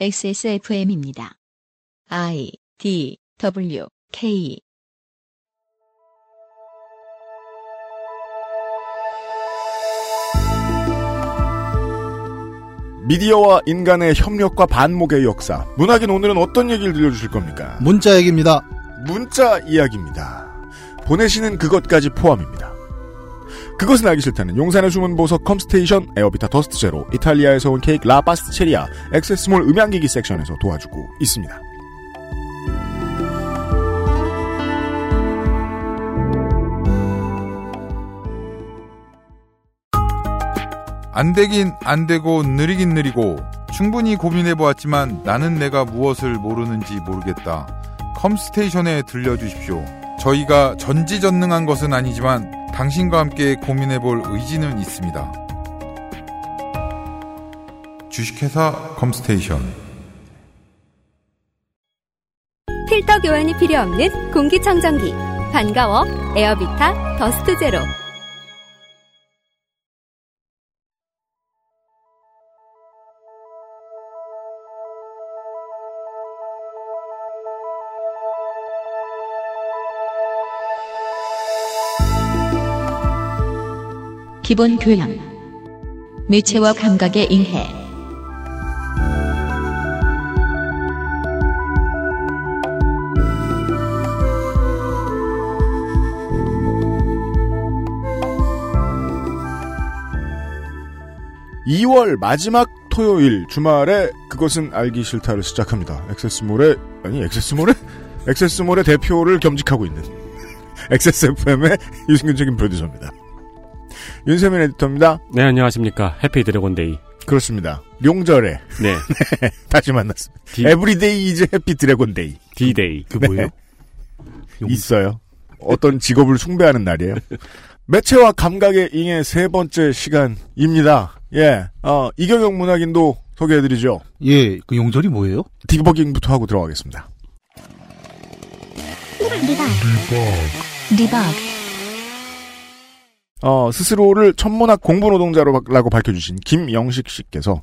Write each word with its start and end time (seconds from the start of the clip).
XSFM입니다. 0.00 1.34
I 2.08 2.50
D 2.78 3.18
W 3.38 3.86
K 4.10 4.58
미디어와 13.06 13.60
인간의 13.66 14.14
협력과 14.14 14.66
반목의 14.66 15.24
역사. 15.24 15.66
문학인 15.76 16.10
오늘은 16.10 16.38
어떤 16.38 16.70
얘기를 16.70 16.92
들려주실 16.94 17.28
겁니까? 17.28 17.78
문자 17.80 18.16
얘기입니다. 18.16 18.66
문자 19.06 19.58
이야기입니다. 19.58 20.50
보내시는 21.04 21.58
그것까지 21.58 22.10
포함입니다. 22.10 22.71
그것은 23.82 24.06
알기 24.06 24.22
싫다는 24.22 24.56
용산의 24.56 24.92
숨은 24.92 25.16
보석 25.16 25.42
컴스테이션 25.42 26.12
에어비타 26.16 26.46
더스트 26.46 26.78
제로 26.78 27.04
이탈리아에서 27.12 27.68
온 27.72 27.80
케이크 27.80 28.06
라파스체리아 28.06 28.86
액세스몰 29.12 29.62
음향기기 29.62 30.06
섹션에서 30.06 30.56
도와주고 30.60 31.08
있습니다. 31.18 31.60
안 41.12 41.32
되긴 41.32 41.72
안 41.82 42.06
되고 42.06 42.44
느리긴 42.44 42.90
느리고 42.90 43.36
충분히 43.74 44.14
고민해 44.14 44.54
보았지만 44.54 45.22
나는 45.24 45.58
내가 45.58 45.84
무엇을 45.84 46.34
모르는지 46.34 46.94
모르겠다. 47.00 47.66
컴스테이션에 48.14 49.02
들려주십시오. 49.08 49.84
저희가 50.20 50.76
전지전능한 50.78 51.66
것은 51.66 51.92
아니지만 51.92 52.61
당신과 52.72 53.18
함께 53.18 53.54
고민해 53.56 53.98
볼 53.98 54.22
의지는 54.26 54.78
있습니다. 54.78 55.32
주식회사 58.10 58.94
컴스테이션. 58.96 59.60
필터 62.88 63.20
교환이 63.20 63.56
필요 63.58 63.78
없는 63.78 64.32
공기청정기. 64.32 65.12
반가워 65.52 66.04
에어비타 66.36 67.18
더스트 67.18 67.58
제로 67.58 67.78
기본 84.52 84.76
교양 84.76 85.18
매체와 86.28 86.74
감각의 86.74 87.32
인해 87.32 87.66
이월 101.64 102.18
마지막 102.18 102.68
토요일 102.90 103.46
주말에 103.48 104.10
그것은 104.28 104.68
알기 104.74 105.02
싫다를 105.02 105.42
시작합니다. 105.42 106.04
액세스몰의 106.10 106.76
아니 107.04 107.22
액세스몰의 107.22 107.74
액세스몰의 108.28 108.84
대표를 108.84 109.40
겸직하고 109.40 109.86
있는 109.86 110.02
XSFM의 110.92 111.78
유승균 112.10 112.36
책임 112.36 112.58
프로듀서입니다. 112.58 113.12
윤세민 114.26 114.60
에디터입니다. 114.60 115.18
네, 115.34 115.42
안녕하십니까. 115.42 116.16
happy 116.22 116.44
dragon 116.44 116.76
day. 116.76 116.98
그렇습니다. 117.26 117.82
명절에 117.98 118.60
네. 118.82 118.94
다시 119.68 119.92
만났습니다. 119.92 120.42
D, 120.46 120.66
every 120.66 121.03
day 121.03 121.26
is 121.28 121.46
happy 121.52 121.74
dragon 121.76 122.16
day 122.16 122.36
D-Day. 122.56 123.04
그 123.08 123.18
뭐예요? 123.18 123.48
있어요. 124.68 125.20
어떤 125.60 125.98
직업을 125.98 126.38
숭배하는 126.38 126.84
날이에요. 126.84 127.14
매체와 127.86 128.32
감각의 128.32 128.90
잉의 128.92 129.24
세 129.24 129.48
번째 129.48 129.92
시간입니다. 129.92 131.20
예, 131.34 131.66
어, 131.82 132.10
이경혁 132.16 132.58
문학인도 132.58 133.16
소개해드리죠. 133.36 134.00
예, 134.24 134.58
그 134.66 134.76
용절이 134.76 135.08
뭐예요? 135.08 135.42
디버깅부터 135.68 136.32
하고 136.32 136.46
들어가겠습니다. 136.46 137.08
리박 140.90 141.51
어, 143.42 143.70
스스로를 143.72 144.34
천문학 144.34 144.80
공부 144.80 145.10
노동자라고 145.10 145.90
밝혀주신 145.90 146.36
김영식 146.44 147.08
씨께서 147.08 147.62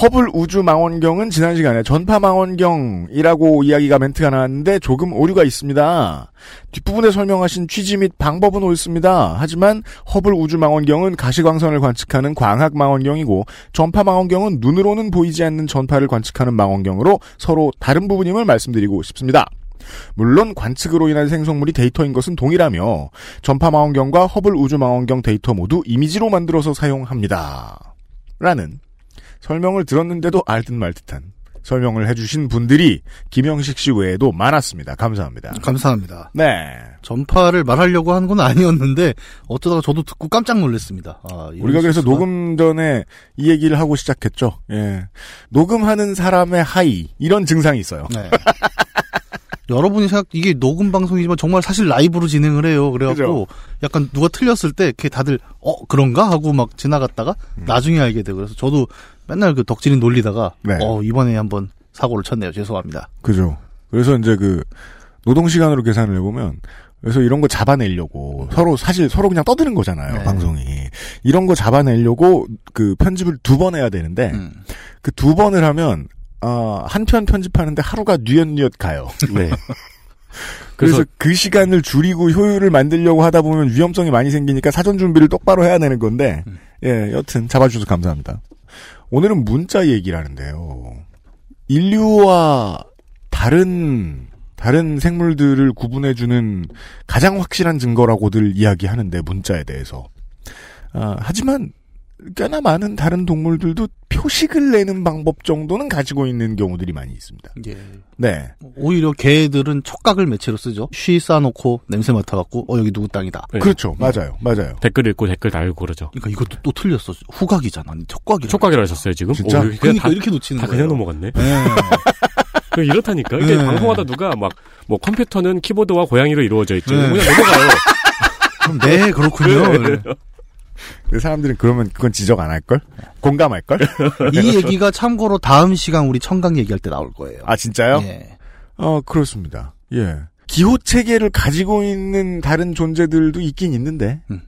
허블 0.00 0.28
우주 0.32 0.62
망원경은 0.62 1.30
지난 1.30 1.56
시간에 1.56 1.82
전파 1.82 2.20
망원경이라고 2.20 3.64
이야기가 3.64 3.98
멘트가 3.98 4.30
나왔는데 4.30 4.78
조금 4.78 5.12
오류가 5.12 5.42
있습니다. 5.42 6.30
뒷부분에 6.70 7.10
설명하신 7.10 7.66
취지 7.66 7.96
및 7.96 8.12
방법은 8.16 8.62
옳습니다. 8.62 9.34
하지만 9.38 9.82
허블 10.14 10.34
우주 10.34 10.56
망원경은 10.56 11.16
가시광선을 11.16 11.80
관측하는 11.80 12.36
광학 12.36 12.76
망원경이고 12.76 13.46
전파 13.72 14.04
망원경은 14.04 14.58
눈으로는 14.60 15.10
보이지 15.10 15.42
않는 15.42 15.66
전파를 15.66 16.06
관측하는 16.06 16.54
망원경으로 16.54 17.18
서로 17.36 17.72
다른 17.80 18.06
부분임을 18.06 18.44
말씀드리고 18.44 19.02
싶습니다. 19.02 19.46
물론 20.14 20.54
관측으로 20.54 21.08
인한 21.08 21.28
생성물이 21.28 21.72
데이터인 21.72 22.12
것은 22.12 22.36
동일하며 22.36 23.10
전파 23.42 23.70
망원경과 23.70 24.26
허블 24.26 24.54
우주 24.56 24.78
망원경 24.78 25.22
데이터 25.22 25.54
모두 25.54 25.82
이미지로 25.86 26.30
만들어서 26.30 26.74
사용합니다. 26.74 27.94
라는 28.38 28.80
설명을 29.40 29.84
들었는데도 29.84 30.42
알듯 30.46 30.74
말듯한 30.74 31.32
설명을 31.64 32.08
해주신 32.08 32.48
분들이 32.48 33.02
김영식 33.30 33.76
씨 33.78 33.90
외에도 33.90 34.32
많았습니다. 34.32 34.94
감사합니다. 34.94 35.52
감사합니다. 35.60 36.30
네. 36.32 36.78
전파를 37.02 37.62
말하려고 37.64 38.14
한 38.14 38.26
건 38.26 38.40
아니었는데 38.40 39.12
어쩌다가 39.48 39.82
저도 39.82 40.02
듣고 40.02 40.28
깜짝 40.28 40.58
놀랐습니다. 40.60 41.20
아, 41.30 41.50
우리가 41.60 41.82
그래서 41.82 42.00
녹음 42.00 42.56
전에 42.56 43.04
이 43.36 43.50
얘기를 43.50 43.78
하고 43.78 43.96
시작했죠. 43.96 44.58
예. 44.70 45.08
녹음하는 45.50 46.14
사람의 46.14 46.62
하이 46.62 47.08
이런 47.18 47.44
증상이 47.44 47.78
있어요. 47.80 48.06
네. 48.14 48.30
여러분이 49.70 50.08
생각 50.08 50.26
이게 50.32 50.54
녹음 50.54 50.90
방송이지만 50.92 51.36
정말 51.36 51.62
사실 51.62 51.88
라이브로 51.88 52.26
진행을 52.26 52.64
해요. 52.66 52.90
그래갖고 52.90 53.48
약간 53.82 54.08
누가 54.12 54.28
틀렸을 54.28 54.72
때 54.72 54.86
이렇게 54.86 55.08
다들 55.08 55.38
어 55.60 55.84
그런가 55.86 56.30
하고 56.30 56.52
막 56.52 56.76
지나갔다가 56.78 57.34
음. 57.58 57.64
나중에 57.66 58.00
알게 58.00 58.22
되고 58.22 58.36
그래서 58.36 58.54
저도 58.54 58.86
맨날 59.26 59.54
그 59.54 59.64
덕질인 59.64 60.00
놀리다가 60.00 60.52
네. 60.62 60.78
어 60.82 61.02
이번에 61.02 61.36
한번 61.36 61.70
사고를 61.92 62.24
쳤네요. 62.24 62.52
죄송합니다. 62.52 63.08
그죠. 63.22 63.58
그래서 63.90 64.16
이제 64.16 64.36
그 64.36 64.62
노동 65.26 65.48
시간으로 65.48 65.82
계산을 65.82 66.16
해보면 66.16 66.60
그래서 67.00 67.20
이런 67.20 67.40
거 67.40 67.46
잡아내려고 67.48 68.48
서로 68.52 68.76
사실 68.76 69.08
서로 69.08 69.28
그냥 69.28 69.44
떠드는 69.44 69.74
거잖아요 69.74 70.14
네. 70.18 70.24
방송이 70.24 70.64
이런 71.22 71.46
거 71.46 71.54
잡아내려고 71.54 72.46
그 72.72 72.94
편집을 72.96 73.38
두 73.42 73.56
번 73.58 73.76
해야 73.76 73.88
되는데 73.88 74.30
음. 74.34 74.52
그두 75.02 75.34
번을 75.36 75.62
하면 75.64 76.08
어, 76.40 76.84
한 76.88 77.04
편 77.04 77.26
편집하는데 77.26 77.82
하루가 77.82 78.16
뉘엿뉘엿 78.22 78.72
가요. 78.78 79.08
네. 79.34 79.50
그래서, 80.76 80.98
그래서, 80.98 81.04
그 81.18 81.34
시간을 81.34 81.82
줄이고 81.82 82.30
효율을 82.30 82.70
만들려고 82.70 83.24
하다 83.24 83.42
보면 83.42 83.70
위험성이 83.70 84.10
많이 84.10 84.30
생기니까 84.30 84.70
사전 84.70 84.96
준비를 84.98 85.28
똑바로 85.28 85.64
해야 85.64 85.78
되는 85.78 85.98
건데 85.98 86.44
음. 86.46 86.58
예 86.84 87.10
여튼 87.12 87.48
잡아주셔서 87.48 87.86
감사합니다. 87.86 88.40
오늘은 89.10 89.44
문자 89.44 89.88
얘기를 89.88 90.16
하는데요. 90.16 90.92
인류와 91.68 92.84
다른 93.30 94.28
다른 94.54 94.98
생물들을 94.98 95.72
구분해주는 95.72 96.66
가장 97.06 97.40
확실한 97.40 97.78
증거라고들 97.78 98.52
이야기하는데 98.56 99.22
문자에 99.22 99.64
대해서. 99.64 100.08
아, 100.92 101.16
하지만 101.20 101.72
꽤나 102.34 102.60
많은 102.60 102.96
다른 102.96 103.26
동물들도 103.26 103.86
표식을 104.08 104.72
내는 104.72 105.04
방법 105.04 105.44
정도는 105.44 105.88
가지고 105.88 106.26
있는 106.26 106.56
경우들이 106.56 106.92
많이 106.92 107.12
있습니다. 107.12 107.50
예. 107.68 107.76
네. 108.16 108.52
오히려 108.76 109.12
개들은 109.12 109.84
촉각을 109.84 110.26
매체로 110.26 110.56
쓰죠. 110.56 110.88
쉬 110.92 111.20
쌓아놓고 111.20 111.82
냄새 111.88 112.12
맡아갖고 112.12 112.66
어 112.68 112.78
여기 112.78 112.90
누구 112.90 113.06
땅이다. 113.06 113.46
네. 113.52 113.58
그렇죠. 113.60 113.94
맞아요. 113.98 114.36
맞아요. 114.40 114.76
댓글 114.80 115.06
읽고 115.06 115.28
댓글 115.28 115.50
달고 115.50 115.74
그러죠. 115.76 116.10
그러니까 116.10 116.30
이것도 116.30 116.58
또 116.62 116.72
틀렸어. 116.72 117.14
후각이잖아. 117.32 117.92
촉각이. 118.08 118.48
촉각이라 118.48 118.82
하셨어요, 118.82 119.14
지금? 119.14 119.34
진짜? 119.34 119.58
오, 119.58 119.62
그냥 119.62 119.78
그러니까 119.78 120.02
다, 120.02 120.08
이렇게 120.08 120.30
놓치는 120.30 120.60
다 120.60 120.66
거예요. 120.66 120.88
그냥 120.88 120.98
넘어갔네. 120.98 121.26
예. 121.38 121.64
그 122.72 122.82
이렇다니까. 122.84 123.36
이게 123.38 123.56
네. 123.56 123.64
방송하다 123.64 124.04
누가 124.04 124.34
막, 124.34 124.52
뭐 124.88 124.98
컴퓨터는 124.98 125.60
키보드와 125.60 126.06
고양이로 126.06 126.42
이루어져 126.42 126.74
있죠. 126.76 126.94
네. 126.94 127.08
그냥 127.08 127.24
넘어가요. 127.24 127.68
그럼 128.62 128.78
네 128.80 129.10
그렇군요. 129.12 130.02
근데 131.04 131.18
사람들은 131.20 131.56
그러면 131.58 131.88
그건 131.92 132.12
지적 132.12 132.40
안 132.40 132.50
할걸? 132.50 132.80
공감할걸? 133.20 133.78
이 134.34 134.56
얘기가 134.56 134.90
참고로 134.90 135.38
다음 135.38 135.74
시간 135.74 136.06
우리 136.06 136.18
청강 136.20 136.56
얘기할 136.58 136.78
때 136.78 136.90
나올 136.90 137.12
거예요. 137.12 137.40
아, 137.44 137.56
진짜요? 137.56 138.00
예. 138.02 138.36
어, 138.76 139.00
그렇습니다. 139.00 139.74
예. 139.92 140.18
기호 140.46 140.78
체계를 140.78 141.30
가지고 141.30 141.82
있는 141.82 142.40
다른 142.40 142.74
존재들도 142.74 143.40
있긴 143.40 143.72
있는데, 143.74 144.20
음. 144.30 144.40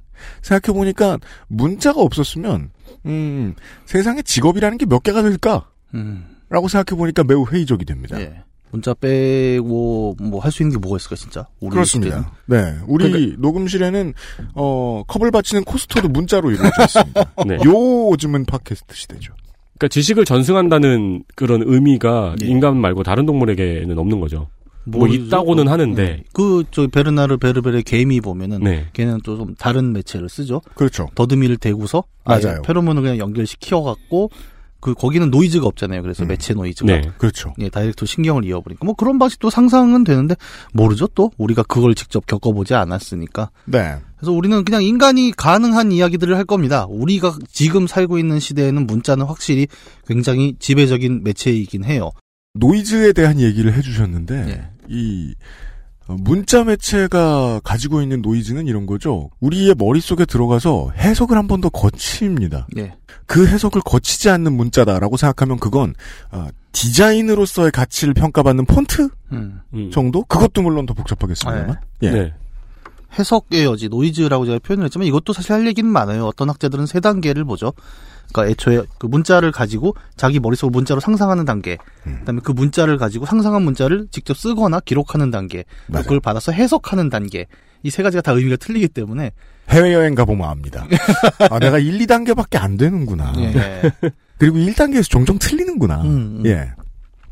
생각해보니까 0.42 1.18
문자가 1.48 2.00
없었으면, 2.00 2.70
음, 3.06 3.54
세상에 3.86 4.22
직업이라는 4.22 4.78
게 4.78 4.86
몇 4.86 5.02
개가 5.02 5.22
될까? 5.22 5.68
음. 5.94 6.36
라고 6.48 6.68
생각해보니까 6.68 7.24
매우 7.24 7.46
회의적이 7.46 7.84
됩니다. 7.84 8.20
예. 8.20 8.42
문자 8.70 8.94
빼고 8.94 10.16
뭐 10.20 10.40
할 10.40 10.50
수 10.52 10.62
있는 10.62 10.76
게 10.76 10.80
뭐가 10.80 10.96
있을까 10.96 11.16
진짜? 11.16 11.46
우리 11.60 11.70
그렇습니다. 11.72 12.32
네. 12.46 12.74
우리 12.86 13.10
그러니까 13.10 13.36
녹음실에는, 13.40 14.14
어, 14.54 15.02
컵을 15.06 15.30
받치는 15.30 15.64
코스터도 15.64 16.08
문자로 16.08 16.50
이루어져 16.50 16.82
있습니다. 16.84 17.24
네. 17.46 17.58
요즘은 17.64 18.44
팟캐스트 18.46 18.94
시대죠. 18.94 19.32
그러니까 19.78 19.88
지식을 19.88 20.24
전승한다는 20.24 21.24
그런 21.34 21.62
의미가 21.64 22.36
예. 22.42 22.46
인간 22.46 22.76
말고 22.76 23.02
다른 23.02 23.26
동물에게는 23.26 23.98
없는 23.98 24.20
거죠. 24.20 24.48
뭐. 24.84 25.06
있다고는 25.06 25.68
하는데. 25.68 26.02
예. 26.02 26.22
그, 26.32 26.64
저, 26.70 26.86
베르나르 26.86 27.36
베르베르 27.38 27.82
개미 27.82 28.20
보면은, 28.20 28.60
네. 28.60 28.86
걔는 28.92 29.20
또 29.22 29.36
좀 29.36 29.54
다른 29.56 29.92
매체를 29.92 30.28
쓰죠. 30.28 30.60
그렇죠. 30.74 31.08
더듬이를 31.14 31.56
대고서, 31.58 32.04
맞아요. 32.24 32.62
페로몬을 32.62 33.02
그냥 33.02 33.18
연결시켜 33.18 33.82
갖고, 33.82 34.30
그, 34.80 34.94
거기는 34.94 35.30
노이즈가 35.30 35.66
없잖아요. 35.66 36.02
그래서 36.02 36.24
음. 36.24 36.28
매체 36.28 36.54
노이즈가. 36.54 36.92
네. 36.92 37.10
그렇죠. 37.18 37.54
예, 37.58 37.68
direct 37.68 38.06
신경을 38.06 38.44
이어버리니까. 38.44 38.84
뭐 38.84 38.94
그런 38.94 39.18
방식도 39.18 39.50
상상은 39.50 40.04
되는데, 40.04 40.36
모르죠 40.72 41.06
또? 41.08 41.30
우리가 41.38 41.62
그걸 41.62 41.94
직접 41.94 42.26
겪어보지 42.26 42.74
않았으니까. 42.74 43.50
네. 43.66 43.96
그래서 44.16 44.32
우리는 44.32 44.64
그냥 44.64 44.82
인간이 44.82 45.32
가능한 45.36 45.92
이야기들을 45.92 46.36
할 46.36 46.44
겁니다. 46.44 46.86
우리가 46.88 47.36
지금 47.48 47.86
살고 47.86 48.18
있는 48.18 48.38
시대에는 48.38 48.86
문자는 48.86 49.26
확실히 49.26 49.66
굉장히 50.06 50.56
지배적인 50.58 51.22
매체이긴 51.24 51.84
해요. 51.84 52.10
노이즈에 52.54 53.12
대한 53.12 53.40
얘기를 53.40 53.72
해주셨는데, 53.72 54.46
예. 54.48 54.70
이, 54.88 55.34
어, 55.34 55.69
문자 56.18 56.64
매체가 56.64 57.60
가지고 57.62 58.02
있는 58.02 58.22
노이즈는 58.22 58.66
이런 58.66 58.86
거죠. 58.86 59.30
우리의 59.40 59.74
머릿속에 59.78 60.24
들어가서 60.24 60.92
해석을 60.96 61.36
한 61.36 61.46
번 61.46 61.60
더 61.60 61.68
거칩니다. 61.68 62.66
예. 62.78 62.94
그 63.26 63.46
해석을 63.46 63.82
거치지 63.84 64.30
않는 64.30 64.52
문자다라고 64.52 65.16
생각하면 65.16 65.58
그건 65.58 65.94
어, 66.32 66.48
디자인으로서의 66.72 67.70
가치를 67.72 68.14
평가받는 68.14 68.64
폰트 68.66 69.08
음. 69.32 69.60
음. 69.74 69.90
정도? 69.90 70.24
그것도 70.24 70.62
물론 70.62 70.86
더 70.86 70.94
복잡하겠습니다만. 70.94 71.76
예. 72.02 72.10
네. 72.10 72.34
해석의 73.18 73.64
여지, 73.64 73.88
노이즈라고 73.88 74.46
제가 74.46 74.58
표현을 74.60 74.84
했지만 74.84 75.06
이것도 75.08 75.32
사실 75.32 75.52
할 75.52 75.66
얘기는 75.66 75.88
많아요. 75.90 76.26
어떤 76.26 76.48
학자들은 76.48 76.86
세 76.86 77.00
단계를 77.00 77.44
보죠. 77.44 77.72
그러니까 78.32 78.50
애초에 78.52 78.82
그 78.98 79.06
문자를 79.06 79.52
가지고 79.52 79.94
자기 80.16 80.40
머릿속을 80.40 80.70
문자로 80.70 81.00
상상하는 81.00 81.44
단계, 81.44 81.78
음. 82.06 82.16
그다음에 82.20 82.40
그 82.42 82.52
문자를 82.52 82.96
가지고 82.98 83.26
상상한 83.26 83.62
문자를 83.62 84.06
직접 84.10 84.36
쓰거나 84.36 84.80
기록하는 84.80 85.30
단계, 85.30 85.64
맞아요. 85.88 86.02
그걸 86.04 86.20
받아서 86.20 86.52
해석하는 86.52 87.10
단계. 87.10 87.46
이 87.82 87.88
세 87.90 88.02
가지가 88.02 88.20
다 88.20 88.32
의미가 88.32 88.56
틀리기 88.56 88.88
때문에 88.88 89.32
해외여행 89.70 90.14
가보면 90.14 90.46
압니다. 90.48 90.86
아, 91.50 91.58
내가 91.58 91.78
1, 91.78 91.98
2단계밖에 92.00 92.56
안 92.60 92.76
되는구나. 92.76 93.32
예. 93.38 93.92
그리고 94.36 94.58
1단계에서 94.58 95.08
종종 95.08 95.38
틀리는구나. 95.38 96.02
음, 96.02 96.40
음. 96.40 96.42
예. 96.44 96.72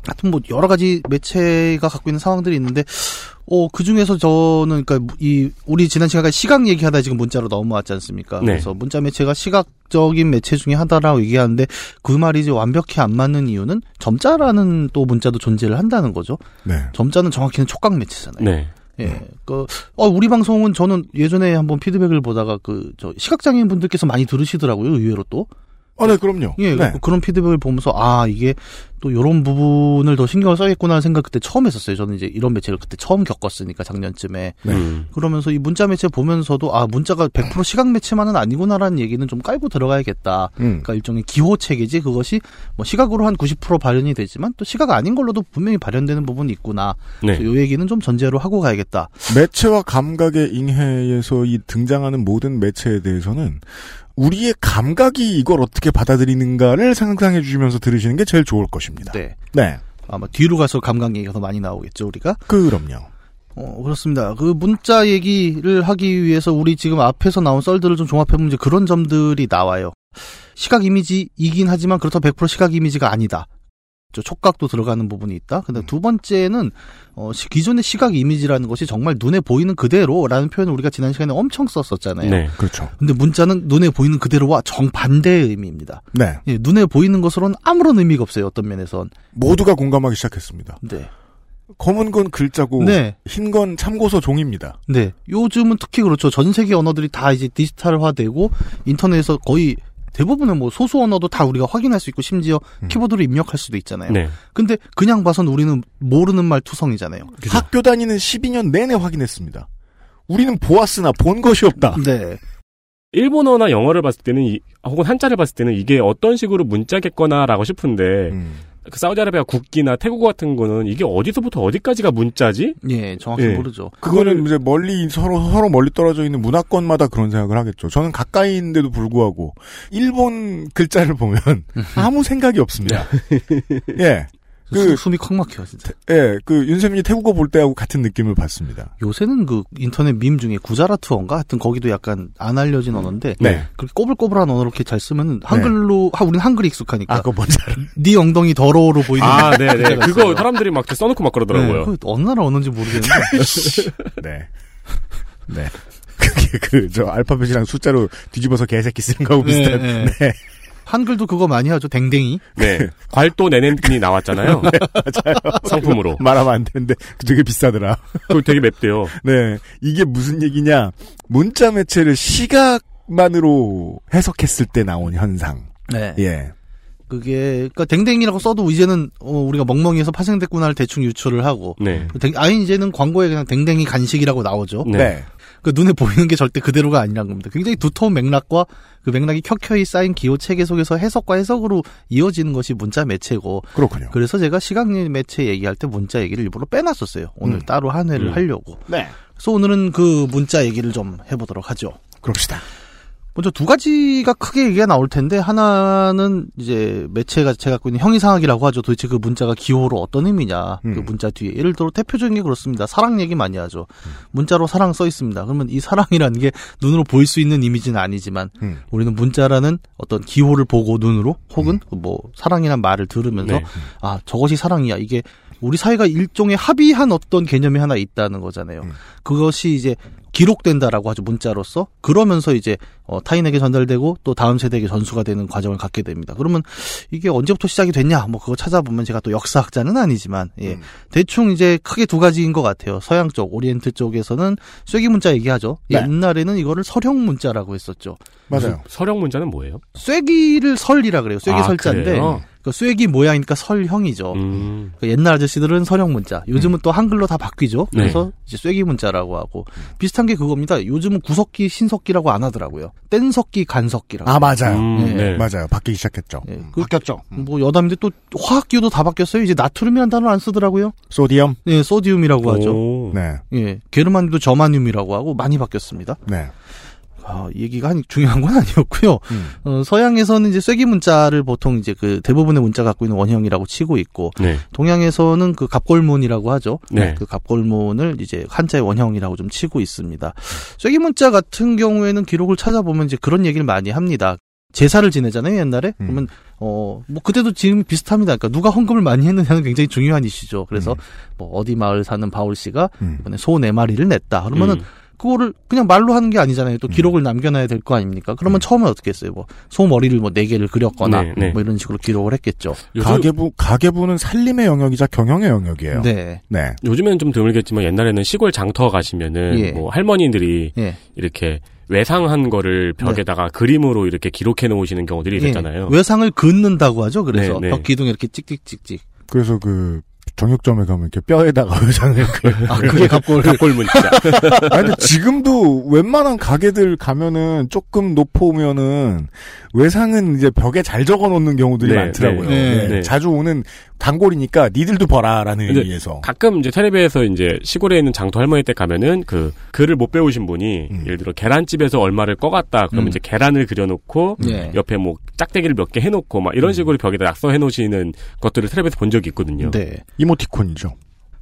하여튼 0.07 0.31
뭐 0.31 0.39
여러 0.49 0.67
가지 0.67 1.03
매체가 1.07 1.87
갖고 1.87 2.09
있는 2.09 2.17
상황들이 2.19 2.55
있는데 2.55 2.83
어 3.51 3.67
그 3.71 3.83
중에서 3.83 4.17
저는 4.17 4.85
그러니까 4.85 5.15
이 5.19 5.49
우리 5.65 5.89
지난 5.89 6.07
시간까지 6.07 6.37
시각 6.37 6.67
얘기하다 6.67 7.01
지금 7.01 7.17
문자로 7.17 7.47
넘어왔지 7.47 7.93
않습니까? 7.93 8.39
네. 8.41 8.45
그래서 8.47 8.73
문자 8.73 9.01
매체가 9.01 9.33
시각적인 9.33 10.29
매체 10.29 10.55
중에 10.55 10.73
하나라고 10.73 11.21
얘기하는데 11.21 11.65
그 12.01 12.11
말이 12.11 12.41
이제 12.41 12.51
완벽히 12.51 13.01
안 13.01 13.15
맞는 13.15 13.47
이유는 13.47 13.81
점자라는 13.99 14.89
또 14.93 15.05
문자도 15.05 15.39
존재를 15.39 15.77
한다는 15.77 16.13
거죠. 16.13 16.37
네. 16.63 16.75
점자는 16.93 17.31
정확히는 17.31 17.67
촉각 17.67 17.97
매체잖아요. 17.97 18.43
네. 18.43 18.67
예. 18.99 19.21
그, 19.45 19.65
어, 19.95 20.07
우리 20.07 20.27
방송은 20.27 20.73
저는 20.73 21.05
예전에 21.15 21.55
한번 21.55 21.79
피드백을 21.79 22.19
보다가 22.21 22.59
그, 22.61 22.91
저, 22.97 23.13
시각장애인 23.17 23.67
분들께서 23.69 24.05
많이 24.05 24.25
들으시더라고요, 24.25 24.91
의외로 24.95 25.23
또. 25.29 25.47
아, 25.99 26.07
네, 26.07 26.17
그럼요. 26.17 26.55
예, 26.59 26.75
네. 26.75 26.93
그런 27.01 27.21
피드백을 27.21 27.57
보면서 27.57 27.91
아 27.95 28.25
이게 28.27 28.53
또 29.01 29.11
이런 29.11 29.43
부분을 29.43 30.15
더 30.15 30.27
신경을 30.27 30.57
써야겠구나 30.57 30.95
하는 30.95 31.01
생각 31.01 31.23
그때 31.23 31.39
처음 31.39 31.65
했었어요. 31.65 31.95
저는 31.95 32.15
이제 32.15 32.25
이런 32.25 32.53
매체를 32.53 32.77
그때 32.77 32.97
처음 32.97 33.23
겪었으니까 33.23 33.83
작년쯤에 33.83 34.53
네. 34.61 34.73
음. 34.73 35.07
그러면서 35.13 35.51
이 35.51 35.57
문자 35.59 35.87
매체 35.87 36.07
보면서도 36.07 36.75
아 36.75 36.87
문자가 36.87 37.27
100% 37.27 37.63
시각 37.63 37.89
매체만은 37.91 38.35
아니구나라는 38.35 38.99
얘기는 38.99 39.25
좀 39.27 39.39
깔고 39.39 39.69
들어가야겠다. 39.69 40.49
음. 40.59 40.63
그러니까 40.63 40.93
일종의 40.95 41.23
기호 41.23 41.55
체계지 41.57 42.01
그것이 42.01 42.41
뭐 42.75 42.83
시각으로 42.83 43.25
한 43.25 43.35
90% 43.35 43.79
발현이 43.79 44.13
되지만 44.13 44.53
또 44.57 44.65
시각 44.65 44.91
아닌 44.91 45.15
걸로도 45.15 45.43
분명히 45.51 45.77
발현되는 45.77 46.25
부분이 46.25 46.51
있구나. 46.53 46.95
네. 47.23 47.41
요 47.43 47.57
얘기는 47.57 47.85
좀 47.87 48.01
전제로 48.01 48.37
하고 48.37 48.59
가야겠다. 48.59 49.09
매체와 49.35 49.83
감각의 49.83 50.53
잉해에서 50.53 51.45
이 51.45 51.59
등장하는 51.67 52.25
모든 52.25 52.59
매체에 52.59 53.01
대해서는 53.01 53.59
우리의 54.19 54.53
감각이 54.59 55.39
이걸 55.39 55.61
어떻게 55.61 55.91
받아들이는가를 55.91 56.93
상상해 56.93 57.41
주시면서 57.41 57.79
들으시는 57.79 58.17
게 58.17 58.25
제일 58.25 58.43
좋을 58.43 58.67
것입니다. 58.69 59.13
네. 59.13 59.35
네. 59.53 59.77
아마 60.09 60.27
뒤로 60.27 60.57
가서 60.57 60.81
감각 60.81 61.15
얘기가 61.15 61.31
더 61.31 61.39
많이 61.39 61.61
나오겠죠 61.61 62.07
우리가. 62.07 62.35
그럼요. 62.47 63.05
어, 63.55 63.81
그렇습니다. 63.81 64.33
그 64.35 64.53
문자 64.55 65.07
얘기를 65.07 65.81
하기 65.83 66.23
위해서 66.23 66.51
우리 66.51 66.75
지금 66.75 66.99
앞에서 66.99 67.39
나온 67.39 67.61
썰들을 67.61 67.95
좀 67.95 68.07
종합해보면 68.07 68.49
이제 68.49 68.57
그런 68.59 68.85
점들이 68.85 69.47
나와요. 69.49 69.93
시각 70.53 70.83
이미지이긴 70.83 71.69
하지만 71.69 71.99
그렇다고 71.99 72.29
100% 72.29 72.47
시각 72.49 72.73
이미지가 72.73 73.11
아니다. 73.11 73.47
저 74.11 74.23
촉각도 74.23 74.67
들어가는 74.67 75.07
부분이 75.07 75.35
있다. 75.35 75.61
근데 75.61 75.81
두 75.85 76.01
번째는 76.01 76.71
어, 77.15 77.31
시- 77.31 77.47
기존의 77.47 77.83
시각 77.83 78.15
이미지라는 78.15 78.67
것이 78.67 78.87
정말 78.87 79.15
눈에 79.21 79.39
보이는 79.39 79.75
그대로라는 79.75 80.49
표현을 80.49 80.73
우리가 80.73 80.89
지난 80.89 81.13
시간에 81.13 81.31
엄청 81.31 81.67
썼었잖아요. 81.67 82.27
네. 82.27 82.49
그렇죠. 82.57 82.89
근데 82.97 83.13
문자는 83.13 83.63
눈에 83.67 83.91
보이는 83.91 84.17
그대로와 84.17 84.61
정반대의 84.63 85.49
의미입니다. 85.49 86.01
네. 86.13 86.39
예, 86.47 86.57
눈에 86.59 86.87
보이는 86.87 87.21
것으로는 87.21 87.55
아무런 87.63 87.99
의미가 87.99 88.23
없어요. 88.23 88.47
어떤 88.47 88.67
면에선. 88.67 89.11
모두가 89.31 89.75
공감하기 89.75 90.15
시작했습니다. 90.15 90.79
네. 90.89 91.07
검은 91.77 92.09
건 92.09 92.31
글자고 92.31 92.83
네. 92.85 93.15
흰 93.27 93.51
건 93.51 93.77
참고서 93.77 94.19
종입니다. 94.19 94.79
네. 94.87 95.13
요즘은 95.29 95.77
특히 95.79 96.01
그렇죠. 96.01 96.31
전 96.31 96.51
세계 96.51 96.73
언어들이 96.73 97.09
다 97.09 97.31
이제 97.31 97.47
디지털화되고 97.47 98.49
인터넷에서 98.85 99.37
거의 99.37 99.75
대부분의 100.19 100.57
뭐 100.57 100.69
소수 100.69 101.01
언어도 101.01 101.29
다 101.29 101.45
우리가 101.45 101.65
확인할 101.69 101.97
수 102.01 102.09
있고 102.09 102.21
심지어 102.21 102.59
음. 102.83 102.89
키보드로 102.89 103.21
입력할 103.23 103.57
수도 103.57 103.77
있잖아요. 103.77 104.11
네. 104.11 104.27
근데 104.53 104.75
그냥 104.95 105.23
봐선 105.23 105.47
우리는 105.47 105.81
모르는 105.99 106.43
말 106.43 106.59
투성이잖아요. 106.59 107.25
그죠. 107.41 107.57
학교 107.57 107.81
다니는 107.81 108.17
12년 108.17 108.69
내내 108.71 108.95
확인했습니다. 108.95 109.69
우리는 110.27 110.57
보았으나 110.59 111.13
본 111.17 111.41
것이 111.41 111.65
없다. 111.65 111.95
네. 112.03 112.37
일본어나 113.13 113.71
영어를 113.71 114.01
봤을 114.01 114.21
때는 114.21 114.43
이- 114.43 114.59
혹은 114.85 115.05
한자를 115.05 115.37
봤을 115.37 115.55
때는 115.55 115.73
이게 115.73 115.99
어떤 115.99 116.35
식으로 116.35 116.65
문자겠거나라고 116.65 117.63
싶은데 117.63 118.03
음. 118.31 118.53
그 118.89 118.97
사우디아라비아 118.97 119.43
국기나 119.43 119.95
태국 119.95 120.21
같은 120.21 120.55
거는 120.55 120.87
이게 120.87 121.03
어디서부터 121.03 121.61
어디까지가 121.61 122.11
문자지? 122.11 122.75
예, 122.89 123.17
정확히 123.17 123.43
예. 123.43 123.49
모르죠. 123.49 123.91
그거는 123.99 124.45
이제 124.45 124.57
멀리 124.57 125.07
서로 125.09 125.41
서로 125.49 125.69
멀리 125.69 125.91
떨어져 125.91 126.23
있는 126.23 126.41
문화권마다 126.41 127.07
그런 127.07 127.29
생각을 127.29 127.57
하겠죠. 127.57 127.89
저는 127.89 128.11
가까이 128.11 128.57
있는데도 128.57 128.89
불구하고 128.89 129.53
일본 129.91 130.69
글자를 130.69 131.15
보면 131.15 131.39
아무 131.95 132.23
생각이 132.23 132.59
없습니다. 132.59 133.05
예. 133.99 134.27
그- 134.71 134.89
수- 134.89 134.95
숨이 134.97 135.17
콱 135.17 135.33
막혀 135.33 135.65
진짜. 135.65 135.91
예, 136.11 136.37
그 136.45 136.65
윤세민이 136.67 137.03
태국어 137.03 137.33
볼 137.33 137.47
때하고 137.49 137.73
같은 137.73 138.01
느낌을 138.01 138.35
받습니다. 138.35 138.95
요새는 139.01 139.45
그 139.45 139.63
인터넷 139.77 140.13
밈 140.13 140.37
중에 140.37 140.57
구자라트어인가 140.61 141.35
하여튼 141.35 141.57
거기도 141.59 141.89
약간 141.89 142.29
안 142.37 142.57
알려진 142.57 142.95
언어인데 142.95 143.35
네. 143.39 143.65
그렇게 143.77 143.91
꼬불꼬불한 143.95 144.49
언어로 144.49 144.69
이렇게 144.69 144.83
잘 144.83 144.99
쓰면 144.99 145.41
한글로 145.43 146.11
하 146.13 146.23
우리는 146.25 146.39
한글이 146.39 146.67
익숙하니까 146.67 147.13
아, 147.15 147.17
그거 147.17 147.31
뭔지 147.31 147.57
알아. 147.65 147.75
네 147.95 148.15
엉덩이 148.15 148.53
더러워로 148.53 149.01
보이는 149.01 149.27
아, 149.27 149.57
네, 149.57 149.73
네. 149.73 149.95
그거 149.95 150.21
있어요. 150.21 150.35
사람들이 150.35 150.71
막 150.71 150.85
써놓고 150.87 151.23
막 151.23 151.29
네, 151.29 151.33
그러더라고요. 151.33 151.85
그 151.85 151.97
어느 152.03 152.23
나라 152.23 152.43
언어인지 152.45 152.69
모르겠는데 152.69 153.07
네. 154.23 154.47
네. 155.47 155.67
그게 156.19 156.57
그, 156.61 156.89
저, 156.89 157.05
알파벳이랑 157.05 157.63
숫자로 157.65 158.09
뒤집어서 158.31 158.65
개새끼 158.65 159.01
쓰는 159.01 159.25
거하고 159.25 159.45
비슷한. 159.45 159.81
네, 159.81 160.05
네. 160.19 160.33
네. 160.89 160.91
한글도 160.91 161.27
그거 161.27 161.47
많이 161.47 161.69
하죠. 161.69 161.87
댕댕이. 161.87 162.39
네. 162.57 162.79
괄도 163.11 163.49
내낸이 163.49 163.99
나왔잖아요. 163.99 164.61
상품으로. 165.69 166.17
말하면 166.19 166.53
안 166.53 166.63
되는데, 166.63 166.95
되게 167.25 167.43
비싸더라. 167.43 167.97
그거 168.27 168.41
되게 168.41 168.59
맵대요. 168.59 169.05
네. 169.23 169.57
이게 169.81 170.03
무슨 170.03 170.41
얘기냐. 170.41 170.91
문자 171.27 171.71
매체를 171.71 172.15
시각만으로 173.07 173.99
해석했을 174.13 174.65
때 174.73 174.83
나온 174.83 175.13
현상. 175.13 175.63
네. 175.91 176.13
예. 176.19 176.51
그게 177.07 177.67
그러니까 177.73 177.85
댕댕이라고 177.85 178.37
써도 178.37 178.69
이제는 178.69 179.09
어, 179.19 179.31
우리가 179.31 179.65
멍멍이에서 179.65 180.11
파생됐구나를 180.11 180.75
대충 180.75 181.03
유추를 181.03 181.43
하고 181.43 181.75
네. 181.81 182.05
그 182.11 182.19
댕- 182.19 182.33
아예 182.35 182.53
이제는 182.53 182.91
광고에 182.91 183.29
그냥 183.29 183.45
댕댕이 183.45 183.83
간식이라고 183.85 184.43
나오죠. 184.43 184.83
네. 184.87 185.23
네. 185.63 185.71
그 185.71 185.71
눈에 185.73 185.93
보이는 185.93 186.27
게 186.27 186.35
절대 186.35 186.59
그대로가 186.59 187.01
아니라는 187.01 187.29
겁니다. 187.29 187.49
굉장히 187.51 187.75
두터운 187.75 188.13
맥락과 188.13 188.65
그 189.03 189.09
맥락이 189.09 189.41
켜켜이 189.41 189.85
쌓인 189.85 190.13
기호 190.13 190.37
체계 190.37 190.65
속에서 190.65 190.97
해석과 190.97 191.35
해석으로 191.35 191.83
이어지는 192.09 192.53
것이 192.53 192.73
문자 192.73 193.05
매체고 193.05 193.63
그렇군요. 193.73 194.09
그래서 194.11 194.37
제가 194.37 194.59
시각 194.59 194.89
매체 194.89 195.45
얘기할 195.45 195.75
때 195.75 195.87
문자 195.87 196.21
얘기를 196.21 196.43
일부러 196.43 196.65
빼놨었어요. 196.65 197.27
오늘 197.35 197.57
음. 197.57 197.61
따로 197.61 197.89
한 197.89 198.09
회를 198.09 198.27
음. 198.27 198.33
하려고. 198.33 198.77
네. 198.87 199.07
그래서 199.33 199.51
오늘은 199.51 199.91
그 199.91 200.27
문자 200.31 200.65
얘기를 200.65 200.91
좀 200.91 201.17
해보도록 201.31 201.69
하죠. 201.69 201.93
그럽시다. 202.21 202.59
먼저 203.39 203.51
두 203.51 203.65
가지가 203.65 204.33
크게 204.33 204.65
얘기가 204.65 204.85
나올 204.85 205.07
텐데 205.07 205.37
하나는 205.37 206.47
이제 206.57 207.07
매체가 207.11 207.53
제가 207.53 207.77
갖고 207.77 207.87
있는 207.87 208.01
형이상학이라고 208.01 208.67
하죠. 208.67 208.81
도대체 208.81 209.07
그 209.07 209.15
문자가 209.15 209.53
기호로 209.53 209.97
어떤 209.97 210.27
의미냐. 210.27 210.81
음. 210.83 210.93
그 210.93 210.99
문자 210.99 211.29
뒤에 211.29 211.55
예를 211.55 211.71
들어 211.71 211.89
대표적인 211.89 212.35
게 212.35 212.41
그렇습니다. 212.41 212.85
사랑 212.85 213.21
얘기 213.21 213.35
많이 213.35 213.55
하죠. 213.55 213.87
음. 214.05 214.11
문자로 214.31 214.67
사랑 214.67 214.91
써 214.91 215.07
있습니다. 215.07 215.45
그러면 215.45 215.69
이 215.69 215.79
사랑이라는 215.79 216.37
게 216.37 216.51
눈으로 216.81 217.05
보일 217.05 217.27
수 217.27 217.39
있는 217.39 217.63
이미지는 217.63 217.97
아니지만 217.97 218.49
음. 218.61 218.81
우리는 218.91 219.15
문자라는 219.15 219.79
어떤 219.95 220.19
기호를 220.19 220.65
보고 220.65 220.97
눈으로 220.99 221.37
혹은 221.55 221.79
뭐 221.91 222.19
사랑이란 222.35 222.81
말을 222.81 223.07
들으면서 223.07 223.53
네. 223.53 223.63
아 224.01 224.19
저것이 224.25 224.57
사랑이야 224.57 224.97
이게 224.97 225.23
우리 225.61 225.77
사회가 225.77 226.05
일종의 226.05 226.55
합의한 226.55 227.11
어떤 227.11 227.45
개념이 227.45 227.79
하나 227.79 227.95
있다는 227.95 228.41
거잖아요. 228.41 228.81
음. 228.81 228.91
그것이 229.23 229.73
이제 229.73 229.95
기록된다라고 230.31 231.09
하죠 231.09 231.21
문자로서 231.23 231.87
그러면서 232.01 232.53
이제 232.53 232.77
어, 233.05 233.19
타인에게 233.21 233.59
전달되고 233.59 234.17
또 234.23 234.33
다음 234.33 234.57
세대에게 234.57 234.87
전수가 234.87 235.23
되는 235.23 235.47
과정을 235.47 235.77
갖게 235.77 236.01
됩니다. 236.03 236.33
그러면 236.37 236.61
이게 237.11 237.29
언제부터 237.29 237.67
시작이 237.67 237.91
됐냐? 237.91 238.27
뭐 238.27 238.39
그거 238.39 238.55
찾아보면 238.55 239.05
제가 239.05 239.19
또 239.21 239.31
역사학자는 239.31 239.97
아니지만 239.97 240.51
예 240.61 240.73
음. 240.73 240.81
대충 241.11 241.51
이제 241.51 241.79
크게 241.81 242.05
두 242.05 242.19
가지인 242.19 242.53
것 242.53 242.61
같아요. 242.61 242.99
서양 243.01 243.29
쪽 243.29 243.53
오리엔트 243.53 243.93
쪽에서는 243.93 244.55
쇠기 244.85 245.09
문자 245.09 245.33
얘기하죠. 245.33 245.79
네. 245.89 245.97
옛날에는 245.97 246.57
이거를 246.57 246.83
설형 246.83 247.25
문자라고 247.25 247.73
했었죠. 247.73 248.17
맞아요. 248.47 248.81
서령 248.87 249.19
문자는 249.19 249.49
뭐예요? 249.49 249.79
쇠기를 249.95 250.77
설이라 250.77 251.21
그래요. 251.23 251.39
쇠기 251.39 251.57
아, 251.57 251.63
설자인데 251.63 252.11
그래요? 252.11 252.41
그 252.61 252.71
쇠기 252.73 253.07
모양이니까 253.07 253.55
설형이죠. 253.55 254.33
음. 254.33 254.91
그 254.99 255.07
옛날 255.09 255.35
아저씨들은 255.35 255.85
설형 255.85 256.11
문자, 256.11 256.43
요즘은 256.47 256.79
또 256.83 256.91
한글로 256.91 257.25
다 257.25 257.37
바뀌죠. 257.37 257.87
네. 257.93 258.01
그래서 258.01 258.31
이제 258.45 258.57
쇠기 258.57 258.83
문자라고 258.83 259.37
하고 259.37 259.65
비슷한 259.97 260.25
게 260.25 260.35
그겁니다. 260.35 260.83
요즘은 260.85 261.21
구석기, 261.21 261.69
신석기라고 261.69 262.31
안 262.31 262.43
하더라고요. 262.43 262.91
뗀석기, 263.09 263.63
간석기라고. 263.65 264.29
아 264.29 264.39
맞아요. 264.39 264.77
음, 264.77 264.97
네. 265.05 265.13
네. 265.13 265.37
맞아요. 265.37 265.67
바뀌기 265.69 265.95
시작했죠. 265.97 266.41
예, 266.49 266.53
음, 266.55 266.69
그- 266.73 266.81
바뀌었죠. 266.81 267.21
음. 267.31 267.45
뭐 267.45 267.61
여담인데 267.61 267.95
또 267.99 268.11
화학기호도 268.37 268.89
다 268.89 269.03
바뀌었어요. 269.03 269.41
이제 269.43 269.53
나트륨이라는 269.55 270.09
단어 270.09 270.27
안 270.29 270.39
쓰더라고요. 270.39 270.91
소디엄. 271.09 271.55
네, 271.65 271.81
소디움이라고 271.81 272.51
하죠. 272.55 272.71
오. 272.71 273.11
네. 273.13 273.35
예, 273.53 273.79
게르만도 273.91 274.37
저마늄이라고 274.39 275.15
하고 275.15 275.33
많이 275.33 275.57
바뀌었습니다. 275.57 276.17
네. 276.27 276.47
아, 277.31 277.47
이 277.53 277.61
얘기가 277.61 277.89
한- 277.89 278.03
중요한 278.07 278.41
건 278.41 278.55
아니었고요. 278.57 279.19
음. 279.31 279.45
어, 279.63 279.83
서양에서는 279.85 280.49
이제 280.49 280.59
쇠기 280.59 280.85
문자를 280.85 281.43
보통 281.43 281.77
이제 281.77 281.93
그 281.93 282.21
대부분의 282.23 282.61
문자 282.61 282.83
갖고 282.83 283.05
있는 283.05 283.17
원형이라고 283.17 283.65
치고 283.67 283.97
있고 283.97 284.31
네. 284.39 284.57
동양에서는 284.73 285.53
그 285.53 285.67
갑골문이라고 285.67 286.51
하죠. 286.53 286.79
네. 286.91 287.13
그 287.17 287.25
갑골문을 287.25 288.17
이제 288.19 288.45
한자의 288.49 288.81
원형이라고 288.83 289.35
좀 289.35 289.49
치고 289.49 289.79
있습니다. 289.79 290.33
쇠기 290.79 290.97
문자 290.97 291.29
같은 291.31 291.75
경우에는 291.75 292.25
기록을 292.25 292.55
찾아보면 292.57 293.05
이제 293.05 293.17
그런 293.21 293.45
얘기를 293.45 293.63
많이 293.65 293.89
합니다. 293.91 294.37
제사를 294.71 295.09
지내잖아요, 295.09 295.57
옛날에. 295.59 295.89
음. 295.99 296.05
그러면 296.05 296.27
어, 296.59 297.01
뭐 297.07 297.21
그때도 297.23 297.53
지금 297.53 297.83
비슷합니다. 297.83 298.35
그러니까 298.35 298.49
누가 298.49 298.69
헌금을 298.69 299.01
많이 299.01 299.25
했느냐는 299.27 299.63
굉장히 299.63 299.87
중요한 299.87 300.23
이슈죠. 300.23 300.65
그래서 300.65 300.91
음. 300.91 300.97
뭐 301.37 301.49
어디 301.53 301.75
마을 301.75 302.03
사는 302.03 302.29
바울 302.29 302.55
씨가 302.55 302.89
음. 303.01 303.17
이번에 303.21 303.37
소 303.37 303.57
네 303.59 303.71
마리를 303.71 304.07
냈다. 304.07 304.43
그러면은 304.43 304.75
음. 304.75 304.83
그거를 305.19 305.53
그냥 305.67 305.85
말로 305.85 306.13
하는 306.13 306.31
게 306.31 306.39
아니잖아요. 306.39 306.79
또 306.79 306.87
기록을 306.87 307.21
남겨놔야 307.21 307.67
될 307.67 307.81
거 307.81 307.95
아닙니까? 307.95 308.33
그러면 308.33 308.57
음. 308.57 308.59
처음에 308.61 308.85
어떻게 308.89 309.09
했어요? 309.09 309.31
뭐 309.33 309.45
소 309.69 309.85
머리를 309.85 310.17
뭐 310.19 310.31
네 310.31 310.45
개를 310.47 310.67
그렸거나 310.67 311.21
네, 311.21 311.33
네. 311.37 311.49
뭐 311.51 311.61
이런 311.61 311.77
식으로 311.77 311.97
기록을 311.99 312.33
했겠죠. 312.33 312.73
가계부 312.99 313.51
가계부는 313.57 314.17
살림의 314.17 314.65
영역이자 314.65 315.07
경영의 315.07 315.49
영역이에요. 315.49 316.01
네. 316.01 316.41
네. 316.47 316.71
요즘에는 316.83 317.19
좀 317.19 317.31
드물겠지만 317.31 317.83
옛날에는 317.83 318.23
시골 318.23 318.51
장터 318.51 318.89
가시면은 318.89 319.59
예. 319.59 319.71
뭐 319.73 319.89
할머니들이 319.91 320.73
예. 320.77 320.95
이렇게 321.15 321.59
외상한 321.89 322.49
거를 322.49 322.93
벽에다가 322.93 323.49
그림으로 323.49 324.05
이렇게 324.07 324.29
기록해 324.29 324.67
놓으시는 324.69 325.05
경우들이 325.05 325.37
있었잖아요. 325.37 325.89
예. 325.91 325.95
외상을 325.95 326.29
긋는다고 326.31 327.03
하죠. 327.05 327.23
그래서 327.23 327.53
네, 327.59 327.67
네. 327.67 327.69
벽 327.71 327.83
기둥 327.83 328.07
이렇게 328.07 328.27
찍찍찍찍. 328.27 329.01
그래서 329.29 329.57
그 329.59 330.01
정육점에 330.35 330.85
가면 330.85 331.09
이렇게 331.11 331.19
뼈에다가 331.21 331.75
의상을 331.85 332.23
그 332.23 332.53
아, 332.69 332.77
그게 332.79 333.07
갑골. 333.07 333.41
갑골 333.41 333.73
문자. 333.73 333.91
아니, 334.71 334.87
근데 334.87 334.95
지금도 334.99 335.87
웬만한 335.89 336.37
가게들 336.37 336.97
가면은 336.97 337.67
조금 337.69 338.15
높으면은 338.15 339.27
외상은 339.73 340.35
이제 340.35 340.49
벽에 340.49 340.81
잘 340.81 341.05
적어 341.05 341.27
놓는 341.29 341.55
경우들이 341.55 341.91
네, 341.91 341.97
많더라고요. 341.97 342.49
네, 342.49 342.75
네, 342.75 342.87
네. 342.87 343.01
자주 343.01 343.29
오는 343.29 343.63
단골이니까 343.99 344.69
니들도 344.73 345.07
봐라라는 345.07 345.75
의미에서. 345.75 346.21
가끔 346.21 346.59
이제 346.59 346.71
텔레비에서 346.71 347.23
이제 347.25 347.59
시골에 347.63 347.97
있는 347.97 348.13
장터 348.13 348.39
할머니 348.39 348.63
댁 348.63 348.75
가면은 348.75 349.23
그 349.27 349.53
글을 349.71 349.95
못 349.95 350.11
배우신 350.11 350.45
분이 350.45 350.87
음. 350.91 351.03
예를 351.05 351.17
들어 351.17 351.33
계란집에서 351.33 351.99
얼마를 351.99 352.35
꺼갔다 352.35 352.87
그러면 352.87 353.07
음. 353.07 353.09
이제 353.09 353.19
계란을 353.21 353.65
그려놓고 353.65 354.37
예. 354.49 354.71
옆에 354.73 354.97
뭐 354.97 355.15
짝대기를 355.39 355.73
몇 355.75 355.89
개 355.89 355.99
해놓고 356.01 356.41
막 356.41 356.53
이런 356.55 356.73
식으로 356.73 356.97
벽에다 356.97 357.25
낙서해 357.25 357.57
놓으시는 357.57 358.13
것들을 358.41 358.69
텔레비에서 358.69 358.97
본 358.97 359.09
적이 359.09 359.29
있거든요. 359.29 359.71
네. 359.71 360.03
이모티콘이죠. 360.19 360.93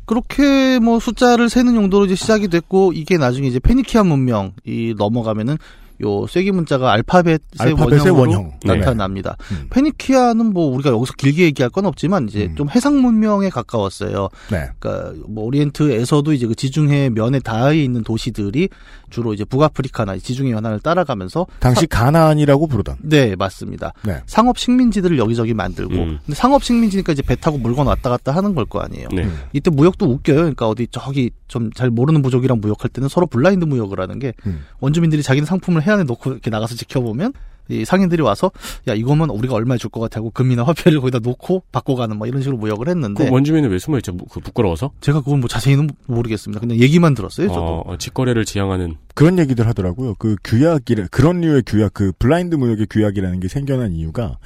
그렇게 0.06 0.80
뭐 0.80 1.00
숫자를 1.00 1.50
세는 1.50 1.76
용도로 1.76 2.06
이제 2.06 2.16
시작이 2.16 2.48
됐고 2.48 2.94
이게 2.94 3.18
나중에 3.18 3.48
이제 3.48 3.60
페니키아 3.60 4.04
문명이 4.04 4.94
넘어가면은 4.98 5.58
요 6.04 6.28
쐐기 6.28 6.52
문자가 6.52 6.92
알파벳의, 6.94 7.40
알파벳의 7.58 8.00
원형으로 8.12 8.20
원형. 8.20 8.52
네. 8.64 8.76
나타납니다. 8.76 9.36
음. 9.52 9.66
페니키아는 9.72 10.54
뭐 10.54 10.68
우리가 10.68 10.92
여기서 10.92 11.14
길게 11.18 11.44
얘기할 11.46 11.72
건 11.72 11.88
없지만 11.88 12.28
이제 12.30 12.46
음. 12.46 12.56
좀 12.56 12.70
해상 12.70 13.02
문명에 13.02 13.50
가까웠어요. 13.50 14.30
네. 14.52 14.70
그러니까 14.78 15.14
뭐 15.28 15.46
오리엔트에서도 15.46 16.32
이제 16.34 16.46
그 16.46 16.54
지중해 16.54 17.10
면에 17.10 17.40
닿아 17.40 17.74
있는 17.74 18.04
도시들이 18.04 18.70
주로 19.10 19.34
이제 19.34 19.44
북아프리카나 19.46 20.18
지중해 20.18 20.52
연안을 20.52 20.80
따라가면서 20.80 21.48
당시 21.60 21.88
가나안이라고 21.88 22.68
부르던. 22.68 22.98
네 23.02 23.36
맞습니다. 23.36 23.94
네. 24.04 24.22
상업 24.26 24.58
식민지들을 24.58 25.18
여기저기 25.18 25.54
만들고 25.54 25.94
음. 25.96 26.20
근데 26.26 26.36
상업 26.36 26.64
식민지니까 26.64 27.14
이제 27.14 27.22
배 27.22 27.36
타고 27.36 27.58
물건 27.58 27.88
왔다 27.88 28.10
갔다 28.10 28.32
하는 28.34 28.54
걸 28.56 28.68
거 28.68 28.80
아니에요. 28.82 29.08
네. 29.14 29.24
음. 29.24 29.40
이때 29.54 29.72
무역도 29.72 30.06
웃겨요. 30.06 30.36
그러니까 30.36 30.68
어디 30.68 30.88
저기 30.92 31.32
좀 31.48 31.72
잘 31.74 31.90
모르는 31.90 32.22
부족이랑 32.22 32.60
무역할 32.60 32.90
때는 32.90 33.08
서로 33.08 33.28
블라인드 33.28 33.64
무역을 33.66 34.00
하는 34.00 34.20
게 34.20 34.34
음. 34.46 34.66
원주민들이 34.80 35.22
자기네 35.24 35.46
상품을 35.46 35.84
해안에 35.84 36.04
놓고 36.04 36.32
이렇게 36.32 36.50
나가서 36.50 36.76
지켜보면 36.76 37.34
이 37.70 37.86
상인들이 37.86 38.22
와서 38.22 38.52
야 38.88 38.94
이거면 38.94 39.30
우리가 39.30 39.54
얼마에 39.56 39.78
줄 39.78 39.90
것 39.90 40.00
같아 40.02 40.20
하고 40.20 40.30
금이나 40.32 40.64
화폐를 40.64 41.00
거기다 41.00 41.20
놓고 41.20 41.64
바꿔가는 41.72 42.18
뭐 42.18 42.28
이런 42.28 42.42
식으로 42.42 42.58
무역을 42.58 42.90
했는데 42.90 43.26
그 43.26 43.32
원주민은 43.34 43.70
왜 43.70 43.80
숨어있죠? 43.80 44.12
뭐, 44.14 44.28
그 44.30 44.40
부끄러워서? 44.42 44.92
제가 45.02 45.22
그건 45.22 45.40
뭐 45.40 45.48
자세히는 45.48 45.90
모르겠습니다. 46.08 46.60
그냥 46.60 46.78
얘기만 46.78 47.14
들었어요. 47.14 47.48
저도. 47.48 47.60
어, 47.62 47.84
어, 47.94 47.98
직거래를 47.98 48.46
지향하는. 48.46 48.96
그런 49.16 49.40
얘기들 49.40 49.66
하더라고요. 49.68 50.16
그 50.20 50.36
규약이라 50.44 51.08
그런 51.10 51.42
류의 51.42 51.64
규약, 51.66 51.94
그 51.94 52.12
블라인드 52.20 52.56
무역의 52.56 52.88
규약이라는 52.90 53.40
게 53.40 53.48
생겨난 53.48 53.94
이유가 53.96 54.38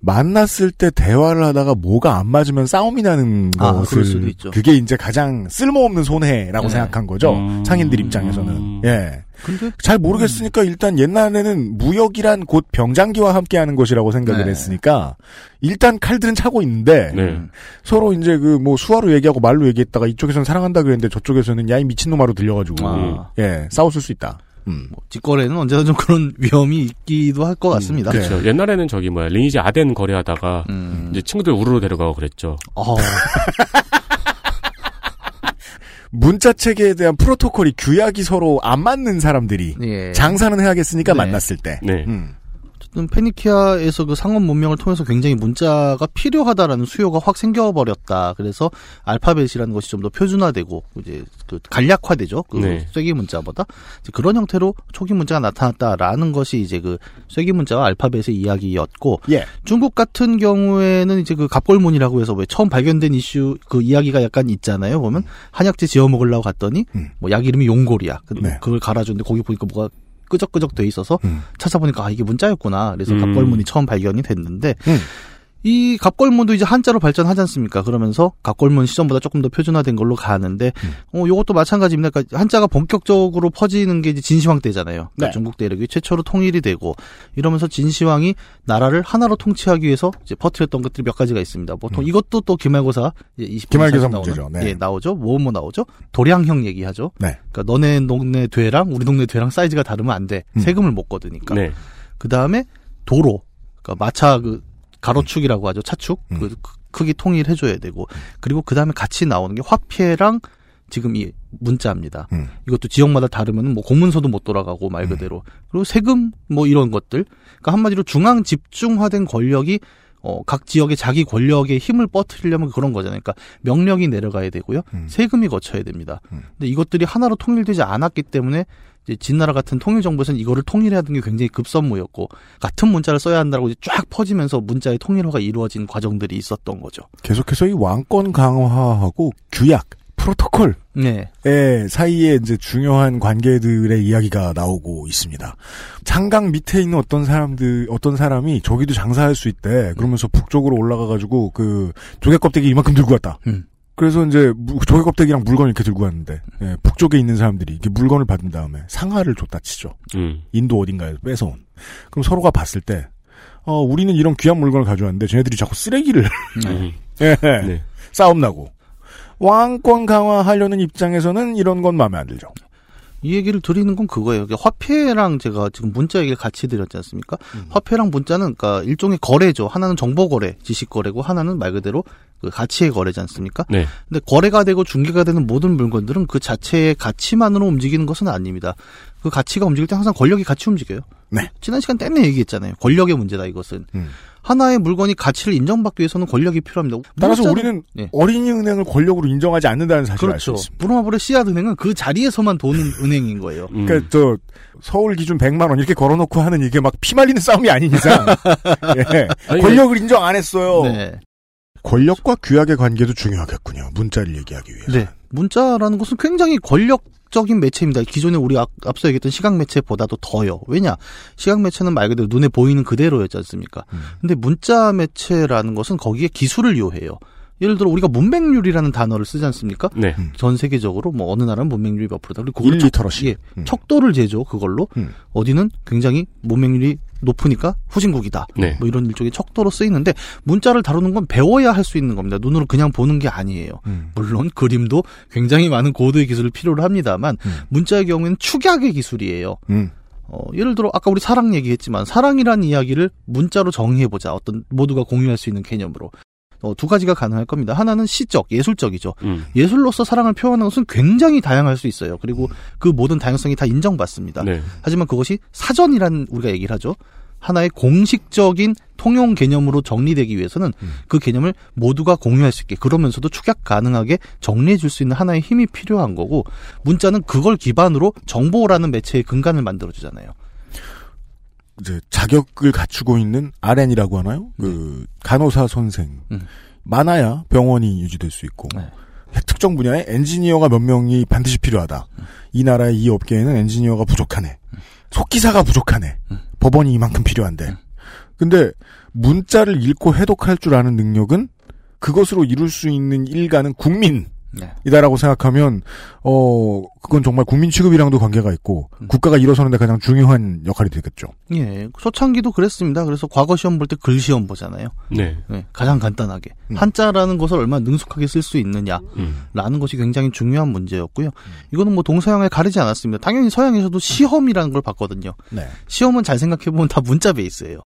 만났을 0.00 0.70
때 0.70 0.90
대화를 0.90 1.42
하다가 1.44 1.74
뭐가 1.74 2.18
안 2.18 2.26
맞으면 2.28 2.66
싸움이 2.66 3.02
나는 3.02 3.50
아, 3.58 3.72
것을 3.72 3.90
그럴 3.90 4.04
수도 4.04 4.28
있죠. 4.28 4.50
그게 4.50 4.74
이제 4.74 4.96
가장 4.96 5.48
쓸모없는 5.48 6.04
손해라고 6.04 6.68
네. 6.68 6.72
생각한 6.72 7.06
거죠. 7.06 7.34
음. 7.36 7.64
상인들 7.64 7.98
입장에서는. 8.00 8.82
예. 8.84 9.24
근데 9.44 9.70
잘 9.80 9.98
모르겠으니까 9.98 10.64
일단 10.64 10.98
옛날에는 10.98 11.78
무역이란 11.78 12.44
곧 12.44 12.66
병장기와 12.72 13.34
함께하는 13.36 13.76
것이라고 13.76 14.10
생각을 14.10 14.44
네. 14.44 14.50
했으니까 14.50 15.16
일단 15.60 15.98
칼들은 16.00 16.34
차고 16.34 16.60
있는데 16.62 17.12
네. 17.14 17.40
서로 17.84 18.12
이제 18.12 18.36
그 18.36 18.58
뭐 18.58 18.76
수화로 18.76 19.12
얘기하고 19.12 19.38
말로 19.40 19.66
얘기했다가 19.68 20.06
이쪽에서는 20.08 20.44
사랑한다 20.44 20.82
그랬는데 20.82 21.08
저쪽에서는 21.08 21.70
야이 21.70 21.84
미친놈아로 21.84 22.34
들려가지고 22.34 22.76
아. 22.86 23.30
예 23.38 23.68
싸웠을 23.70 24.00
수 24.00 24.10
있다. 24.12 24.38
음. 24.68 24.86
뭐 24.90 24.98
직거래는 25.10 25.56
언제나 25.56 25.82
좀 25.84 25.94
그런 25.96 26.32
위험이 26.38 26.82
있기도 26.82 27.44
할 27.46 27.54
것 27.56 27.70
같습니다. 27.70 28.12
네. 28.12 28.18
그렇죠. 28.20 28.46
옛날에는 28.46 28.86
저기 28.88 29.10
뭐야 29.10 29.28
리니지 29.28 29.58
아덴 29.58 29.94
거래하다가 29.94 30.64
음. 30.68 31.08
이제 31.10 31.22
친구들 31.22 31.52
우르르 31.52 31.80
데려가고 31.80 32.14
그랬죠. 32.14 32.56
어, 32.76 32.94
문자 36.10 36.52
체계에 36.52 36.94
대한 36.94 37.16
프로토콜이 37.16 37.74
규약이 37.76 38.22
서로 38.22 38.60
안 38.62 38.80
맞는 38.82 39.20
사람들이 39.20 39.74
예. 39.82 40.12
장사는 40.12 40.58
해야겠으니까 40.58 41.12
네. 41.12 41.16
만났을 41.18 41.56
때. 41.58 41.78
네. 41.82 42.04
음. 42.06 42.34
어쨌든 42.98 43.06
페니키아에서 43.06 44.04
그 44.04 44.14
상업 44.16 44.42
문명을 44.42 44.76
통해서 44.76 45.04
굉장히 45.04 45.36
문자가 45.36 46.06
필요하다라는 46.12 46.84
수요가 46.84 47.20
확 47.22 47.36
생겨버렸다. 47.36 48.34
그래서 48.36 48.70
알파벳이라는 49.04 49.72
것이 49.72 49.90
좀 49.90 49.98
더 49.98 50.08
표준화되고 50.10 50.84
이제 51.00 51.24
그 51.48 51.58
간략화되죠. 51.70 52.44
그 52.44 52.58
네. 52.58 52.86
쇠기 52.92 53.12
문자보다 53.14 53.64
이제 54.00 54.12
그런 54.14 54.36
형태로 54.36 54.74
초기 54.92 55.12
문자가 55.12 55.40
나타났다라는 55.40 56.30
것이 56.30 56.60
이제 56.60 56.80
그 56.80 56.98
쇠기 57.28 57.50
문자와 57.50 57.86
알파벳의 57.86 58.36
이야기였고 58.36 59.22
예. 59.30 59.44
중국 59.64 59.96
같은 59.96 60.36
경우에는 60.36 61.18
이제 61.18 61.34
그 61.34 61.48
갑골문이라고 61.48 62.20
해서 62.20 62.32
왜 62.32 62.46
처음 62.46 62.68
발견된 62.68 63.12
이슈 63.12 63.58
그 63.68 63.82
이야기가 63.82 64.22
약간 64.22 64.48
있잖아요. 64.50 65.00
보면 65.00 65.24
한약재 65.50 65.88
지어 65.88 66.06
먹으려고 66.06 66.42
갔더니 66.42 66.84
음. 66.94 67.08
뭐약 67.18 67.44
이름이 67.44 67.66
용골이야. 67.66 68.20
그, 68.26 68.34
네. 68.34 68.58
그걸 68.60 68.78
갈아줬는데 68.78 69.26
거기 69.26 69.42
보니까 69.42 69.66
뭐가 69.72 69.92
끄적끄적 70.28 70.74
돼 70.74 70.86
있어서 70.86 71.18
음. 71.24 71.42
찾아보니까 71.58 72.04
아 72.04 72.10
이게 72.10 72.22
문자였구나. 72.22 72.92
그래서 72.92 73.12
음. 73.12 73.20
갑골문이 73.20 73.64
처음 73.64 73.86
발견이 73.86 74.22
됐는데 74.22 74.74
음. 74.86 74.98
이 75.68 75.98
갑골문도 75.98 76.54
이제 76.54 76.64
한자로 76.64 76.98
발전하지 76.98 77.42
않습니까? 77.42 77.82
그러면서 77.82 78.32
갑골문 78.42 78.86
시전보다 78.86 79.20
조금 79.20 79.42
더 79.42 79.50
표준화된 79.50 79.96
걸로 79.96 80.14
가는데, 80.14 80.72
음. 80.82 80.94
어, 81.12 81.28
요것도 81.28 81.52
마찬가지입니다. 81.52 82.08
그러니까 82.08 82.38
한자가 82.38 82.66
본격적으로 82.66 83.50
퍼지는 83.50 84.00
게 84.00 84.08
이제 84.08 84.22
진시황 84.22 84.60
때잖아요. 84.60 85.10
그러니까 85.14 85.26
네. 85.26 85.30
중국 85.30 85.58
대륙이 85.58 85.86
최초로 85.88 86.22
통일이 86.22 86.62
되고, 86.62 86.94
이러면서 87.36 87.66
진시황이 87.66 88.34
나라를 88.64 89.02
하나로 89.02 89.36
통치하기 89.36 89.84
위해서 89.86 90.10
이제 90.22 90.34
퍼뜨렸던 90.34 90.80
것들이 90.80 91.02
몇 91.04 91.14
가지가 91.14 91.38
있습니다. 91.38 91.76
보통 91.76 92.02
음. 92.02 92.08
이것도 92.08 92.40
또 92.42 92.56
기말고사 92.56 93.12
이제 93.36 93.52
20분 93.52 93.70
기말고사 93.70 94.08
문제죠. 94.08 94.48
네. 94.50 94.68
예, 94.68 94.74
나오죠. 94.74 95.16
뭐뭐 95.16 95.52
나오죠. 95.52 95.84
도량형 96.12 96.64
얘기하죠. 96.64 97.10
네. 97.18 97.38
그러니까 97.52 97.70
너네 97.70 98.06
동네 98.06 98.46
되랑 98.46 98.88
우리 98.90 99.04
동네 99.04 99.26
되랑 99.26 99.50
사이즈가 99.50 99.82
다르면 99.82 100.14
안 100.14 100.26
돼. 100.26 100.44
음. 100.56 100.60
세금을 100.60 100.92
못 100.92 101.10
거두니까. 101.10 101.54
네. 101.54 101.72
그 102.16 102.28
다음에 102.28 102.64
도로, 103.04 103.42
그러니까 103.82 104.02
마차 104.04 104.38
그 104.38 104.62
가로축이라고 105.00 105.68
하죠. 105.68 105.82
차축 105.82 106.22
음. 106.32 106.38
그 106.40 106.48
크- 106.60 106.76
크기 106.90 107.14
통일해 107.14 107.54
줘야 107.54 107.76
되고 107.78 108.06
그리고 108.40 108.62
그 108.62 108.74
다음에 108.74 108.92
같이 108.94 109.26
나오는 109.26 109.54
게 109.54 109.62
화폐랑 109.64 110.40
지금 110.90 111.16
이 111.16 111.30
문자입니다. 111.60 112.28
음. 112.32 112.48
이것도 112.66 112.88
지역마다 112.88 113.26
다르면 113.28 113.74
뭐 113.74 113.82
공문서도 113.84 114.28
못 114.28 114.44
돌아가고 114.44 114.88
말 114.88 115.06
그대로 115.06 115.42
그리고 115.70 115.84
세금 115.84 116.32
뭐 116.48 116.66
이런 116.66 116.90
것들 116.90 117.24
그러니까 117.24 117.72
한마디로 117.72 118.02
중앙 118.04 118.42
집중화된 118.42 119.26
권력이 119.26 119.80
어, 120.20 120.42
각 120.44 120.66
지역의 120.66 120.96
자기 120.96 121.24
권력의 121.24 121.78
힘을 121.78 122.06
뻗트리려면 122.06 122.70
그런 122.70 122.92
거잖아요. 122.92 123.20
그러니까 123.22 123.34
명령이 123.62 124.08
내려가야 124.08 124.50
되고요. 124.50 124.82
음. 124.94 125.06
세금이 125.08 125.48
거쳐야 125.48 125.82
됩니다. 125.82 126.20
음. 126.32 126.42
근데 126.56 126.68
이것들이 126.68 127.04
하나로 127.04 127.36
통일되지 127.36 127.82
않았기 127.82 128.24
때문에 128.24 128.64
이제 129.04 129.16
진나라 129.16 129.52
같은 129.52 129.78
통일 129.78 130.02
정부에서는 130.02 130.38
이거를 130.38 130.62
통일해야 130.64 130.98
하는 130.98 131.14
게 131.14 131.20
굉장히 131.20 131.48
급선무였고 131.48 132.28
같은 132.60 132.88
문자를 132.88 133.18
써야 133.18 133.38
한다고 133.38 133.68
이제 133.68 133.76
쫙 133.80 134.04
퍼지면서 134.10 134.60
문자의 134.60 134.98
통일화가 134.98 135.38
이루어진 135.38 135.86
과정들이 135.86 136.36
있었던 136.36 136.80
거죠. 136.80 137.02
계속해서 137.22 137.68
이 137.68 137.72
왕권 137.72 138.32
강화하고 138.32 139.32
규약, 139.50 139.86
프로토콜, 140.18 140.74
네. 140.94 141.30
의 141.44 141.88
사이에 141.88 142.34
이제 142.42 142.56
중요한 142.58 143.18
관계들의 143.20 144.04
이야기가 144.04 144.52
나오고 144.54 145.06
있습니다. 145.06 145.56
창강 146.04 146.50
밑에 146.50 146.82
있는 146.82 146.98
어떤 146.98 147.24
사람들, 147.24 147.86
어떤 147.88 148.16
사람이 148.16 148.60
저기도 148.62 148.92
장사할 148.92 149.34
수 149.34 149.48
있대. 149.48 149.94
그러면서 149.96 150.28
북쪽으로 150.28 150.76
올라가 150.76 151.06
가지고 151.06 151.50
그 151.52 151.92
조개 152.20 152.36
껍데기 152.36 152.68
이만큼 152.68 152.92
들고 152.94 153.12
왔다. 153.12 153.38
음. 153.46 153.64
그래서 153.94 154.24
이제 154.26 154.52
무- 154.56 154.78
조개 154.86 155.02
껍데기랑 155.02 155.42
물건 155.44 155.66
이렇게 155.68 155.82
들고 155.82 156.02
왔는데 156.04 156.40
예, 156.62 156.76
북쪽에 156.82 157.18
있는 157.18 157.36
사람들이 157.36 157.72
이렇게 157.72 157.88
물건을 157.90 158.26
받은 158.26 158.50
다음에 158.50 158.80
상하를 158.88 159.34
줬다 159.34 159.58
치죠. 159.60 159.94
음. 160.14 160.42
인도 160.52 160.78
어딘가에서 160.78 161.18
뺏어온. 161.24 161.54
그럼 162.10 162.22
서로가 162.22 162.50
봤을 162.50 162.80
때 162.80 163.06
어, 163.64 163.80
우리는 163.80 164.14
이런 164.14 164.34
귀한 164.36 164.58
물건을 164.60 164.84
가져왔는데 164.84 165.26
쟤네들이 165.26 165.56
자꾸 165.56 165.74
쓰레기를 165.74 166.24
음. 166.66 166.92
예, 167.22 167.36
네. 167.40 167.82
싸움 168.12 168.40
나고 168.40 168.70
왕권 169.38 170.06
강화하려는 170.06 170.80
입장에서는 170.80 171.56
이런 171.56 171.82
건 171.82 171.96
마음에 171.96 172.18
안 172.18 172.26
들죠. 172.26 172.48
이 173.20 173.34
얘기를 173.34 173.60
드리는 173.60 173.96
건 173.96 174.06
그거예요. 174.06 174.46
그러니까 174.46 174.64
화폐랑 174.64 175.38
제가 175.40 175.70
지금 175.72 175.92
문자 175.92 176.20
얘기를 176.20 176.36
같이 176.36 176.68
드렸지 176.68 176.96
않습니까? 176.98 177.36
화폐랑 177.68 178.10
문자는 178.10 178.54
그러니까 178.54 178.82
일종의 178.84 179.18
거래죠. 179.20 179.66
하나는 179.66 179.96
정보 179.96 180.28
거래, 180.28 180.56
지식 180.62 180.88
거래고 180.88 181.20
하나는 181.20 181.58
말 181.58 181.72
그대로 181.72 182.04
그 182.40 182.50
가치의 182.50 182.92
거래지 182.92 183.18
않습니까? 183.18 183.64
네. 183.68 183.86
근데 184.08 184.20
거래가 184.24 184.62
되고 184.62 184.84
중개가 184.84 185.24
되는 185.24 185.48
모든 185.48 185.76
물건들은 185.76 186.28
그 186.28 186.38
자체의 186.38 186.94
가치만으로 186.94 187.66
움직이는 187.66 188.06
것은 188.06 188.28
아닙니다. 188.28 188.74
그 189.20 189.30
가치가 189.30 189.66
움직일 189.66 189.88
때 189.88 189.96
항상 189.96 190.14
권력이 190.14 190.44
같이 190.44 190.70
움직여요. 190.70 191.00
네. 191.30 191.50
지난 191.60 191.80
시간 191.80 191.98
때문에 191.98 192.24
얘기했잖아요. 192.26 192.74
권력의 192.80 193.16
문제다 193.16 193.46
이것은. 193.46 193.86
음. 193.96 194.10
하나의 194.48 194.78
물건이 194.78 195.12
가치를 195.12 195.52
인정받기 195.52 196.00
위해서는 196.00 196.26
권력이 196.26 196.62
필요합니다. 196.62 197.10
따라서 197.20 197.42
우리는 197.42 197.82
예. 197.98 198.08
어린이 198.12 198.50
은행을 198.50 198.84
권력으로 198.84 199.28
인정하지 199.28 199.66
않는다는 199.66 200.06
사실을 200.06 200.28
그렇죠. 200.30 200.54
있습니다. 200.54 200.82
부르마블의 200.82 201.20
씨앗 201.20 201.46
은행은 201.48 201.76
그 201.76 201.92
자리에서만 201.92 202.56
도는 202.56 202.80
은행인 203.02 203.40
거예요. 203.40 203.68
음. 203.72 203.84
그러니까 203.86 204.08
저 204.10 204.38
서울 204.80 205.16
기준 205.16 205.36
100만 205.36 205.68
원 205.68 205.78
이렇게 205.78 205.92
걸어놓고 205.92 206.40
하는 206.40 206.62
이게 206.62 206.80
막 206.80 206.94
피말리는 206.98 207.38
싸움이 207.42 207.68
아닌 207.68 207.92
이상 207.92 208.24
예. 208.96 209.28
아니, 209.48 209.60
권력을 209.60 209.94
인정 209.98 210.24
안 210.24 210.34
했어요. 210.34 210.82
네. 210.84 211.20
권력과 211.82 212.36
규약의 212.42 212.76
관계도 212.78 213.12
중요하겠군요. 213.12 213.90
문자를 213.92 214.34
얘기하기 214.34 214.74
위해서. 214.74 214.92
네. 214.92 215.08
문자라는 215.30 215.98
것은 215.98 216.16
굉장히 216.18 216.58
권력적인 216.58 217.60
매체입니다. 217.60 218.02
기존에 218.02 218.36
우리 218.36 218.56
앞, 218.58 218.70
앞서 218.86 219.08
얘기했던 219.08 219.30
시각 219.30 219.56
매체보다도 219.56 220.16
더요. 220.20 220.60
왜냐? 220.66 220.96
시각 221.36 221.60
매체는 221.60 221.94
말 221.94 222.08
그대로 222.08 222.28
눈에 222.30 222.48
보이는 222.48 222.82
그대로였지 222.84 223.36
않습니까? 223.38 223.84
음. 223.92 224.00
근데 224.20 224.34
문자 224.34 224.92
매체라는 224.92 225.74
것은 225.74 225.96
거기에 225.96 226.28
기술을 226.28 226.78
요해요. 226.78 227.18
예를 227.60 227.76
들어 227.76 227.90
우리가 227.90 228.08
문맹률이라는 228.08 228.92
단어를 228.92 229.24
쓰지 229.24 229.44
않습니까? 229.46 229.88
네. 229.96 230.14
전 230.36 230.56
세계적으로 230.56 231.10
뭐 231.12 231.32
어느 231.32 231.42
나라는 231.42 231.68
문맹률이 231.68 232.08
몇 232.08 232.22
프로다. 232.22 232.42
그리고 232.42 232.58
그걸 232.62 232.74
1 232.74 232.78
척- 232.80 232.86
literacy. 232.86 233.26
예, 233.28 233.36
음. 233.58 233.64
척도를 233.64 234.12
재죠. 234.12 234.44
그걸로 234.44 234.86
음. 234.96 235.10
어디는 235.32 235.70
굉장히 235.84 236.26
문맹률이 236.42 236.98
높으니까 237.20 237.74
후진국이다. 237.88 238.46
네. 238.56 238.76
뭐 238.78 238.86
이런 238.86 239.06
일종의 239.06 239.32
척도로 239.32 239.70
쓰이는데 239.70 240.14
문자를 240.44 240.82
다루는 240.84 241.14
건 241.14 241.26
배워야 241.26 241.72
할 241.72 241.82
수 241.84 241.98
있는 241.98 242.14
겁니다. 242.14 242.38
눈으로 242.40 242.66
그냥 242.66 242.92
보는 242.92 243.18
게 243.18 243.26
아니에요. 243.28 243.72
음. 243.86 244.10
물론 244.14 244.50
그림도 244.54 245.02
굉장히 245.32 245.68
많은 245.68 245.92
고도의 245.92 246.26
기술을 246.28 246.50
필요로 246.50 246.82
합니다만 246.82 247.36
음. 247.44 247.52
문자의 247.70 248.06
경우에는 248.06 248.36
축약의 248.38 248.92
기술이에요. 248.92 249.56
음. 249.70 249.90
어, 250.30 250.44
예를 250.54 250.74
들어 250.74 250.90
아까 250.92 251.10
우리 251.10 251.20
사랑 251.20 251.54
얘기했지만 251.54 252.04
사랑이라는 252.04 252.62
이야기를 252.62 253.10
문자로 253.24 253.70
정의해보자. 253.70 254.34
어떤 254.34 254.62
모두가 254.68 255.02
공유할 255.04 255.36
수 255.38 255.48
있는 255.48 255.62
개념으로. 255.62 256.10
어, 256.60 256.74
두 256.76 256.86
가지가 256.86 257.14
가능할 257.14 257.44
겁니다. 257.44 257.72
하나는 257.72 258.06
시적, 258.06 258.50
예술적이죠. 258.50 259.14
음. 259.22 259.44
예술로서 259.54 260.04
사랑을 260.04 260.32
표현하는 260.32 260.66
것은 260.66 260.84
굉장히 260.88 261.40
다양할 261.40 261.76
수 261.76 261.86
있어요. 261.86 262.18
그리고 262.18 262.48
그 262.78 262.88
모든 262.88 263.18
다양성이 263.18 263.54
다 263.56 263.64
인정받습니다. 263.66 264.42
네. 264.44 264.60
하지만 264.82 265.06
그것이 265.06 265.38
사전이라는 265.52 266.26
우리가 266.30 266.50
얘기를 266.50 266.74
하죠. 266.74 266.96
하나의 267.40 267.68
공식적인 267.70 268.74
통용 268.96 269.36
개념으로 269.36 269.80
정리되기 269.80 270.36
위해서는 270.36 270.72
음. 270.82 270.92
그 271.06 271.20
개념을 271.20 271.54
모두가 271.74 272.16
공유할 272.16 272.50
수 272.50 272.64
있게 272.64 272.74
그러면서도 272.74 273.28
축약 273.28 273.62
가능하게 273.62 274.18
정리해 274.40 274.76
줄 274.76 274.90
수 274.90 275.04
있는 275.04 275.14
하나의 275.14 275.40
힘이 275.40 275.66
필요한 275.66 276.16
거고 276.16 276.44
문자는 276.82 277.22
그걸 277.22 277.56
기반으로 277.56 278.12
정보라는 278.26 278.90
매체의 278.90 279.22
근간을 279.22 279.62
만들어 279.62 279.92
주잖아요. 279.92 280.32
이제 281.80 282.00
자격을 282.10 282.72
갖추고 282.72 283.18
있는 283.18 283.52
RN이라고 283.60 284.18
하나요? 284.18 284.50
그 284.60 285.06
간호사 285.22 285.66
선생. 285.66 286.20
음. 286.30 286.40
많아야 286.82 287.44
병원이 287.50 288.02
유지될 288.02 288.30
수 288.30 288.46
있고 288.46 288.68
네. 288.74 288.86
특정 289.46 289.76
분야에 289.76 290.06
엔지니어가 290.08 290.68
몇 290.68 290.78
명이 290.78 291.26
반드시 291.26 291.58
필요하다. 291.58 292.06
이 292.52 292.64
나라의 292.64 292.96
이 292.96 293.10
업계에는 293.10 293.56
엔지니어가 293.56 294.04
부족하네. 294.04 294.56
속기사가 295.10 295.62
부족하네. 295.62 296.16
음. 296.30 296.38
법원이 296.60 296.92
이만큼 296.92 297.22
필요한데. 297.22 297.76
근데 298.36 298.72
문자를 299.12 299.82
읽고 299.82 300.14
해독할 300.14 300.58
줄 300.58 300.74
아는 300.74 300.96
능력은 300.96 301.48
그것으로 301.98 302.44
이룰 302.44 302.70
수 302.70 302.88
있는 302.88 303.26
일가는 303.26 303.74
국민. 303.74 304.28
네. 304.52 304.70
이다라고 304.86 305.16
생각하면 305.16 305.82
어 306.24 306.82
그건 307.02 307.22
정말 307.22 307.44
국민 307.44 307.70
취급이랑도 307.70 308.18
관계가 308.18 308.52
있고 308.54 308.88
음. 309.00 309.08
국가가 309.08 309.36
일어서는데 309.36 309.76
가장 309.76 309.98
중요한 309.98 310.62
역할이 310.66 310.90
되겠죠. 310.90 311.28
예, 311.54 311.88
초창기도 311.98 312.52
그랬습니다. 312.52 313.04
그래서 313.04 313.26
과거 313.26 313.56
시험 313.56 313.78
볼 313.78 313.86
때 313.88 313.96
글 313.96 314.18
시험 314.20 314.46
보잖아요. 314.46 314.88
네. 315.10 315.36
예, 315.52 315.66
가장 315.72 315.98
간단하게 315.98 316.50
음. 316.70 316.76
한자라는 316.76 317.38
것을 317.38 317.58
얼마나 317.58 317.84
능숙하게 317.84 318.26
쓸 318.26 318.42
수 318.42 318.58
있느냐. 318.58 319.00
음. 319.16 319.44
라는 319.54 319.78
것이 319.80 319.96
굉장히 319.96 320.30
중요한 320.30 320.68
문제였고요. 320.68 321.30
이거는 321.72 321.94
뭐 321.94 322.02
동서양을 322.02 322.48
가리지 322.48 322.80
않았습니다. 322.80 323.22
당연히 323.22 323.50
서양에서도 323.50 323.98
시험이라는 323.98 324.72
걸 324.72 324.82
봤거든요. 324.82 325.34
네. 325.50 325.66
시험은 325.88 326.22
잘 326.24 326.38
생각해 326.38 326.64
보면 326.66 326.88
다 326.88 327.00
문자 327.02 327.32
베이스예요. 327.32 327.80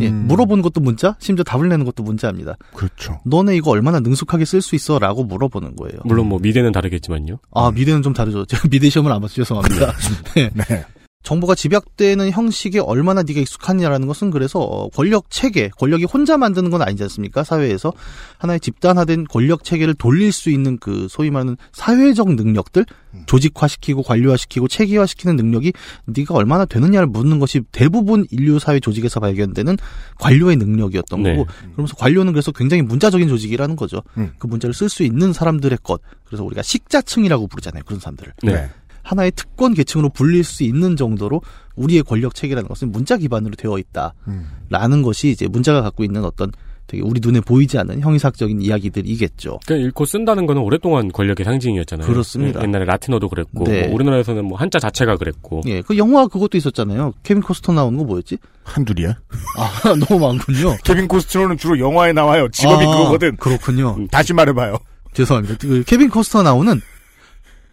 예, 0.00 0.08
음, 0.08 0.26
물어보는 0.28 0.62
것도 0.62 0.80
문자, 0.80 1.16
심지어 1.18 1.42
답을 1.42 1.68
내는 1.68 1.84
것도 1.84 2.02
문자입니다. 2.02 2.56
그렇죠. 2.74 3.20
너네 3.24 3.56
이거 3.56 3.70
얼마나 3.70 4.00
능숙하게 4.00 4.44
쓸 4.44 4.62
수 4.62 4.74
있어? 4.74 4.98
라고 4.98 5.24
물어보는 5.24 5.76
거예요. 5.76 5.98
물론 6.04 6.28
뭐 6.28 6.38
미대는 6.38 6.72
다르겠지만요. 6.72 7.38
아, 7.52 7.70
미대는 7.70 8.02
좀 8.02 8.12
다르죠. 8.12 8.44
제가 8.50 8.68
미대 8.68 8.88
시험을 8.88 9.10
안 9.12 9.20
봐서 9.20 9.34
죄송합니다. 9.34 9.92
네. 10.34 10.50
네. 10.54 10.84
정보가 11.22 11.54
집약되는 11.54 12.30
형식에 12.30 12.78
얼마나 12.78 13.22
네가 13.22 13.40
익숙하냐라는 13.40 14.08
것은 14.08 14.30
그래서 14.30 14.60
어, 14.60 14.88
권력 14.88 15.30
체계, 15.30 15.68
권력이 15.68 16.04
혼자 16.04 16.38
만드는 16.38 16.70
건 16.70 16.80
아니지 16.80 17.02
않습니까? 17.04 17.44
사회에서 17.44 17.92
하나의 18.38 18.58
집단화된 18.60 19.24
권력 19.24 19.62
체계를 19.62 19.94
돌릴 19.94 20.32
수 20.32 20.48
있는 20.48 20.78
그 20.78 21.08
소위 21.10 21.30
말하는 21.30 21.56
사회적 21.72 22.34
능력들, 22.34 22.86
음. 23.12 23.22
조직화시키고 23.26 24.02
관료화시키고 24.02 24.66
체계화시키는 24.68 25.36
능력이 25.36 25.74
네가 26.06 26.34
얼마나 26.34 26.64
되느냐를 26.64 27.06
묻는 27.06 27.38
것이 27.38 27.60
대부분 27.70 28.24
인류 28.30 28.58
사회 28.58 28.80
조직에서 28.80 29.20
발견되는 29.20 29.76
관료의 30.18 30.56
능력이었던 30.56 31.22
네. 31.22 31.36
거고, 31.36 31.46
그러면서 31.72 31.96
관료는 31.96 32.32
그래서 32.32 32.50
굉장히 32.50 32.82
문자적인 32.82 33.28
조직이라는 33.28 33.76
거죠. 33.76 34.02
음. 34.16 34.32
그 34.38 34.46
문자를 34.46 34.72
쓸 34.72 34.88
수 34.88 35.02
있는 35.02 35.34
사람들의 35.34 35.78
것. 35.82 36.00
그래서 36.24 36.44
우리가 36.44 36.62
식자층이라고 36.62 37.46
부르잖아요. 37.46 37.82
그런 37.84 38.00
사람들을. 38.00 38.32
네. 38.42 38.70
하나의 39.02 39.32
특권 39.32 39.74
계층으로 39.74 40.10
불릴 40.10 40.44
수 40.44 40.62
있는 40.62 40.96
정도로 40.96 41.42
우리의 41.76 42.02
권력 42.02 42.34
체계라는 42.34 42.68
것은 42.68 42.92
문자 42.92 43.16
기반으로 43.16 43.54
되어 43.56 43.78
있다라는 43.78 44.98
음. 44.98 45.02
것이 45.02 45.30
이제 45.30 45.48
문자가 45.48 45.82
갖고 45.82 46.04
있는 46.04 46.24
어떤 46.24 46.52
되게 46.90 47.04
우리 47.04 47.20
눈에 47.22 47.40
보이지 47.40 47.78
않는 47.78 48.00
형이상학적인 48.00 48.60
이야기들이겠죠. 48.60 49.60
그러니까 49.64 49.88
읽고 49.88 50.04
쓴다는 50.06 50.46
거는 50.46 50.60
오랫동안 50.60 51.12
권력의 51.12 51.44
상징이었잖아요. 51.44 52.08
그렇습니다. 52.08 52.58
예, 52.60 52.64
옛날에 52.64 52.84
라틴어도 52.84 53.28
그랬고 53.28 53.64
네. 53.64 53.86
뭐 53.86 53.94
우리나라에서는 53.94 54.44
뭐 54.44 54.58
한자 54.58 54.80
자체가 54.80 55.16
그랬고 55.16 55.60
예, 55.66 55.82
그 55.82 55.96
영화 55.96 56.26
그것도 56.26 56.58
있었잖아요. 56.58 57.12
케빈 57.22 57.42
코스트너 57.44 57.72
나오는 57.72 57.96
거 57.96 58.04
뭐였지? 58.04 58.38
한둘이야? 58.64 59.14
아, 59.56 59.94
너무 60.08 60.20
많군요. 60.20 60.76
케빈 60.82 61.06
코스트너는 61.06 61.58
주로 61.58 61.78
영화에 61.78 62.12
나와요. 62.12 62.48
직업이 62.50 62.84
아, 62.84 62.90
그거거든. 62.90 63.36
그렇군요. 63.36 63.96
다시 64.10 64.32
말해봐요. 64.32 64.76
죄송합니다. 65.12 65.58
그 65.60 65.84
케빈 65.86 66.08
코스트너 66.10 66.42
나오는 66.42 66.80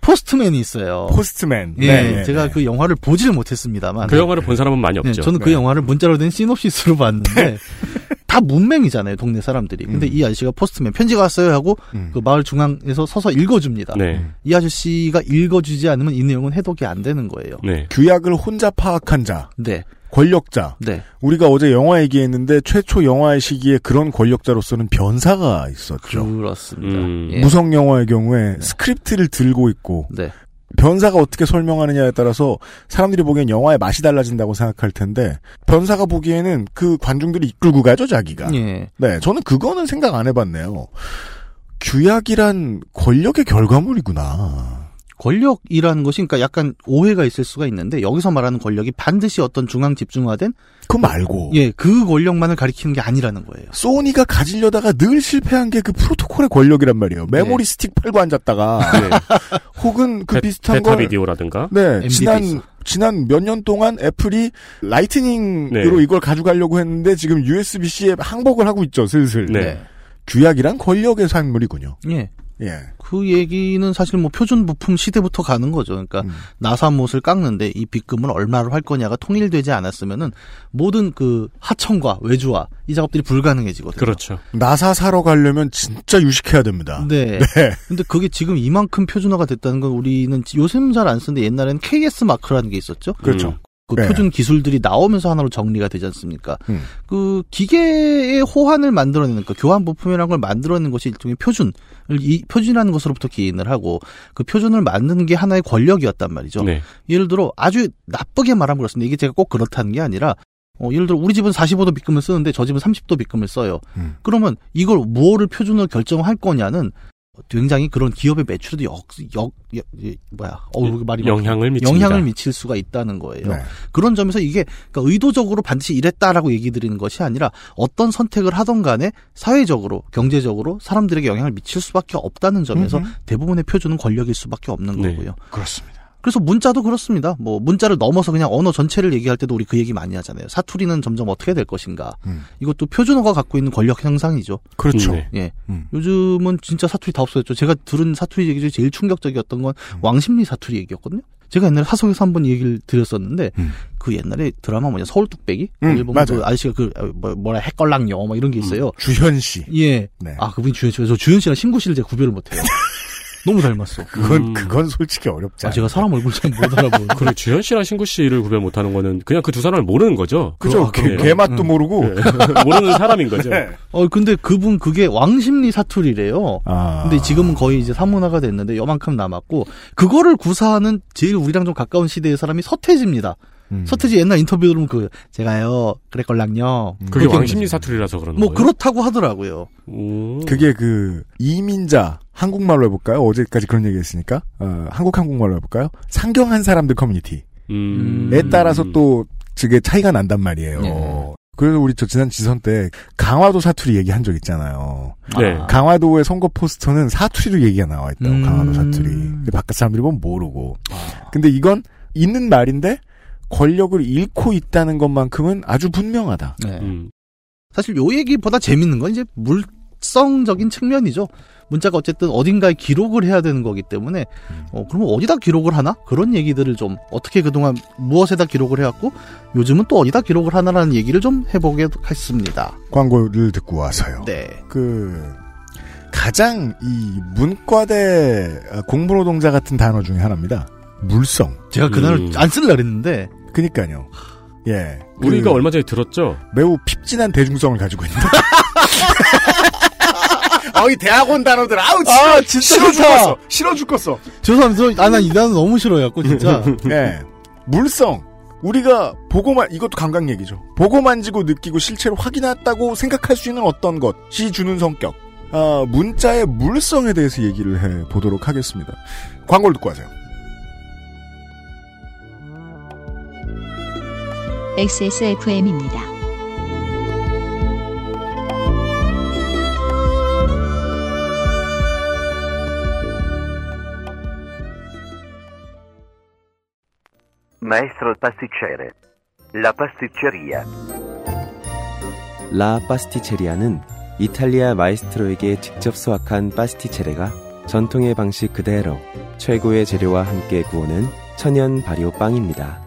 포스트맨이 0.08 0.58
있어요. 0.58 1.08
포스트맨. 1.12 1.76
예, 1.80 1.88
네, 1.88 2.12
네, 2.16 2.24
제가 2.24 2.46
네. 2.46 2.50
그 2.50 2.64
영화를 2.64 2.96
보질 2.96 3.34
못했습니다만. 3.34 4.08
그 4.08 4.18
영화를 4.18 4.42
본 4.42 4.56
사람은 4.56 4.80
많이 4.80 4.94
네, 5.02 5.10
없죠. 5.10 5.22
저는 5.22 5.40
그 5.42 5.50
네. 5.50 5.56
영화를 5.56 5.82
문자로 5.82 6.18
된 6.18 6.30
시놉시스로 6.30 6.96
봤는데 6.98 7.58
다 8.26 8.40
문맹이잖아요, 8.40 9.18
동네 9.18 9.42
사람들이. 9.42 9.86
근데 9.86 10.08
음. 10.08 10.12
이 10.14 10.24
아저씨가 10.24 10.52
postman 10.52 10.94
편지가 10.94 11.24
왔어요 11.24 11.52
하고 11.52 11.78
음. 11.94 12.12
그 12.14 12.22
마을 12.24 12.46
중앙에서 12.46 13.06
서서 13.06 13.32
읽어줍니다. 13.32 13.96
네. 13.98 14.26
이 14.46 14.56
아저씨가 14.56 15.24
읽어주지 15.28 15.90
않으면 15.90 16.14
이 16.14 16.24
내용은 16.24 16.54
해독이 16.54 16.86
안 16.86 17.02
되는 17.02 17.28
거예요. 17.28 17.58
네. 17.66 17.88
규약을 17.90 18.34
혼자 18.36 18.72
파악한 18.72 19.26
자, 19.26 19.50
네, 19.58 19.84
권력자. 20.12 20.76
네, 20.80 21.04
우리가 21.22 21.48
어제 21.48 21.72
영화 21.72 22.02
얘기했는데 22.02 22.62
최초 22.62 23.04
영화의 23.04 23.42
시기에 23.42 23.78
그런 23.80 24.12
권력자로서는 24.12 24.88
변사가 24.88 25.68
있었죠. 25.70 26.26
그렇습니다. 26.26 27.00
음. 27.00 27.30
예. 27.34 27.40
무성 27.40 27.74
영화의 27.74 28.06
경우에 28.06 28.58
스크립트를 28.60 29.28
들고 29.28 29.70
있고 29.70 30.08
네, 30.10 30.32
변사가 30.78 31.18
어떻게 31.18 31.46
설명하느냐에 31.46 32.12
따라서 32.12 32.58
사람들이 32.90 33.24
보기엔 33.24 33.50
영화의 33.50 33.78
맛이 33.78 34.02
달라진다고 34.02 34.54
생각할 34.54 34.92
텐데 34.92 35.40
변사가 35.66 36.06
보기에는 36.06 36.68
그 36.74 36.98
관중들이 36.98 37.48
이끌고 37.48 37.84
가죠 37.84 38.08
자기가. 38.08 38.54
예, 38.54 38.90
네, 38.98 39.20
저는 39.20 39.44
그거는 39.44 39.86
생각 39.86 40.16
안 40.16 40.28
해봤네요. 40.28 40.88
규약이란 41.80 42.82
권력의 42.94 43.46
결과물이구나. 43.46 44.77
권력이라는 45.20 46.04
것이 46.04 46.18
그러니까 46.18 46.40
약간 46.40 46.74
오해가 46.86 47.26
있을 47.26 47.44
수가 47.44 47.66
있는데 47.68 48.02
여기서 48.02 48.32
말하는 48.32 48.60
권력이 48.60 48.92
반드시 48.92 49.42
어떤 49.42 49.68
중앙 49.68 49.96
집중화된 49.96 50.54
그거 50.88 51.00
말고 51.00 51.52
예, 51.56 51.72
그 51.72 52.06
권력만을 52.06 52.56
가리키는 52.56 52.94
게 52.94 53.02
아니라는 53.02 53.46
거예요. 53.46 53.68
소니가 53.72 54.24
가지려다가 54.26 54.94
늘 54.94 55.20
실패한 55.22 55.70
게 55.72 55.82
그 55.82 55.92
프로토콜의 55.92 56.50
권력이란 56.50 56.98
말이에요. 56.98 57.28
메모리 57.32 57.64
스틱 57.66 57.94
팔고 57.96 58.20
앉았다가 58.20 58.92
네. 59.02 59.10
혹은 59.84 60.26
그 60.26 60.36
베- 60.36 60.42
비슷한 60.42 60.78
베타 60.78 60.90
걸 60.96 61.04
비디오라든가 61.04 61.70
네, 61.72 61.82
MD도 61.96 62.08
지난 62.10 62.44
있어. 62.44 62.62
지난 62.84 63.28
몇 63.28 63.40
년 63.44 63.64
동안 63.64 63.98
애플이 64.02 64.52
라이트닝으로 64.82 65.98
네. 65.98 66.04
이걸 66.04 66.20
가져가려고 66.20 66.80
했는데 66.80 67.16
지금 67.16 67.44
USB-C에 67.46 68.16
항복을 68.20 68.68
하고 68.68 68.84
있죠, 68.86 69.06
슬슬. 69.08 69.46
네. 69.48 69.80
규약이란 70.28 70.78
권력의 70.78 71.28
산물이군요. 71.30 71.98
예. 72.10 72.30
예. 72.62 72.80
그 72.98 73.28
얘기는 73.28 73.94
사실 73.94 74.18
뭐 74.18 74.30
표준 74.30 74.66
부품 74.66 74.98
시대부터 74.98 75.44
가는 75.44 75.72
거죠. 75.72 75.94
그러니까 75.94 76.22
음. 76.22 76.32
나사 76.58 76.92
못을 76.92 77.22
깎는데 77.22 77.72
이 77.76 77.86
빗금을 77.86 78.30
얼마로 78.32 78.72
할 78.72 78.82
거냐가 78.82 79.16
통일되지 79.16 79.72
않았으면은 79.72 80.32
모든 80.72 81.12
그 81.14 81.48
하청과 81.60 82.20
외주화 82.22 82.68
이 82.88 82.94
작업들이 82.94 83.24
불가능해지거든요. 83.24 84.00
그렇죠. 84.00 84.40
나사 84.52 84.94
사러 84.94 85.24
가려면 85.24 85.72
진짜 85.72 86.22
유식해야 86.22 86.64
됩니다. 86.64 87.06
네. 87.08 87.40
근데 87.88 88.04
그게 88.08 88.28
지금 88.28 88.58
이만큼 88.58 89.06
표준화가 89.06 89.46
됐다는 89.46 89.80
건 89.80 89.92
우리는 89.92 90.44
요즘 90.56 90.94
잘 90.94 91.08
안 91.08 91.20
쓰는데 91.20 91.44
옛날에는 91.46 91.80
KS 91.80 92.26
마크라는 92.26 92.70
게 92.70 92.78
있었죠. 92.78 93.14
그렇죠. 93.14 93.50
음. 93.50 93.58
그 93.88 93.96
네. 93.96 94.06
표준 94.08 94.30
기술들이 94.30 94.80
나오면서 94.82 95.30
하나로 95.30 95.48
정리가 95.48 95.88
되지 95.88 96.06
않습니까? 96.08 96.58
음. 96.70 96.82
그 97.06 97.42
기계의 97.52 98.42
호환을 98.42 98.92
만들어내는 98.92 99.46
그 99.46 99.54
교환 99.58 99.86
부품이라는 99.86 100.28
걸 100.28 100.38
만들어내는 100.40 100.92
것이 100.92 101.08
일종의 101.08 101.36
표준을 101.36 101.72
이 102.20 102.44
표준이라는 102.50 102.92
것으로부터 102.92 103.30
기인을 103.30 103.70
하고 103.70 104.02
그 104.34 104.44
표준을 104.44 104.82
만드는 104.82 105.26
게 105.26 105.36
하나의 105.36 105.62
권력이었단 105.62 106.34
말이죠. 106.34 106.64
네. 106.64 106.82
예를 107.08 107.30
들어 107.30 107.54
아주 107.56 107.88
나쁘게 108.08 108.56
말하면 108.56 108.80
그렇습니다. 108.80 109.08
이게 109.08 109.16
제가 109.16 109.32
꼭 109.32 109.48
그렇다는 109.48 109.94
게 109.94 110.02
아니라 110.02 110.36
어, 110.80 110.90
예를 110.92 111.08
들어 111.08 111.18
우리 111.18 111.34
집은 111.34 111.52
45도 111.52 111.96
빗금을 111.96 112.22
쓰는데 112.22 112.52
저 112.52 112.66
집은 112.66 112.82
30도 112.82 113.18
빗금을 113.18 113.48
써요. 113.48 113.80
음. 113.96 114.18
그러면 114.22 114.58
이걸 114.74 115.00
무엇을 115.08 115.48
표준으로 115.48 115.88
결정할 115.88 116.36
거냐는 116.36 116.92
굉장히 117.50 117.88
그런 117.88 118.12
기업의 118.12 118.46
매출에도 118.48 118.84
역, 118.84 119.06
역, 119.36 119.52
역 119.76 119.86
이, 120.00 120.16
뭐야, 120.32 120.60
어, 120.74 120.82
우 120.82 121.04
말이 121.06 121.26
영향을 121.26 121.72
미칩니다. 121.72 122.06
영향을 122.06 122.24
미칠 122.24 122.54
수가 122.54 122.76
있다는 122.76 123.20
거예요. 123.20 123.48
네. 123.48 123.56
그런 123.92 124.16
점에서 124.16 124.40
이게 124.40 124.66
그러니까 124.92 125.12
의도적으로 125.12 125.62
반드시 125.62 125.94
이랬다라고 125.96 126.52
얘기 126.52 126.72
드리는 126.72 126.98
것이 126.98 127.24
아니라 127.24 127.52
어떤 127.76 128.12
선택을 128.12 128.54
하던 128.54 128.82
간에 128.82 129.12
사회적으로 129.34 130.04
경제적으로 130.12 130.80
사람들에게 130.82 131.28
영향을 131.28 131.52
미칠 131.52 131.82
수밖에 131.82 132.18
없다는 132.18 132.64
점에서 132.64 133.00
음흠. 133.00 133.08
대부분의 133.26 133.64
표준은 133.64 133.98
권력일 133.98 134.34
수밖에 134.34 134.72
없는 134.72 135.02
네. 135.02 135.16
거고요. 135.16 135.36
그렇습니다. 135.52 135.97
그래서 136.28 136.42
문자도 136.42 136.84
그렇습니다. 136.84 137.38
뭐 137.40 137.58
문자를 137.62 137.96
넘어서 137.98 138.34
그냥 138.34 138.50
언어 138.52 138.74
전체를 138.74 139.14
얘기할 139.14 139.38
때도 139.38 139.56
우리 139.56 139.64
그 139.64 139.78
얘기 139.78 139.94
많이 139.94 140.14
하잖아요. 140.18 140.50
사투리는 140.50 141.02
점점 141.02 141.30
어떻게 141.30 141.54
될 141.54 141.64
것인가. 141.64 142.18
음. 142.26 142.44
이것도 142.60 142.88
표준어가 142.88 143.32
갖고 143.32 143.58
있는 143.58 143.72
권력 143.72 144.04
형상이죠. 144.04 144.60
그렇죠. 144.76 145.14
네. 145.14 145.30
예. 145.36 145.52
음. 145.70 145.88
요즘은 145.94 146.58
진짜 146.62 146.86
사투리 146.86 147.14
다 147.14 147.22
없어졌죠. 147.22 147.54
제가 147.54 147.76
들은 147.86 148.14
사투리 148.14 148.50
얘기 148.50 148.60
중에 148.60 148.70
제일 148.70 148.92
충격적이었던 148.92 149.62
건 149.62 149.74
음. 149.94 150.00
왕십리 150.02 150.44
사투리 150.44 150.76
얘기였거든요. 150.80 151.22
제가 151.48 151.68
옛날에 151.68 151.86
사석에서 151.86 152.26
한 152.26 152.34
번 152.34 152.46
얘기를 152.46 152.78
드렸었는데 152.86 153.52
음. 153.58 153.72
그 153.98 154.14
옛날에 154.14 154.52
드라마 154.62 154.90
뭐냐 154.90 155.06
서울 155.06 155.28
뚝배기 155.28 155.70
음, 155.84 155.96
일본 155.98 156.14
맞아요. 156.16 156.26
그 156.40 156.42
아저씨가 156.44 156.74
그 156.74 156.90
어, 156.98 157.06
뭐, 157.16 157.36
뭐라 157.36 157.60
핵걸랑요 157.60 158.28
막 158.28 158.36
이런 158.36 158.52
게 158.52 158.60
있어요. 158.60 158.92
주현 158.98 159.40
씨. 159.40 159.64
예. 159.74 160.10
네. 160.20 160.36
아 160.40 160.52
그분이 160.52 160.74
주현 160.74 160.92
씨. 160.92 161.08
저 161.08 161.16
주현 161.16 161.40
씨랑 161.40 161.56
신구 161.56 161.80
씨를 161.80 161.96
제가 161.96 162.06
구별을 162.10 162.34
못해요. 162.34 162.62
너무 163.48 163.62
닮았어. 163.62 164.04
그건 164.12 164.42
음. 164.48 164.54
그건 164.54 164.88
솔직히 164.88 165.30
어렵지 165.30 165.66
아. 165.66 165.70
제가 165.72 165.88
사람 165.88 166.14
얼굴 166.14 166.32
잘 166.32 166.52
못 166.52 166.78
알아보는. 166.78 167.08
그리고 167.18 167.34
주현 167.34 167.62
씨랑 167.64 167.84
신구 167.84 168.06
씨를 168.06 168.42
구별 168.44 168.60
못하는 168.60 168.94
거는 168.94 169.22
그냥 169.26 169.42
그 169.42 169.52
두 169.52 169.62
사람을 169.62 169.84
모르는 169.84 170.16
거죠. 170.16 170.56
그죠? 170.60 170.92
그- 170.92 171.02
개, 171.02 171.10
네. 171.10 171.18
개맛도 171.18 171.64
음. 171.64 171.68
모르고. 171.68 172.04
네. 172.14 172.22
모르는 172.64 172.98
사람인 172.98 173.30
거죠. 173.30 173.50
네. 173.50 173.70
어 173.92 174.08
근데 174.08 174.36
그분 174.36 174.78
그게 174.78 175.06
왕십리 175.08 175.72
사투리래요. 175.72 176.62
아. 176.66 177.04
근데 177.04 177.22
지금은 177.22 177.56
거의 177.56 177.80
이제 177.80 177.94
사문화가 177.94 178.40
됐는데 178.40 178.78
요만큼 178.78 179.16
남았고 179.16 179.66
그거를 179.96 180.36
구사하는 180.38 181.02
제일 181.14 181.36
우리랑 181.36 181.66
좀 181.66 181.74
가까운 181.74 182.08
시대의 182.08 182.38
사람이 182.38 182.62
서태지입니다. 182.62 183.36
음. 183.72 183.86
서태지 183.86 184.18
옛날 184.18 184.40
인터뷰 184.40 184.68
들으면 184.68 184.88
그 184.88 185.10
제가요 185.32 185.96
그랬걸랑요. 186.10 186.98
그게 187.06 187.12
그렇게 187.12 187.36
왕십리 187.36 187.68
사투리라서 187.68 188.20
그런 188.20 188.36
뭐 188.36 188.50
거예요. 188.50 188.56
그렇다고 188.56 189.02
하더라고요. 189.02 189.68
음. 189.90 190.46
그게 190.46 190.74
그 190.74 191.24
이민자 191.40 192.20
한국말로 192.32 192.86
해볼까요? 192.86 193.22
어제까지 193.24 193.68
그런 193.68 193.86
얘기했으니까 193.86 194.42
어, 194.60 194.88
한국 194.90 195.18
한국말로 195.18 195.56
해볼까요? 195.58 195.90
상경한 196.10 196.64
사람들 196.64 196.96
커뮤니티에 196.96 197.44
음. 197.72 198.50
따라서 198.52 198.84
또 198.92 199.26
그게 199.60 199.80
차이가 199.80 200.12
난단 200.12 200.40
말이에요. 200.40 200.82
네. 200.82 201.34
그래서 201.58 201.80
우리 201.80 201.96
저 201.96 202.06
지난 202.06 202.30
지선 202.30 202.60
때 202.60 202.90
강화도 203.18 203.60
사투리 203.60 203.98
얘기한 203.98 204.24
적 204.24 204.36
있잖아요. 204.36 205.16
네. 205.40 205.58
아. 205.58 205.66
강화도의 205.66 206.24
선거 206.24 206.48
포스터는 206.54 207.10
사투리로 207.10 207.64
얘기가 207.64 207.88
나와 207.88 208.12
있다고 208.12 208.36
음. 208.36 208.44
강화도 208.44 208.74
사투리. 208.74 209.10
근데 209.10 209.52
바깥 209.52 209.76
사람들이 209.76 210.02
보면 210.04 210.22
모르고. 210.22 210.78
아. 210.92 211.30
근데 211.32 211.50
이건 211.50 211.82
있는 212.14 212.50
말인데 212.50 213.00
권력을 213.50 214.02
잃고 214.02 214.54
있다는 214.54 214.98
것만큼은 214.98 215.64
아주 215.66 215.90
분명하다. 215.90 216.58
네. 216.64 216.80
음. 216.82 217.10
사실 217.72 217.96
요 217.96 218.14
얘기보다 218.14 218.60
재밌는 218.60 219.00
건 219.00 219.12
이제 219.12 219.24
물성적인 219.36 220.70
측면이죠. 220.70 221.28
문자가 221.70 221.98
어쨌든 221.98 222.30
어딘가에 222.30 222.74
기록을 222.74 223.26
해야 223.26 223.42
되는 223.42 223.62
거기 223.62 223.84
때문에 223.84 224.26
어 224.72 224.86
그러면 224.88 225.10
어디다 225.10 225.36
기록을 225.38 225.76
하나 225.76 225.96
그런 226.06 226.34
얘기들을 226.34 226.76
좀 226.76 226.96
어떻게 227.12 227.42
그동안 227.42 227.76
무엇에다 227.98 228.46
기록을 228.46 228.80
해왔고 228.80 229.12
요즘은 229.56 229.86
또 229.90 229.98
어디다 229.98 230.22
기록을 230.22 230.56
하나라는 230.56 230.94
얘기를 230.94 231.20
좀 231.20 231.46
해보겠습니다. 231.54 232.78
광고를 232.92 233.52
듣고 233.52 233.78
와서요. 233.78 234.24
네. 234.26 234.48
그 234.70 235.36
가장 236.12 236.74
이 236.82 237.20
문과대 237.36 238.62
아, 238.72 238.82
공부노동자 238.84 239.52
같은 239.52 239.78
단어 239.78 240.02
중에 240.02 240.18
하나입니다. 240.18 240.68
물성. 241.02 241.56
제가 241.70 241.90
그날을 241.90 242.18
음. 242.18 242.32
안 242.36 242.50
쓸라 242.50 242.68
그랬는데 242.68 243.30
그니까요. 243.58 244.08
예. 244.68 245.00
그 245.20 245.28
우리가 245.28 245.52
얼마 245.52 245.72
전에 245.72 245.84
들었죠. 245.84 246.38
매우 246.56 246.78
핍진한 246.86 247.32
대중성을 247.32 247.76
가지고 247.80 248.06
있는. 248.06 248.20
어이 250.80 250.96
대학원 250.96 251.44
단어들 251.44 251.80
아우 251.80 251.98
아, 252.08 252.40
진짜 252.42 252.62
싫어. 252.62 252.92
죽겠어 252.92 253.38
싫어 253.50 253.74
죽겠어 253.74 254.20
죄송합니다. 254.44 255.04
아, 255.04 255.10
난이 255.10 255.30
단어 255.30 255.48
너무 255.50 255.80
싫어해갖고, 255.80 256.22
진짜. 256.22 256.64
예 256.92 257.20
물성 257.66 258.24
우리가 258.62 259.16
보고만 259.30 259.70
이것도 259.72 259.98
감각 259.98 260.30
얘기죠 260.30 260.62
보고 260.76 261.02
만지고 261.02 261.42
느끼고 261.44 261.80
실체로 261.80 262.16
확인했다고 262.16 262.94
생각할 262.94 263.36
수 263.36 263.50
있는 263.50 263.64
어떤 263.64 264.00
것이 264.00 264.52
주는 264.52 264.78
성격 264.78 265.16
아, 265.52 265.84
문자의 265.88 266.46
물성에 266.46 267.14
대해서 267.14 267.42
얘기를 267.42 267.82
해 267.82 268.08
보도록 268.10 268.48
하겠습니다 268.48 268.94
광고를 269.48 269.74
듣고 269.76 269.90
하세요 269.90 270.06
XSFM입니다. 274.78 276.00
Maestro 287.64 288.14
pasticcere. 288.22 288.92
라 292.52 292.80
파스티체리아는 292.88 293.82
이탈리아 294.20 294.76
마이스트로에게 294.76 295.60
직접 295.60 295.96
수확한 295.96 296.52
파스티체레가 296.52 297.32
전통의 297.66 298.14
방식 298.14 298.54
그대로 298.54 299.00
최고의 299.40 299.88
재료와 299.88 300.22
함께 300.22 300.62
구우는 300.62 301.06
천연 301.36 301.82
발효 301.82 302.12
빵입니다. 302.12 302.87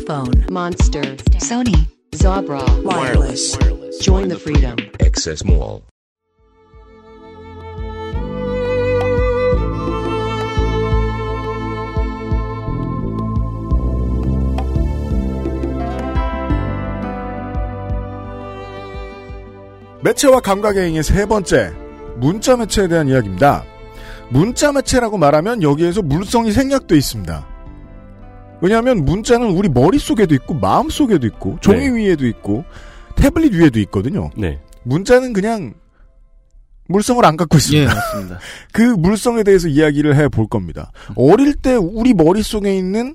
headphone, 0.00 0.46
Monster, 0.50 1.02
Sony, 1.38 1.86
Zabra, 2.12 2.62
wireless. 2.82 3.56
Join 4.00 4.28
the 4.28 4.38
freedom. 4.38 4.76
Access 5.00 5.44
Mall. 5.44 5.82
매체와 20.02 20.40
감각의 20.40 20.86
행의 20.86 21.02
세 21.02 21.26
번째, 21.26 21.72
문자 22.16 22.56
매체에 22.56 22.88
대한 22.88 23.06
이야기입니다. 23.06 23.64
문자 24.30 24.72
매체라고 24.72 25.18
말하면 25.18 25.62
여기에서 25.62 26.00
물성이 26.00 26.52
생략돼 26.52 26.96
있습니다. 26.96 27.59
왜냐하면 28.60 29.04
문자는 29.04 29.50
우리 29.50 29.68
머릿속에도 29.68 30.34
있고 30.34 30.54
마음속에도 30.54 31.26
있고 31.26 31.58
종이 31.60 31.88
네. 31.88 31.96
위에도 31.96 32.26
있고 32.26 32.64
태블릿 33.16 33.54
위에도 33.54 33.80
있거든요. 33.80 34.30
네. 34.36 34.58
문자는 34.84 35.32
그냥 35.32 35.74
물성을 36.88 37.24
안 37.24 37.36
갖고 37.36 37.56
예, 37.56 37.58
있습니다. 37.58 37.94
맞습니다. 37.94 38.38
그 38.72 38.82
물성에 38.82 39.42
대해서 39.44 39.68
이야기를 39.68 40.16
해 40.16 40.28
볼 40.28 40.48
겁니다. 40.48 40.90
어릴 41.16 41.54
때 41.54 41.74
우리 41.74 42.14
머릿속에 42.14 42.76
있는 42.76 43.14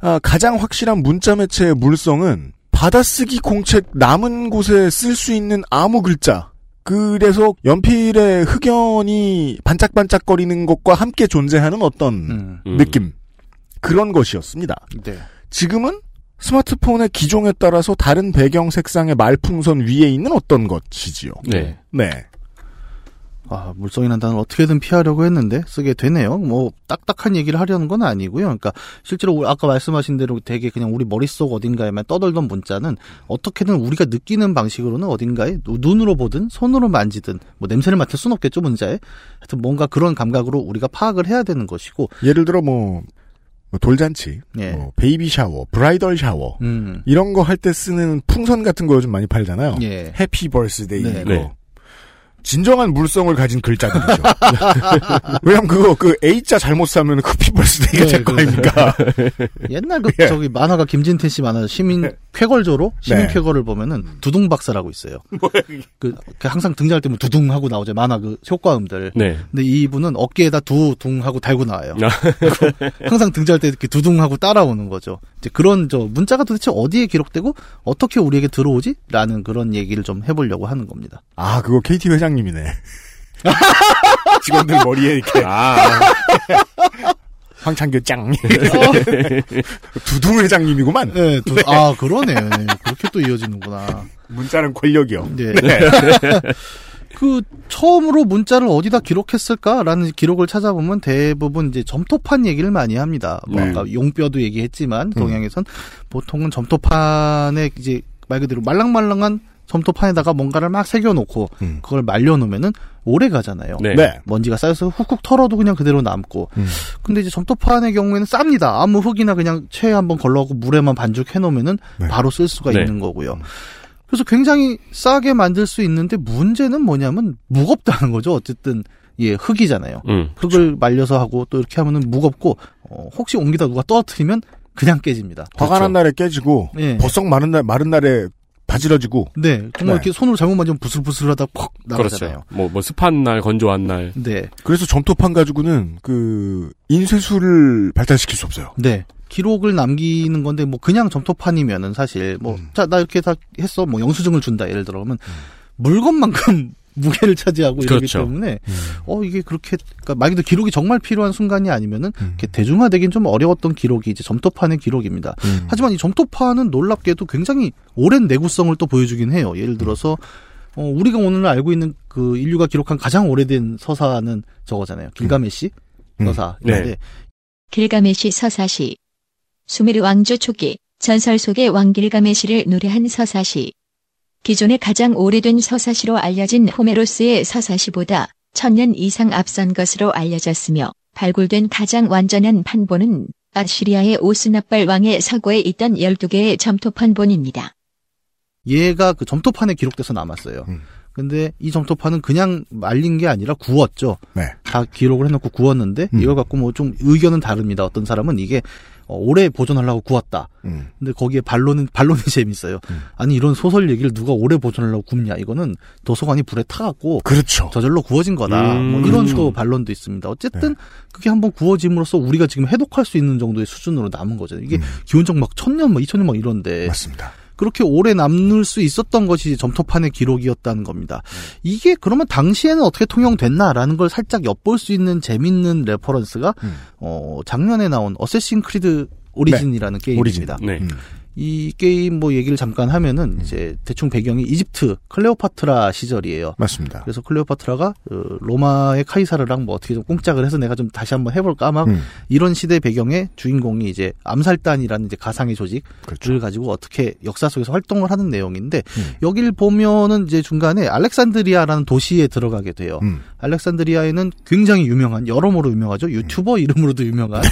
아, 0.00 0.18
가장 0.22 0.56
확실한 0.56 1.02
문자 1.02 1.36
매체의 1.36 1.74
물성은 1.74 2.52
받아쓰기 2.70 3.40
공책 3.40 3.86
남은 3.92 4.48
곳에 4.50 4.88
쓸 4.88 5.14
수 5.14 5.32
있는 5.34 5.62
아무 5.70 6.00
글자. 6.00 6.50
그래서 6.82 7.52
연필의 7.66 8.44
흑연이 8.44 9.58
반짝반짝거리는 9.64 10.64
것과 10.64 10.94
함께 10.94 11.26
존재하는 11.26 11.82
어떤 11.82 12.14
음. 12.14 12.58
음. 12.66 12.76
느낌. 12.78 13.12
그런 13.80 14.12
것이었습니다. 14.12 14.74
네. 15.04 15.18
지금은 15.50 16.00
스마트폰의 16.38 17.10
기종에 17.10 17.52
따라서 17.58 17.94
다른 17.94 18.32
배경 18.32 18.70
색상의 18.70 19.14
말풍선 19.14 19.80
위에 19.80 20.08
있는 20.08 20.32
어떤 20.32 20.68
것이지요. 20.68 21.32
네. 21.44 21.78
네. 21.90 22.26
아, 23.52 23.72
물성이라는 23.76 24.20
단어를 24.20 24.40
어떻게든 24.42 24.78
피하려고 24.78 25.24
했는데 25.24 25.62
쓰게 25.66 25.94
되네요. 25.94 26.38
뭐 26.38 26.70
딱딱한 26.86 27.34
얘기를 27.34 27.58
하려는 27.58 27.88
건 27.88 28.02
아니고요. 28.02 28.44
그러니까 28.44 28.72
실제로 29.02 29.46
아까 29.48 29.66
말씀하신 29.66 30.18
대로 30.18 30.38
되게 30.38 30.70
그냥 30.70 30.94
우리 30.94 31.04
머릿속 31.04 31.52
어딘가에만 31.52 32.04
떠돌던 32.06 32.44
문자는 32.46 32.96
어떻게든 33.26 33.74
우리가 33.74 34.04
느끼는 34.04 34.54
방식으로는 34.54 35.08
어딘가에 35.08 35.58
누- 35.64 35.78
눈으로 35.80 36.14
보든 36.14 36.48
손으로 36.48 36.88
만지든 36.88 37.40
뭐 37.58 37.66
냄새를 37.66 37.98
맡을 37.98 38.16
수는 38.18 38.34
없겠죠 38.34 38.60
문자에. 38.60 39.00
하여튼 39.40 39.60
뭔가 39.60 39.88
그런 39.88 40.14
감각으로 40.14 40.60
우리가 40.60 40.86
파악을 40.86 41.26
해야 41.26 41.42
되는 41.42 41.66
것이고. 41.66 42.08
예를 42.22 42.44
들어 42.44 42.62
뭐, 42.62 42.92
뭐 42.92 43.02
돌잔치, 43.78 44.40
예. 44.58 44.72
뭐 44.72 44.92
baby 44.96 45.28
shower, 45.28 45.66
bridal 45.70 46.18
shower 46.18 46.58
음. 46.62 47.02
이런 47.06 47.32
거 47.32 47.42
할 47.42 47.56
때 47.56 47.72
쓰는 47.72 48.20
풍선 48.26 48.62
같은 48.62 48.86
거 48.86 48.94
요즘 48.94 49.10
많이 49.10 49.26
팔잖아요. 49.26 49.76
예. 49.82 50.12
happy 50.18 50.48
birthday 50.48 51.02
네. 51.02 51.20
이거. 51.22 51.30
네. 51.30 51.52
진정한 52.42 52.92
물성을 52.92 53.34
가진 53.34 53.60
글자들이죠. 53.60 54.22
왜냐면 55.42 55.68
그거 55.68 55.94
그 55.94 56.14
A자 56.24 56.58
잘못 56.58 56.86
사면 56.88 57.18
happy 57.18 57.50
birthday가 57.52 58.04
네, 58.04 58.10
될거 58.12 58.32
그- 58.34 58.40
아닙니까? 58.40 58.96
옛날 59.70 60.02
그 60.02 60.10
예. 60.18 60.26
저기 60.28 60.48
만화가 60.48 60.84
김진태 60.84 61.28
씨 61.28 61.42
만화 61.42 61.66
시민 61.66 62.10
쾌걸조로 62.32 62.92
시민 63.00 63.26
네. 63.26 63.32
쾌걸을 63.32 63.64
보면은 63.64 64.04
두둥 64.20 64.48
박사라고 64.48 64.90
있어요. 64.90 65.18
그, 65.98 66.14
그 66.38 66.48
항상 66.48 66.74
등장할 66.74 67.00
때면 67.00 67.18
두둥 67.18 67.50
하고 67.50 67.68
나오죠 67.68 67.94
만화 67.94 68.18
그 68.18 68.36
효과음들. 68.50 69.12
네. 69.14 69.38
근데 69.50 69.64
이분은 69.64 70.12
어깨에다 70.16 70.60
두둥 70.60 71.24
하고 71.24 71.40
달고 71.40 71.64
나와요. 71.64 71.94
항상 73.04 73.32
등장할 73.32 73.58
때 73.60 73.68
이렇게 73.68 73.86
두둥 73.86 74.20
하고 74.20 74.36
따라오는 74.36 74.88
거죠. 74.88 75.20
이제 75.40 75.50
그런 75.52 75.88
저 75.88 75.98
문자가 76.00 76.44
도대체 76.44 76.70
어디에 76.74 77.06
기록되고 77.06 77.54
어떻게 77.84 78.20
우리에게 78.20 78.48
들어오지?라는 78.48 79.42
그런 79.42 79.74
얘기를 79.74 80.02
좀 80.04 80.22
해보려고 80.28 80.66
하는 80.66 80.86
겁니다. 80.86 81.22
아 81.36 81.62
그거 81.62 81.80
KT 81.80 82.10
회장님이네. 82.10 82.64
직원들 84.44 84.78
머리에 84.84 85.14
이렇게 85.14 85.42
아, 85.46 85.76
황창규 87.62 88.02
짱 88.02 88.32
두둥 90.04 90.40
회장님이구만. 90.40 91.12
네, 91.12 91.40
두- 91.42 91.56
아 91.66 91.94
그러네. 91.98 92.34
그렇게 92.84 93.08
또 93.12 93.20
이어지는구나. 93.20 94.04
문자는 94.28 94.74
권력이요. 94.74 95.30
네. 95.36 95.54
그 97.20 97.42
처음으로 97.68 98.24
문자를 98.24 98.66
어디다 98.66 99.00
기록했을까라는 99.00 100.12
기록을 100.12 100.46
찾아보면 100.46 101.00
대부분 101.02 101.68
이제 101.68 101.82
점토판 101.82 102.46
얘기를 102.46 102.70
많이 102.70 102.96
합니다. 102.96 103.42
뭐 103.46 103.60
네. 103.60 103.68
아까 103.68 103.84
용뼈도 103.92 104.40
얘기했지만 104.40 105.10
동양에선 105.10 105.66
보통은 106.08 106.50
점토판에 106.50 107.72
이제 107.76 108.00
말 108.26 108.40
그대로 108.40 108.62
말랑말랑한 108.62 109.40
점토판에다가 109.66 110.32
뭔가를 110.32 110.70
막 110.70 110.86
새겨놓고 110.86 111.50
음. 111.60 111.80
그걸 111.82 112.00
말려놓으면은 112.02 112.72
오래 113.04 113.28
가잖아요. 113.28 113.76
네. 113.82 113.94
네. 113.94 114.18
먼지가 114.24 114.56
쌓여서 114.56 114.88
훅훅 114.88 115.22
털어도 115.22 115.58
그냥 115.58 115.74
그대로 115.74 116.00
남고. 116.00 116.48
음. 116.56 116.66
근데 117.02 117.20
이제 117.20 117.28
점토판의 117.28 117.92
경우에는 117.92 118.24
쌉니다. 118.24 118.80
아무 118.80 119.00
흙이나 119.00 119.34
그냥 119.34 119.66
체에 119.68 119.92
한번 119.92 120.16
걸러갖고 120.16 120.54
물에만 120.54 120.94
반죽해 120.94 121.38
놓으면은 121.38 121.78
네. 121.98 122.08
바로 122.08 122.30
쓸 122.30 122.48
수가 122.48 122.72
네. 122.72 122.80
있는 122.80 122.98
거고요. 122.98 123.38
그래서 124.10 124.24
굉장히 124.24 124.76
싸게 124.90 125.34
만들 125.34 125.66
수 125.66 125.82
있는데 125.82 126.16
문제는 126.16 126.82
뭐냐면 126.82 127.36
무겁다는 127.46 128.12
거죠. 128.12 128.34
어쨌든 128.34 128.82
예 129.20 129.34
흙이잖아요. 129.34 130.02
음. 130.08 130.30
흙을 130.34 130.76
말려서 130.80 131.18
하고 131.18 131.46
또 131.48 131.58
이렇게 131.58 131.76
하면은 131.76 132.02
무겁고 132.06 132.56
어, 132.82 133.08
혹시 133.16 133.36
옮기다 133.36 133.68
누가 133.68 133.82
떨어뜨리면 133.82 134.42
그냥 134.74 134.98
깨집니다. 135.00 135.46
화가 135.56 135.78
난 135.78 135.92
날에 135.92 136.10
깨지고 136.14 136.70
예. 136.78 136.96
버석 136.98 137.26
마른 137.26 137.52
날 137.52 137.62
마른 137.62 137.90
날에 137.90 138.26
바지러지고 138.66 139.28
네, 139.36 139.68
정말 139.76 139.96
네. 139.96 140.02
이렇게 140.02 140.12
손으로 140.12 140.36
잘못 140.36 140.54
만지면 140.54 140.78
부슬부슬하다 140.78 141.46
퍽 141.52 141.74
나가잖아요. 141.86 142.44
그렇죠. 142.44 142.44
뭐, 142.50 142.68
뭐, 142.68 142.80
습한 142.80 143.24
날, 143.24 143.40
건조한 143.40 143.84
날. 143.84 144.12
네, 144.14 144.48
그래서 144.62 144.86
점토판 144.86 145.32
가지고는 145.32 145.98
그 146.02 146.70
인쇄술을 146.88 147.92
발달시킬 147.94 148.36
수 148.36 148.46
없어요. 148.46 148.72
네. 148.76 149.04
기록을 149.30 149.74
남기는 149.74 150.42
건데 150.42 150.66
뭐 150.66 150.78
그냥 150.78 151.08
점토판이면은 151.08 151.94
사실 151.94 152.36
뭐 152.40 152.56
음. 152.56 152.68
자나 152.74 152.98
이렇게 152.98 153.22
다 153.22 153.34
했어 153.58 153.86
뭐 153.86 154.00
영수증을 154.00 154.42
준다 154.42 154.68
예를 154.68 154.84
들어 154.84 154.98
그러면 154.98 155.16
물건만큼 155.76 156.74
무게를 156.94 157.36
차지하고 157.36 157.82
이러기 157.82 158.00
그렇죠. 158.00 158.18
때문에 158.18 158.58
어 159.06 159.22
이게 159.22 159.40
그렇게 159.40 159.76
그러니까 160.02 160.16
말 160.16 160.30
그대로 160.30 160.44
기록이 160.44 160.70
정말 160.72 160.98
필요한 160.98 161.32
순간이 161.32 161.70
아니면은 161.70 162.12
음. 162.20 162.34
이렇게 162.36 162.48
대중화되긴 162.48 163.10
좀 163.10 163.26
어려웠던 163.26 163.74
기록이 163.74 164.10
이제 164.10 164.22
점토판의 164.24 164.78
기록입니다. 164.78 165.34
음. 165.44 165.66
하지만 165.68 165.92
이 165.92 165.96
점토판은 165.96 166.70
놀랍게도 166.70 167.26
굉장히 167.26 167.72
오랜 167.94 168.26
내구성을 168.26 168.74
또 168.76 168.86
보여주긴 168.86 169.32
해요. 169.32 169.56
예를 169.56 169.78
들어서 169.78 170.18
어, 170.74 170.82
우리가 170.82 171.18
오늘 171.18 171.46
알고 171.46 171.72
있는 171.72 171.94
그 172.08 172.36
인류가 172.36 172.66
기록한 172.66 172.98
가장 172.98 173.30
오래된 173.30 173.76
서사는 173.78 174.42
저거잖아요. 174.64 175.10
길가메시 175.14 175.70
음. 176.20 176.26
서사인데 176.26 176.82
네. 176.82 176.96
길가메시 177.70 178.32
서사시. 178.32 178.96
수메르 179.70 180.00
왕조 180.00 180.36
초기 180.36 180.78
전설 180.98 181.38
속의 181.38 181.68
왕 181.68 181.92
길가메시를 181.92 182.64
노래한 182.66 183.06
서사시. 183.06 183.72
기존의 184.42 184.78
가장 184.78 185.16
오래된 185.16 185.60
서사시로 185.60 186.18
알려진 186.18 186.68
호메로스의 186.68 187.44
서사시보다 187.44 188.30
천년 188.52 188.96
이상 188.96 189.32
앞선 189.32 189.72
것으로 189.72 190.12
알려졌으며 190.12 190.90
발굴된 191.14 191.68
가장 191.68 192.10
완전한 192.10 192.64
판본은 192.64 193.28
아시리아의 193.54 194.18
오스나빨 194.20 194.88
왕의 194.88 195.20
서고에 195.20 195.60
있던 195.60 195.94
12개의 195.94 196.58
점토판본입니다. 196.58 197.72
얘가 198.66 199.12
그 199.12 199.24
점토판에 199.24 199.74
기록돼서 199.74 200.12
남았어요. 200.12 200.64
음. 200.66 200.80
근데 201.12 201.52
이 201.58 201.70
점토판은 201.70 202.22
그냥 202.22 202.64
말린 202.70 203.18
게 203.18 203.26
아니라 203.28 203.54
구웠죠. 203.54 204.16
네. 204.34 204.42
다 204.64 204.84
기록을 204.84 205.26
해놓고 205.26 205.50
구웠는데 205.50 206.08
음. 206.14 206.20
이걸 206.20 206.34
갖고 206.34 206.56
뭐 206.56 206.72
좀 206.72 206.94
의견은 207.00 207.38
다릅니다. 207.40 207.84
어떤 207.84 208.04
사람은 208.04 208.38
이게 208.38 208.62
어, 209.10 209.16
오래 209.16 209.48
보존하려고 209.48 210.00
구웠다. 210.02 210.48
음. 210.64 210.88
근데 210.98 211.12
거기에 211.12 211.40
반론은 211.40 211.88
반론이 211.92 212.22
재밌어요. 212.30 212.78
음. 212.90 213.00
아니 213.16 213.34
이런 213.34 213.54
소설 213.54 213.90
얘기를 213.90 214.12
누가 214.12 214.32
오래 214.32 214.56
보존하려고 214.56 215.02
굽냐? 215.02 215.36
이거는 215.36 215.74
도서관이 216.04 216.44
불에 216.44 216.62
타갖고 216.68 217.20
그렇죠. 217.24 217.70
저절로 217.72 218.02
구워진 218.02 218.34
거다. 218.36 218.74
음, 218.78 218.90
뭐 218.92 219.00
이런 219.00 219.24
그렇죠. 219.24 219.36
또 219.36 219.50
반론도 219.52 219.90
있습니다. 219.90 220.28
어쨌든 220.28 220.68
네. 220.70 220.74
그게 221.12 221.28
한번 221.28 221.50
구워짐으로써 221.52 222.18
우리가 222.18 222.46
지금 222.46 222.68
해독할 222.68 223.04
수 223.04 223.18
있는 223.18 223.38
정도의 223.38 223.66
수준으로 223.66 224.08
남은 224.12 224.36
거잖아요. 224.36 224.64
이게 224.64 224.76
음. 224.76 224.82
기원적 225.06 225.36
막 225.36 225.56
천년, 225.56 225.92
막 225.92 226.02
이천 226.02 226.20
년 226.20 226.26
막 226.26 226.36
이런데 226.36 226.86
맞습니다. 226.86 227.32
그렇게 227.60 227.84
오래 227.84 228.14
남을 228.14 228.64
수 228.64 228.80
있었던 228.80 229.26
것이 229.26 229.58
점토판의 229.58 230.12
기록이었다는 230.12 230.82
겁니다. 230.82 231.22
이게 231.62 231.94
그러면 231.94 232.26
당시에는 232.26 232.82
어떻게 232.82 233.04
통용됐나라는 233.04 233.98
걸 233.98 234.08
살짝 234.08 234.46
엿볼 234.46 234.78
수 234.78 234.94
있는 234.94 235.20
재밌는 235.20 235.82
reference가 235.82 236.54
음. 236.64 236.74
어 237.00 237.40
작년에 237.44 237.88
나온 237.88 238.16
Assassin's 238.18 238.62
Creed 238.62 239.08
Origin이라는 239.34 239.98
게임입니다. 239.98 240.56
네. 240.62 240.80
음. 241.36 241.40
이 241.40 241.72
게임 241.76 242.20
뭐 242.20 242.32
얘기를 242.34 242.56
잠깐 242.56 242.88
하면은 242.90 243.38
이제 243.40 243.76
대충 243.84 244.10
배경이 244.10 244.42
이집트 244.42 244.96
클레오파트라 245.08 245.92
시절이에요. 245.92 246.54
맞습니다. 246.58 247.00
그래서 247.02 247.20
클레오파트라가 247.20 247.94
어, 248.10 248.22
로마의 248.40 249.04
카이사르랑 249.04 249.64
뭐 249.64 249.74
어떻게 249.74 249.94
좀 249.94 250.02
쿵짝을 250.02 250.44
해서 250.44 250.58
내가 250.58 250.74
좀 250.74 250.90
다시 250.90 251.14
한번 251.14 251.34
해볼까 251.34 251.72
막 251.72 251.88
음. 251.88 252.02
이런 252.28 252.54
시대 252.54 252.80
배경의 252.80 253.28
주인공이 253.36 253.88
이제 253.88 254.12
암살단이라는 254.24 255.06
이제 255.06 255.16
가상의 255.16 255.54
조직을 255.54 255.82
그렇죠. 256.06 256.38
가지고 256.40 256.70
어떻게 256.70 257.14
역사 257.24 257.48
속에서 257.48 257.72
활동을 257.72 258.10
하는 258.10 258.28
내용인데 258.28 258.82
음. 258.98 259.14
여길 259.22 259.52
보면은 259.52 260.26
이제 260.26 260.42
중간에 260.42 260.88
알렉산드리아라는 260.88 261.84
도시에 261.84 262.26
들어가게 262.26 262.72
돼요. 262.72 262.98
음. 263.02 263.20
알렉산드리아에는 263.38 264.32
굉장히 264.44 264.86
유명한 264.86 265.28
여러모로 265.28 265.70
유명하죠. 265.70 266.10
유튜버 266.10 266.58
이름으로도 266.58 267.04
유명한 267.04 267.42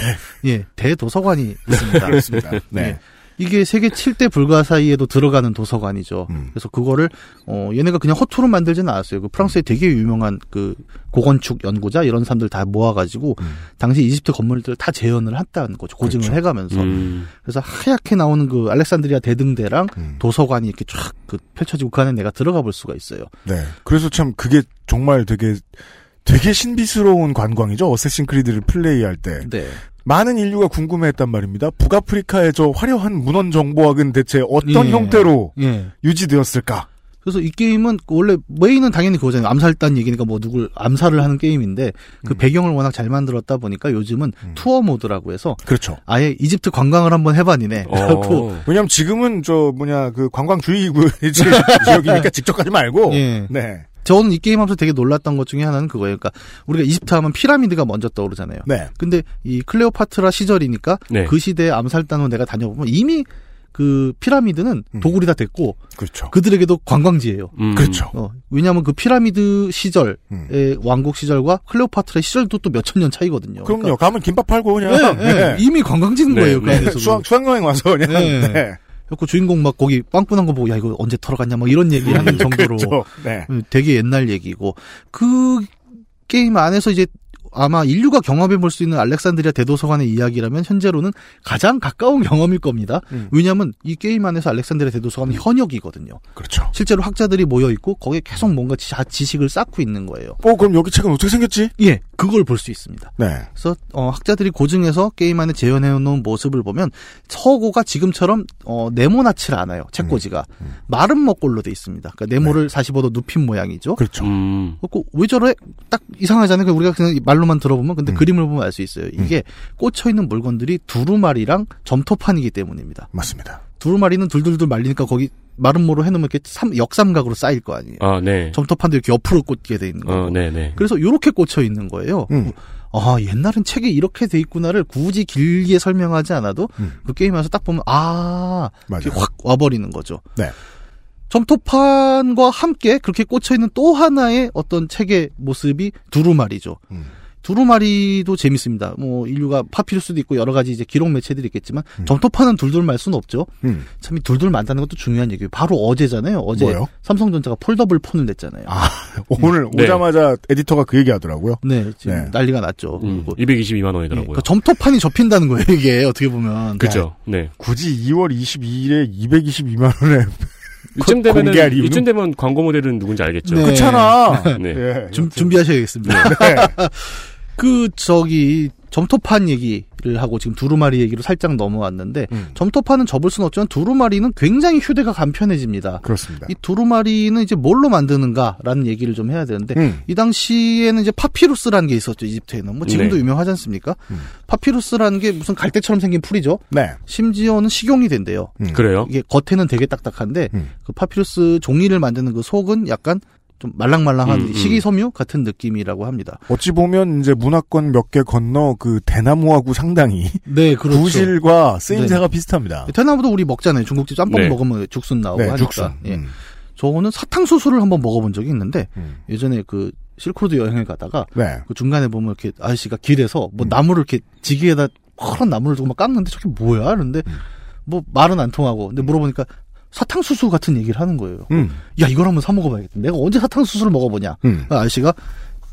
예 0.45 0.65
대도서관이 0.75 1.55
있습니다. 1.67 1.99
그렇습니다. 2.05 2.51
네. 2.69 2.81
예. 2.81 2.99
이게 3.39 3.63
세계 3.65 3.89
7대 3.89 4.31
불가 4.31 4.63
사이에도 4.63 5.05
들어가는 5.05 5.53
도서관이죠. 5.53 6.27
음. 6.29 6.49
그래서 6.51 6.67
그거를 6.69 7.09
어 7.47 7.71
얘네가 7.73 7.97
그냥 7.97 8.15
허투루 8.17 8.47
만들지는 8.47 8.89
않았어요. 8.89 9.21
그 9.21 9.27
프랑스에 9.29 9.61
되게 9.61 9.87
유명한 9.87 10.37
그 10.49 10.75
고건축 11.11 11.63
연구자 11.63 12.03
이런 12.03 12.23
사람들 12.25 12.49
다 12.49 12.65
모아가지고 12.65 13.35
음. 13.39 13.55
당시 13.77 14.03
이집트 14.03 14.33
건물들 14.33 14.75
다 14.75 14.91
재현을 14.91 15.39
했다는 15.39 15.77
거죠. 15.77 15.97
고증을 15.97 16.23
그렇죠. 16.23 16.37
해가면서 16.37 16.81
음. 16.81 17.27
그래서 17.41 17.61
하얗게 17.61 18.15
나오는 18.15 18.47
그 18.49 18.67
알렉산드리아 18.69 19.19
대등대랑 19.19 19.87
음. 19.97 20.15
도서관이 20.19 20.67
이렇게 20.67 20.85
쫙 20.85 21.13
그 21.29 21.37
펼쳐지고 21.53 21.91
그 21.91 22.01
안에 22.01 22.11
내가 22.11 22.31
들어가 22.31 22.61
볼 22.63 22.73
수가 22.73 22.95
있어요. 22.95 23.25
네. 23.43 23.63
그래서 23.83 24.09
참 24.09 24.33
그게 24.35 24.63
정말 24.87 25.25
되게 25.25 25.55
되게 26.25 26.51
신비스러운 26.53 27.33
관광이죠. 27.33 27.89
Assassin's 27.91 28.25
Creed를 28.25 28.61
플레이할 28.61 29.15
때. 29.15 29.41
네. 29.49 29.67
많은 30.09 30.39
인류가 30.39 30.67
궁금해했단 30.67 31.29
말입니다. 31.29 31.69
북아프리카의 31.69 32.53
저 32.53 32.71
화려한 32.71 33.13
문헌 33.13 33.51
정보학은 33.51 34.11
대체 34.11 34.41
어떤 34.49 34.87
예. 34.87 34.91
형태로 34.91 35.53
예. 35.61 35.85
유지되었을까? 36.03 36.87
그래서 37.19 37.39
이 37.39 37.51
게임은 37.51 37.99
원래 38.07 38.37
main은 38.47 38.89
당연히 38.89 39.17
그거잖아요. 39.19 39.47
암살단 39.47 39.97
얘기니까 39.97 40.25
뭐 40.25 40.39
누굴 40.39 40.71
암살을 40.73 41.21
하는 41.21 41.37
게임인데 41.37 41.91
그 42.25 42.33
음. 42.33 42.37
배경을 42.37 42.71
워낙 42.71 42.91
잘 42.91 43.07
만들었다 43.07 43.57
보니까 43.57 43.91
요즘은 43.91 44.33
음. 44.43 44.51
tour 44.55 44.81
mode라고 44.81 45.31
해서 45.31 45.55
그렇죠. 45.65 45.97
아예 46.07 46.35
이집트 46.39 46.71
관광을 46.71 47.13
한번. 47.13 47.35
그래갖고 47.83 48.49
어. 48.49 48.63
왜냐면 48.65 48.87
지금은 48.87 49.43
저 49.43 49.71
뭐냐 49.75 50.11
그 50.11 50.29
관광 50.31 50.59
주의구 50.59 51.07
지역이니까 51.21 52.31
직접 52.31 52.53
가지 52.53 52.71
말고. 52.71 53.13
예. 53.13 53.45
네. 53.49 53.85
저는 54.09 54.31
이 54.31 54.39
게임 54.39 54.59
하면서 54.59 54.73
되게 54.73 54.91
놀랐던 54.91 55.37
것 55.37 55.45
중에 55.45 55.63
하나는 55.63 55.87
그거예요. 55.87 56.17
그러니까 56.17 56.31
우리가 56.65 56.83
이집트 56.83 57.13
하면 57.13 57.31
피라미드가 57.31 57.85
먼저 57.85 58.09
떠오르잖아요. 58.09 58.61
네. 58.65 58.87
근데 58.97 59.21
이 59.43 59.61
클레오파트라 59.61 60.31
시절이니까 60.31 60.97
네. 61.11 61.25
그 61.25 61.37
시대의 61.37 61.71
암살단으로 61.71 62.27
내가 62.29 62.43
다녀보면 62.43 62.87
이미 62.87 63.23
그 63.71 64.11
피라미드는 64.19 64.83
음. 64.95 64.99
도굴이 64.99 65.27
다 65.27 65.35
됐고 65.35 65.77
그렇죠. 65.95 66.31
그들에게도 66.31 66.79
관광지예요. 66.85 67.51
음. 67.59 67.75
그렇죠. 67.75 68.09
어, 68.15 68.31
왜냐하면 68.49 68.83
그 68.83 68.93
피라미드 68.93 69.69
시절의 69.71 70.15
음. 70.31 70.75
왕국 70.81 71.15
시절과 71.15 71.59
클레오파트라 71.69 72.21
시절도 72.21 72.57
또 72.57 72.71
몇천 72.71 73.01
년 73.01 73.11
차이거든요. 73.11 73.63
그럼요. 73.63 73.95
가면 73.95 74.21
김밥 74.21 74.47
팔고 74.47 74.73
그냥. 74.73 74.91
그러니까, 74.91 75.23
예, 75.23 75.29
예. 75.29 75.33
네. 75.33 75.55
이미 75.59 75.83
관광지인 75.83 76.33
네, 76.33 76.41
거예요. 76.41 76.61
그 76.61 76.69
네. 76.71 76.91
수학 76.97 77.23
수학여행 77.23 77.63
와서 77.63 77.95
그냥. 77.95 78.09
그래서 79.09 79.25
주인공 79.25 79.61
막 79.63 79.77
거기 79.77 80.01
빵꾸난 80.01 80.45
거 80.45 80.53
보고 80.53 80.69
야 80.69 80.77
이거 80.77 80.95
언제 80.99 81.17
털어갔냐 81.19 81.57
막 81.57 81.69
이런 81.69 81.91
얘기하는 81.91 82.37
정도로 82.37 82.77
그렇죠. 82.77 83.05
네. 83.23 83.45
음, 83.49 83.63
되게 83.69 83.95
옛날 83.95 84.29
얘기고 84.29 84.75
그 85.11 85.59
게임 86.27 86.57
안에서 86.57 86.91
이제 86.91 87.05
아마 87.51 87.83
인류가 87.83 88.19
경험해 88.21 88.57
볼 88.57 88.69
수 88.69 88.83
있는 88.83 88.99
알렉산드리아 88.99 89.51
대도서관의 89.51 90.07
이야기라면 90.11 90.63
현재로는 90.63 91.11
가장 91.43 91.79
가까운 91.79 92.21
경험일 92.21 92.59
겁니다. 92.59 93.01
음. 93.11 93.27
왜냐하면 93.31 93.73
이 93.83 93.95
게임 93.95 94.23
안에서 94.27 94.51
알렉산드리아 94.51 94.91
대도서관은 94.91 95.33
현역이거든요. 95.33 96.19
그렇죠. 96.35 96.69
실제로 96.75 97.01
학자들이 97.01 97.45
모여 97.45 97.71
있고 97.71 97.95
거기에 97.95 98.21
계속 98.23 98.53
뭔가 98.53 98.75
지- 98.75 98.93
지식을 99.09 99.49
쌓고 99.49 99.81
있는 99.81 100.05
거예요. 100.05 100.35
어 100.43 100.55
그럼 100.55 100.75
여기 100.75 100.91
책은 100.91 101.11
어떻게 101.11 101.29
생겼지? 101.29 101.69
예, 101.81 101.99
그걸 102.19 102.43
볼 102.43 102.57
수 102.59 102.71
있습니다. 102.71 103.11
네. 103.17 103.47
그래서 103.53 103.75
어, 103.93 104.09
학자들이 104.09 104.49
고증해서 104.49 105.11
게임 105.15 105.39
안에 105.39 105.53
재현해 105.53 105.97
놓은 105.97 106.21
모습을 106.23 106.61
보면 106.63 106.91
서고가 107.29 107.83
지금처럼 107.83 108.45
어, 108.65 108.89
네모나질 108.91 109.55
않아요. 109.55 109.85
책꽂이가 109.91 110.43
음. 110.61 110.73
마름모꼴로 110.87 111.61
돼 111.61 111.71
있습니다. 111.71 112.11
그러니까 112.15 112.35
네모를 112.35 112.67
45도 112.67 113.13
눕힌 113.13 113.45
모양이죠. 113.45 113.95
그렇죠. 113.95 114.25
음. 114.25 114.77
그왜 115.13 115.27
저래? 115.27 115.53
딱 115.89 116.01
이상하잖아요. 116.19 116.65
그냥 116.65 116.77
우리가 116.77 116.93
그냥 116.93 117.17
말로만 117.23 117.59
들어보면 117.59 117.95
근데 117.95 118.11
음. 118.11 118.15
그림을 118.15 118.45
보면 118.45 118.63
알 118.63 118.71
수 118.71 118.81
있어요. 118.81 119.07
이게 119.13 119.41
꽂혀 119.77 120.09
있는 120.09 120.27
물건들이 120.27 120.79
두루마리랑 120.85 121.65
점토판이기 121.85 122.51
때문입니다. 122.51 123.07
맞습니다. 123.11 123.61
두루마리는 123.79 124.27
둘둘둘 124.27 124.67
말리니까 124.67 125.05
거기 125.05 125.29
마른 125.59 125.85
모로 125.85 126.03
해놓으면 126.05 126.29
이렇게 126.31 126.39
삼, 126.43 126.75
역삼각으로 126.75 127.35
쌓일 127.35 127.59
거 127.59 127.75
아니에요. 127.75 127.97
아, 127.99 128.19
네. 128.21 128.51
점토판도 128.53 128.97
이렇게 128.97 129.11
옆으로 129.11 129.43
꽂게 129.43 129.77
돼 129.77 129.87
있는 129.87 130.05
거고. 130.05 130.19
어, 130.19 130.29
네, 130.29 130.49
네. 130.49 130.73
그래서 130.75 130.97
이렇게 130.97 131.31
꽂혀 131.31 131.61
있는 131.61 131.87
거예요. 131.87 132.27
음. 132.31 132.51
아 132.91 133.17
옛날엔 133.19 133.63
책이 133.65 133.87
이렇게 133.91 134.25
돼 134.25 134.39
있구나를 134.39 134.83
굳이 134.83 135.23
길게 135.23 135.77
설명하지 135.77 136.33
않아도 136.33 136.67
음. 136.79 136.93
그 137.05 137.13
게임에서 137.13 137.49
딱 137.49 137.63
보면 137.63 137.83
아 137.85 138.71
맞아요. 138.87 139.01
이렇게 139.03 139.19
확 139.19 139.33
와버리는 139.43 139.89
거죠. 139.91 140.21
네. 140.37 140.49
점토판과 141.29 142.49
함께 142.49 142.97
그렇게 142.97 143.23
꽂혀 143.23 143.53
있는 143.53 143.69
또 143.75 143.93
하나의 143.93 144.49
어떤 144.55 144.87
책의 144.87 145.29
모습이 145.37 145.91
두루마리죠. 146.09 146.77
음. 146.91 147.05
두루마리도 147.41 148.35
재밌습니다. 148.35 148.95
뭐 148.97 149.27
인류가 149.27 149.63
파피루스도 149.71 150.19
있고 150.21 150.35
여러 150.35 150.51
가지 150.53 150.71
이제 150.71 150.83
기록 150.83 151.09
매체들이 151.09 151.47
있겠지만 151.47 151.83
음. 151.99 152.05
점토판은 152.05 152.55
둘둘 152.57 152.83
말 152.83 152.97
수는 152.97 153.17
없죠. 153.17 153.45
음. 153.63 153.85
참 154.01 154.17
이 154.17 154.21
둘둘 154.21 154.49
만다는 154.49 154.81
것도 154.81 154.95
중요한 154.95 155.31
얘기예요. 155.31 155.49
바로 155.51 155.75
어제잖아요. 155.77 156.39
어제 156.39 156.65
뭐요? 156.65 156.87
삼성전자가 157.03 157.55
폴더블 157.59 157.99
폰을 157.99 158.25
냈잖아요. 158.25 158.63
아 158.67 158.89
오늘 159.29 159.67
네. 159.73 159.83
오자마자 159.83 160.35
에디터가 160.49 160.83
그 160.83 160.97
얘기 160.97 161.11
하더라고요. 161.11 161.55
네, 161.63 161.91
지금 161.97 162.15
네. 162.15 162.29
난리가 162.31 162.59
났죠. 162.61 162.99
음, 163.03 163.23
그리고 163.35 163.53
222만 163.53 163.93
예, 163.93 163.97
원이더라고요. 163.97 164.27
그러니까 164.27 164.41
점토판이 164.41 164.99
접힌다는 164.99 165.47
거예요. 165.47 165.65
이게 165.69 166.03
어떻게 166.05 166.27
보면 166.27 166.77
그죠. 166.77 167.15
네. 167.25 167.49
굳이 167.57 167.95
2월 168.11 168.31
22일에 168.35 169.11
222만 169.29 169.93
원에 170.03 170.25
이쯤 171.01 171.21
이유는? 171.25 171.85
이쯤 171.85 172.03
되면 172.03 172.33
광고 172.35 172.63
모델은 172.63 172.99
누군지 172.99 173.23
알겠죠. 173.23 173.55
네. 173.55 173.63
그렇잖아. 173.63 174.41
네. 174.59 174.69
예, 174.69 174.93
준, 175.11 175.25
여튼. 175.25 175.29
준비하셔야겠습니다. 175.29 176.29
네. 176.29 176.55
그 177.55 177.89
저기 177.95 178.69
점토판 178.89 179.49
얘기를 179.49 180.21
하고 180.21 180.39
지금 180.39 180.55
두루마리 180.55 180.99
얘기로 181.01 181.21
살짝 181.21 181.55
넘어왔는데 181.55 182.27
음, 182.31 182.47
점토판은 182.53 183.05
접을 183.05 183.29
수는 183.29 183.45
없지만 183.47 183.67
두루마리는 183.67 184.31
굉장히 184.35 184.79
휴대가 184.79 185.13
간편해집니다. 185.13 185.99
그렇습니다. 186.01 186.47
이 186.49 186.55
두루마리는 186.61 187.41
이제 187.41 187.55
뭘로 187.55 187.89
만드는가라는 187.89 188.87
얘기를 188.87 189.13
좀 189.13 189.31
해야 189.31 189.45
되는데 189.45 189.75
음, 189.77 189.99
이 190.07 190.15
당시에는 190.15 191.01
이제 191.01 191.11
파피루스라는 191.11 191.87
게 191.87 191.95
있었죠 191.95 192.25
이집트에는 192.25 192.77
뭐 192.77 192.87
지금도 192.87 193.15
네. 193.15 193.21
유명하지 193.21 193.51
않습니까? 193.51 193.95
음. 194.11 194.19
파피루스라는 194.47 195.19
게 195.19 195.31
무슨 195.31 195.55
갈대처럼 195.55 195.99
생긴 195.99 196.21
풀이죠. 196.21 196.59
네. 196.69 196.91
심지어는 197.05 197.69
식용이 197.69 198.07
된대요. 198.07 198.51
음. 198.61 198.73
그래요? 198.73 199.05
이게 199.09 199.21
겉에는 199.27 199.67
되게 199.67 199.85
딱딱한데 199.85 200.49
음. 200.53 200.69
그 200.83 200.93
파피루스 200.93 201.59
종이를 201.61 201.99
만드는 201.99 202.33
그 202.33 202.41
속은 202.41 202.87
약간 202.87 203.19
좀 203.59 203.71
말랑말랑한 203.75 204.39
음, 204.41 204.47
음. 204.47 204.53
식이섬유 204.53 205.11
같은 205.11 205.43
느낌이라고 205.43 206.05
합니다. 206.05 206.39
어찌 206.49 206.71
보면 206.71 207.19
이제 207.19 207.33
문화권 207.33 207.91
몇 207.91 208.09
개 208.09 208.23
건너 208.23 208.75
그 208.79 208.99
대나무하고 209.05 209.73
상당히 209.73 210.27
네, 210.45 210.73
그렇죠. 210.79 211.01
구실과 211.01 211.77
쓰임새가 211.79 212.21
네. 212.21 212.27
비슷합니다. 212.29 212.87
대나무도 212.93 213.29
우리 213.29 213.45
먹잖아요. 213.45 213.83
중국집 213.85 214.17
짬뽕 214.17 214.41
네. 214.41 214.49
먹으면 214.49 214.87
죽순 214.89 215.21
나오고 215.21 215.41
네, 215.43 215.49
하니까. 215.49 215.65
죽순. 215.65 215.91
예. 216.05 216.15
음, 216.15 216.27
저거는 216.75 217.11
사탕수수를 217.11 217.81
한번 217.81 218.01
먹어본 218.01 218.33
적이 218.33 218.49
있는데 218.49 218.87
음. 218.97 219.17
예전에 219.29 219.63
그 219.67 219.91
실크로드 220.17 220.55
여행을 220.55 220.85
가다가 220.85 221.25
네. 221.35 221.59
그 221.67 221.73
중간에 221.73 222.07
보면 222.07 222.29
이렇게 222.39 222.51
아저씨가 222.61 222.97
길에서 222.97 223.49
뭐 223.53 223.65
음. 223.65 223.69
나무를 223.69 224.01
이렇게 224.07 224.19
지기에다 224.41 224.87
파란 225.17 225.49
나무를 225.49 225.75
두고 225.75 225.87
막 225.89 225.97
깎는데 225.97 226.31
저게 226.31 226.47
뭐야? 226.49 226.85
그런데 226.95 227.21
음. 227.27 227.33
뭐 227.85 228.01
말은 228.13 228.39
안 228.39 228.51
통하고 228.51 228.87
근데 228.87 229.01
물어보니까 229.01 229.45
사탕수수 229.91 230.49
같은 230.49 230.77
얘기를 230.77 230.99
하는 230.99 231.17
거예요. 231.17 231.47
음. 231.51 231.69
야, 232.01 232.07
이걸 232.07 232.27
한번 232.27 232.41
사 232.41 232.53
먹어봐야겠다. 232.53 232.93
내가 232.95 233.17
언제 233.17 233.39
사탕수수를 233.39 233.91
먹어보냐. 233.91 234.37
음. 234.45 234.65
그 234.69 234.75
아저씨가 234.75 235.13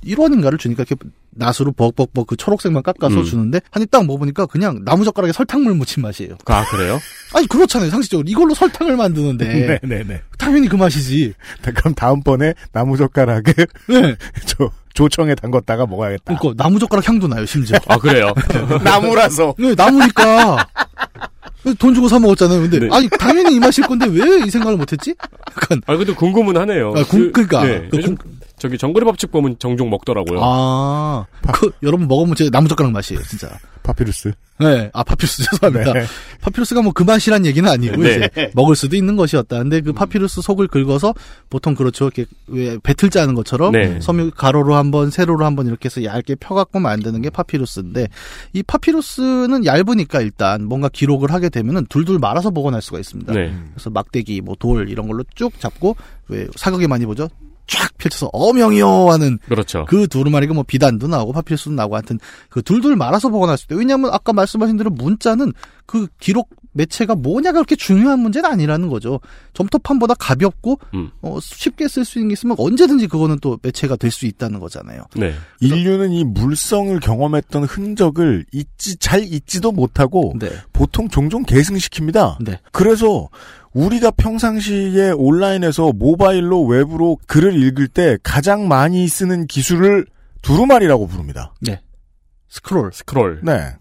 1원인가를 0.05 0.59
주니까 0.59 0.85
이렇게 0.89 0.95
낫으로 1.31 1.73
벅벅벅 1.73 2.27
그 2.29 2.37
초록색만 2.37 2.83
깎아서 2.83 3.17
음. 3.19 3.25
주는데 3.25 3.61
한 3.71 3.83
입 3.83 3.91
딱 3.91 4.07
먹어보니까 4.07 4.47
그냥 4.47 4.81
나무젓가락에 4.85 5.33
설탕물 5.33 5.75
묻힌 5.75 6.03
맛이에요. 6.03 6.37
아 6.47 6.65
그래요? 6.71 6.99
아니 7.35 7.47
그렇잖아요 7.47 7.91
상식적으로 7.91 8.25
이걸로 8.29 8.55
설탕을 8.55 8.97
만드는데 8.97 9.79
네네네. 9.83 10.23
당연히 10.39 10.69
그 10.69 10.77
맛이지. 10.77 11.35
그럼 11.75 11.95
다음번에 11.95 12.55
나무젓가락을 12.73 13.53
네. 13.89 14.17
저 14.47 14.71
조청에 14.95 15.35
담궜다가 15.35 15.87
먹어야겠다. 15.89 16.37
그러니까 16.39 16.63
나무젓가락 16.65 17.07
향도 17.09 17.27
나요 17.29 17.45
심지어. 17.45 17.77
아 17.89 17.99
그래요? 17.99 18.33
나무라서. 18.85 19.55
네, 19.59 19.75
나무니까 19.75 20.67
돈 21.75 21.95
주고 21.95 22.09
사 22.09 22.19
먹었잖아요. 22.19 22.61
근데 22.63 22.79
네. 22.81 22.89
아니 22.93 23.09
당연히 23.09 23.57
이 23.57 23.59
맛일 23.61 23.85
건데 23.87 24.07
왜 24.09 24.37
이 24.47 24.51
생각을 24.51 24.77
못했지? 24.77 25.15
약간 25.51 25.81
아 25.87 25.97
근데 25.97 26.13
궁금은 26.15 26.57
하네요. 26.57 26.93
아, 26.97 27.05
궁- 27.05 27.33
그 27.33 27.41
러니까. 27.41 27.65
네, 27.65 27.89
그 27.91 27.97
요즘 27.99 28.17
저기 28.59 28.79
정글의 28.79 29.05
법칙 29.05 29.31
보면 29.31 29.57
종종 29.59 29.91
먹더라고요. 29.91 30.41
아, 30.43 31.27
그 31.53 31.71
여러분 31.83 32.09
먹으면 32.09 32.35
제 32.37 32.49
나무젓가락 32.51 32.91
맛이에요, 32.93 33.23
진짜. 33.25 33.51
파피루스. 33.83 34.33
네, 34.59 34.91
아 34.95 35.05
파피루스 35.05 35.45
죄송합니다. 35.51 35.93
네. 35.93 36.07
파피루스가 36.41 36.81
뭐 36.83 36.93
그 36.93 37.03
맛이란 37.05 37.45
얘기는 37.45 37.71
아니고 37.71 38.03
네. 38.03 38.29
이제 38.35 38.51
먹을 38.55 38.75
수도 38.75 38.97
있는 38.97 39.15
것이었다. 39.15 39.59
근데 39.59 39.81
그 39.83 39.93
파피루스 39.93 40.41
속을 40.41 40.67
긁어서 40.69 41.13
보통 41.51 41.75
그렇죠, 41.75 42.07
이렇게 42.07 42.25
왜 42.47 42.79
베틀 42.83 43.11
짜는 43.11 43.35
것처럼 43.35 43.73
네. 43.73 44.01
섬유 44.01 44.31
가로로 44.35 44.75
한번 44.75 45.11
세로로 45.11 45.45
한번 45.45 45.67
이렇게 45.67 45.87
해서 45.87 46.03
얇게 46.03 46.37
펴갖고 46.37 46.81
만드는 46.81 47.21
게 47.23 47.29
파피루스인데 47.31 48.09
이 48.55 48.63
파피루스는 48.63 49.67
얇으니까 49.67 50.23
일단 50.23 50.65
뭔가 50.65 50.89
기록을 50.89 51.31
하게 51.31 51.51
되면은 51.51 51.87
둘둘 51.91 52.19
말아서 52.19 52.51
보관할 52.51 52.81
수가 52.81 52.99
있습니다. 52.99 53.33
네. 53.35 53.55
그래서 53.75 53.91
막대기, 53.91 54.41
뭐 54.41 54.57
돌 54.59 54.89
이런 54.89 55.07
걸로 55.07 55.23
쭉 55.35 55.53
잡고 55.61 55.97
왜 56.29 56.49
사극에 56.57 56.87
많이 56.87 57.05
보죠. 57.05 57.29
쫙 57.67 57.97
펼쳐서 57.99 58.31
어명이요 58.33 59.11
하는 59.11 59.39
그렇죠. 59.47 59.85
그 59.89 60.09
두루마리가 60.09 60.55
뭐 60.55 60.63
비단도 60.63 61.07
나오고 61.09 61.33
파피루스도 61.33 61.73
나오고 61.73 61.97
하여튼 61.97 62.19
그 62.49 62.63
둘둘 62.63 62.97
말아서 62.97 63.29
보관할 63.29 63.59
수 63.59 63.65
있대. 63.65 63.75
왜냐하면 63.75 64.11
아까 64.13 64.33
말씀하신 64.33 64.77
대로 64.77 64.91
문자는 64.91 65.53
그 65.87 66.09
기록 66.19 66.51
매체가 66.73 67.15
뭐냐가 67.15 67.55
그렇게 67.55 67.75
중요한 67.75 68.21
문제는 68.21 68.51
아니라는 68.51 68.89
거죠. 68.89 69.21
점토판보다 69.55 70.15
가볍고 70.15 70.79
음. 70.95 71.11
어, 71.23 71.39
쉽게 71.41 71.89
쓸 71.89 72.05
수 72.05 72.19
있는 72.19 72.29
게 72.29 72.33
있으면 72.35 72.57
언제든지 72.59 73.07
그거는 73.07 73.39
또 73.41 73.59
매체가 73.63 73.97
될 73.97 74.11
수 74.17 74.25
있다는 74.27 74.61
거잖아요. 74.61 75.03
네. 75.17 75.35
인류는 75.61 76.13
이 76.13 76.25
물성을 76.25 76.99
경험했던 77.01 77.65
흔적을 77.65 78.47
잊지 78.53 78.97
잘 78.97 79.23
잊지도 79.23 79.73
못하고 79.73 80.35
네. 80.39 80.51
보통 80.73 81.09
종종 81.09 81.45
계승시킵니다. 81.45 82.39
네. 82.41 82.61
그래서 82.73 83.29
우리가 83.77 84.11
평상시에 84.13 85.11
온라인에서 85.11 85.93
모바일로 85.93 86.65
웹으로 86.65 87.19
글을 87.27 87.63
읽을 87.63 87.89
때 87.89 88.17
가장 88.23 88.69
많이 88.69 89.07
쓰는 89.07 89.47
기술을 89.47 90.07
두루마리라고 90.41 91.07
부릅니다. 91.07 91.53
네. 91.61 91.81
스크롤. 92.49 92.91
스크롤. 92.95 93.41
네. 93.43 93.75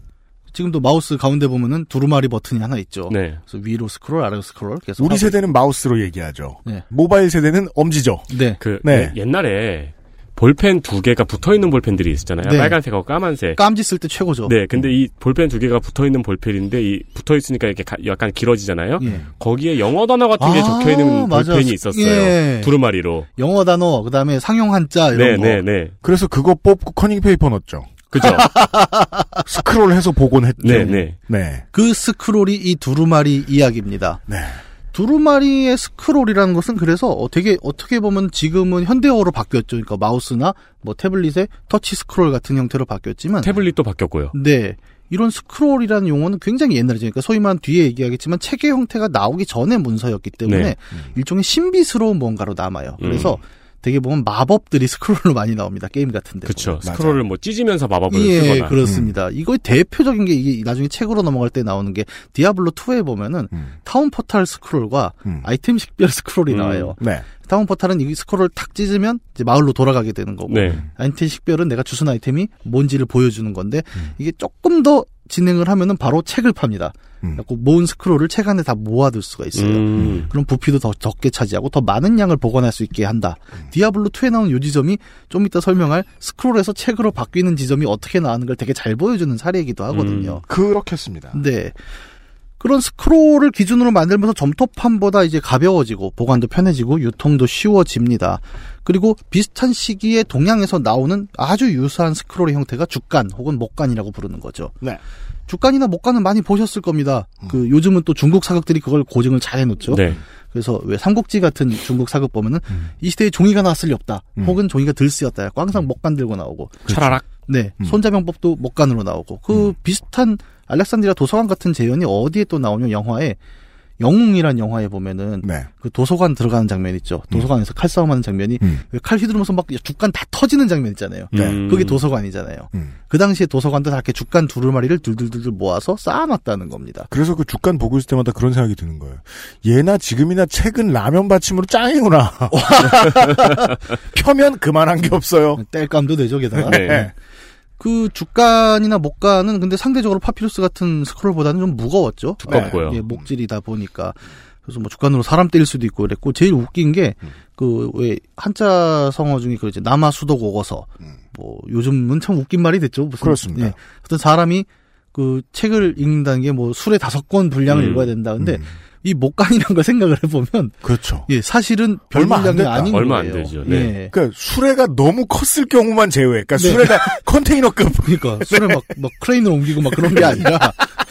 지금도 0.52 0.80
마우스 0.80 1.16
가운데 1.16 1.46
보면은 1.46 1.86
두루마리 1.88 2.28
버튼이 2.28 2.60
하나 2.60 2.76
있죠. 2.78 3.08
네. 3.10 3.38
그래서 3.46 3.64
위로 3.64 3.88
스크롤, 3.88 4.22
아래로 4.22 4.42
스크롤 4.42 4.78
계속 4.80 5.02
우리 5.04 5.16
세대는 5.16 5.52
마우스로 5.52 5.98
얘기하죠. 6.02 6.58
네. 6.66 6.82
모바일 6.88 7.30
세대는 7.30 7.68
엄지죠. 7.74 8.22
네. 8.38 8.56
그 8.58 8.78
네. 8.84 9.12
예- 9.16 9.20
옛날에 9.20 9.94
볼펜 10.36 10.80
두 10.82 11.00
개가 11.00 11.24
붙어 11.24 11.54
있는 11.54 11.70
볼펜들이 11.70 12.10
있었잖아요. 12.12 12.46
네. 12.50 12.58
빨간색하고 12.58 13.04
까만색. 13.04 13.56
깜지 13.56 13.82
쓸 13.82 13.96
때 13.98 14.06
최고죠. 14.06 14.48
네, 14.48 14.66
근데 14.66 14.92
이 14.92 15.08
볼펜 15.18 15.48
두 15.48 15.58
개가 15.58 15.80
붙어 15.80 16.04
있는 16.04 16.22
볼펜인데 16.22 16.82
이 16.82 17.00
붙어 17.14 17.36
있으니까 17.36 17.66
이렇게 17.66 17.82
가- 17.82 17.96
약간 18.04 18.30
길어지잖아요. 18.32 18.98
예. 19.02 19.20
거기에 19.38 19.78
영어 19.78 20.06
단어 20.06 20.28
같은 20.28 20.52
게 20.52 20.60
아, 20.60 20.62
적혀 20.62 20.90
있는. 20.92 21.28
볼펜이 21.28 21.72
있었어요. 21.72 22.06
예. 22.06 22.60
두루마리로. 22.62 23.26
영어 23.38 23.64
단어, 23.64 24.02
그 24.02 24.10
다음에 24.10 24.38
상용 24.38 24.74
한자 24.74 25.08
이런 25.08 25.18
네, 25.18 25.36
거. 25.36 25.42
네, 25.42 25.62
네. 25.62 25.90
그래서 26.02 26.26
그거 26.28 26.54
뽑고 26.54 26.92
커닝 26.92 27.20
페이퍼 27.22 27.48
넣었죠. 27.48 27.84
그죠? 28.10 28.28
스크롤해서 29.46 30.12
보곤 30.12 30.44
했죠. 30.44 30.56
네, 30.64 30.84
네. 30.84 31.16
네. 31.28 31.64
그 31.70 31.92
스크롤이 31.92 32.54
이 32.54 32.76
두루마리 32.76 33.44
이야기입니다. 33.48 34.20
네. 34.26 34.36
두루마리의 34.96 35.76
스크롤이라는 35.76 36.54
것은 36.54 36.76
그래서 36.76 37.10
어, 37.10 37.28
되게 37.28 37.58
어떻게 37.62 38.00
보면 38.00 38.30
지금은 38.30 38.84
현대어로 38.84 39.30
바뀌었죠. 39.30 39.76
그러니까 39.76 39.98
마우스나 39.98 40.54
뭐 40.80 40.94
태블릿의 40.94 41.48
터치 41.68 41.96
스크롤 41.96 42.32
같은 42.32 42.56
형태로 42.56 42.86
바뀌었지만 42.86 43.42
태블릿도 43.42 43.82
바뀌었고요. 43.82 44.32
네. 44.42 44.74
이런 45.10 45.28
스크롤이라는 45.28 46.08
용어는 46.08 46.38
굉장히 46.40 46.76
옛날이죠. 46.76 47.02
그러니까 47.02 47.20
소위 47.20 47.40
말하는 47.40 47.60
뒤에 47.60 47.84
얘기하겠지만 47.84 48.38
책의 48.38 48.70
형태가 48.70 49.08
나오기 49.08 49.44
전에 49.44 49.76
문서였기 49.76 50.30
때문에 50.30 50.62
네. 50.62 50.76
일종의 51.14 51.44
신비스러운 51.44 52.18
뭔가로 52.18 52.54
남아요. 52.56 52.96
그래서 52.98 53.34
음. 53.34 53.42
되게 53.86 54.00
보면 54.00 54.24
마법들이 54.24 54.84
스크롤로 54.88 55.32
많이 55.32 55.54
나옵니다. 55.54 55.86
게임 55.86 56.10
같은 56.10 56.40
데. 56.40 56.48
그쵸. 56.48 56.80
맞아요. 56.84 56.96
스크롤을 56.96 57.22
뭐 57.22 57.36
찢으면서 57.36 57.86
마법을 57.86 58.18
예, 58.26 58.40
쓰거나. 58.40 58.68
그렇습니다. 58.68 59.30
이거의 59.30 59.58
대표적인 59.62 60.24
게 60.24 60.34
이게 60.34 60.64
나중에 60.64 60.88
책으로 60.88 61.22
넘어갈 61.22 61.50
때 61.50 61.62
나오는 61.62 61.94
게 61.94 62.04
디아블로 62.32 62.72
2에 62.72 63.06
보면은 63.06 63.46
음. 63.52 63.74
town 63.84 64.10
portal 64.10 64.44
스크롤과 64.44 65.12
음. 65.26 65.40
아이템 65.44 65.78
식별 65.78 66.08
스크롤이 66.08 66.54
음. 66.54 66.58
나와요. 66.58 66.96
네. 66.98 67.22
Town 67.46 67.64
portal은 67.64 68.00
이 68.00 68.12
스크롤을 68.12 68.48
탁 68.56 68.74
찢으면 68.74 69.20
이제 69.36 69.44
마을로 69.44 69.72
돌아가게 69.72 70.10
되는 70.10 70.34
거고 70.34 70.52
네. 70.52 70.76
아이템 70.96 71.28
식별은 71.28 71.68
내가 71.68 71.84
주운 71.84 72.08
아이템이 72.08 72.48
뭔지를 72.64 73.06
보여주는 73.06 73.52
건데 73.52 73.84
음. 73.94 74.14
이게 74.18 74.32
조금 74.32 74.82
더 74.82 75.04
진행을 75.28 75.68
하면은 75.68 75.96
바로 75.96 76.22
책을 76.22 76.52
팝니다. 76.52 76.92
음. 77.24 77.38
모은 77.48 77.86
스크롤을 77.86 78.28
책 78.28 78.48
안에 78.48 78.62
다 78.62 78.74
모아둘 78.74 79.22
수가 79.22 79.46
있어요. 79.46 79.68
음. 79.68 80.26
그럼 80.28 80.44
부피도 80.44 80.78
더 80.78 80.92
적게 80.92 81.30
차지하고 81.30 81.68
더 81.68 81.80
많은 81.80 82.18
양을 82.18 82.36
보관할 82.36 82.72
수 82.72 82.82
있게 82.84 83.04
한다. 83.04 83.36
디아블로 83.70 84.10
2에 84.10 84.30
나온 84.30 84.50
요 84.50 84.58
지점이 84.58 84.98
좀 85.28 85.46
이따 85.46 85.60
설명할 85.60 86.04
스크롤에서 86.20 86.72
책으로 86.72 87.10
바뀌는 87.10 87.56
지점이 87.56 87.86
어떻게 87.86 88.20
나오는 88.20 88.46
걸 88.46 88.56
되게 88.56 88.72
잘 88.72 88.96
보여주는 88.96 89.36
사례이기도 89.36 89.84
하거든요. 89.84 90.42
그렇겠습니다. 90.46 91.32
네. 91.42 91.72
그런 92.66 92.80
스크롤을 92.80 93.52
기준으로 93.52 93.92
만들면서 93.92 94.32
점토판보다 94.32 95.22
이제 95.22 95.38
가벼워지고 95.38 96.14
보관도 96.16 96.48
편해지고 96.48 97.00
유통도 97.00 97.46
쉬워집니다. 97.46 98.40
그리고 98.82 99.16
비슷한 99.30 99.72
시기에 99.72 100.24
동양에서 100.24 100.80
나오는 100.80 101.28
아주 101.38 101.72
유사한 101.72 102.12
스크롤의 102.12 102.56
형태가 102.56 102.86
죽간 102.86 103.30
혹은 103.30 103.60
목간이라고 103.60 104.10
부르는 104.10 104.40
거죠. 104.40 104.72
네. 104.80 104.98
죽간이나 105.46 105.86
목간은 105.86 106.24
많이 106.24 106.42
보셨을 106.42 106.82
겁니다. 106.82 107.28
그 107.48 107.70
요즘은 107.70 108.02
또 108.04 108.14
중국 108.14 108.44
사극들이 108.44 108.80
그걸 108.80 109.04
고증을 109.04 109.38
잘 109.38 109.60
해놓죠. 109.60 109.94
네. 109.94 110.16
그래서 110.50 110.80
왜 110.82 110.98
삼국지 110.98 111.38
같은 111.38 111.70
중국 111.70 112.08
사극 112.08 112.32
보면은 112.32 112.58
음. 112.68 112.90
이 113.00 113.10
시대에 113.10 113.30
종이가 113.30 113.62
나왔을 113.62 113.90
리 113.90 113.94
없다. 113.94 114.22
음. 114.38 114.44
혹은 114.44 114.68
종이가 114.68 114.90
들 114.90 115.08
쓰였다. 115.08 115.50
항상 115.54 115.86
목간 115.86 116.16
들고 116.16 116.34
나오고. 116.34 116.70
차라락. 116.88 117.22
네. 117.46 117.72
음. 117.78 117.84
손자병법도 117.84 118.56
목간으로 118.56 119.04
나오고. 119.04 119.38
그 119.44 119.68
음. 119.68 119.74
비슷한 119.84 120.36
알렉산드리아 120.66 121.14
도서관 121.14 121.46
같은 121.46 121.72
재현이 121.72 122.04
어디에 122.06 122.44
또 122.44 122.58
나오냐 122.58 122.90
영화에 122.90 123.36
영웅이란 124.00 124.58
영화에 124.58 124.88
보면은 124.88 125.42
네. 125.44 125.64
그 125.80 125.90
도서관 125.90 126.34
들어가는 126.34 126.68
장면 126.68 126.94
있죠. 126.96 127.22
도서관에서 127.30 127.72
칼싸움하는 127.72 128.22
장면이 128.22 128.58
음. 128.60 128.80
왜칼 128.92 129.18
휘두르면서 129.18 129.54
막 129.54 129.66
죽간 129.82 130.12
다 130.12 130.24
터지는 130.30 130.68
장면 130.68 130.92
있잖아요. 130.92 131.28
네. 131.32 131.46
음. 131.46 131.68
그게 131.68 131.84
도서관이잖아요. 131.84 132.68
음. 132.74 132.94
그 133.08 133.16
당시에 133.16 133.46
도서관도 133.46 133.90
다 133.90 133.96
이렇게 133.96 134.12
죽간 134.12 134.48
두루마리를 134.48 134.98
둘둘둘둘 134.98 135.52
모아서 135.52 135.96
쌓아놨다는 135.96 136.68
겁니다. 136.68 137.06
그래서 137.08 137.34
그 137.34 137.44
주간 137.44 137.78
보고 137.78 137.96
있을 137.96 138.08
때마다 138.08 138.32
그런 138.32 138.52
생각이 138.52 138.74
드는 138.74 138.98
거예요. 138.98 139.16
예나 139.64 139.96
지금이나 139.96 140.44
책은 140.44 140.92
라면 140.92 141.28
받침으로 141.28 141.64
짱이구나. 141.66 142.32
펴면 144.16 144.58
그만한 144.58 145.00
게 145.00 145.08
없어요. 145.14 145.56
뗄감도 145.70 146.16
되죠, 146.16 146.38
게다가. 146.38 146.70
네. 146.70 147.12
그 147.78 148.08
주간이나 148.14 148.98
목간은 148.98 149.60
근데 149.60 149.76
상대적으로 149.76 150.18
파피루스 150.20 150.60
같은 150.62 151.04
스크롤보다는 151.04 151.60
좀 151.60 151.76
무거웠죠. 151.76 152.36
두껍고요. 152.38 152.92
예, 152.94 153.00
목질이다 153.00 153.60
보니까. 153.60 154.12
그래서 154.62 154.80
뭐 154.80 154.88
주간으로 154.88 155.22
사람 155.22 155.48
때릴 155.48 155.64
수도 155.66 155.86
있고 155.86 156.02
그랬고 156.04 156.32
제일 156.32 156.52
웃긴 156.54 156.92
게 156.92 157.14
그 157.54 157.90
왜 157.94 158.18
한자 158.36 159.10
성어 159.12 159.40
중에 159.40 159.56
그 159.56 159.68
이제 159.68 159.80
남아 159.80 160.10
수도 160.10 160.36
고거서 160.36 160.86
뭐 161.38 161.58
요즘은 161.70 162.20
참 162.20 162.36
웃긴 162.36 162.60
말이 162.62 162.80
됐죠. 162.80 163.06
무슨 163.06 163.24
그렇습니다. 163.24 163.66
예. 163.68 163.72
어떤 164.04 164.18
사람이 164.18 164.64
그 165.12 165.40
책을 165.52 165.94
읽는다는 165.96 166.42
게 166.42 166.52
뭐 166.52 166.72
술에 166.74 166.98
다섯 166.98 167.28
권 167.28 167.48
분량을 167.48 167.84
음. 167.84 167.90
읽어야 167.90 168.04
된다. 168.06 168.34
근데 168.34 168.56
음. 168.56 168.62
이 169.06 169.14
목간이라는 169.14 169.74
걸 169.74 169.84
생각을 169.84 170.16
해보면 170.24 170.72
그렇죠. 170.82 171.24
예 171.30 171.40
사실은 171.40 171.96
별안 172.10 172.56
됐다. 172.56 172.74
아닌 172.74 172.92
얼마 172.92 173.18
안 173.18 173.30
거예요. 173.30 173.44
되죠. 173.44 173.62
네. 173.64 173.76
예. 173.76 174.08
그러니까 174.10 174.36
수레가 174.36 174.88
너무 174.96 175.26
컸을 175.26 175.66
경우만 175.68 176.10
제외. 176.10 176.42
그러니까 176.42 176.56
네. 176.56 176.70
수레가 176.72 176.98
컨테이너급. 177.24 177.92
그러니까 178.04 178.44
술에 178.44 178.66
막, 178.66 178.82
막 178.96 179.12
크레인을 179.20 179.50
옮기고 179.52 179.80
막 179.80 179.92
그런 179.94 180.12
게 180.12 180.24
아니라 180.24 180.58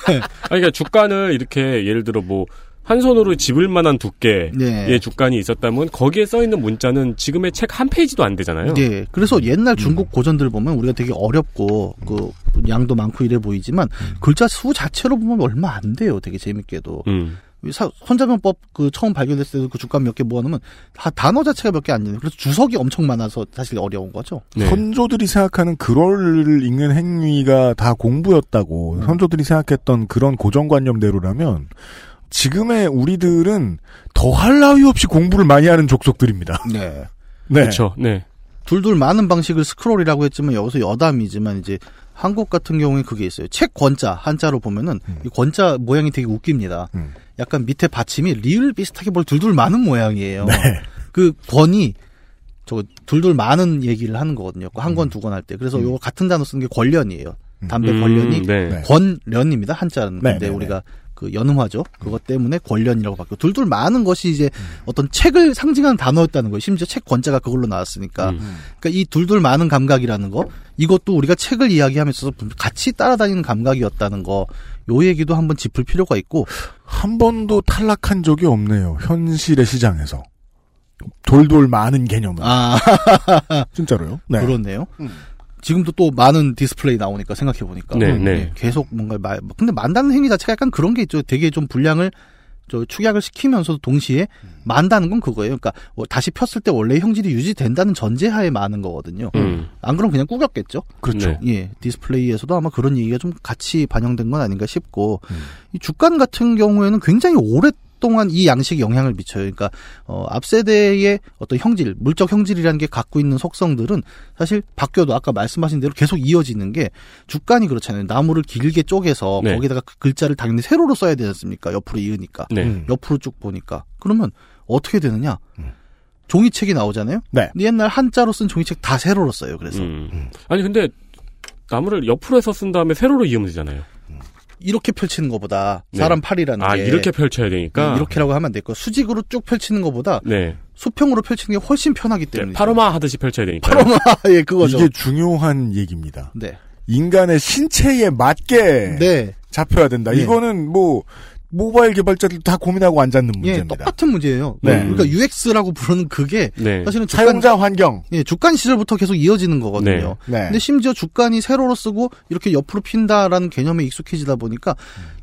아니, 0.08 0.20
그러니까 0.50 0.72
죽간을 0.72 1.32
이렇게 1.34 1.86
예를 1.86 2.04
들어 2.04 2.22
뭐 2.22 2.46
한 2.86 3.02
손으로 3.02 3.34
집을 3.36 3.68
만한 3.68 3.98
두께의 3.98 4.52
네. 4.54 5.00
죽간이 5.00 5.40
있었다면 5.40 5.90
거기에 5.90 6.26
써 6.28 6.44
있는 6.44 6.62
문자는 6.62 7.18
지금의 7.18 7.52
책 7.52 7.66
한 7.80 7.90
페이지도 7.90 8.24
안 8.24 8.36
되잖아요. 8.36 8.76
예. 8.78 9.06
그래서 9.12 9.38
음. 9.38 9.44
옛날 9.44 9.76
중국 9.76 10.12
고전들 10.12 10.50
보면 10.52 10.76
우리가 10.76 10.94
되게 10.94 11.12
어렵고 11.14 11.96
그 12.06 12.32
양도 12.70 12.94
많고 12.96 13.26
이래 13.26 13.38
보이지만 13.40 13.90
음. 13.92 14.16
글자 14.22 14.48
수 14.48 14.72
자체로 14.72 15.18
보면 15.18 15.42
얼마 15.42 15.76
안 15.76 15.94
돼요. 15.96 16.20
되게 16.20 16.38
재밌게도. 16.38 17.04
음. 17.08 17.38
사- 17.72 17.90
손자병법 18.06 18.58
그 18.74 18.90
처음 18.92 19.14
발견됐을 19.14 19.60
때도 19.60 19.70
그 19.70 19.78
주간 19.78 20.04
몇 20.04 20.14
개 20.16 20.24
모아놓으면 20.24 20.60
다 20.94 21.10
단어 21.10 21.44
자체가 21.44 21.72
몇 21.72 21.82
개 21.84 21.92
안 21.94 22.04
되는. 22.04 22.20
그래서 22.20 22.36
주석이 22.38 22.78
엄청 22.78 23.06
많아서 23.08 23.46
사실 23.54 23.78
어려운 23.80 24.12
거죠. 24.12 24.42
네. 24.56 24.66
선조들이 24.68 25.28
생각하는 25.28 25.76
글을 25.78 26.64
읽는 26.64 26.96
행위가 26.96 27.74
다 27.76 27.94
공부였다고 27.94 29.02
선조들이 29.06 29.44
생각했던 29.44 30.08
그런 30.08 30.36
고정관념대로라면 30.36 31.68
지금의 32.30 32.88
우리들은 32.88 33.78
더할 34.14 34.60
나위 34.60 34.84
없이 34.86 35.08
공부를 35.08 35.46
많이 35.46 35.68
하는 35.68 35.88
족속들입니다. 35.88 36.64
네. 36.72 37.06
네. 37.48 37.62
그렇죠. 37.62 37.94
네. 37.98 38.26
둘둘 38.66 38.96
많은 38.96 39.28
방식을 39.28 39.64
스크롤이라고 39.64 40.26
했지만 40.26 40.56
여기서 40.56 40.80
여담이지만 40.80 41.60
이제 41.60 41.78
한국 42.14 42.50
같은 42.50 42.80
경우에 42.80 43.04
그게 43.04 43.26
있어요. 43.26 43.48
책 43.50 43.74
권자 43.74 44.14
한자로 44.14 44.60
보면은 44.60 45.00
이 45.24 45.30
권자 45.30 45.78
모양이 45.80 46.10
되게 46.10 46.26
웃깁니다. 46.28 46.88
음. 46.96 47.14
약간 47.40 47.66
밑에 47.66 47.88
받침이 47.88 48.34
리을 48.36 48.74
비슷하게 48.74 49.12
뭘 49.12 49.26
둘둘 49.26 49.54
많은 49.54 49.80
모양이에요. 49.82 50.46
네. 50.46 50.54
그 51.12 51.34
권이 51.48 51.94
저 52.66 52.84
둘둘 53.06 53.34
많은 53.36 53.84
얘기를 53.84 54.16
하는 54.20 54.36
거거든요. 54.36 54.70
그한권 54.72 55.10
두 55.10 55.20
권 55.22 55.34
할 55.34 55.42
때. 55.42 55.56
그래서 55.56 55.82
요거 55.82 55.98
같은 56.00 56.28
단어 56.28 56.44
쓰는 56.44 56.62
게 56.62 56.68
권련이에요. 56.68 57.36
담배 57.68 57.92
음, 57.92 58.02
권련이 58.02 58.42
네. 58.44 58.70
네. 58.70 58.82
권련입니다. 58.82 59.74
한자는. 59.74 60.20
네, 60.22 60.32
근데 60.34 60.48
네, 60.48 60.54
우리가 60.54 60.82
그 61.14 61.32
연음하죠. 61.32 61.86
그것 62.00 62.26
때문에 62.26 62.58
권련이라고 62.58 63.16
바뀌고 63.16 63.38
둘둘 63.38 63.66
많은 63.66 64.04
것이 64.04 64.30
이제 64.30 64.50
어떤 64.86 65.10
책을 65.10 65.56
상징하는 65.56 65.96
단어였다는 65.96 66.50
거예요. 66.50 66.60
심지어 66.60 66.86
책 66.86 67.06
권자가 67.06 67.40
그걸로 67.40 67.68
나왔으니까. 67.68 68.32
음. 68.32 68.58
그러니까 68.80 69.00
이 69.00 69.06
둘둘 69.06 69.40
많은 69.40 69.68
감각이라는 69.70 70.30
거 70.30 70.46
이것도 70.78 71.16
우리가 71.16 71.36
책을 71.36 71.72
이야기하면서 71.72 72.32
같이 72.58 72.92
따라다니는 72.92 73.42
감각이었다는 73.44 74.24
거. 74.24 74.46
요 74.90 75.06
얘기도 75.06 75.36
한번 75.36 75.58
짚을 75.58 75.84
필요가 75.84 76.16
있고 76.18 76.46
한 76.84 77.18
번도 77.18 77.62
탈락한 77.62 78.24
적이 78.24 78.46
없네요. 78.48 78.98
현실의 79.02 79.66
시장에서. 79.66 80.24
돌돌 81.24 81.68
마는 81.68 82.06
개념은. 82.06 82.42
아 82.42 82.78
진짜로요? 83.74 84.20
네. 84.30 84.40
그렇네요. 84.40 84.86
음. 85.00 85.10
지금도 85.62 85.92
또 85.94 86.12
많은 86.12 86.54
디스플레이 86.54 86.98
나오니까 86.98 87.34
생각해 87.34 87.60
보니까 87.60 87.98
네, 87.98 88.18
네. 88.20 88.52
계속 88.54 88.88
뭔가 88.92 89.18
말 89.18 89.40
근데 89.58 89.72
만다는 89.72 90.12
행위 90.12 90.30
자체가 90.30 90.52
약간 90.52 90.70
그런 90.70 90.94
게 90.94 91.02
있죠. 91.02 91.24
되게 91.24 91.50
좀 91.50 91.68
분량을 91.68 92.12
저 92.68 92.84
축약을 92.86 93.22
시키면서도 93.22 93.80
동시에 93.80 94.28
만다는 94.64 95.10
건 95.10 95.22
그거예요. 95.22 95.58
그러니까 95.58 95.74
뭐 95.96 96.06
다시 96.06 96.32
폈을 96.32 96.62
때 96.64 96.72
원래 96.72 96.98
형질이 96.98 97.32
유지된다는 97.32 97.94
전제하에 97.94 98.50
만 98.50 98.82
거거든요. 98.82 99.30
음. 99.36 99.70
안 99.82 99.98
그럼 99.98 100.12
그냥 100.12 100.26
꾸겼겠죠. 100.26 100.84
그렇죠. 101.00 101.30
네. 101.30 101.40
예, 101.48 101.72
디스플레이에서도 101.82 102.56
아마 102.56 102.70
그런 102.70 102.98
얘기가 102.98 103.18
좀 103.18 103.34
같이 103.44 103.86
반영된 103.86 104.32
건 104.32 104.42
아닌가 104.42 104.66
싶고 104.66 105.22
음. 105.30 105.36
이 105.74 105.80
주간 105.80 106.18
같은 106.18 106.56
경우에는 106.56 107.00
굉장히 107.02 107.36
오랫 107.36 107.76
동안 108.06 108.30
이 108.30 108.46
양식이 108.46 108.80
영향을 108.80 109.14
미쳐요. 109.14 109.42
그러니까 109.42 109.72
어, 110.06 110.28
앞 110.30 110.46
세대의 110.46 111.20
어떤 111.40 111.58
형질, 111.58 111.96
물적 111.98 112.32
형질이라는 112.32 112.78
게 112.78 112.86
갖고 112.86 113.20
있는 113.20 113.40
속성들은 113.40 114.04
사실 114.38 114.62
바뀌어도 114.76 115.16
아까 115.16 115.32
말씀하신 115.32 115.80
대로 115.80 115.92
계속 115.96 116.18
이어지는 116.18 116.72
게 116.72 116.92
주간이 117.26 117.68
그렇잖아요. 117.68 118.04
나무를 118.04 118.44
길게 118.44 118.84
쪼개서 118.84 119.42
네. 119.44 119.56
거기다가 119.56 119.82
그 119.82 119.98
글자를 119.98 120.36
당연히 120.36 120.62
세로로 120.62 120.94
써야 120.94 121.16
되지 121.16 121.30
않습니까? 121.30 121.74
옆으로 121.74 122.00
이으니까. 122.00 122.46
네. 122.52 122.64
음. 122.66 122.86
옆으로 122.88 123.18
쭉 123.18 123.40
보니까. 123.40 123.86
그러면 124.00 124.30
어떻게 124.68 125.00
되느냐? 125.00 125.40
종이책이 126.28 126.76
나오잖아요. 126.76 127.22
네. 127.32 127.50
근데 127.54 127.66
옛날 127.66 127.88
한자로 127.88 128.34
쓴 128.34 128.48
종이책 128.48 128.84
다 128.84 129.00
세로로 129.00 129.32
써요. 129.32 129.58
그래서 129.58 129.82
음. 129.82 130.30
아니 130.48 130.62
근데 130.62 130.90
나무를 131.72 132.06
옆으로 132.06 132.38
해서 132.38 132.54
쓴 132.54 132.72
다음에 132.72 132.94
세로로 132.94 133.26
이으면 133.26 133.48
되잖아요. 133.48 133.82
이렇게 134.60 134.92
펼치는 134.92 135.30
것보다 135.30 135.84
네. 135.92 136.00
사람 136.00 136.22
팔이라는 136.22 136.66
아 136.66 136.76
게 136.76 136.86
이렇게 136.86 137.12
펼쳐야 137.12 137.50
되니까. 137.50 137.92
네, 137.92 137.96
이렇게라고 137.98 138.34
하면 138.34 138.46
안 138.46 138.52
되고 138.52 138.74
수직으로 138.74 139.24
쭉 139.30 139.44
펼치는 139.46 139.82
것보다 139.82 140.22
네. 140.26 140.56
수평으로 140.76 141.22
펼치는 141.22 141.60
게 141.60 141.66
훨씬 141.66 141.94
편하기 141.94 142.26
네, 142.26 142.32
때문에 142.32 142.54
파로마 142.54 142.94
하듯이 142.94 143.18
펼쳐야 143.18 143.46
되니까. 143.46 143.70
파로마 143.70 143.98
예 144.30 144.42
그거죠. 144.44 144.78
이게 144.78 144.90
중요한 144.90 145.74
얘기입니다. 145.74 146.32
네. 146.36 146.58
인간의 146.88 147.40
신체에 147.40 148.10
맞게 148.12 148.98
네. 149.00 149.36
잡혀야 149.50 149.88
된다. 149.88 150.16
예. 150.16 150.22
이거는 150.22 150.68
뭐 150.68 151.04
모바일 151.56 151.94
개발자들 151.94 152.42
다 152.42 152.58
고민하고 152.58 153.02
앉았는 153.02 153.32
예, 153.38 153.40
문제입니다. 153.40 153.76
똑같은 153.78 154.10
문제예요. 154.10 154.58
네. 154.62 154.80
그러니까 154.80 155.08
UX라고 155.08 155.72
부르는 155.72 156.10
그게 156.10 156.52
네. 156.58 156.84
사실은 156.84 157.08
주간 157.08 157.26
사용자 157.26 157.56
환경. 157.58 158.04
예, 158.12 158.24
주간 158.24 158.56
시절부터 158.56 158.98
계속 158.98 159.16
이어지는 159.16 159.60
거거든요. 159.60 160.18
네. 160.26 160.44
근데 160.44 160.60
심지어 160.60 160.94
주간이 160.94 161.42
세로로 161.42 161.74
쓰고 161.76 162.12
이렇게 162.30 162.52
옆으로 162.52 162.82
핀다라는 162.82 163.50
개념에 163.50 163.86
익숙해지다 163.86 164.36
보니까 164.36 164.76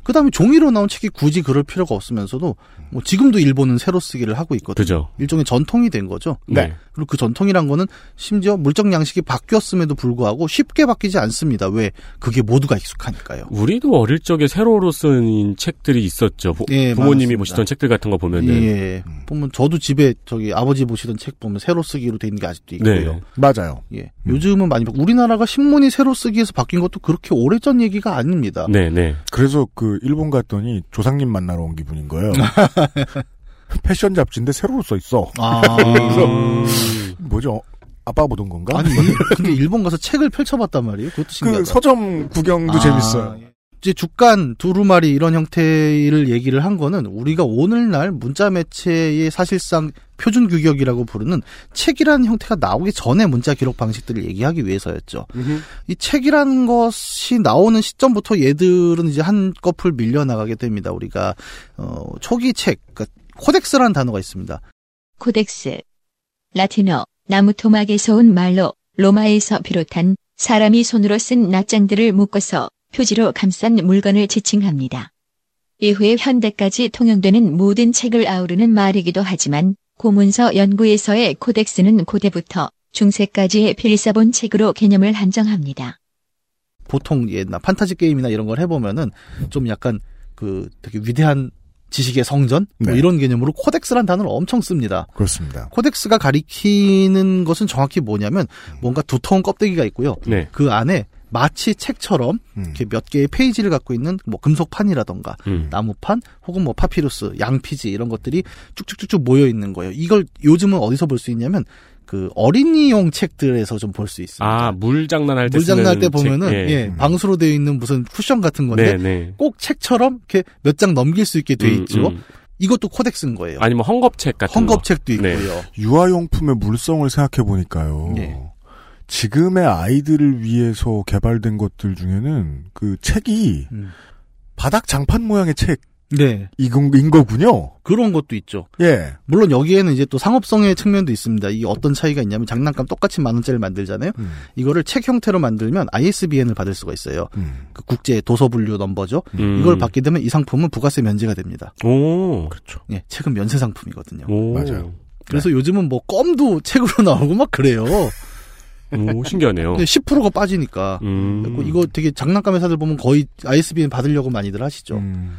그 0.03 0.11
다음에 0.13 0.29
종이로 0.31 0.71
나온 0.71 0.87
책이 0.87 1.09
굳이 1.09 1.41
그럴 1.41 1.63
필요가 1.63 1.95
없으면서도 1.95 2.55
뭐 2.89 3.01
지금도 3.03 3.39
일본은 3.39 3.77
세로 3.77 3.99
쓰기를 3.99 4.37
하고 4.37 4.53
있거든요. 4.55 4.83
그죠. 4.83 5.09
일종의 5.17 5.45
전통이 5.45 5.89
된 5.89 6.07
거죠. 6.07 6.37
네. 6.47 6.73
그리고 6.91 7.07
그 7.07 7.17
전통이란 7.17 7.67
거는 7.67 7.85
심지어 8.15 8.55
물적 8.57 8.91
양식이 8.91 9.21
바뀌었음에도 9.23 9.95
불구하고 9.95 10.47
쉽게 10.47 10.85
바뀌지 10.85 11.17
않습니다. 11.17 11.67
왜? 11.69 11.91
그게 12.19 12.41
모두가 12.41 12.75
익숙하니까요. 12.77 13.47
우리도 13.49 13.91
어릴 13.99 14.19
적에 14.19 14.47
세로로 14.47 14.91
쓴 14.91 15.55
책들이 15.55 16.03
있었죠. 16.03 16.53
부, 16.53 16.65
예, 16.71 16.93
모님이. 16.93 17.35
보시던 17.37 17.65
책들 17.65 17.89
같은 17.89 18.11
거 18.11 18.17
보면은. 18.17 18.53
예. 18.63 19.03
보면 19.25 19.51
저도 19.53 19.79
집에 19.79 20.13
저기 20.25 20.53
아버지 20.53 20.85
보시던 20.85 21.17
책 21.17 21.39
보면 21.39 21.59
세로 21.59 21.81
쓰기로 21.81 22.17
돼 22.19 22.27
있는 22.27 22.39
게 22.39 22.47
아직도 22.47 22.75
있고요. 22.75 22.93
네. 23.13 23.21
맞아요. 23.37 23.81
예. 23.95 24.11
요즘은 24.27 24.69
많이 24.69 24.85
바- 24.85 24.91
우리나라가 24.95 25.45
신문이 25.45 25.89
세로 25.89 26.13
쓰기에서 26.13 26.51
바뀐 26.53 26.79
것도 26.79 26.99
그렇게 26.99 27.29
오래전 27.33 27.81
얘기가 27.81 28.15
아닙니다. 28.17 28.67
네, 28.69 28.89
네. 28.89 29.15
그래서 29.31 29.67
그 29.73 29.92
일본 30.01 30.29
갔더니 30.29 30.81
조상님 30.91 31.29
만나러 31.29 31.63
온 31.63 31.75
기분인 31.75 32.07
거예요. 32.07 32.31
패션 33.83 34.13
잡지인데 34.13 34.51
세로로 34.51 34.83
써 34.83 34.95
있어. 34.95 35.31
아. 35.39 35.61
음, 36.25 36.65
뭐죠? 37.19 37.61
아빠 38.05 38.27
보던 38.27 38.49
건가? 38.49 38.79
아니, 38.79 38.89
근데 39.35 39.51
일본 39.53 39.83
가서 39.83 39.97
책을 39.97 40.29
펼쳐봤단 40.29 40.85
말이에요. 40.85 41.09
그것도 41.11 41.29
신기하다. 41.29 41.59
그 41.59 41.65
서점 41.65 42.29
구경도 42.29 42.73
아, 42.73 42.79
재밌어요. 42.79 43.39
이제 43.81 43.93
주간 43.93 44.55
두루마리 44.55 45.09
이런 45.09 45.33
형태를 45.33 46.29
얘기를 46.29 46.63
한 46.63 46.77
거는 46.77 47.05
우리가 47.05 47.43
오늘날 47.43 48.11
문자 48.11 48.49
매체의 48.49 49.29
사실상 49.31 49.91
표준 50.23 50.47
규격이라고 50.47 51.03
부르는 51.03 51.41
책이라는 51.73 52.25
형태가 52.25 52.55
나오기 52.55 52.93
전에 52.93 53.25
문자 53.25 53.53
기록 53.53 53.75
방식들을 53.75 54.23
얘기하기 54.23 54.65
위해서였죠. 54.65 55.27
이 55.87 55.95
책이라는 55.95 56.65
것이 56.65 57.39
나오는 57.39 57.81
시점부터 57.81 58.39
얘들은 58.39 59.09
이제 59.09 59.21
한꺼풀 59.21 59.91
밀려나가게 59.91 60.55
됩니다. 60.55 60.91
우리가 60.93 61.35
어, 61.75 62.05
초기 62.21 62.53
책, 62.53 62.79
그러니까 62.93 63.13
코덱스라는 63.35 63.91
단어가 63.91 64.17
있습니다. 64.19 64.61
코덱스. 65.19 65.79
라틴어, 66.55 67.05
나무 67.27 67.51
토막에서 67.53 68.15
온 68.15 68.33
말로 68.33 68.73
로마에서 68.95 69.59
비롯한 69.59 70.15
사람이 70.37 70.83
손으로 70.83 71.17
쓴 71.17 71.49
낱장들을 71.49 72.13
묶어서 72.13 72.69
표지로 72.93 73.33
감싼 73.33 73.75
물건을 73.75 74.27
지칭합니다. 74.27 75.11
이후에 75.79 76.15
현대까지 76.17 76.89
통용되는 76.89 77.57
모든 77.57 77.91
책을 77.91 78.27
아우르는 78.27 78.69
말이기도 78.69 79.21
하지만 79.21 79.75
고문서 79.97 80.55
연구에서의 80.55 81.35
코덱스는 81.35 82.05
고대부터 82.05 82.69
중세까지의 82.91 83.73
필사본 83.75 84.31
책으로 84.31 84.73
개념을 84.73 85.13
한정합니다. 85.13 85.99
보통 86.87 87.29
옛날 87.29 87.59
판타지 87.59 87.95
게임이나 87.95 88.29
이런 88.29 88.45
걸 88.45 88.59
해보면은 88.59 89.11
좀 89.49 89.67
약간 89.67 89.99
그 90.35 90.69
되게 90.81 90.99
위대한 90.99 91.51
지식의 91.89 92.23
성전 92.23 92.65
뭐 92.79 92.91
네. 92.91 92.99
이런 92.99 93.19
개념으로 93.19 93.53
코덱스란 93.53 94.05
단어를 94.05 94.29
엄청 94.31 94.61
씁니다. 94.61 95.07
그렇습니다. 95.13 95.69
코덱스가 95.69 96.17
가리키는 96.17 97.43
것은 97.43 97.67
정확히 97.67 97.99
뭐냐면 97.99 98.47
뭔가 98.81 99.01
두터운 99.03 99.43
껍데기가 99.43 99.85
있고요. 99.85 100.15
네. 100.25 100.47
그 100.51 100.71
안에 100.71 101.05
마치 101.33 101.73
책처럼 101.75 102.37
음. 102.57 102.63
이렇게 102.63 102.85
몇 102.85 103.05
개의 103.09 103.27
페이지를 103.27 103.69
갖고 103.71 103.93
있는 103.93 104.19
뭐 104.25 104.39
금속판이라던가 104.39 105.35
음. 105.47 105.67
나무판 105.71 106.21
혹은 106.47 106.63
뭐 106.63 106.73
파피루스, 106.73 107.33
양피지 107.39 107.89
이런 107.89 108.07
것들이 108.07 108.43
쭉쭉쭉쭉 108.75 109.23
모여 109.23 109.47
있는 109.47 109.73
거예요. 109.73 109.91
이걸 109.95 110.25
요즘은 110.43 110.77
어디서 110.77 111.07
볼 111.07 111.17
수 111.17 111.31
있냐면 111.31 111.65
그 112.05 112.29
어린이용 112.35 113.09
책들에서 113.11 113.77
좀 113.79 113.91
볼 113.91 114.07
수 114.07 114.21
있습니다. 114.21 114.45
아, 114.45 114.71
물 114.71 115.07
장난할 115.07 115.49
때 115.49 115.57
물 115.57 115.65
장난할 115.65 115.95
때 115.99 116.01
쓰는 116.01 116.11
보면은 116.11 116.49
책. 116.49 116.69
예, 116.69 116.85
음. 116.85 116.95
방수로 116.97 117.37
되어 117.37 117.49
있는 117.49 117.79
무슨 117.79 118.03
쿠션 118.03 118.39
같은 118.41 118.67
건데 118.67 118.95
네, 118.97 119.03
네. 119.03 119.33
꼭 119.37 119.57
책처럼 119.57 120.19
이렇게 120.29 120.43
몇 120.61 120.77
장 120.77 120.93
넘길 120.93 121.25
수 121.25 121.39
있게 121.39 121.55
돼 121.55 121.67
음, 121.69 121.73
있죠. 121.81 122.07
음. 122.09 122.21
이것도 122.59 122.89
코덱스인 122.89 123.33
거예요. 123.35 123.57
아니면 123.61 123.83
헝겊책 123.85 124.37
같은 124.37 124.65
거. 124.67 124.75
헝겊책도 124.77 125.21
네. 125.21 125.33
있고요. 125.33 125.61
유아용품의 125.79 126.55
물성을 126.57 127.09
생각해 127.09 127.45
보니까요. 127.47 128.13
예. 128.17 128.37
지금의 129.07 129.65
아이들을 129.65 130.41
위해서 130.41 131.03
개발된 131.05 131.57
것들 131.57 131.95
중에는 131.95 132.65
그 132.73 132.97
책이 133.01 133.67
음. 133.71 133.89
바닥 134.55 134.87
장판 134.87 135.23
모양의 135.23 135.55
책 135.55 135.81
네. 136.17 136.47
이건 136.57 136.91
인 136.93 137.09
거군요. 137.09 137.71
그런 137.81 138.13
것도 138.13 138.35
있죠. 138.35 138.67
예. 138.81 139.13
물론 139.25 139.51
여기에는 139.51 139.91
이제 139.93 140.05
또 140.05 140.17
상업성의 140.17 140.75
측면도 140.75 141.11
있습니다. 141.11 141.49
이 141.49 141.65
어떤 141.65 141.93
차이가 141.93 142.21
있냐면 142.21 142.45
장난감 142.45 142.85
똑같이 142.85 143.19
만 143.19 143.33
원짜리를 143.33 143.59
만들잖아요. 143.59 144.11
음. 144.19 144.31
이거를 144.55 144.83
책 144.83 145.07
형태로 145.07 145.39
만들면 145.39 145.87
ISBN을 145.91 146.53
받을 146.53 146.73
수가 146.75 146.93
있어요. 146.93 147.29
음. 147.37 147.67
그 147.73 147.83
국제 147.83 148.21
도서 148.21 148.47
분류 148.47 148.77
넘버죠. 148.77 149.23
음. 149.39 149.59
이걸 149.59 149.77
받게 149.77 150.01
되면 150.01 150.21
이 150.21 150.29
상품은 150.29 150.69
부가세 150.69 151.01
면제가 151.01 151.33
됩니다. 151.33 151.73
오. 151.83 152.47
그렇죠. 152.49 152.79
예, 152.91 153.03
책은 153.07 153.33
면세 153.33 153.57
상품이거든요. 153.57 154.25
오. 154.29 154.53
맞아요. 154.53 154.93
그래서 155.25 155.49
요즘은 155.49 155.89
뭐 155.89 156.01
껌도 156.05 156.61
책으로 156.61 157.01
나오고 157.03 157.33
막 157.33 157.49
그래요. 157.49 157.85
오, 158.97 159.23
신기하네요. 159.23 159.71
근데 159.71 159.83
10%가 159.83 160.29
빠지니까. 160.29 160.99
음. 161.03 161.63
이거 161.65 161.85
되게 161.85 162.11
장난감 162.11 162.55
회사들 162.55 162.77
보면 162.77 162.97
거의 162.97 163.25
ISBN 163.45 163.89
받으려고 163.89 164.29
많이들 164.29 164.61
하시죠. 164.61 164.97
음. 164.97 165.37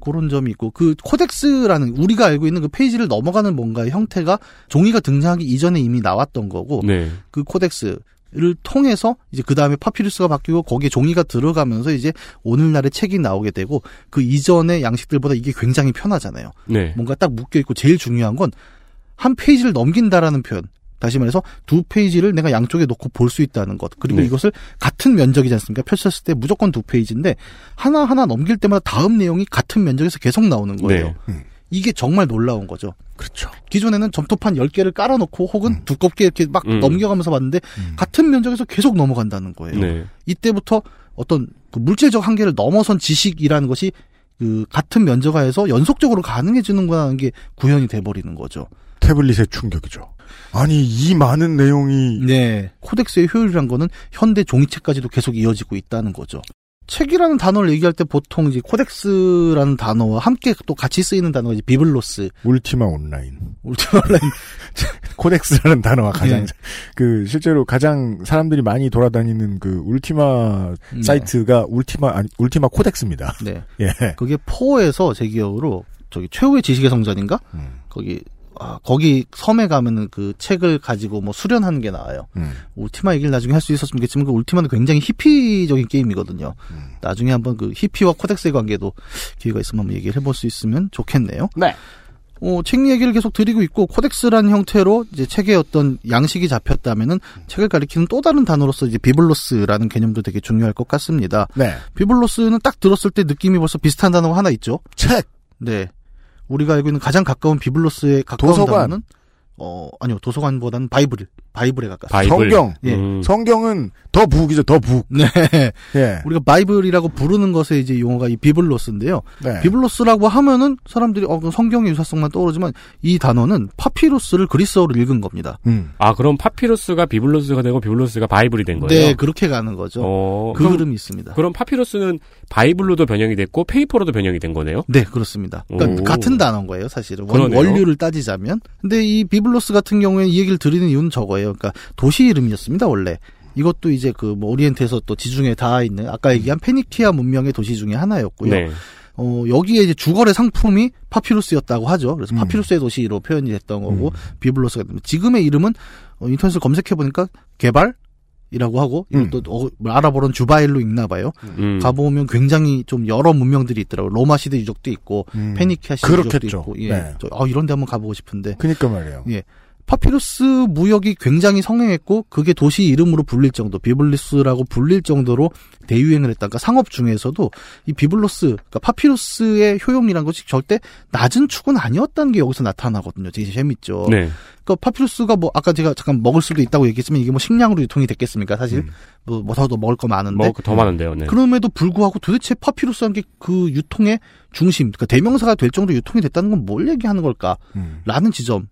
그런 0.00 0.28
점이 0.28 0.50
있고 0.52 0.70
그 0.70 0.94
코덱스라는 1.04 1.96
우리가 1.98 2.26
알고 2.26 2.46
있는 2.46 2.62
그 2.62 2.68
페이지를 2.68 3.06
넘어가는 3.06 3.54
뭔가의 3.54 3.90
형태가 3.90 4.38
종이가 4.68 5.00
등장하기 5.00 5.44
이전에 5.44 5.78
이미 5.78 6.00
나왔던 6.00 6.48
거고 6.48 6.80
네. 6.82 7.10
그 7.30 7.44
코덱스를 7.44 8.00
통해서 8.62 9.16
이제 9.30 9.42
그 9.44 9.54
다음에 9.54 9.76
파피루스가 9.76 10.26
바뀌고 10.28 10.62
거기에 10.62 10.88
종이가 10.88 11.24
들어가면서 11.24 11.90
이제 11.90 12.14
오늘날의 12.44 12.90
책이 12.92 13.18
나오게 13.18 13.50
되고 13.50 13.82
그 14.08 14.22
이전의 14.22 14.82
양식들보다 14.82 15.34
이게 15.34 15.52
굉장히 15.54 15.92
편하잖아요. 15.92 16.50
네. 16.64 16.94
뭔가 16.96 17.14
딱 17.14 17.34
묶여 17.34 17.58
있고 17.58 17.74
제일 17.74 17.98
중요한 17.98 18.36
건 18.36 18.50
한 19.20 19.34
페이지를 19.34 19.72
넘긴다라는 19.74 20.42
표현. 20.42 20.62
다시 21.00 21.18
말해서 21.18 21.42
두 21.66 21.82
페이지를 21.82 22.32
내가 22.34 22.52
양쪽에 22.52 22.86
놓고 22.86 23.08
볼 23.08 23.30
수 23.30 23.42
있다는 23.42 23.78
것. 23.78 23.92
그리고 23.98 24.20
네. 24.20 24.26
이것을 24.26 24.52
같은 24.78 25.14
면적이지 25.14 25.54
않습니까? 25.54 25.82
펼쳤을 25.82 26.24
때 26.24 26.34
무조건 26.34 26.70
두 26.72 26.82
페이지인데 26.82 27.36
하나하나 27.74 28.26
넘길 28.26 28.56
때마다 28.56 28.80
다음 28.84 29.18
내용이 29.18 29.44
같은 29.44 29.84
면적에서 29.84 30.18
계속 30.18 30.44
나오는 30.46 30.76
거예요. 30.76 31.14
네. 31.26 31.44
이게 31.70 31.92
정말 31.92 32.26
놀라운 32.26 32.66
거죠. 32.66 32.94
그렇죠. 33.16 33.48
기존에는 33.70 34.10
점토판 34.10 34.54
10개를 34.56 34.92
깔아놓고 34.92 35.46
혹은 35.46 35.84
두껍게 35.84 36.24
이렇게 36.24 36.46
막 36.46 36.66
음. 36.66 36.80
넘겨가면서 36.80 37.30
봤는데 37.30 37.60
음. 37.78 37.92
같은 37.96 38.30
면적에서 38.30 38.64
계속 38.64 38.96
넘어간다는 38.96 39.54
거예요. 39.54 39.78
네. 39.78 40.04
이때부터 40.26 40.82
어떤 41.14 41.46
그 41.70 41.78
물질적 41.78 42.26
한계를 42.26 42.54
넘어선 42.56 42.98
지식이라는 42.98 43.68
것이 43.68 43.92
그 44.38 44.64
같은 44.70 45.04
면적 45.04 45.36
하에서 45.36 45.68
연속적으로 45.68 46.22
가능해지는구나 46.22 47.02
하는 47.02 47.16
게 47.16 47.30
구현이 47.54 47.86
돼버리는 47.86 48.34
거죠. 48.34 48.66
태블릿의 49.10 49.48
충격이죠. 49.48 50.14
아니 50.52 50.84
이 50.84 51.14
많은 51.14 51.56
내용이 51.56 52.20
네. 52.26 52.70
코덱스의 52.80 53.28
효율이란 53.32 53.66
거는 53.68 53.88
현대 54.12 54.44
종이책까지도 54.44 55.08
계속 55.08 55.36
이어지고 55.36 55.76
있다는 55.76 56.12
거죠. 56.12 56.40
책이라는 56.86 57.36
단어를 57.36 57.70
얘기할 57.70 57.92
때 57.92 58.02
보통 58.02 58.48
이제 58.48 58.60
코덱스라는 58.60 59.76
단어와 59.76 60.18
함께 60.18 60.52
또 60.66 60.74
같이 60.74 61.04
쓰이는 61.04 61.30
단어가 61.30 61.54
이제 61.54 61.62
비블로스, 61.64 62.30
울티마 62.42 62.84
온라인, 62.84 63.38
울티마 63.62 64.02
온라인. 64.04 64.22
코덱스라는 65.14 65.82
단어가 65.82 66.10
가장 66.10 66.46
네. 66.46 66.52
그 66.96 67.26
실제로 67.26 67.64
가장 67.64 68.24
사람들이 68.24 68.62
많이 68.62 68.90
돌아다니는 68.90 69.60
그 69.60 69.82
울티마 69.84 70.74
네. 70.94 71.02
사이트가 71.02 71.66
울티마 71.68 72.10
아니 72.12 72.28
울티마 72.38 72.66
코덱스입니다. 72.68 73.34
네. 73.44 73.62
예. 73.80 73.92
그게 74.16 74.36
포에서 74.44 75.14
제 75.14 75.28
기억으로 75.28 75.84
저기 76.10 76.28
최후의 76.28 76.62
지식의 76.62 76.90
성전인가? 76.90 77.38
음. 77.54 77.80
거기 77.88 78.20
아, 78.62 78.78
거기 78.84 79.24
섬에 79.34 79.68
가면은 79.68 80.08
그 80.10 80.34
책을 80.36 80.78
가지고 80.80 81.22
뭐 81.22 81.32
수련하는 81.32 81.80
게 81.80 81.90
나와요. 81.90 82.26
음. 82.36 82.52
울티마 82.76 83.14
얘기를 83.14 83.30
나중에 83.30 83.54
할 83.54 83.60
수 83.62 83.72
있었으면 83.72 83.98
좋겠지만 83.98 84.26
그 84.26 84.32
울티마는 84.32 84.68
굉장히 84.68 85.00
히피적인 85.00 85.88
게임이거든요. 85.88 86.54
음. 86.70 86.90
나중에 87.00 87.32
한번 87.32 87.56
그 87.56 87.72
히피와 87.74 88.12
코덱스의 88.18 88.52
관계도 88.52 88.92
기회가 89.38 89.60
있으면 89.60 89.80
한번 89.80 89.96
얘기를 89.96 90.14
해볼 90.16 90.34
수 90.34 90.46
있으면 90.46 90.90
좋겠네요. 90.92 91.48
네. 91.56 91.74
어, 92.42 92.62
책 92.64 92.88
얘기를 92.88 93.12
계속 93.12 93.32
드리고 93.34 93.62
있고 93.62 93.86
코덱스라는 93.86 94.50
형태로 94.50 95.04
이제 95.12 95.26
책의 95.26 95.56
어떤 95.56 95.98
양식이 96.08 96.48
잡혔다면은 96.48 97.20
책을 97.46 97.68
가리키는 97.68 98.06
또 98.08 98.20
다른 98.22 98.44
단어로서 98.44 98.86
이제 98.86 98.96
비블로스라는 98.96 99.88
개념도 99.90 100.22
되게 100.22 100.40
중요할 100.40 100.72
것 100.72 100.88
같습니다. 100.88 101.48
네. 101.54 101.74
비블로스는 101.94 102.60
딱 102.62 102.80
들었을 102.80 103.10
때 103.10 103.24
느낌이 103.24 103.58
벌써 103.58 103.76
비슷한 103.78 104.12
단어가 104.12 104.36
하나 104.38 104.48
있죠. 104.50 104.80
책. 104.96 105.28
네. 105.58 105.88
우리가 106.50 106.74
알고 106.74 106.88
있는 106.88 107.00
가장 107.00 107.24
가까운 107.24 107.58
비블로스에 107.58 108.22
가까운 108.22 108.50
도서관. 108.52 108.80
단어는 108.82 109.02
어 109.56 109.90
아니요 110.00 110.18
도서관보다는 110.20 110.88
바이블 110.88 111.26
바이블에 111.60 111.88
가깝습니다. 111.88 112.34
바이블. 112.34 112.50
성경. 112.50 112.74
예. 112.84 112.94
음. 112.94 113.22
성경은 113.22 113.90
the 114.12 114.26
book이죠. 114.26 114.62
The 114.62 114.78
book. 114.78 115.06
네. 115.08 115.24
예. 115.94 116.22
우리가 116.24 116.40
바이블이라고 116.44 117.10
부르는 117.10 117.52
것의 117.52 117.82
이제 117.82 118.00
용어가 118.00 118.28
이 118.28 118.36
비블로스인데요. 118.36 119.20
네. 119.44 119.60
비블로스라고 119.60 120.26
하면은 120.26 120.78
사람들이 120.88 121.26
어 121.28 121.38
성경의 121.52 121.92
유사성만 121.92 122.30
떠오르지만 122.30 122.72
이 123.02 123.18
단어는 123.18 123.68
파피루스를 123.76 124.46
그리스어로 124.46 124.98
읽은 124.98 125.20
겁니다. 125.20 125.58
음. 125.66 125.92
아, 125.98 126.14
그럼 126.14 126.36
파피루스가 126.38 127.06
비블로스가 127.06 127.62
되고 127.62 127.78
비블로스가 127.80 128.26
바이블이 128.26 128.64
된 128.64 128.80
거예요? 128.80 129.08
네, 129.08 129.14
그렇게 129.14 129.48
가는 129.48 129.74
거죠. 129.74 130.00
어, 130.02 130.52
그 130.54 130.60
그럼, 130.60 130.72
흐름이 130.72 130.94
있습니다. 130.94 131.34
그럼 131.34 131.52
파피루스는 131.52 132.18
바이블로도 132.48 133.06
변형이 133.06 133.36
됐고 133.36 133.64
페이퍼로도 133.64 134.12
변형이 134.12 134.38
된 134.38 134.54
거네요? 134.54 134.82
네, 134.88 135.04
그렇습니다. 135.04 135.64
그러니까 135.68 136.00
오. 136.00 136.04
같은 136.04 136.38
단어인 136.38 136.66
거예요, 136.66 136.88
사실은. 136.88 137.28
원, 137.28 137.50
그러네요. 137.50 137.58
원류를 137.58 137.96
따지자면. 137.96 138.60
근데 138.80 139.04
이 139.04 139.24
비블로스 139.24 139.72
같은 139.72 140.00
경우에 140.00 140.26
이 140.26 140.38
얘기를 140.40 140.58
드리는 140.58 140.88
이유는 140.88 141.10
저거예요. 141.10 141.49
그러니까 141.52 141.72
도시 141.96 142.24
이름이었습니다, 142.26 142.86
원래. 142.86 143.18
이것도 143.56 143.90
이제 143.90 144.12
그 144.12 144.34
뭐 144.36 144.50
오리엔트에서 144.50 145.02
또 145.06 145.16
지중해 145.16 145.54
닿아 145.56 145.82
있는 145.82 146.08
아까 146.08 146.32
얘기한 146.32 146.58
페니키아 146.60 147.12
문명의 147.12 147.52
도시 147.52 147.76
중에 147.76 147.94
하나였고요. 147.94 148.50
네. 148.50 148.70
어, 149.16 149.44
여기에 149.48 149.82
이제 149.82 149.92
주거래 149.92 150.32
상품이 150.32 150.90
파피루스였다고 151.10 151.86
하죠. 151.88 152.16
그래서 152.16 152.34
음. 152.34 152.38
파피루스의 152.38 152.80
도시로 152.80 153.20
표현이 153.20 153.50
됐던 153.50 153.82
거고 153.82 154.12
비블로스가 154.38 154.84
됩니다. 154.84 155.02
지금의 155.04 155.44
이름은 155.44 155.74
어, 156.20 156.28
인터넷을 156.28 156.60
검색해 156.60 156.94
보니까 156.96 157.26
게발이라고 157.58 158.80
하고 158.80 159.06
음. 159.14 159.26
이것도 159.26 159.52
어, 159.52 159.68
아랍어로는 159.84 160.32
주바일로 160.32 160.80
읽나 160.80 161.06
봐요. 161.06 161.32
음. 161.58 161.80
가보면 161.82 162.28
굉장히 162.28 162.82
좀 162.86 163.06
여러 163.08 163.32
문명들이 163.32 163.80
있더라고요. 163.82 164.10
로마 164.14 164.36
시대 164.36 164.58
유적도 164.58 164.90
있고 164.90 165.26
음. 165.34 165.54
페니키아 165.56 165.96
시대 165.96 166.12
유적도 166.12 166.28
그렇겠죠. 166.30 166.58
있고 166.60 166.74
예. 166.78 166.88
네. 166.88 167.14
저, 167.20 167.28
어, 167.32 167.46
이런 167.46 167.66
데 167.66 167.72
한번 167.72 167.86
가보고 167.86 168.14
싶은데 168.14 168.54
그니까 168.58 168.88
말이에요. 168.88 169.24
예. 169.30 169.42
파피루스 169.90 170.42
무역이 170.68 171.16
굉장히 171.18 171.62
성행했고 171.62 172.26
그게 172.28 172.52
도시 172.52 172.84
이름으로 172.84 173.24
불릴 173.24 173.50
정도 173.50 173.80
비블로스라고 173.80 174.62
불릴 174.66 175.02
정도로 175.02 175.50
대유행을 175.88 176.30
했다. 176.30 176.46
그러니까 176.46 176.58
상업 176.58 176.90
중에서도 176.90 177.50
이 177.86 177.92
비블로스, 177.92 178.46
그러니까 178.46 178.78
파피루스의 178.78 179.80
효용이란 179.84 180.24
것이 180.24 180.46
절대 180.46 180.78
낮은 181.10 181.48
축은 181.48 181.76
아니었다는 181.76 182.30
게 182.30 182.38
여기서 182.38 182.62
나타나거든요. 182.62 183.32
되게 183.32 183.50
재밌죠. 183.50 184.06
네. 184.08 184.30
그러니까 184.62 184.76
파피루스가 184.80 185.34
뭐 185.34 185.50
아까 185.54 185.72
제가 185.72 185.94
잠깐 185.94 186.22
먹을 186.22 186.40
수도 186.40 186.62
있다고 186.62 186.86
얘기했지만 186.86 187.20
이게 187.20 187.32
뭐 187.32 187.40
식량으로 187.40 187.82
유통이 187.82 188.06
됐겠습니까? 188.06 188.56
사실 188.58 188.86
뭐 189.24 189.42
뭐더도 189.42 189.76
먹을 189.76 189.96
거 189.96 190.06
많은데 190.06 190.36
뭐더 190.36 190.76
많은데요. 190.76 191.16
네. 191.16 191.26
그럼에도 191.26 191.68
불구하고 191.68 192.20
도대체 192.20 192.54
파피루스한 192.54 193.12
게그 193.12 193.70
유통의 193.72 194.20
중심, 194.52 194.92
그러니까 194.92 195.06
대명사가 195.06 195.56
될 195.56 195.72
정도 195.72 195.92
유통이 195.92 196.22
됐다는 196.22 196.50
건 196.50 196.60
뭘 196.64 196.88
얘기하는 196.88 197.22
걸까? 197.22 197.56
음. 197.74 198.02
라는 198.04 198.30
지점을 198.30 198.64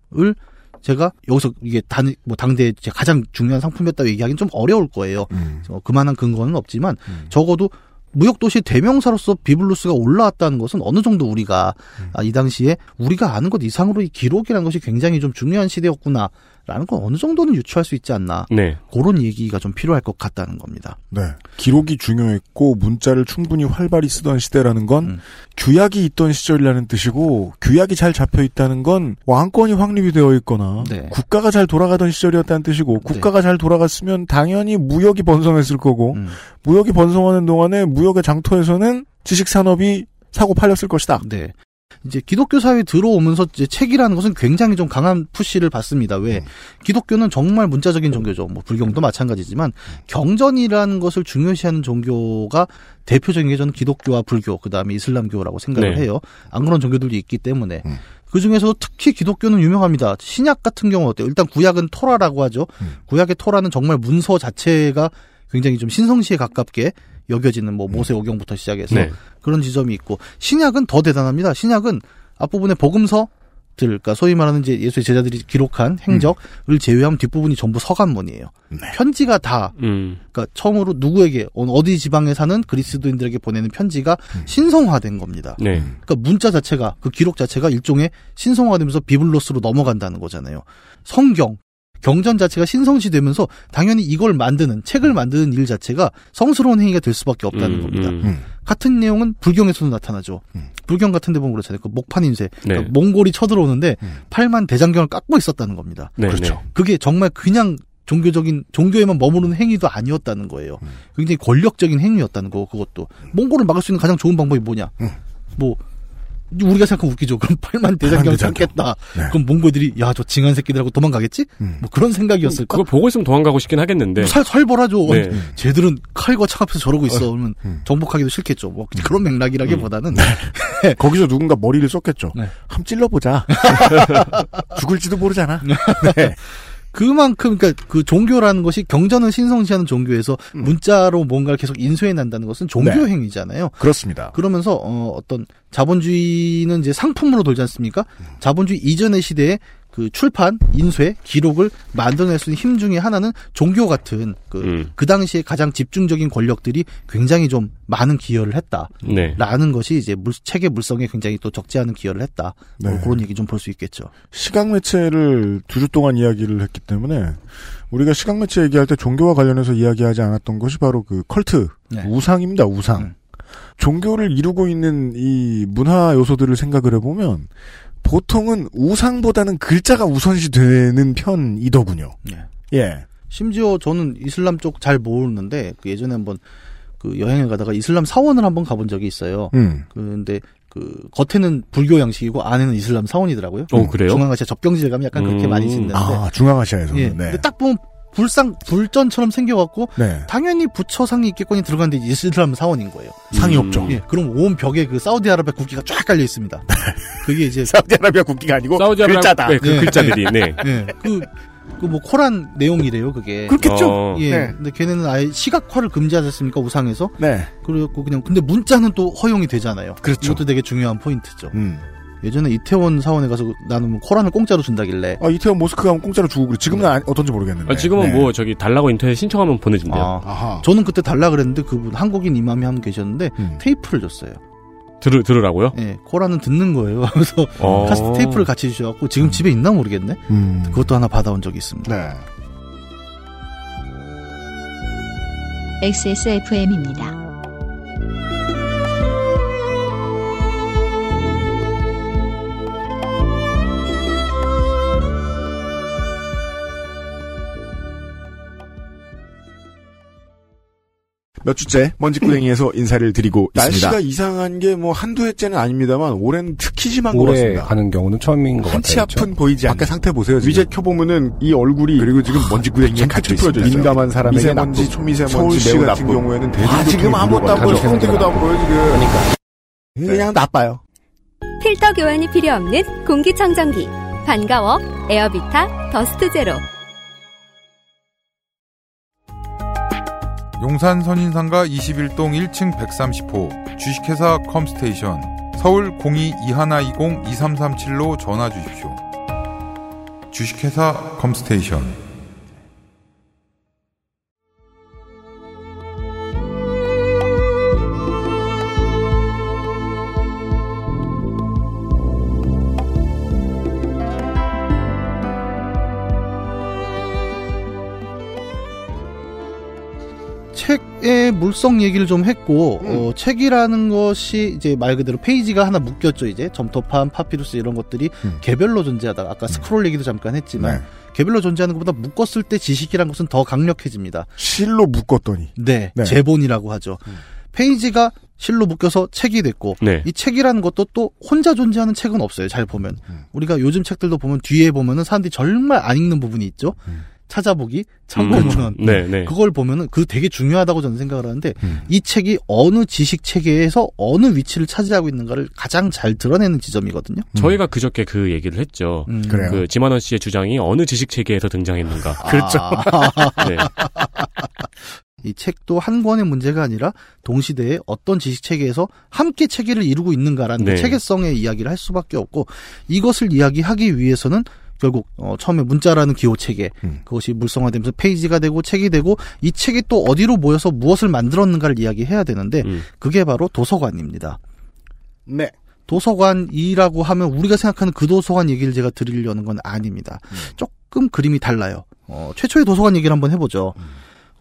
제가 0.81 1.11
여기서 1.27 1.51
이게 1.61 1.81
단, 1.87 2.13
뭐 2.23 2.35
당대 2.35 2.71
제 2.73 2.91
가장 2.91 3.23
중요한 3.31 3.61
상품이었다고 3.61 4.09
얘기하기는 4.09 4.37
좀 4.37 4.49
어려울 4.51 4.87
거예요. 4.87 5.25
음. 5.31 5.63
어, 5.69 5.79
그만한 5.83 6.15
근거는 6.15 6.55
없지만 6.55 6.95
음. 7.07 7.25
적어도 7.29 7.69
무역도시 8.11 8.61
대명사로서 8.61 9.37
비블루스가 9.43 9.93
올라왔다는 9.93 10.57
것은 10.57 10.79
어느 10.83 11.01
정도 11.01 11.29
우리가 11.29 11.73
음. 11.99 12.09
아, 12.13 12.23
이 12.23 12.31
당시에 12.31 12.77
우리가 12.97 13.35
아는 13.35 13.49
것 13.49 13.61
이상으로 13.63 14.01
이 14.01 14.09
기록이라는 14.09 14.63
것이 14.63 14.79
굉장히 14.79 15.19
좀 15.19 15.33
중요한 15.33 15.67
시대였구나. 15.67 16.29
라는 16.69 16.85
건 16.85 17.01
어느 17.03 17.17
정도는 17.17 17.55
유추할 17.55 17.83
수 17.83 17.95
있지 17.95 18.13
않나. 18.13 18.45
네. 18.51 18.77
그런 18.93 19.19
얘기가 19.23 19.57
좀 19.57 19.73
필요할 19.73 20.01
것 20.01 20.19
같다는 20.19 20.59
겁니다. 20.59 20.97
네. 21.09 21.23
기록이 21.57 21.97
중요했고 21.97 22.75
문자를 22.75 23.25
충분히 23.25 23.63
활발히 23.63 24.07
쓰던 24.07 24.37
시대라는 24.37 24.85
건 24.85 25.05
음. 25.05 25.19
규약이 25.57 26.05
있던 26.05 26.31
시절이라는 26.31 26.87
뜻이고 26.87 27.53
규약이 27.59 27.95
잘 27.95 28.13
잡혀 28.13 28.43
있다는 28.43 28.83
건 28.83 29.15
왕권이 29.25 29.73
확립이 29.73 30.11
되어 30.11 30.35
있거나 30.35 30.83
네. 30.87 31.07
국가가 31.09 31.49
잘 31.49 31.65
돌아가던 31.65 32.11
시절이었다는 32.11 32.61
뜻이고 32.61 32.99
국가가 32.99 33.41
잘 33.41 33.57
돌아갔으면 33.57 34.27
당연히 34.27 34.77
무역이 34.77 35.23
번성했을 35.23 35.77
거고 35.77 36.13
음. 36.13 36.27
무역이 36.63 36.91
번성하는 36.91 37.47
동안에 37.47 37.85
무역의 37.85 38.21
장터에서는 38.21 39.05
지식 39.23 39.47
산업이 39.47 40.05
사고 40.31 40.53
팔렸을 40.53 40.87
것이다. 40.87 41.21
네. 41.27 41.51
이제 42.05 42.21
기독교 42.25 42.59
사회에 42.59 42.83
들어오면서 42.83 43.47
이제 43.53 43.67
책이라는 43.67 44.15
것은 44.15 44.33
굉장히 44.33 44.75
좀 44.75 44.87
강한 44.87 45.27
푸시를 45.33 45.69
받습니다. 45.69 46.17
왜? 46.17 46.37
음. 46.37 46.45
기독교는 46.85 47.29
정말 47.29 47.67
문자적인 47.67 48.11
종교죠. 48.11 48.47
뭐 48.47 48.63
불경도 48.65 49.01
마찬가지지만 49.01 49.73
경전이라는 50.07 50.99
것을 50.99 51.23
중요시하는 51.23 51.83
종교가 51.83 52.67
대표적인 53.05 53.49
게 53.49 53.57
저는 53.57 53.73
기독교와 53.73 54.21
불교, 54.21 54.57
그 54.57 54.69
다음에 54.69 54.93
이슬람교라고 54.93 55.59
생각을 55.59 55.95
네. 55.95 56.01
해요. 56.01 56.19
안 56.51 56.63
그런 56.63 56.79
종교들도 56.79 57.15
있기 57.15 57.37
때문에. 57.37 57.81
음. 57.85 57.97
그 58.31 58.39
중에서도 58.39 58.75
특히 58.79 59.11
기독교는 59.11 59.59
유명합니다. 59.59 60.15
신약 60.19 60.61
같은 60.61 60.89
경우 60.89 61.09
어때요? 61.09 61.27
일단 61.27 61.47
구약은 61.47 61.89
토라라고 61.91 62.43
하죠. 62.43 62.67
음. 62.81 62.97
구약의 63.07 63.35
토라는 63.37 63.71
정말 63.71 63.97
문서 63.97 64.37
자체가 64.37 65.09
굉장히 65.51 65.77
좀 65.77 65.89
신성시에 65.89 66.37
가깝게 66.37 66.93
여겨지는 67.29 67.73
뭐 67.73 67.87
모세 67.87 68.13
오경부터 68.13 68.55
시작해서 68.55 68.95
네. 68.95 69.11
그런 69.41 69.61
지점이 69.61 69.93
있고 69.95 70.19
신약은 70.39 70.85
더 70.85 71.01
대단합니다. 71.01 71.53
신약은 71.53 72.01
앞부분에 72.37 72.73
복음서 72.75 73.27
들, 73.79 73.87
그러니까 73.87 74.13
소위 74.13 74.35
말하는 74.35 74.59
이제 74.59 74.77
예수의 74.77 75.05
제자들이 75.05 75.41
기록한 75.47 75.97
행적을 76.01 76.79
제외하면 76.79 77.17
뒷부분이 77.17 77.55
전부 77.55 77.79
서간문이에요. 77.79 78.49
네. 78.71 78.77
편지가 78.95 79.37
다 79.37 79.71
음. 79.81 80.19
그러니까 80.31 80.51
처음으로 80.53 80.95
누구에게 80.97 81.47
어느 81.53 81.71
어디 81.71 81.97
지방에 81.97 82.33
사는 82.33 82.61
그리스도인들에게 82.61 83.37
보내는 83.37 83.69
편지가 83.69 84.17
신성화된 84.45 85.17
겁니다. 85.17 85.55
네. 85.59 85.81
그러니까 86.01 86.15
문자 86.17 86.51
자체가 86.51 86.95
그 86.99 87.09
기록 87.09 87.37
자체가 87.37 87.69
일종의 87.69 88.11
신성화되면서 88.35 88.99
비블로스로 88.99 89.61
넘어간다는 89.61 90.19
거잖아요. 90.19 90.63
성경 91.05 91.57
경전 92.01 92.37
자체가 92.37 92.65
신성시 92.65 93.09
되면서 93.09 93.47
당연히 93.71 94.03
이걸 94.03 94.33
만드는 94.33 94.83
책을 94.83 95.13
만드는 95.13 95.53
일 95.53 95.65
자체가 95.65 96.11
성스러운 96.31 96.79
행위가 96.79 96.99
될 96.99 97.13
수밖에 97.13 97.47
없다는 97.47 97.77
음, 97.77 97.81
겁니다. 97.81 98.09
음. 98.09 98.21
음. 98.23 98.39
같은 98.65 98.99
내용은 98.99 99.33
불경에서도 99.39 99.89
나타나죠. 99.89 100.41
음. 100.55 100.69
불경 100.85 101.11
같은 101.11 101.33
데 101.33 101.39
보면 101.39 101.53
그렇잖아요. 101.53 101.79
그 101.81 101.87
목판 101.87 102.23
인쇄. 102.23 102.49
그러니까 102.61 102.85
네. 102.85 102.91
몽골이 102.91 103.31
쳐들어오는데 103.31 103.95
음. 104.01 104.13
팔만 104.29 104.67
대장경을 104.67 105.07
깎고 105.07 105.37
있었다는 105.37 105.75
겁니다. 105.75 106.11
네. 106.15 106.27
그렇죠. 106.27 106.55
네. 106.55 106.69
그게 106.73 106.97
정말 106.97 107.29
그냥 107.29 107.77
종교적인 108.05 108.63
종교에만 108.71 109.19
머무르는 109.19 109.55
행위도 109.55 109.87
아니었다는 109.87 110.47
거예요. 110.47 110.79
음. 110.81 110.87
굉장히 111.15 111.37
권력적인 111.37 111.99
행위였다는 111.99 112.49
거 112.49 112.65
그것도 112.65 113.07
몽골을 113.33 113.65
막을 113.65 113.81
수 113.83 113.91
있는 113.91 113.99
가장 113.99 114.17
좋은 114.17 114.35
방법이 114.35 114.59
뭐냐? 114.61 114.89
음. 115.01 115.09
뭐 115.57 115.75
우리가 116.51 116.85
생각하면 116.85 117.13
웃기죠. 117.13 117.37
그럼 117.37 117.57
팔만 117.61 117.97
대장경을 117.97 118.37
대장경. 118.37 118.67
깎겠다. 118.67 118.95
네. 119.17 119.23
그럼 119.31 119.45
몽골들이 119.45 119.93
야 119.99 120.13
저 120.13 120.23
징한 120.23 120.55
새끼들하고 120.55 120.89
도망가겠지? 120.89 121.45
음. 121.61 121.77
뭐 121.81 121.89
그런 121.91 122.11
생각이었을까? 122.11 122.77
그거 122.77 122.83
보고 122.83 123.07
있으면 123.07 123.23
도망가고 123.23 123.59
싶긴 123.59 123.79
하겠는데. 123.79 124.21
뭐 124.21 124.27
살, 124.27 124.43
살벌하죠. 124.43 125.07
네. 125.13 125.31
쟤들은 125.55 125.97
칼과 126.13 126.45
창 126.47 126.59
앞에서 126.63 126.79
저러고 126.79 127.05
있어. 127.05 127.31
그러면 127.31 127.53
음. 127.65 127.81
정복하기도 127.85 128.29
싫겠죠. 128.29 128.69
뭐 128.71 128.87
그런 129.03 129.23
맥락이라기보다는 129.23 130.15
거기서 130.97 131.27
누군가 131.27 131.55
머리를 131.59 131.87
썼겠죠. 131.87 132.31
네. 132.35 132.49
한번 132.67 132.85
찔러보자. 132.85 133.45
죽을지도 134.79 135.17
모르잖아. 135.17 135.61
네. 136.15 136.35
그만큼 136.91 137.57
그러니까 137.57 137.85
그 137.87 138.03
종교라는 138.03 138.63
것이 138.63 138.83
경전을 138.87 139.31
신성시하는 139.31 139.85
종교에서 139.85 140.37
음. 140.55 140.63
문자로 140.63 141.23
뭔가를 141.23 141.57
계속 141.57 141.79
인쇄해 141.79 142.13
난다는 142.13 142.47
것은 142.47 142.67
종교 142.67 142.91
네. 142.91 143.11
행위잖아요. 143.11 143.69
그렇습니다. 143.79 144.31
그러면서 144.31 144.73
어, 144.75 145.13
어떤 145.15 145.45
자본주의는 145.71 146.79
이제 146.79 146.93
상품으로 146.93 147.43
돌지 147.43 147.61
않습니까? 147.61 148.05
자본주의 148.39 148.79
이전의 148.79 149.21
시대에 149.21 149.59
그 149.91 150.09
출판, 150.11 150.59
인쇄, 150.73 151.15
기록을 151.23 151.69
만들어낼 151.93 152.39
수 152.39 152.49
있는 152.51 152.57
힘 152.61 152.77
중에 152.77 152.97
하나는 152.97 153.31
종교 153.53 153.87
같은 153.87 154.35
그, 154.47 154.61
음. 154.61 154.91
그 154.95 155.05
당시에 155.05 155.41
가장 155.41 155.73
집중적인 155.73 156.29
권력들이 156.29 156.85
굉장히 157.09 157.49
좀 157.49 157.71
많은 157.87 158.17
기여를 158.17 158.55
했다라는 158.55 158.95
네. 159.15 159.71
것이 159.71 159.97
이제 159.97 160.15
물, 160.15 160.33
책의 160.33 160.69
물성에 160.69 161.07
굉장히 161.07 161.37
또 161.41 161.49
적지 161.51 161.79
않은 161.79 161.93
기여를 161.95 162.21
했다. 162.21 162.53
뭐 162.81 162.91
네. 162.91 162.99
그런 163.03 163.19
얘기 163.21 163.33
좀 163.33 163.45
볼 163.45 163.59
수 163.59 163.69
있겠죠. 163.71 164.05
시각 164.31 164.69
매체를 164.69 165.61
두 165.67 165.79
주 165.79 165.87
동안 165.87 166.17
이야기를 166.17 166.61
했기 166.61 166.79
때문에 166.79 167.31
우리가 167.89 168.13
시각 168.13 168.37
매체 168.37 168.61
얘기할 168.61 168.85
때 168.85 168.95
종교와 168.95 169.33
관련해서 169.33 169.73
이야기하지 169.73 170.21
않았던 170.21 170.59
것이 170.59 170.77
바로 170.77 171.03
그 171.03 171.23
컬트 171.27 171.67
네. 171.89 172.03
우상입니다. 172.05 172.65
우상. 172.65 173.01
음. 173.01 173.15
종교를 173.77 174.37
이루고 174.37 174.67
있는 174.67 175.13
이 175.15 175.65
문화 175.67 176.13
요소들을 176.13 176.55
생각을 176.55 176.93
해보면 176.95 177.47
보통은 178.03 178.69
우상보다는 178.73 179.57
글자가 179.57 180.05
우선시 180.05 180.49
되는 180.51 181.13
편이더군요. 181.13 182.15
예. 182.31 182.77
예. 182.77 183.05
심지어 183.29 183.77
저는 183.77 184.15
이슬람 184.25 184.57
쪽 184.57 184.81
잘 184.81 184.97
모르는데 184.97 185.73
그 185.81 185.89
예전에 185.89 186.13
한번 186.13 186.37
그 186.97 187.19
여행을 187.19 187.47
가다가 187.47 187.73
이슬람 187.73 188.05
사원을 188.05 188.43
한번 188.43 188.63
가본 188.63 188.87
적이 188.87 189.07
있어요. 189.07 189.49
음. 189.53 189.83
근데 189.93 190.39
그 190.69 191.07
겉에는 191.11 191.63
불교 191.71 191.99
양식이고 191.99 192.43
안에는 192.43 192.73
이슬람 192.73 193.05
사원이더라고요. 193.05 193.67
어, 193.71 193.87
그래요? 193.87 194.09
중앙아시아 194.09 194.45
접경지대 194.45 194.89
가면 194.89 195.05
약간 195.05 195.23
그렇게 195.23 195.45
음. 195.45 195.49
많이 195.49 195.69
짓는데. 195.69 195.93
아 195.95 196.29
중앙아시아에서는 196.33 197.01
예. 197.01 197.09
네. 197.09 197.15
근데 197.15 197.37
딱 197.37 197.57
보면 197.57 197.77
불상 198.11 198.55
불전처럼 198.65 199.31
생겨갖고 199.31 199.89
네. 199.97 200.21
당연히 200.27 200.67
부처 200.67 201.05
상이 201.05 201.27
있겠거니 201.29 201.61
들어갔는데 201.61 202.05
이슬람 202.05 202.55
사원인 202.55 202.91
거예요. 202.91 203.11
상이 203.31 203.55
음. 203.55 203.67
없죠. 203.67 203.87
예. 203.91 204.01
그럼 204.07 204.35
온 204.35 204.55
벽에 204.55 204.85
그 204.85 204.99
사우디아라비아 204.99 205.53
국기가 205.53 205.81
쫙 205.85 206.03
깔려 206.05 206.23
있습니다. 206.23 206.61
그게 207.25 207.45
이제 207.45 207.65
사우디아라비아 207.65 208.23
국기가 208.23 208.55
아니고 208.55 208.77
사우디아라비아 208.77 209.15
글자다. 209.19 209.47
네, 209.47 209.57
그 209.57 209.67
네. 209.67 209.79
글자들이 209.79 210.25
네. 210.31 210.55
예. 210.65 210.87
그그 211.03 211.85
뭐 211.85 211.99
코란 212.01 212.51
내용이래요, 212.57 213.13
그게. 213.13 213.47
그렇겠죠. 213.47 213.87
어. 213.87 214.15
예. 214.19 214.31
네. 214.31 214.53
근데 214.55 214.71
걔네는 214.71 215.05
아예 215.05 215.31
시각화를 215.31 215.89
금지했잖습니까 215.89 216.59
우상에서? 216.59 217.09
네. 217.17 217.45
그래갖고 217.63 218.03
그냥 218.03 218.21
근데 218.21 218.41
문자는 218.41 218.93
또 218.95 219.11
허용이 219.11 219.47
되잖아요. 219.47 219.95
그렇죠. 220.01 220.31
이것도 220.31 220.45
되게 220.45 220.61
중요한 220.61 220.99
포인트죠. 220.99 221.51
음. 221.53 221.79
예전에 222.23 222.49
이태원 222.49 222.99
사원에 223.01 223.27
가서 223.27 223.53
나는 223.67 223.91
뭐 223.91 223.99
코란을 224.01 224.31
공짜로 224.31 224.61
준다길래 224.61 225.17
아, 225.21 225.29
이태원 225.29 225.57
모스크 225.57 225.83
가면 225.83 226.01
공짜로 226.01 226.27
주고 226.27 226.47
그래. 226.47 226.57
지금은 226.59 226.85
아- 226.85 226.99
어떤지 227.05 227.31
모르겠는데. 227.31 227.73
아, 227.73 227.77
지금은 227.77 228.11
네. 228.11 228.19
뭐 228.19 228.31
저기 228.33 228.55
달라고 228.55 228.89
인터넷 228.89 229.15
신청하면 229.15 229.59
보내준대요. 229.59 230.01
아, 230.01 230.21
아하. 230.23 230.61
저는 230.63 230.83
그때 230.83 231.01
달라 231.01 231.29
그랬는데 231.29 231.61
그분 231.63 231.93
한국인 231.95 232.35
이맘이 232.35 232.65
한 232.65 232.75
분 232.75 232.81
계셨는데 232.81 233.29
음. 233.39 233.57
테이프를 233.59 234.01
줬어요. 234.01 234.33
들 235.01 235.23
들으라고요? 235.23 235.71
예, 235.79 235.97
코란은 236.03 236.39
듣는 236.39 236.73
거예요. 236.73 237.05
그래서 237.13 237.45
어. 237.59 237.85
카세트 237.87 238.17
테이프를 238.17 238.43
같이 238.43 238.69
주셔갖고 238.69 239.07
지금 239.07 239.31
집에 239.31 239.49
있나 239.49 239.71
모르겠네. 239.71 240.15
음. 240.29 240.63
그것도 240.67 240.95
하나 240.95 241.07
받아온 241.07 241.41
적이 241.41 241.59
있습니다. 241.59 241.95
네. 241.95 242.13
XSFM입니다. 245.81 247.13
몇 261.43 261.55
주째 261.55 261.93
먼지구덩이에서 261.97 262.71
인사를 262.73 263.11
드리고 263.13 263.49
있습니다. 263.55 263.87
날씨가 263.89 263.99
이상한 264.07 264.59
게 264.59 264.75
뭐 264.75 264.91
한두 264.93 265.25
해째는 265.25 265.57
아닙니다만 265.57 266.13
올해는 266.13 266.55
특히 266.57 266.89
심한 266.89 267.17
것 267.17 267.25
같습니다. 267.25 267.63
가는 267.65 267.89
경우는 267.91 268.19
처음인 268.19 268.61
것 268.61 268.73
한치 268.73 268.95
같아요. 268.95 269.23
앞은 269.23 269.35
보이지 269.35 269.67
않는. 269.67 269.77
밖에 269.77 269.85
상태 269.89 270.11
보세요. 270.11 270.39
지금. 270.39 270.49
위제 270.49 270.65
켜보면은 270.69 271.33
이 271.41 271.53
얼굴이 271.53 271.97
그리고 271.97 272.21
지금 272.23 272.39
먼지구덩이에 272.49 273.07
갇혀 273.07 273.33
있습니다. 273.33 273.65
민감한 273.65 274.09
사람에게 274.09 274.37
미세먼지, 274.37 274.89
초미세먼지 274.89 275.33
서울시 275.33 275.73
매우 275.75 275.85
같은 275.85 276.03
나쁘고. 276.05 276.21
경우에는 276.21 276.51
아, 276.65 276.83
지금 276.85 277.13
아무것도 277.15 277.51
안 277.51 277.61
보여. 277.61 277.75
서울대교도 277.77 278.27
안 278.27 278.39
보여 278.39 278.53
지금. 278.59 278.75
그러니까 279.95 280.13
그냥 280.13 280.33
나빠요. 280.33 280.79
필터 281.63 281.93
교환이 281.93 282.29
필요 282.31 282.53
없는 282.53 283.05
공기청정기. 283.05 283.87
반가워. 284.25 284.79
에어비타 285.09 285.91
더스트 285.91 286.31
제로. 286.31 286.53
용산 290.61 291.01
선인상가 291.01 291.65
21동 291.65 292.51
1층 292.51 292.77
130호 292.77 293.77
주식회사 293.77 294.39
컴스테이션 294.39 295.21
서울 295.57 295.97
02-2120-2337로 295.99 298.19
전화 298.19 298.49
주십시오. 298.49 298.93
주식회사 300.31 301.15
컴스테이션 301.19 302.08
물성 321.31 321.81
얘기를 321.81 322.05
좀 322.05 322.25
했고 322.25 322.79
음. 322.83 322.87
어, 322.87 323.13
책이라는 323.13 323.89
것이 323.89 324.53
이제 324.55 324.75
말 324.75 324.95
그대로 324.95 325.17
페이지가 325.17 325.65
하나 325.65 325.79
묶였죠 325.79 326.27
이제 326.27 326.49
점토판, 326.53 327.09
파피루스 327.09 327.57
이런 327.57 327.75
것들이 327.75 328.09
음. 328.25 328.37
개별로 328.41 328.83
존재하다가 328.83 329.31
아까 329.31 329.47
스크롤 329.47 329.85
얘기도 329.87 330.03
잠깐 330.03 330.35
했지만 330.35 330.79
네. 330.79 330.83
개별로 331.13 331.41
존재하는 331.41 331.77
것보다 331.77 331.91
묶었을 331.91 332.43
때 332.43 332.57
지식이란 332.57 333.07
것은 333.07 333.27
더 333.27 333.43
강력해집니다. 333.43 334.25
실로 334.35 334.85
묶었더니. 334.85 335.49
네, 335.57 335.91
네. 335.95 336.03
제본이라고 336.03 336.71
하죠. 336.73 336.97
페이지가 337.51 338.11
실로 338.37 338.65
묶여서 338.65 339.09
책이 339.11 339.41
됐고 339.41 339.75
네. 339.81 340.01
이 340.05 340.13
책이라는 340.13 340.61
것도 340.61 340.87
또 340.93 341.11
혼자 341.29 341.53
존재하는 341.53 341.93
책은 341.93 342.21
없어요. 342.21 342.47
잘 342.47 342.65
보면 342.65 342.97
음. 343.09 343.25
우리가 343.33 343.59
요즘 343.59 343.83
책들도 343.83 344.17
보면 344.17 344.39
뒤에 344.43 344.71
보면은 344.71 345.03
사람들이 345.03 345.29
정말 345.29 345.79
안 345.83 345.97
읽는 345.97 346.21
부분이 346.21 346.45
있죠. 346.47 346.73
음. 347.29 347.31
찾아보기, 347.31 347.77
음, 347.79 347.83
참고문. 348.07 348.75
네, 348.79 349.07
네. 349.07 349.23
그걸 349.23 349.51
보면은 349.51 349.87
그 349.91 350.05
되게 350.05 350.27
중요하다고 350.27 350.81
저는 350.81 350.97
생각을 350.97 351.25
하는데 351.25 351.53
음. 351.63 351.81
이 351.87 352.01
책이 352.01 352.39
어느 352.47 352.85
지식 352.85 353.23
체계에서 353.23 353.87
어느 353.97 354.35
위치를 354.35 354.67
차지하고 354.67 355.07
있는가를 355.09 355.47
가장 355.55 355.91
잘 355.91 356.15
드러내는 356.15 356.59
지점이거든요. 356.59 357.21
저희가 357.35 357.67
그저께 357.67 358.03
그 358.03 358.31
얘기를 358.31 358.59
했죠. 358.59 359.05
음. 359.09 359.21
그래요. 359.27 359.51
그 359.51 359.67
지만원 359.67 359.99
씨의 359.99 360.19
주장이 360.19 360.57
어느 360.59 360.85
지식 360.85 361.09
체계에서 361.09 361.47
등장했는가. 361.47 362.13
그렇죠. 362.29 362.59
아, 362.59 363.29
네. 363.47 363.57
이 365.23 365.33
책도 365.33 365.79
한 365.79 366.01
권의 366.01 366.25
문제가 366.25 366.63
아니라 366.63 366.93
동시대에 367.23 367.79
어떤 367.85 368.19
지식 368.19 368.41
체계에서 368.41 368.87
함께 369.09 369.47
체계를 369.47 369.83
이루고 369.83 370.13
있는가라는 370.13 370.65
그 370.65 370.71
네. 370.71 370.77
체계성의 370.77 371.37
이야기를 371.37 371.69
할 371.69 371.77
수밖에 371.77 372.17
없고 372.17 372.47
이것을 372.87 373.33
이야기하기 373.33 373.97
위해서는 373.97 374.43
결국 374.79 375.07
어, 375.17 375.35
처음에 375.37 375.63
문자라는 375.63 376.13
기호 376.13 376.35
체계 376.35 376.69
음. 376.83 377.01
그것이 377.03 377.33
물성화되면서 377.33 377.91
페이지가 377.97 378.39
되고 378.39 378.61
책이 378.61 378.89
되고 378.89 379.17
이 379.41 379.51
책이 379.51 379.83
또 379.87 380.03
어디로 380.03 380.37
모여서 380.37 380.71
무엇을 380.71 381.09
만들었는가를 381.09 381.79
이야기해야 381.79 382.23
되는데 382.23 382.63
음. 382.65 382.81
그게 382.97 383.23
바로 383.23 383.47
도서관입니다. 383.49 384.39
네. 385.25 385.51
도서관이라고 385.87 387.03
하면 387.03 387.31
우리가 387.31 387.57
생각하는 387.57 387.93
그 387.93 388.05
도서관 388.07 388.49
얘기를 388.49 388.73
제가 388.73 388.91
드리려는 388.91 389.43
건 389.43 389.57
아닙니다. 389.63 390.19
조금 390.55 391.09
그림이 391.09 391.39
달라요. 391.39 391.83
어, 392.07 392.31
최초의 392.35 392.65
도서관 392.65 392.95
얘기를 392.95 393.11
한번 393.11 393.31
해보죠. 393.31 393.73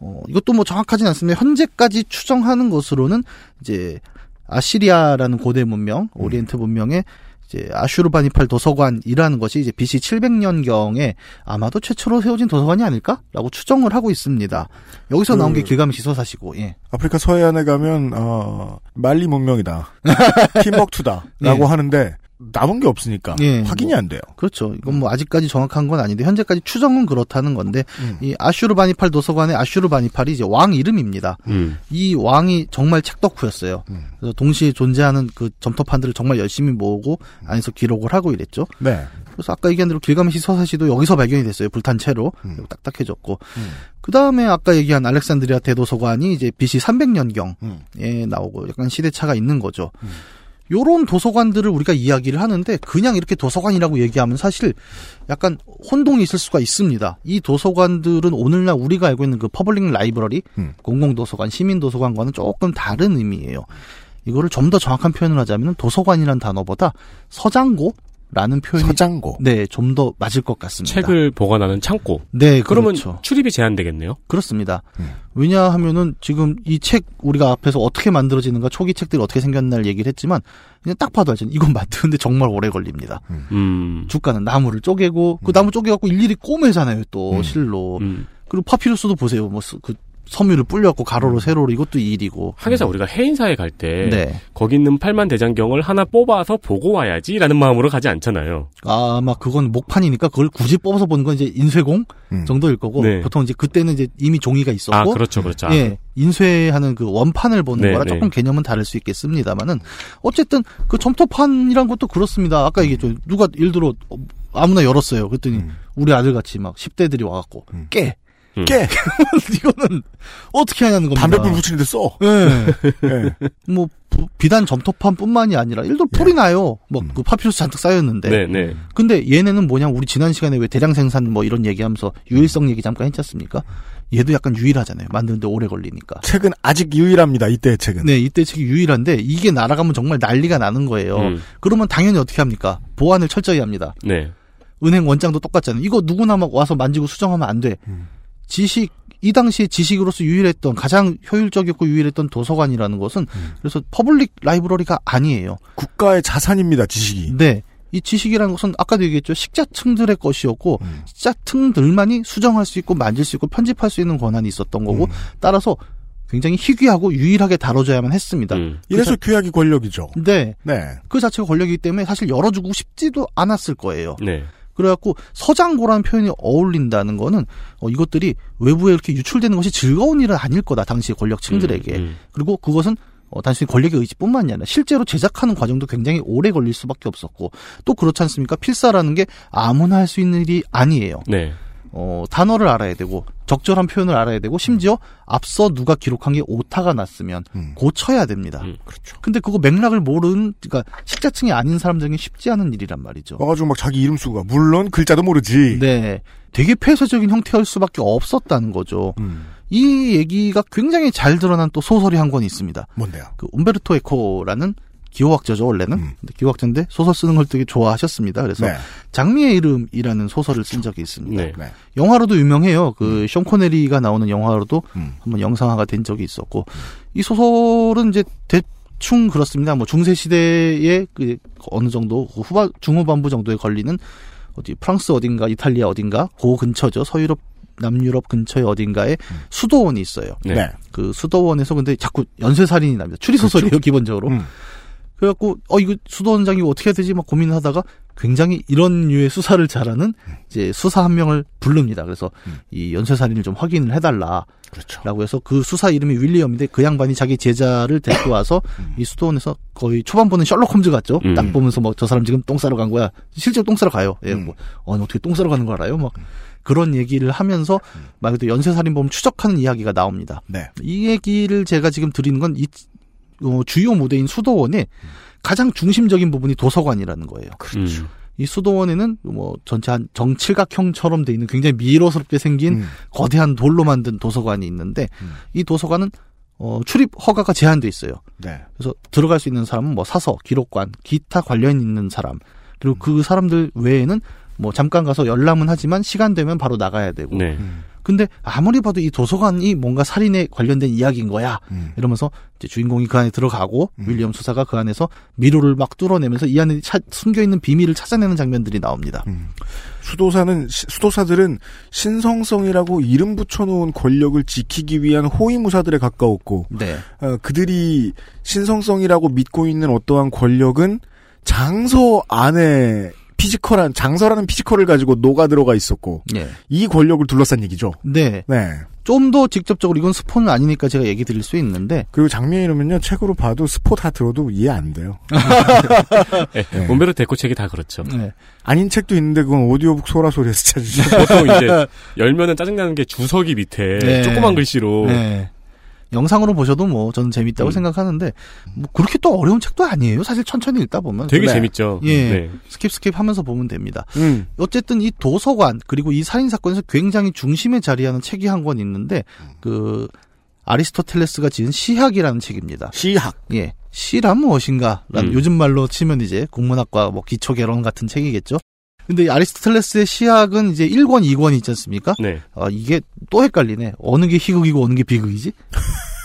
어, 0.00 0.22
이것도 0.28 0.52
뭐 0.52 0.64
정확하진 0.64 1.06
않습니다. 1.06 1.40
현재까지 1.40 2.04
추정하는 2.04 2.70
것으로는 2.70 3.24
이제 3.60 3.98
아시리아라는 4.46 5.38
고대 5.38 5.64
문명, 5.64 6.08
오리엔트 6.14 6.56
문명의 6.56 7.04
이제 7.48 7.68
아슈르바니팔 7.72 8.46
도서관이라는 8.46 9.38
것이 9.38 9.60
이제 9.60 9.72
BC 9.72 9.98
700년경에 10.00 11.14
아마도 11.44 11.80
최초로 11.80 12.20
세워진 12.20 12.46
도서관이 12.46 12.82
아닐까라고 12.84 13.48
추정을 13.50 13.94
하고 13.94 14.10
있습니다. 14.10 14.68
여기서 15.10 15.36
나온 15.36 15.54
게 15.54 15.62
그- 15.62 15.68
길가메시 15.68 16.02
서사시고, 16.02 16.58
예. 16.58 16.76
아프리카 16.90 17.16
서해안에 17.18 17.64
가면 17.64 18.12
어, 18.14 18.78
말리 18.94 19.26
문명이다. 19.26 19.88
팀벅투다 20.62 21.24
라고 21.40 21.64
예. 21.64 21.66
하는데 21.68 22.16
남은 22.38 22.80
게 22.80 22.86
없으니까 22.86 23.36
예, 23.40 23.60
확인이 23.62 23.90
뭐. 23.90 23.98
안 23.98 24.08
돼요. 24.08 24.20
그렇죠. 24.36 24.74
이건 24.74 25.00
뭐 25.00 25.10
아직까지 25.10 25.48
정확한 25.48 25.88
건 25.88 25.98
아닌데 25.98 26.24
현재까지 26.24 26.60
추정은 26.64 27.04
그렇다는 27.04 27.54
건데 27.54 27.84
음. 28.00 28.18
이 28.20 28.34
아슈르바니팔 28.38 29.10
도서관의 29.10 29.56
아슈르바니팔이 29.56 30.32
이제 30.32 30.44
왕 30.46 30.72
이름입니다. 30.72 31.38
음. 31.48 31.78
이 31.90 32.14
왕이 32.14 32.68
정말 32.70 33.02
책덕후였어요. 33.02 33.82
음. 33.90 34.06
그래서 34.20 34.32
동시에 34.34 34.72
존재하는 34.72 35.28
그 35.34 35.50
점토판들을 35.58 36.14
정말 36.14 36.38
열심히 36.38 36.72
모으고 36.72 37.18
안에서 37.44 37.72
기록을 37.72 38.12
하고 38.12 38.32
이랬죠. 38.32 38.66
네. 38.78 39.04
그래서 39.32 39.52
아까 39.52 39.70
얘기한 39.70 39.88
대로 39.88 39.98
길가메시 39.98 40.38
서사시도 40.38 40.88
여기서 40.88 41.16
발견이 41.16 41.42
됐어요. 41.42 41.68
불탄 41.70 41.98
채로 41.98 42.32
음. 42.44 42.64
딱딱해졌고 42.68 43.38
음. 43.56 43.70
그 44.00 44.12
다음에 44.12 44.44
아까 44.44 44.76
얘기한 44.76 45.04
알렉산드리아 45.04 45.58
대도서관이 45.58 46.32
이제 46.32 46.50
BC 46.56 46.78
300년경에 46.78 47.56
음. 47.62 48.28
나오고 48.28 48.68
약간 48.68 48.88
시대차가 48.88 49.34
있는 49.34 49.58
거죠. 49.58 49.90
요런 50.70 51.06
도서관들을 51.06 51.70
우리가 51.70 51.92
이야기를 51.92 52.40
하는데 52.40 52.76
그냥 52.78 53.16
이렇게 53.16 53.34
도서관이라고 53.34 54.00
얘기하면 54.00 54.36
사실 54.36 54.74
약간 55.30 55.58
혼동이 55.90 56.22
있을 56.22 56.38
수가 56.38 56.60
있습니다. 56.60 57.18
이 57.24 57.40
도서관들은 57.40 58.32
오늘날 58.32 58.74
우리가 58.74 59.06
알고 59.08 59.24
있는 59.24 59.38
그 59.38 59.48
public 59.48 59.90
library, 59.90 60.42
음. 60.58 60.74
공공도서관, 60.82 61.50
시민도서관과는 61.50 62.32
조금 62.32 62.72
다른 62.72 63.16
의미예요. 63.16 63.64
이거를 64.26 64.50
좀 64.50 64.68
더 64.68 64.78
정확한 64.78 65.12
표현을 65.12 65.38
하자면 65.38 65.76
도서관이라는 65.76 66.38
단어보다 66.38 66.92
서장고 67.30 67.94
라는 68.30 68.60
표현이 68.60 68.86
서장고. 68.88 69.38
네, 69.40 69.66
좀 69.66 69.94
더 69.94 70.12
맞을 70.18 70.42
것 70.42 70.58
같습니다. 70.58 70.94
책을 70.94 71.30
보관하는 71.30 71.80
창고. 71.80 72.20
네, 72.30 72.60
그러면 72.60 72.92
그렇죠. 72.92 73.18
출입이 73.22 73.50
제한되겠네요. 73.50 74.16
그렇습니다. 74.26 74.82
음. 75.00 75.10
왜냐하면은 75.34 76.14
지금 76.20 76.56
이 76.66 76.78
책 76.78 77.04
우리가 77.22 77.50
앞에서 77.52 77.78
어떻게 77.80 78.10
만들어지는가 78.10 78.68
초기 78.68 78.92
책들이 78.92 79.22
어떻게 79.22 79.40
생겼나를 79.40 79.86
얘기를 79.86 80.08
했지만 80.08 80.40
그냥 80.82 80.96
딱 80.98 81.12
봐도 81.12 81.32
알죠. 81.32 81.46
이건 81.50 81.72
만드는데 81.72 82.18
정말 82.18 82.48
오래 82.50 82.68
걸립니다. 82.68 83.20
음. 83.50 84.04
주가는 84.08 84.44
나무를 84.44 84.80
쪼개고 84.82 85.40
그 85.42 85.52
나무 85.52 85.70
쪼개갖고 85.70 86.06
일일이 86.08 86.34
꼬매잖아요. 86.34 87.04
또 87.10 87.32
음. 87.32 87.42
실로 87.42 87.98
음. 88.02 88.26
그리고 88.48 88.62
파피루스도 88.64 89.14
보세요. 89.14 89.48
뭐 89.48 89.60
그 89.82 89.94
섬유를 90.28 90.64
불려갖고 90.64 91.04
가로로 91.04 91.40
세로로 91.40 91.72
이것도 91.72 91.98
일이고. 91.98 92.54
하기사 92.56 92.86
우리가 92.86 93.06
해인사에 93.06 93.56
갈때 93.56 94.08
네. 94.10 94.40
거기 94.54 94.76
있는 94.76 94.98
팔만 94.98 95.28
대장경을 95.28 95.80
하나 95.80 96.04
뽑아서 96.04 96.56
보고 96.58 96.92
와야지라는 96.92 97.56
마음으로 97.56 97.88
가지 97.88 98.08
않잖아요. 98.08 98.68
아 98.84 99.20
마 99.22 99.34
그건 99.34 99.72
목판이니까 99.72 100.28
그걸 100.28 100.48
굳이 100.48 100.76
뽑아서 100.78 101.06
보는 101.06 101.24
건 101.24 101.34
이제 101.34 101.50
인쇄공 101.54 102.04
음. 102.32 102.44
정도일 102.44 102.76
거고 102.76 103.02
네. 103.02 103.20
보통 103.20 103.42
이제 103.42 103.52
그때는 103.56 103.94
이제 103.94 104.06
이미 104.20 104.38
종이가 104.38 104.70
있었고 104.72 104.96
아 104.96 105.04
그렇죠, 105.04 105.42
그렇죠. 105.42 105.68
예, 105.72 105.98
인쇄하는 106.14 106.94
그 106.94 107.10
원판을 107.10 107.62
보는 107.62 107.82
네, 107.82 107.92
거라 107.92 108.04
네. 108.04 108.10
조금 108.14 108.30
개념은 108.30 108.62
다를 108.62 108.84
수 108.84 108.96
있겠습니다만은 108.98 109.80
어쨌든 110.22 110.62
그 110.86 110.98
점토판이란 110.98 111.88
것도 111.88 112.06
그렇습니다. 112.06 112.66
아까 112.66 112.82
얘기했죠. 112.82 113.14
누가 113.26 113.46
예를 113.56 113.72
들어 113.72 113.94
어, 114.10 114.16
아무나 114.52 114.84
열었어요. 114.84 115.28
그랬더니 115.28 115.56
음. 115.58 115.76
우리 115.96 116.12
아들 116.12 116.32
같이 116.32 116.58
막 116.58 116.74
10대들이 116.76 117.26
와갖고 117.26 117.64
음. 117.74 117.86
깨. 117.90 118.16
음. 118.56 118.64
깨. 118.64 118.88
이거는 119.54 120.02
어떻게 120.52 120.84
하냐는 120.86 121.08
겁니다. 121.08 121.20
담배불 121.22 121.52
붙이는데 121.52 121.84
써. 121.84 122.16
예. 122.22 122.66
예. 123.04 123.34
뭐 123.72 123.88
부- 124.10 124.26
비단 124.38 124.66
점토판뿐만이 124.66 125.56
아니라 125.56 125.84
예를 125.84 125.96
들어 125.96 126.06
풀이 126.10 126.34
나요. 126.34 126.78
뭐 126.90 127.02
음. 127.02 127.10
그 127.14 127.22
파피루스 127.22 127.58
잔뜩 127.58 127.78
쌓였는데. 127.78 128.28
네, 128.30 128.46
네. 128.46 128.74
근데 128.94 129.30
얘네는 129.30 129.66
뭐냐 129.66 129.88
우리 129.88 130.06
지난 130.06 130.32
시간에 130.32 130.56
왜 130.56 130.66
대량 130.66 130.94
생산 130.94 131.30
뭐 131.30 131.44
이런 131.44 131.64
얘기하면서 131.66 132.12
유일성 132.30 132.68
얘기 132.70 132.82
잠깐 132.82 133.06
했지 133.06 133.20
않습니까? 133.20 133.62
얘도 134.14 134.32
약간 134.32 134.56
유일하잖아요. 134.56 135.06
만드는데 135.10 135.46
오래 135.46 135.66
걸리니까. 135.66 136.20
책은 136.22 136.52
아직 136.62 136.94
유일합니다. 136.94 137.46
이때의 137.48 137.76
책은. 137.76 138.06
네, 138.06 138.18
이때 138.18 138.42
책이 138.42 138.62
유일한데 138.62 139.16
이게 139.20 139.50
날아가면 139.50 139.92
정말 139.92 140.18
난리가 140.20 140.56
나는 140.58 140.86
거예요. 140.86 141.18
음. 141.18 141.42
그러면 141.60 141.86
당연히 141.88 142.18
어떻게 142.18 142.40
합니까? 142.40 142.80
보안을 142.96 143.28
철저히 143.28 143.58
합니다. 143.60 143.94
네. 144.02 144.32
은행 144.82 145.06
원장도 145.06 145.40
똑같잖아요. 145.40 145.84
이거 145.84 146.00
누구나 146.02 146.36
막 146.38 146.54
와서 146.54 146.74
만지고 146.74 147.06
수정하면 147.06 147.46
안 147.48 147.60
돼. 147.60 147.76
음. 147.86 148.08
지식 148.48 148.90
이 149.20 149.32
당시에 149.32 149.66
지식으로서 149.66 150.24
유일했던 150.24 150.74
가장 150.74 151.16
효율적이었고 151.30 151.86
유일했던 151.86 152.28
도서관이라는 152.28 152.98
것은 152.98 153.22
음. 153.22 153.52
그래서 153.60 153.82
public 153.90 154.32
library가 154.42 154.98
아니에요. 155.04 155.56
국가의 155.74 156.22
자산입니다. 156.22 156.86
지식이. 156.86 157.36
네. 157.36 157.62
이 157.90 158.00
지식이라는 158.00 158.52
것은 158.52 158.74
아까도 158.78 159.02
얘기했죠. 159.04 159.34
식자층들의 159.34 160.16
것이었고 160.16 160.78
음. 160.82 161.02
식자층들만이 161.06 162.22
수정할 162.24 162.66
수 162.66 162.78
있고 162.78 162.94
만질 162.94 163.24
수 163.24 163.36
있고 163.36 163.46
편집할 163.46 163.90
수 163.90 164.00
있는 164.00 164.18
권한이 164.18 164.46
있었던 164.48 164.84
거고 164.84 165.04
음. 165.04 165.10
따라서 165.40 165.76
굉장히 166.28 166.56
희귀하고 166.56 167.12
유일하게 167.14 167.56
다뤄져야만 167.56 168.12
했습니다. 168.12 168.54
음. 168.56 168.80
이래서 168.88 169.16
귀하기 169.16 169.50
권력이죠. 169.50 170.10
네. 170.16 170.54
네. 170.62 170.82
그 171.08 171.20
자체가 171.20 171.46
권력이기 171.46 171.78
때문에 171.78 172.04
사실 172.04 172.28
열어주고 172.28 172.72
싶지도 172.74 173.26
않았을 173.34 173.74
거예요. 173.74 174.16
네. 174.20 174.44
그래갖고 174.78 175.16
서장고라는 175.32 176.04
표현이 176.04 176.30
어울린다는 176.38 177.16
거는 177.16 177.44
어, 177.80 177.88
이것들이 177.90 178.34
외부에 178.60 178.92
이렇게 178.92 179.12
유출되는 179.12 179.56
것이 179.56 179.72
즐거운 179.72 180.20
일은 180.20 180.36
아닐 180.38 180.62
거다 180.62 180.84
당시 180.84 181.12
권력층들에게 181.12 181.96
음, 181.96 182.00
음. 182.00 182.16
그리고 182.30 182.56
그것은 182.56 182.96
어, 183.30 183.42
단순히 183.42 183.66
권력의 183.66 183.98
의지뿐만이 183.98 184.52
아니라 184.52 184.64
실제로 184.64 185.04
제작하는 185.04 185.56
과정도 185.56 185.86
굉장히 185.86 186.22
오래 186.24 186.52
걸릴 186.52 186.72
수밖에 186.72 187.08
없었고 187.08 187.50
또 187.84 187.94
그렇지 187.94 188.22
않습니까 188.22 188.54
필사라는 188.54 189.14
게 189.14 189.26
아무나 189.50 189.96
할 189.96 190.06
수 190.06 190.20
있는 190.20 190.40
일이 190.42 190.62
아니에요 190.70 191.22
네. 191.26 191.52
어, 191.90 192.24
단어를 192.30 192.68
알아야 192.68 192.94
되고 192.94 193.26
적절한 193.48 193.88
표현을 193.88 194.14
알아야 194.14 194.38
되고 194.38 194.56
심지어 194.58 194.98
앞서 195.26 195.70
누가 195.70 195.96
기록한 195.96 196.34
게 196.34 196.42
오타가 196.46 196.92
났으면 196.92 197.42
음. 197.56 197.72
고쳐야 197.74 198.26
됩니다 198.26 198.60
음. 198.62 198.76
그렇죠. 198.84 199.16
근데 199.20 199.40
그거 199.40 199.58
맥락을 199.58 199.98
모르는 200.00 200.54
그러니까 200.60 200.88
식자층이 201.04 201.50
아닌 201.50 201.78
사람들에게 201.78 202.16
쉽지 202.16 202.50
않은 202.50 202.72
일이란 202.74 203.02
말이죠 203.02 203.38
와가지고 203.40 203.66
막 203.68 203.76
자기 203.76 204.00
이름 204.02 204.16
쓰고 204.16 204.34
가. 204.34 204.42
물론 204.46 204.90
글자도 204.90 205.22
모르지. 205.24 205.78
네. 205.80 206.22
되게 206.52 206.74
폐쇄적인 206.74 207.28
형태일 207.30 207.64
수밖에 207.64 208.00
없었다는 208.02 208.72
거죠. 208.72 209.14
음. 209.18 209.46
이 209.70 210.16
얘기가 210.16 210.62
굉장히 210.72 211.10
잘 211.12 211.38
드러난 211.38 211.68
또 211.72 211.80
소설이 211.82 212.16
한 212.16 212.30
권 212.30 212.42
있습니다. 212.42 212.86
뭔데요? 212.94 213.24
그 213.36 213.46
움베르토 213.52 213.96
에코라는 213.96 214.74
기호학자죠, 215.18 215.66
원래는. 215.66 215.98
음. 215.98 216.10
근데 216.20 216.32
기호학자인데 216.36 216.86
소설 216.88 217.12
쓰는 217.12 217.34
걸 217.34 217.44
되게 217.44 217.64
좋아하셨습니다. 217.64 218.40
그래서 218.42 218.66
네. 218.66 218.74
장미의 219.10 219.56
이름이라는 219.56 220.28
소설을 220.28 220.62
쓴 220.62 220.80
적이 220.80 221.02
있습니다. 221.02 221.42
네. 221.42 221.52
네. 221.58 221.72
영화로도 221.96 222.36
유명해요. 222.36 222.92
그, 222.92 223.26
숀 223.28 223.42
코네리가 223.42 223.98
나오는 223.98 224.28
영화로도 224.28 224.82
음. 224.94 225.14
한번 225.18 225.40
영상화가 225.40 225.86
된 225.86 226.04
적이 226.04 226.22
있었고, 226.22 226.66
이 227.14 227.22
소설은 227.22 228.10
이제 228.10 228.22
대충 228.46 229.26
그렇습니다. 229.26 229.74
뭐 229.74 229.86
중세 229.86 230.14
시대에 230.14 231.04
그 231.14 231.36
어느 231.72 231.88
정도 231.88 232.28
그 232.28 232.42
후반, 232.42 232.70
중후반부 232.80 233.28
정도에 233.28 233.56
걸리는 233.56 233.98
어디 234.54 234.76
프랑스 234.76 235.10
어딘가 235.10 235.48
이탈리아 235.48 235.88
어딘가 235.88 236.28
그 236.40 236.54
근처죠. 236.54 237.02
서유럽 237.02 237.40
남유럽 237.80 238.28
근처에 238.28 238.62
어딘가에 238.62 239.16
수도원이 239.50 240.00
있어요. 240.00 240.36
네. 240.44 240.54
네. 240.54 240.68
그 240.92 241.12
수도원에서 241.12 241.74
근데 241.74 241.96
자꾸 241.96 242.24
연쇄살인이 242.40 242.96
납니다. 242.96 243.16
추리소설이에요, 243.20 243.78
기본적으로. 243.80 244.28
음. 244.28 244.44
그래갖고, 245.18 245.58
어, 245.68 245.80
이거 245.80 245.94
수도원장이 246.06 246.62
어떻게 246.62 246.90
해야 246.90 246.94
되지? 246.94 247.12
막 247.14 247.26
고민하다가 247.26 247.82
굉장히 248.16 248.62
이런 248.66 249.08
류의 249.08 249.30
수사를 249.30 249.66
잘하는 249.68 250.12
이제 250.48 250.72
수사 250.72 251.04
한 251.04 251.14
명을 251.14 251.44
부릅니다. 251.60 252.04
그래서 252.04 252.30
음. 252.46 252.58
이 252.70 252.92
연쇄살인을 252.94 253.42
좀 253.42 253.54
확인을 253.54 253.94
해달라. 253.94 254.44
그렇죠. 254.70 255.00
라고 255.04 255.22
해서 255.22 255.40
그 255.42 255.62
수사 255.62 255.88
이름이 255.88 256.16
윌리엄인데 256.18 256.66
그 256.66 256.82
양반이 256.82 257.14
자기 257.14 257.38
제자를 257.38 258.00
데리고 258.00 258.30
와서 258.30 258.60
음. 258.80 258.94
이 258.98 259.04
수도원에서 259.04 259.56
거의 259.72 260.02
초반부는 260.02 260.44
셜록 260.44 260.74
홈즈 260.74 260.90
같죠. 260.90 261.20
음. 261.24 261.34
딱 261.34 261.52
보면서 261.52 261.80
뭐저 261.80 262.06
사람 262.06 262.24
지금 262.24 262.42
똥 262.44 262.58
싸러 262.58 262.76
간 262.76 262.90
거야. 262.90 263.10
실제로 263.32 263.64
똥 263.64 263.76
싸러 263.76 263.90
가요. 263.90 264.16
예, 264.24 264.32
음. 264.32 264.46
뭐 264.46 264.54
어, 264.84 264.94
어떻게 264.96 265.18
똥 265.20 265.34
싸러 265.34 265.48
가는 265.48 265.64
거 265.64 265.72
알아요? 265.72 265.96
막 265.96 266.12
그런 266.62 266.94
얘기를 266.94 267.30
하면서 267.30 267.80
말 268.18 268.32
그대로 268.32 268.52
연쇄살인범을 268.52 269.08
추적하는 269.10 269.58
이야기가 269.58 269.92
나옵니다. 269.92 270.42
네. 270.48 270.68
이 270.82 271.08
얘기를 271.08 271.64
제가 271.64 271.88
지금 271.88 272.12
드리는 272.12 272.38
건이 272.40 272.62
어, 272.62 272.66
주요 273.66 273.94
무대인 273.94 274.26
수도원의 274.26 274.86
가장 275.42 275.72
중심적인 275.72 276.30
부분이 276.30 276.54
도서관이라는 276.54 277.26
거예요. 277.26 277.50
그렇죠. 277.58 278.02
음. 278.02 278.08
이 278.38 278.46
수도원에는 278.46 279.18
뭐 279.22 279.56
전체 279.64 279.90
한 279.90 280.08
정칠각형처럼 280.14 281.24
돼 281.24 281.32
있는 281.32 281.46
굉장히 281.46 281.74
미로스럽게 281.76 282.38
생긴 282.38 282.74
음. 282.74 282.88
거대한 283.10 283.56
돌로 283.56 283.84
만든 283.84 284.18
도서관이 284.18 284.66
있는데 284.66 285.08
음. 285.22 285.32
이 285.54 285.64
도서관은 285.64 286.10
어, 286.58 286.80
출입 286.86 287.10
허가가 287.20 287.52
제한돼 287.52 287.86
있어요. 287.88 288.12
네. 288.38 288.60
그래서 288.76 288.94
들어갈 289.10 289.38
수 289.38 289.48
있는 289.48 289.64
사람은 289.64 289.94
뭐 289.94 290.04
사서, 290.04 290.36
기록관, 290.44 290.92
기타 291.04 291.40
관련 291.40 291.80
있는 291.80 292.08
사람 292.08 292.38
그리고 292.78 292.96
음. 292.96 292.98
그 293.00 293.22
사람들 293.22 293.72
외에는 293.74 294.20
뭐 294.56 294.72
잠깐 294.72 295.04
가서 295.04 295.26
열람은 295.26 295.68
하지만 295.68 296.02
시간 296.02 296.34
되면 296.34 296.58
바로 296.58 296.76
나가야 296.76 297.12
되고. 297.12 297.36
네. 297.36 297.58
음. 298.08 298.16
근데 298.16 298.26
아무리 298.42 298.80
봐도 298.80 299.00
이 299.00 299.10
도서관이 299.10 299.74
뭔가 299.74 300.02
살인에 300.02 300.48
관련된 300.50 300.88
이야기인 300.90 301.28
거야. 301.28 301.60
음. 301.70 301.92
이러면서 301.96 302.30
이제 302.58 302.66
주인공이 302.68 303.06
그 303.06 303.18
안에 303.18 303.30
들어가고 303.30 303.90
음. 303.98 304.04
윌리엄 304.08 304.32
수사가 304.32 304.64
그 304.64 304.76
안에서 304.78 305.08
미로를 305.36 305.74
막 305.74 305.96
뚫어내면서 305.96 306.46
이 306.46 306.58
안에 306.58 306.80
차- 306.80 306.98
숨겨 307.10 307.42
있는 307.42 307.60
비밀을 307.60 307.94
찾아내는 307.94 308.34
장면들이 308.36 308.80
나옵니다. 308.80 309.22
음. 309.26 309.48
수도사는 310.00 310.68
시- 310.68 310.86
수도사들은 310.88 311.58
신성성이라고 311.90 313.00
이름 313.02 313.36
붙여놓은 313.36 313.92
권력을 313.92 314.42
지키기 314.44 315.02
위한 315.02 315.26
호위무사들에 315.26 315.98
가까웠고 315.98 316.66
네. 316.70 316.96
어, 317.20 317.36
그들이 317.42 318.12
신성성이라고 318.42 319.28
믿고 319.28 319.66
있는 319.66 319.90
어떠한 319.90 320.30
권력은 320.30 321.00
장서 321.44 322.22
안에 322.28 323.10
physical한 323.38 323.94
장서라는 323.94 324.46
physical을 324.46 324.84
가지고 324.84 325.14
녹아 325.14 325.46
들어가 325.46 325.74
있었고 325.74 326.24
예. 326.36 326.48
이 326.68 326.86
권력을 326.86 327.26
둘러싼 327.26 327.62
얘기죠. 327.62 327.92
네. 328.04 328.44
네. 328.46 328.72
좀 329.04 329.30
더 329.30 329.46
직접적으로 329.46 329.98
이건 329.98 330.12
스포는 330.12 330.50
아니니까 330.50 330.88
제가 330.88 331.06
얘기 331.06 331.24
드릴 331.24 331.42
수 331.42 331.56
있는데 331.56 332.04
그리고 332.10 332.28
장미의 332.28 332.62
이름은요 332.62 332.98
책으로 333.00 333.32
봐도 333.32 333.66
스포 333.66 333.96
다 333.96 334.10
들어도 334.10 334.50
이해 334.50 334.68
안 334.68 334.92
돼요. 334.92 335.18
네. 336.52 336.64
네. 336.70 336.86
움베르토 336.88 337.14
에코 337.14 337.34
책이 337.34 337.54
다 337.54 337.68
그렇죠. 337.68 338.02
네. 338.02 338.32
아닌 338.64 338.90
책도 338.90 339.14
있는데 339.14 339.44
그건 339.44 339.62
오디오북 339.62 340.08
소라 340.08 340.30
소리에서 340.30 340.62
찾으시죠. 340.62 341.16
보통 341.18 341.56
이제 341.56 341.86
열면은 342.18 342.56
짜증나는 342.56 342.94
게 342.94 343.04
주석이 343.06 343.54
밑에 343.54 343.98
네. 343.98 344.22
조그만 344.22 344.54
글씨로 344.54 345.06
네. 345.06 345.50
영상으로 346.12 346.54
보셔도 346.54 346.86
뭐 346.86 347.12
저는 347.12 347.30
재밌다고 347.30 347.68
음. 347.68 347.72
생각하는데 347.72 348.32
뭐 348.74 348.88
그렇게 348.92 349.18
또 349.18 349.38
어려운 349.38 349.60
책도 349.60 349.84
아니에요. 349.84 350.22
사실 350.22 350.42
천천히 350.44 350.80
읽다 350.82 351.00
보면 351.00 351.26
되게 351.26 351.46
네. 351.46 351.52
재밌죠. 351.52 352.00
예. 352.04 352.30
네. 352.30 352.50
skip 352.70 352.88
skip 352.88 353.14
하면서 353.14 353.42
보면 353.42 353.68
됩니다. 353.68 354.04
음. 354.16 354.46
어쨌든 354.56 355.02
이 355.02 355.10
도서관 355.18 355.80
그리고 355.86 356.12
이 356.12 356.22
살인 356.22 356.48
사건에서 356.48 356.82
굉장히 356.88 357.32
중심에 357.32 357.80
자리하는 357.80 358.20
책이 358.20 358.46
한 358.46 358.64
권 358.64 358.78
있는데 358.78 359.22
그 359.60 360.08
아리스토텔레스가 360.64 361.48
지은 361.48 361.70
시학이라는 361.70 362.40
책입니다. 362.40 362.90
시학. 362.92 363.34
예. 363.54 363.74
시란 363.90 364.38
무엇인가라는 364.38 365.30
음. 365.30 365.32
요즘 365.32 365.52
말로 365.54 365.86
치면 365.88 366.20
이제 366.20 366.46
국문학과 366.50 367.10
뭐 367.10 367.22
기초 367.26 367.54
개론 367.54 367.82
같은 367.82 368.06
책이겠죠. 368.06 368.58
근데 369.08 369.24
이 369.24 369.30
아리스토텔레스의 369.30 370.04
시학은 370.04 370.70
이제 370.70 370.86
1권, 370.86 371.24
2권이 371.24 371.56
있지 371.56 371.70
않습니까? 371.70 372.14
네. 372.20 372.42
아, 372.54 372.68
이게 372.70 373.00
또 373.30 373.42
헷갈리네. 373.42 373.94
어느 373.98 374.26
게 374.26 374.36
희극이고 374.36 374.84
어느 374.84 374.94
게 374.94 375.02
비극이지? 375.02 375.50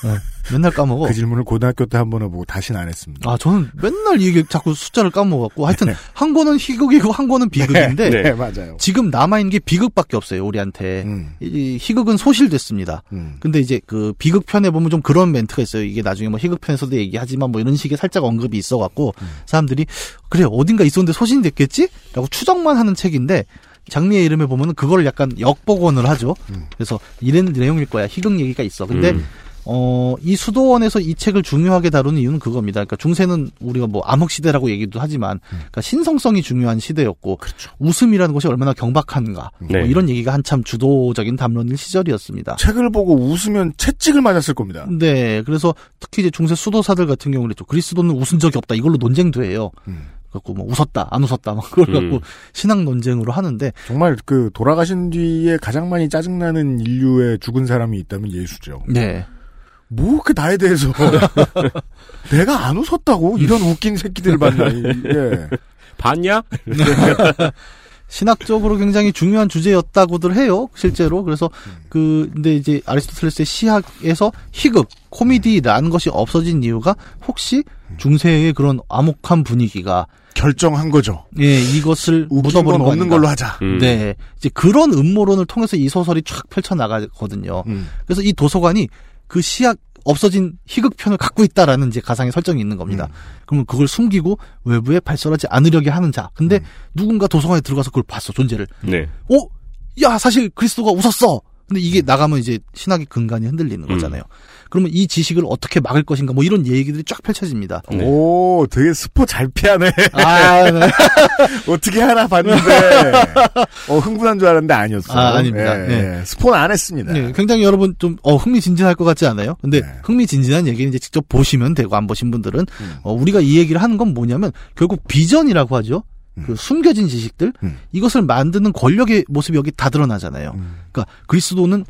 네, 0.03 0.09
맨날 0.51 0.71
까먹어. 0.71 1.07
그 1.07 1.13
질문을 1.13 1.43
고등학교 1.43 1.85
때 1.85 1.97
한 1.97 2.09
번 2.09 2.21
해보고 2.21 2.43
다시는 2.45 2.79
안 2.79 2.89
했습니다. 2.89 3.29
아, 3.31 3.37
저는 3.37 3.69
맨날 3.81 4.19
이게 4.21 4.43
자꾸 4.49 4.73
숫자를 4.73 5.09
까먹었고. 5.09 5.65
하여튼, 5.65 5.87
네. 5.87 5.93
한 6.13 6.33
권은 6.33 6.57
희극이고 6.57 7.11
한 7.11 7.27
권은 7.27 7.49
비극인데, 7.49 8.09
네. 8.09 8.23
네, 8.23 8.31
맞아요. 8.33 8.75
지금 8.79 9.09
남아있는 9.09 9.49
게 9.51 9.59
비극밖에 9.59 10.17
없어요, 10.17 10.45
우리한테. 10.45 11.03
음, 11.03 11.33
이 11.39 11.77
희극은 11.79 12.17
소실됐습니다. 12.17 13.03
음. 13.13 13.37
근데 13.39 13.59
이제 13.59 13.79
그 13.85 14.13
비극편에 14.17 14.69
보면 14.71 14.89
좀 14.89 15.01
그런 15.01 15.31
멘트가 15.31 15.61
있어요. 15.61 15.83
이게 15.83 16.01
나중에 16.01 16.29
뭐 16.29 16.37
희극편에서도 16.39 16.95
얘기하지만 16.97 17.51
뭐 17.51 17.61
이런 17.61 17.75
식의 17.75 17.97
살짝 17.97 18.23
언급이 18.25 18.57
있어갖고 18.57 19.13
음. 19.21 19.27
사람들이 19.45 19.85
그래 20.29 20.43
어딘가 20.49 20.83
있었는데 20.83 21.13
소신이 21.13 21.41
됐겠지? 21.43 21.87
라고 22.13 22.27
추정만 22.27 22.77
하는 22.77 22.95
책인데 22.95 23.45
장미의 23.89 24.25
이름에 24.25 24.45
보면 24.45 24.69
은 24.69 24.73
그걸 24.75 25.05
약간 25.05 25.31
역복원을 25.39 26.07
하죠. 26.09 26.35
음. 26.51 26.65
그래서 26.75 26.99
이런 27.21 27.45
내용일 27.53 27.85
거야. 27.85 28.07
희극 28.07 28.39
얘기가 28.39 28.63
있어. 28.63 28.85
근데 28.85 29.11
음. 29.11 29.25
어, 29.65 30.15
이 30.21 30.35
수도원에서 30.35 30.99
이 30.99 31.15
책을 31.15 31.43
중요하게 31.43 31.89
다루는 31.89 32.19
이유는 32.21 32.39
그겁니다. 32.39 32.81
그러니까 32.81 32.95
중세는 32.97 33.51
우리가 33.61 33.87
뭐 33.87 34.01
암흑 34.03 34.29
시대라고 34.29 34.69
얘기도 34.69 34.99
하지만, 34.99 35.39
그러니까 35.47 35.81
신성성이 35.81 36.41
중요한 36.41 36.79
시대였고, 36.79 37.39
웃음이라는 37.79 38.33
것이 38.33 38.47
얼마나 38.47 38.73
경박한가, 38.73 39.51
네. 39.61 39.79
뭐 39.79 39.87
이런 39.87 40.09
얘기가 40.09 40.33
한참 40.33 40.63
주도적인 40.63 41.35
담론일 41.35 41.77
시절이었습니다. 41.77 42.57
책을 42.57 42.91
보고 42.91 43.15
웃으면 43.15 43.73
채찍을 43.77 44.21
맞았을 44.21 44.53
겁니다. 44.53 44.85
네, 44.89 45.41
그래서 45.43 45.73
특히 45.99 46.23
이제 46.23 46.29
중세 46.29 46.55
수도사들 46.55 47.05
같은 47.07 47.31
경우는. 47.31 47.53
그리스도는 47.67 48.15
웃은 48.15 48.39
적이 48.39 48.57
없다. 48.57 48.75
이걸로 48.75 48.97
논쟁도 48.97 49.43
해요. 49.43 49.71
음. 49.87 50.07
갖고 50.31 50.55
뭐 50.55 50.65
웃었다, 50.67 51.07
안 51.11 51.23
웃었다, 51.23 51.53
막 51.53 51.69
그걸 51.69 51.93
갖고 51.93 52.15
음. 52.15 52.19
신앙 52.53 52.83
논쟁으로 52.83 53.31
하는데, 53.31 53.71
정말 53.85 54.17
그 54.25 54.49
돌아가신 54.55 55.11
뒤에 55.11 55.57
가장 55.57 55.89
많이 55.89 56.09
짜증나는 56.09 56.79
인류의 56.79 57.37
죽은 57.39 57.67
사람이 57.67 57.99
있다면 57.99 58.33
예수죠. 58.33 58.81
네, 58.87 59.25
뭐 59.89 60.21
그 60.23 60.33
나에 60.35 60.57
대해서 60.57 60.91
내가 62.31 62.65
안 62.67 62.77
웃었다고 62.77 63.37
이런 63.37 63.61
웃긴 63.61 63.97
새끼들 63.97 64.37
봤나? 64.37 64.65
예. 64.65 65.49
봤냐? 65.97 66.41
신학적으로 68.07 68.77
굉장히 68.77 69.11
중요한 69.11 69.49
주제였다고들 69.49 70.35
해요, 70.35 70.69
실제로. 70.75 71.23
그래서 71.23 71.49
그 71.89 72.29
근데 72.33 72.55
이제 72.55 72.79
아리스토텔레스의 72.85 73.45
시학에서 73.45 74.31
희극, 74.51 74.87
코미디라는 75.09 75.89
것이 75.89 76.09
없어진 76.11 76.61
이유가 76.63 76.95
혹시 77.27 77.63
중세의 77.97 78.53
그런 78.53 78.79
암묵한 78.87 79.43
분위기가 79.43 80.05
결정한 80.35 80.91
거죠. 80.91 81.25
예 81.39 81.59
이것을 81.59 82.27
묻어버린 82.29 82.79
건거 82.79 82.91
없는. 82.91 83.09
걸로 83.09 83.27
하자. 83.27 83.57
음. 83.63 83.79
네, 83.79 84.13
이제 84.37 84.49
그런 84.53 84.93
음모론을 84.93 85.45
통해서 85.45 85.75
이 85.75 85.89
소설이 85.89 86.21
쫙 86.23 86.47
펼쳐 86.51 86.75
나가거든요. 86.75 87.63
음. 87.65 87.89
그래서 88.05 88.21
이 88.21 88.31
도서관이 88.33 88.87
그 89.33 89.41
시약 89.41 89.79
없어진 90.05 90.59
희극편을 90.67 91.17
갖고 91.17 91.43
있다라는 91.43 91.87
이제 91.87 91.99
가상의 91.99 92.31
설정이 92.31 92.61
있는 92.61 92.77
겁니다. 92.77 93.07
그러면 93.47 93.65
그걸 93.65 93.87
숨기고 93.87 94.37
외부에 94.63 94.99
발설하지 94.99 95.47
않으려게 95.49 95.89
하는 95.89 96.11
자. 96.11 96.29
근데 96.35 96.59
누군가 96.93 97.25
도서관에 97.25 97.61
들어가서 97.61 97.89
그걸 97.89 98.03
봤어 98.03 98.31
존재를. 98.31 98.67
네. 98.81 99.09
어, 99.31 99.37
야 100.03 100.19
사실 100.19 100.49
그리스도가 100.49 100.91
웃었어. 100.91 101.41
근데 101.67 101.81
이게 101.81 102.01
나가면 102.01 102.39
이제 102.39 102.59
신학의 102.73 103.07
근간이 103.07 103.45
흔들리는 103.47 103.87
거잖아요. 103.87 104.23
그러면 104.73 104.89
이 104.91 105.07
지식을 105.07 105.43
어떻게 105.47 105.79
막을 105.79 106.01
것인가 106.01 106.33
뭐 106.33 106.43
이런 106.43 106.65
얘기들이 106.65 107.03
쫙 107.03 107.21
펼쳐집니다. 107.21 107.83
네. 107.91 108.03
오, 108.03 108.65
되게 108.71 108.91
스포 108.91 109.23
잘 109.23 109.47
피하네. 109.47 109.91
아, 110.13 110.71
네. 110.71 110.79
어떻게 111.71 112.01
하나 112.01 112.25
봤는데, 112.27 113.11
어, 113.87 113.99
흥분한 113.99 114.39
줄 114.39 114.47
알았는데 114.47 114.73
아니었어요. 114.73 115.15
아, 115.15 115.37
아닙니다. 115.37 115.79
예, 115.83 115.87
네. 115.87 116.19
예. 116.19 116.25
스포는 116.25 116.57
안 116.57 116.71
했습니다. 116.71 117.13
네, 117.13 117.31
굉장히 117.35 117.63
여러분 117.63 117.93
좀 117.99 118.17
어, 118.23 118.35
흥미진진할 118.35 118.95
것 118.95 119.05
같지 119.05 119.27
않아요? 119.27 119.57
근데 119.61 119.81
네. 119.81 119.87
흥미진진한 120.03 120.65
얘기는 120.65 120.89
이제 120.89 120.97
직접 120.97 121.29
보시면 121.29 121.75
되고 121.75 121.95
안 121.95 122.07
보신 122.07 122.31
분들은 122.31 122.59
음. 122.61 122.95
어, 123.03 123.13
우리가 123.13 123.41
이 123.41 123.57
얘기를 123.57 123.79
하는 123.79 123.97
건 123.97 124.15
뭐냐면 124.15 124.51
결국 124.75 125.07
비전이라고 125.07 125.75
하죠. 125.77 126.03
음. 126.37 126.43
그 126.47 126.55
숨겨진 126.55 127.07
지식들 127.07 127.53
음. 127.63 127.77
이것을 127.91 128.23
만드는 128.23 128.73
권력의 128.73 129.25
모습이 129.27 129.57
여기 129.57 129.71
다 129.71 129.89
드러나잖아요. 129.89 130.51
음. 130.55 130.77
그러니까 130.91 131.11
그리스도는 131.27 131.85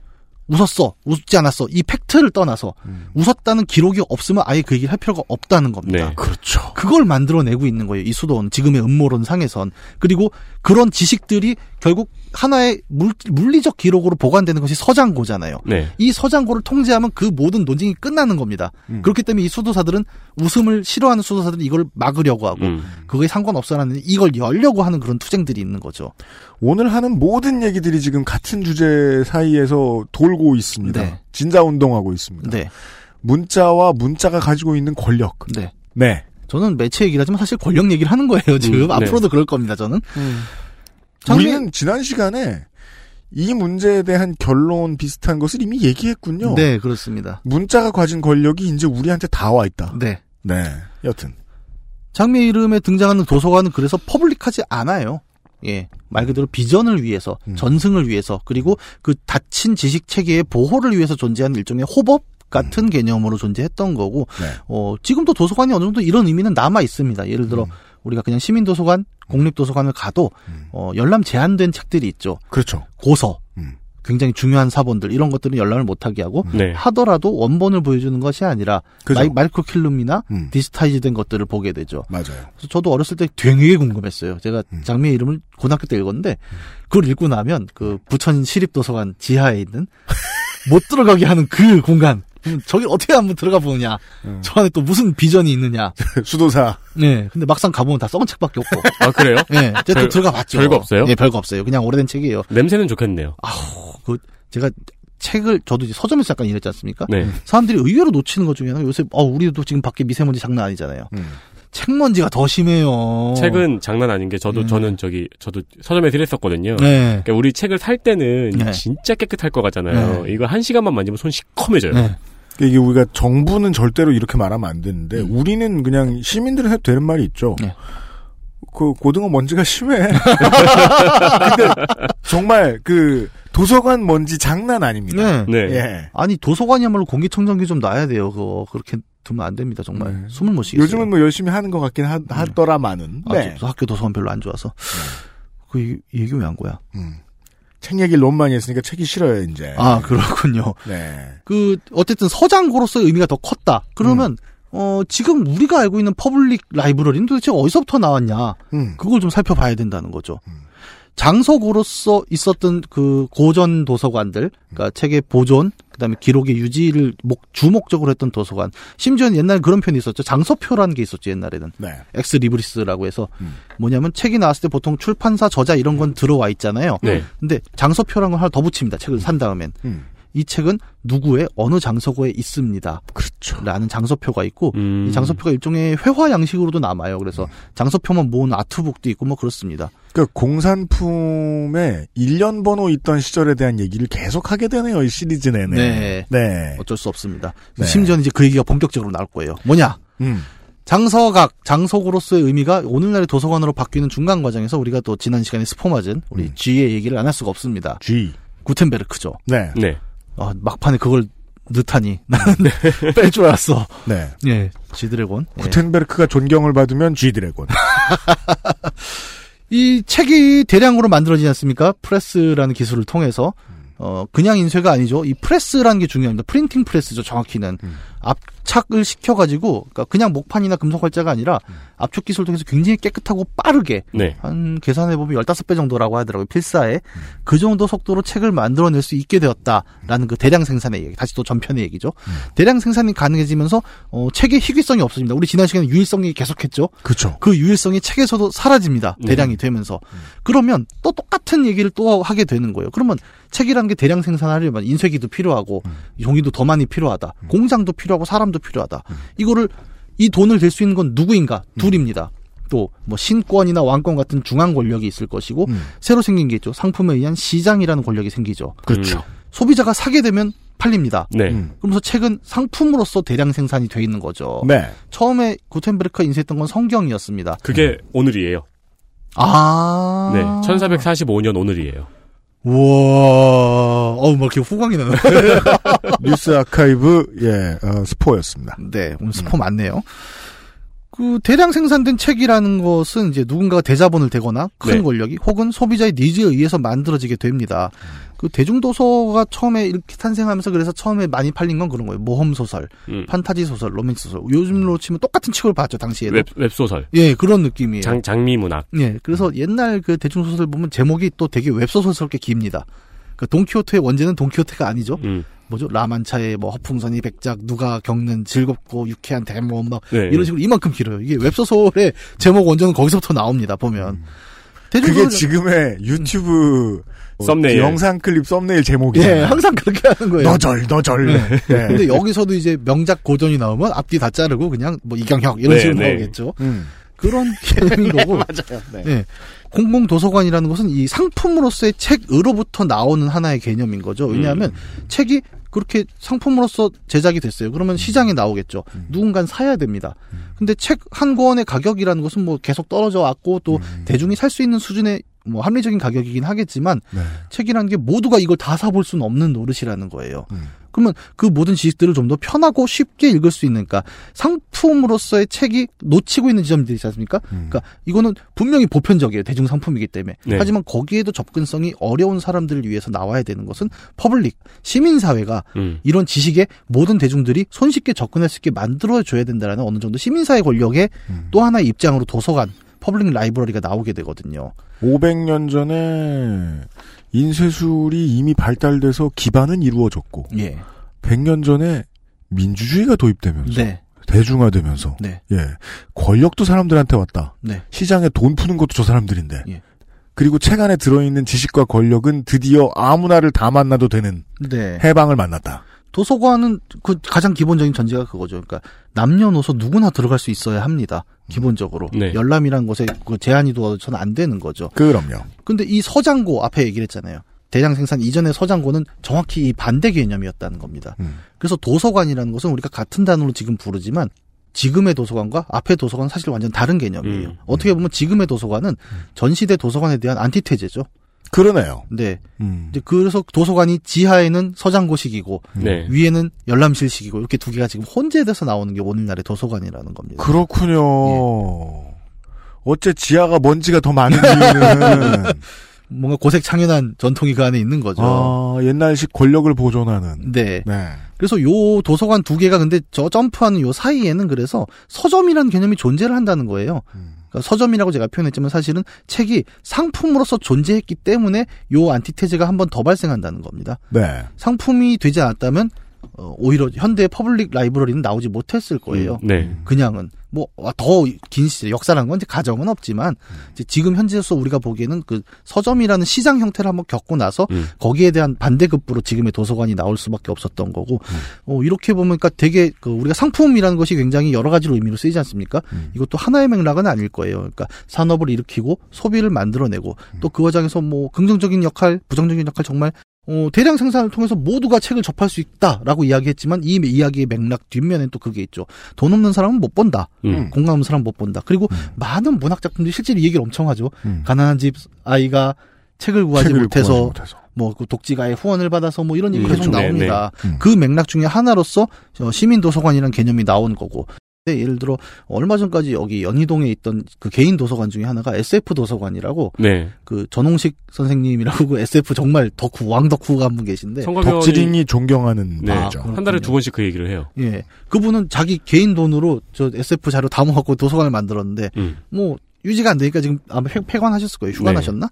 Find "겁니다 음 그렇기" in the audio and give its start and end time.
18.36-19.24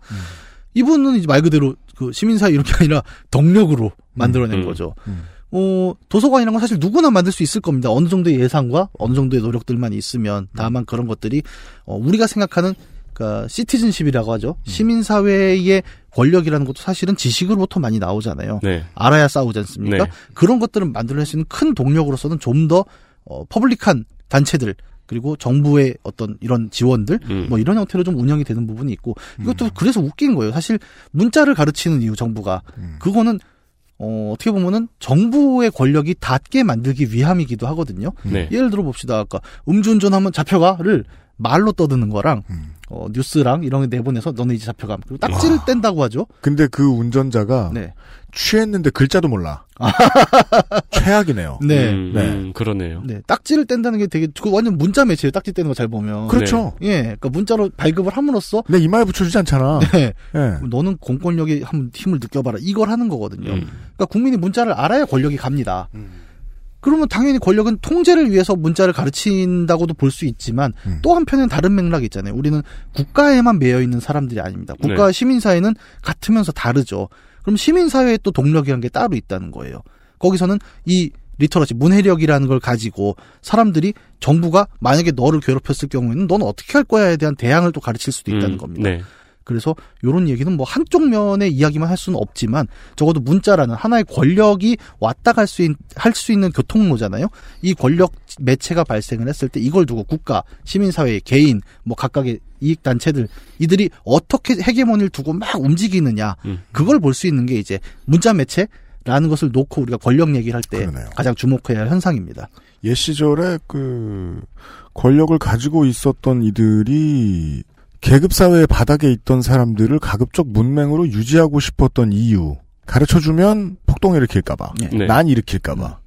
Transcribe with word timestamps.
이분은 0.73 1.15
이제 1.17 1.27
말 1.27 1.41
그대로 1.41 1.75
그 1.95 2.11
시민사회 2.11 2.51
이런 2.51 2.65
게 2.65 2.71
아니라 2.79 3.01
덕력으로 3.29 3.91
만들어낸 4.13 4.59
음. 4.59 4.65
거죠. 4.65 4.93
음. 5.07 5.23
어, 5.51 5.93
도서관이라는 6.09 6.53
건 6.53 6.59
사실 6.61 6.77
누구나 6.79 7.09
만들 7.11 7.31
수 7.31 7.43
있을 7.43 7.61
겁니다. 7.61 7.91
어느 7.91 8.07
정도의 8.07 8.39
예산과 8.39 8.89
어느 8.97 9.13
정도의 9.13 9.41
노력들만 9.41 9.93
있으면 9.93 10.47
다만 10.55 10.85
그런 10.85 11.07
것들이 11.07 11.43
어, 11.85 11.95
우리가 11.95 12.27
생각하는 12.27 12.73
그러니까 13.13 13.47
시티즌십이라고 13.47 14.31
하죠. 14.33 14.55
시민 14.63 15.03
사회의 15.03 15.83
권력이라는 16.11 16.65
것도 16.65 16.81
사실은 16.81 17.15
지식으로부터 17.15 17.79
많이 17.79 17.99
나오잖아요. 17.99 18.61
네. 18.63 18.83
알아야 18.95 19.27
싸우지 19.27 19.59
않습니까? 19.59 20.05
네. 20.05 20.11
그런 20.33 20.59
것들을 20.59 20.87
만들어낼 20.87 21.25
수 21.25 21.35
있는 21.35 21.45
큰 21.47 21.75
동력으로서는 21.75 22.39
좀더 22.39 22.85
어, 23.25 23.45
public한 23.45 24.05
단체들 24.29 24.75
그리고 25.05 25.35
정부의 25.35 25.95
어떤 26.03 26.37
이런 26.39 26.69
지원들 26.71 27.19
음. 27.29 27.47
뭐 27.49 27.59
이런 27.59 27.77
형태로 27.77 28.05
좀 28.05 28.17
운영이 28.17 28.45
되는 28.45 28.65
부분이 28.65 28.93
있고 28.93 29.15
이것도 29.41 29.71
그래서 29.75 29.99
웃긴 29.99 30.35
거예요. 30.35 30.53
사실 30.53 30.79
문자를 31.11 31.53
가르치는 31.53 32.01
이유 32.01 32.15
정부가 32.15 32.61
음. 32.77 32.95
그거는 32.99 33.37
어, 34.03 34.31
어떻게 34.33 34.51
보면은 34.51 34.87
정부의 34.99 35.69
권력이 35.69 36.15
닿게 36.19 36.63
만들기 36.63 37.13
위함이기도 37.13 37.67
하거든요. 37.67 38.11
네. 38.23 38.49
예를 38.51 38.71
들어 38.71 38.81
봅시다. 38.81 39.19
아까 39.19 39.39
음주운전하면 39.69 40.31
잡혀가를 40.33 41.05
말로 41.41 41.71
떠드는 41.71 42.09
거랑 42.09 42.43
음. 42.49 42.73
어, 42.89 43.07
뉴스랑 43.11 43.63
이런 43.63 43.81
게 43.89 43.95
내보내서 43.97 44.33
너네 44.33 44.53
이제 44.55 44.65
잡혀가. 44.65 44.97
그리고 45.07 45.17
딱지를 45.17 45.59
뗀다고 45.65 46.03
하죠. 46.03 46.27
근데 46.41 46.67
그 46.67 46.83
운전자가 46.85 47.71
네. 47.73 47.93
취했는데 48.33 48.89
글자도 48.89 49.27
몰라. 49.29 49.63
최악이네요. 50.91 51.59
네. 51.65 51.91
음, 51.91 52.11
네. 52.13 52.21
음, 52.29 52.53
그러네요. 52.53 53.01
네. 53.05 53.21
딱지를 53.27 53.65
뗀다는 53.65 53.99
게 53.99 54.07
되게 54.07 54.27
그 54.41 54.51
완전 54.51 54.77
문자 54.77 55.05
매체예요. 55.05 55.31
딱지 55.31 55.53
떼는 55.53 55.69
거 55.69 55.73
잘 55.73 55.87
보면. 55.87 56.27
그렇죠. 56.27 56.73
예. 56.81 57.01
그러니까 57.01 57.29
문자로 57.29 57.69
발급을 57.77 58.15
함으로써 58.15 58.63
내 58.67 58.77
이마에 58.77 59.03
붙여 59.05 59.23
주지 59.23 59.37
않잖아. 59.37 59.79
네. 59.93 60.13
예. 60.35 60.57
너는 60.67 60.97
공권력의 60.97 61.61
한번 61.63 61.91
힘을 61.93 62.19
느껴 62.19 62.41
봐라. 62.41 62.57
이걸 62.61 62.89
하는 62.89 63.07
거거든요. 63.07 63.51
음. 63.51 63.67
그러니까 63.95 64.05
국민이 64.05 64.37
문자를 64.37 64.73
알아야 64.73 65.05
권력이 65.05 65.37
갑니다. 65.37 65.87
그러면 66.81 67.07
당연히 67.07 67.39
권력은 67.39 67.77
통제를 67.81 68.31
위해서 68.31 68.55
문자를 68.55 68.93
가르친다고도 68.93 69.93
볼 69.93 70.11
수 70.11 70.25
있지만 70.25 70.73
음. 70.85 70.99
또 71.01 71.15
한편엔 71.15 71.47
다른 71.47 71.73
맥락이 71.75 72.05
있잖아요. 72.05 72.35
우리는 72.35 72.61
국가에만 72.93 73.59
매여 73.59 73.81
있는 73.81 74.01
사람들이 74.01 74.41
아닙니다. 74.41 74.73
국가와 74.81 75.07
네. 75.07 75.13
시민사회는 75.13 75.73
같으면서 76.01 76.51
다르죠. 76.51 77.07
그럼 77.43 77.55
시민사회에 77.55 78.17
또 78.23 78.31
동력이라는 78.31 78.81
게 78.81 78.89
따로 78.89 79.15
있다는 79.15 79.51
거예요. 79.51 79.81
거기서는 80.19 80.59
이 80.85 81.11
literacy, 81.37 81.73
문해력이라는 81.73 82.47
걸 82.47 82.59
가지고 82.59 83.15
사람들이 83.41 83.93
정부가 84.19 84.67
만약에 84.79 85.11
너를 85.11 85.39
괴롭혔을 85.39 85.87
경우에는 85.89 86.27
너는 86.27 86.45
어떻게 86.45 86.73
할 86.73 86.83
거야에 86.83 87.17
대한 87.17 87.35
대항을 87.35 87.71
또 87.71 87.79
가르칠 87.81 88.11
수도 88.13 88.31
있다는 88.31 88.53
음, 88.53 88.57
겁니다. 88.57 88.89
네. 88.89 89.01
그래서 89.43 89.75
요런 90.03 90.29
얘기는 90.29 90.51
뭐 90.55 90.65
한쪽 90.65 91.07
면의 91.09 91.51
이야기만 91.51 91.89
할 91.89 91.97
수는 91.97 92.17
없지만 92.19 92.67
적어도 92.95 93.19
문자라는 93.19 93.75
하나의 93.75 94.03
권력이 94.05 94.77
왔다 94.99 95.33
갈 95.33 95.45
수 95.47 95.63
할 95.95 96.13
수 96.15 96.31
있는 96.31 96.51
교통로잖아요. 96.51 97.27
이 97.61 97.73
권력 97.73 98.13
매체가 98.39 98.83
발생을 98.83 99.27
했을 99.27 99.49
때 99.49 99.59
이걸 99.59 99.85
두고 99.85 100.03
국가, 100.03 100.43
시민사회, 100.63 101.19
개인, 101.19 101.61
뭐 101.83 101.95
각각의 101.95 102.39
이익 102.61 102.83
단체들 102.83 103.27
이들이 103.59 103.89
어떻게 104.05 104.53
헤게모니를 104.61 105.09
두고 105.09 105.33
막 105.33 105.59
움직이느냐 105.59 106.35
음. 106.45 106.61
그걸 106.71 106.99
볼 106.99 107.13
수 107.13 107.27
있는 107.27 107.45
게 107.45 107.55
이제 107.55 107.79
문자 108.05 108.33
매체 108.33 108.67
라는 109.03 109.29
것을 109.29 109.49
놓고 109.51 109.81
우리가 109.81 109.97
권력 109.97 110.35
얘기를 110.35 110.53
할 110.55 110.61
때. 110.69 110.85
가장 111.15 111.33
주목해야 111.33 111.79
할 111.81 111.89
현상입니다. 111.89 112.49
옛 112.83 112.93
시절에 112.93 113.57
그 113.67 114.41
권력을 114.93 115.35
가지고 115.39 115.85
있었던 115.85 116.43
이들이 116.43 117.63
계급 118.01 118.33
사회의 118.33 118.67
바닥에 118.67 119.11
있던 119.11 119.41
사람들을 119.41 119.97
가급적 119.99 120.47
문맹으로 120.49 121.07
유지하고 121.07 121.59
싶었던 121.59 122.11
이유 122.11 122.57
가르쳐주면 122.87 123.77
폭동 123.85 124.15
일으킬까봐 124.15 124.73
네. 124.91 125.05
난 125.05 125.27
일으킬까봐 125.27 126.01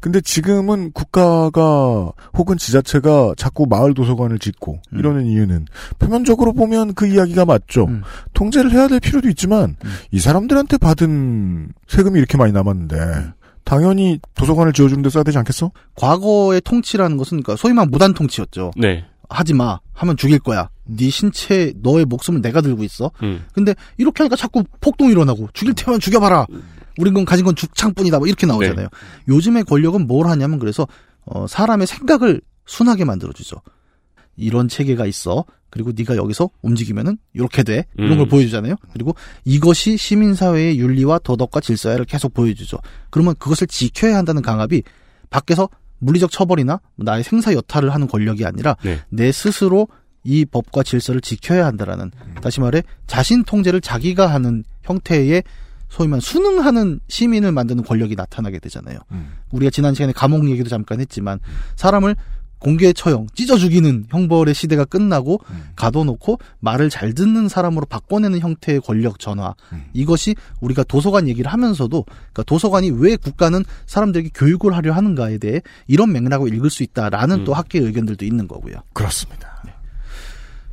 근데 0.00 0.20
지금은 0.20 0.92
국가가 0.92 2.12
혹은 2.34 2.56
지자체가 2.56 3.34
자꾸 3.36 3.66
마을 3.68 3.94
도서관을 3.94 4.38
짓고 4.38 4.80
음. 4.92 4.98
이러는 4.98 5.26
이유는 5.26 5.66
표면적으로 5.98 6.52
보면 6.52 6.94
그 6.94 7.06
이야기가 7.06 7.44
맞죠. 7.44 7.84
음. 7.84 8.02
통제를 8.34 8.72
해야 8.72 8.88
될 8.88 9.00
필요도 9.00 9.28
있지만 9.28 9.76
음. 9.84 9.90
이 10.10 10.18
사람들한테 10.18 10.78
받은 10.78 11.72
세금이 11.86 12.18
이렇게 12.18 12.36
많이 12.36 12.52
남았는데 12.52 12.96
음. 12.96 13.32
당연히 13.64 14.18
도서관을 14.34 14.72
지어주는 14.72 15.02
데 15.02 15.10
써야 15.10 15.22
되지 15.22 15.38
않겠어? 15.38 15.70
과거의 15.94 16.60
통치라는 16.62 17.16
것은 17.16 17.42
그러니까 17.42 17.56
소위 17.60 17.74
말한 17.74 17.90
무단 17.90 18.14
통치였죠. 18.14 18.72
네. 18.76 19.04
하지 19.28 19.54
마 19.54 19.78
하면 19.92 20.16
죽일 20.16 20.40
거야. 20.40 20.70
네 20.96 21.10
신체 21.10 21.72
너의 21.76 22.04
목숨을 22.04 22.40
내가 22.42 22.60
들고 22.60 22.84
있어. 22.84 23.10
음. 23.22 23.44
근데 23.52 23.74
이렇게 23.96 24.22
하니까 24.22 24.36
자꾸 24.36 24.64
폭동이 24.80 25.12
일어나고 25.12 25.48
죽일 25.52 25.74
테면 25.74 26.00
죽여봐라. 26.00 26.46
우린 26.98 27.14
건 27.14 27.24
가진 27.24 27.44
건 27.44 27.54
죽창뿐이다. 27.54 28.18
뭐 28.18 28.26
이렇게 28.26 28.46
나오잖아요. 28.46 28.88
요즘의 29.28 29.64
권력은 29.64 30.06
뭘 30.06 30.26
하냐면 30.26 30.58
그래서 30.58 30.86
어, 31.24 31.46
사람의 31.46 31.86
생각을 31.86 32.40
순하게 32.66 33.04
만들어주죠. 33.04 33.56
이런 34.36 34.68
체계가 34.68 35.06
있어. 35.06 35.44
그리고 35.70 35.92
네가 35.94 36.16
여기서 36.16 36.50
움직이면은 36.62 37.16
이렇게 37.32 37.62
돼. 37.62 37.86
이런 37.96 38.12
음. 38.12 38.18
걸 38.18 38.28
보여주잖아요. 38.28 38.74
그리고 38.92 39.14
이것이 39.44 39.96
시민사회의 39.96 40.78
윤리와 40.78 41.20
도덕과 41.20 41.60
질서를 41.60 42.04
계속 42.04 42.34
보여주죠. 42.34 42.78
그러면 43.10 43.34
그것을 43.38 43.68
지켜야 43.68 44.16
한다는 44.16 44.42
강압이 44.42 44.82
밖에서 45.30 45.68
물리적 46.00 46.30
처벌이나 46.30 46.80
나의 46.96 47.22
생사 47.22 47.54
여탈을 47.54 47.94
하는 47.94 48.08
권력이 48.08 48.44
아니라 48.44 48.76
네. 48.82 49.00
내 49.10 49.30
스스로 49.30 49.86
이 50.24 50.44
법과 50.44 50.82
질서를 50.82 51.20
지켜야 51.20 51.66
한다라는 51.66 52.10
다시 52.42 52.60
말해 52.60 52.82
자신 53.06 53.44
통제를 53.44 53.80
자기가 53.80 54.26
하는 54.26 54.64
형태의 54.82 55.42
소위 55.88 56.08
말해 56.08 56.20
순응하는 56.20 57.00
시민을 57.08 57.52
만드는 57.52 57.84
권력이 57.84 58.14
나타나게 58.16 58.58
되잖아요. 58.60 58.98
우리가 59.50 59.70
지난 59.70 59.94
시간에 59.94 60.12
감옥 60.12 60.48
얘기도 60.48 60.68
잠깐 60.68 61.00
했지만 61.00 61.40
사람을 61.76 62.16
공개 62.60 62.92
처형, 62.92 63.26
찢어 63.34 63.56
죽이는 63.56 64.04
형벌의 64.10 64.54
시대가 64.54 64.84
끝나고 64.84 65.40
가둬놓고 65.76 66.38
말을 66.60 66.90
잘 66.90 67.14
듣는 67.14 67.48
사람으로 67.48 67.86
바꿔내는 67.86 68.38
형태의 68.40 68.82
권력 68.82 69.18
전화. 69.18 69.54
이것이 69.94 70.36
우리가 70.60 70.84
도서관 70.84 71.26
얘기를 71.26 71.50
하면서도 71.50 72.04
그러니까 72.04 72.42
도서관이 72.42 72.90
왜 72.90 73.16
국가는 73.16 73.64
사람들에게 73.86 74.30
교육을 74.34 74.76
하려 74.76 74.92
하는가에 74.92 75.38
대해 75.38 75.62
이런 75.88 76.12
맥락을 76.12 76.54
읽을 76.54 76.68
수 76.70 76.82
있다라는 76.82 77.40
음. 77.40 77.44
또 77.44 77.54
학계의 77.54 77.86
의견들도 77.86 78.24
있는 78.26 78.46
거고요. 78.46 78.74
그렇습니다. 78.92 79.62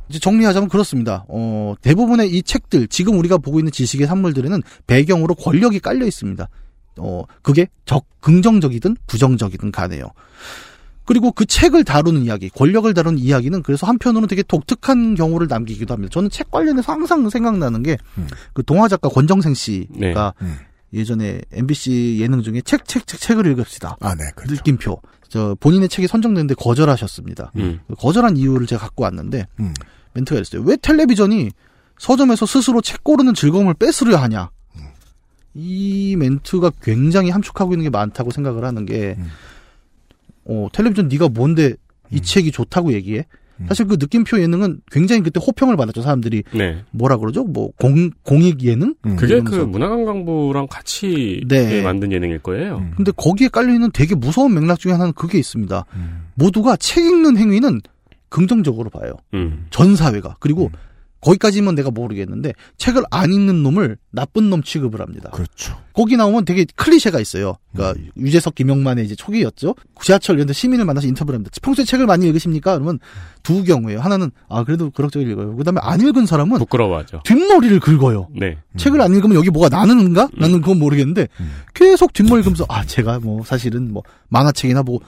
이제 0.08 0.18
정리하자면 0.18 0.68
그렇습니다. 0.68 1.24
어, 1.28 1.74
대부분의 1.82 2.30
이 2.30 2.42
책들, 2.42 2.88
지금 2.88 3.18
우리가 3.18 3.38
보고 3.38 3.58
있는 3.58 3.72
지식의 3.72 4.06
산물들에는 4.06 4.62
배경으로 4.86 5.34
권력이 5.34 5.80
깔려 5.80 6.06
있습니다. 6.06 6.48
어, 6.98 7.24
그게 7.42 7.68
적, 7.84 8.04
긍정적이든 8.20 8.96
부정적이든 9.06 9.72
간에요. 9.72 10.10
그리고 11.04 11.32
그 11.32 11.46
책을 11.46 11.84
다루는 11.84 12.22
이야기, 12.22 12.50
권력을 12.50 12.92
다루는 12.92 13.18
이야기는 13.18 13.62
그래서 13.62 13.86
한편으로는 13.86 14.28
되게 14.28 14.42
독특한 14.42 15.14
경우를 15.14 15.46
남기기도 15.48 15.94
합니다. 15.94 16.10
저는 16.12 16.28
책 16.28 16.50
관련해서 16.50 16.92
항상 16.92 17.30
생각나는 17.30 17.82
게, 17.82 17.96
음. 18.18 18.26
그 18.52 18.62
동화 18.62 18.88
작가 18.88 19.08
권정생 19.08 19.54
씨가 19.54 19.88
네. 19.98 20.14
음. 20.42 20.56
예전에 20.92 21.40
MBC 21.52 22.18
예능 22.20 22.42
중에 22.42 22.60
책, 22.60 22.84
책, 22.84 23.06
책, 23.06 23.20
책을 23.20 23.46
읽읍시다. 23.52 23.96
아, 24.00 24.14
네, 24.14 24.24
그렇죠. 24.36 24.54
느낌표. 24.54 25.00
저, 25.28 25.56
본인의 25.60 25.88
책이 25.88 26.08
선정됐는데 26.08 26.54
거절하셨습니다. 26.56 27.52
음. 27.56 27.80
거절한 27.98 28.36
이유를 28.36 28.66
제가 28.66 28.82
갖고 28.82 29.04
왔는데, 29.04 29.46
음. 29.60 29.72
멘트가 30.18 30.36
이랬어요. 30.36 30.62
왜 30.62 30.76
텔레비전이 30.76 31.50
서점에서 31.98 32.46
스스로 32.46 32.80
책 32.80 33.02
고르는 33.04 33.34
즐거움을 33.34 33.74
뺏으려 33.74 34.16
하냐? 34.16 34.50
이 35.54 36.14
멘트가 36.16 36.70
굉장히 36.82 37.30
함축하고 37.30 37.72
있는 37.72 37.84
게 37.84 37.90
많다고 37.90 38.30
생각을 38.30 38.64
하는 38.64 38.86
게, 38.86 39.16
음. 39.18 39.26
어, 40.44 40.68
텔레비전 40.72 41.08
네가 41.08 41.28
뭔데 41.28 41.74
이 42.10 42.16
음. 42.16 42.22
책이 42.22 42.52
좋다고 42.52 42.92
얘기해? 42.92 43.24
음. 43.60 43.66
사실 43.66 43.86
그 43.86 43.96
느낌표 43.98 44.40
예능은 44.40 44.82
굉장히 44.92 45.22
그때 45.22 45.40
호평을 45.44 45.76
받았죠. 45.76 46.02
사람들이 46.02 46.44
네. 46.54 46.84
뭐라 46.92 47.16
그러죠? 47.16 47.42
뭐 47.42 47.72
공, 47.76 48.10
공익 48.22 48.62
예능? 48.62 48.94
음. 49.04 49.16
그게 49.16 49.40
그 49.40 49.54
이러면서. 49.54 49.66
문화관광부랑 49.66 50.68
같이 50.68 51.42
네. 51.48 51.78
예, 51.78 51.82
만든 51.82 52.12
예능일 52.12 52.38
거예요. 52.38 52.78
음. 52.78 52.92
근데 52.96 53.10
거기에 53.16 53.48
깔려 53.48 53.72
있는 53.72 53.90
되게 53.92 54.14
무서운 54.14 54.54
맥락 54.54 54.78
중에 54.78 54.92
하나는 54.92 55.12
그게 55.12 55.38
있습니다. 55.38 55.84
음. 55.94 56.28
모두가 56.34 56.76
책 56.76 57.04
읽는 57.04 57.36
행위는 57.36 57.80
긍정적으로 58.28 58.90
봐요. 58.90 59.14
음. 59.34 59.66
전 59.70 59.96
사회가. 59.96 60.36
그리고 60.40 60.66
음. 60.66 60.78
거기까지면 61.20 61.74
내가 61.74 61.90
모르겠는데 61.90 62.52
책을 62.76 63.02
안 63.10 63.32
읽는 63.32 63.62
놈을 63.62 63.96
나쁜 64.10 64.50
놈 64.50 64.62
취급을 64.62 65.00
합니다. 65.00 65.30
그렇죠. 65.30 65.76
거기 65.92 66.16
나오면 66.16 66.44
되게 66.44 66.64
클리셰가 66.76 67.18
있어요. 67.18 67.56
그러니까 67.72 68.00
음. 68.00 68.10
유재석, 68.16 68.54
김영만의 68.54 69.04
이제 69.04 69.16
초기였죠. 69.16 69.74
지하철 70.00 70.36
이런 70.36 70.46
데 70.46 70.52
시민을 70.52 70.84
만나서 70.84 71.08
인터뷰를 71.08 71.36
합니다. 71.36 71.50
평소에 71.60 71.84
책을 71.84 72.06
많이 72.06 72.26
읽으십니까? 72.28 72.74
그러면 72.74 73.00
두 73.42 73.64
경우예요. 73.64 74.00
하나는 74.00 74.30
아 74.48 74.62
그래도 74.62 74.90
그럭저럭 74.90 75.28
읽어요. 75.28 75.56
그다음에 75.56 75.80
안 75.82 76.00
읽은 76.00 76.26
사람은 76.26 76.58
부끄러워하죠. 76.58 77.22
뒷머리를 77.24 77.80
긁어요. 77.80 78.28
네. 78.38 78.58
책을 78.76 79.00
안 79.00 79.12
읽으면 79.12 79.36
여기 79.36 79.50
뭐가 79.50 79.68
나는가? 79.68 80.28
나는 80.38 80.60
그건 80.60 80.78
모르겠는데 80.78 81.26
음. 81.40 81.52
계속 81.74 82.12
뒷머리 82.12 82.42
긁으면서 82.42 82.64
아 82.68 82.84
제가 82.84 83.18
뭐 83.18 83.42
사실은 83.44 83.92
뭐 83.92 84.04
만화책이나 84.28 84.84
보고 84.84 85.00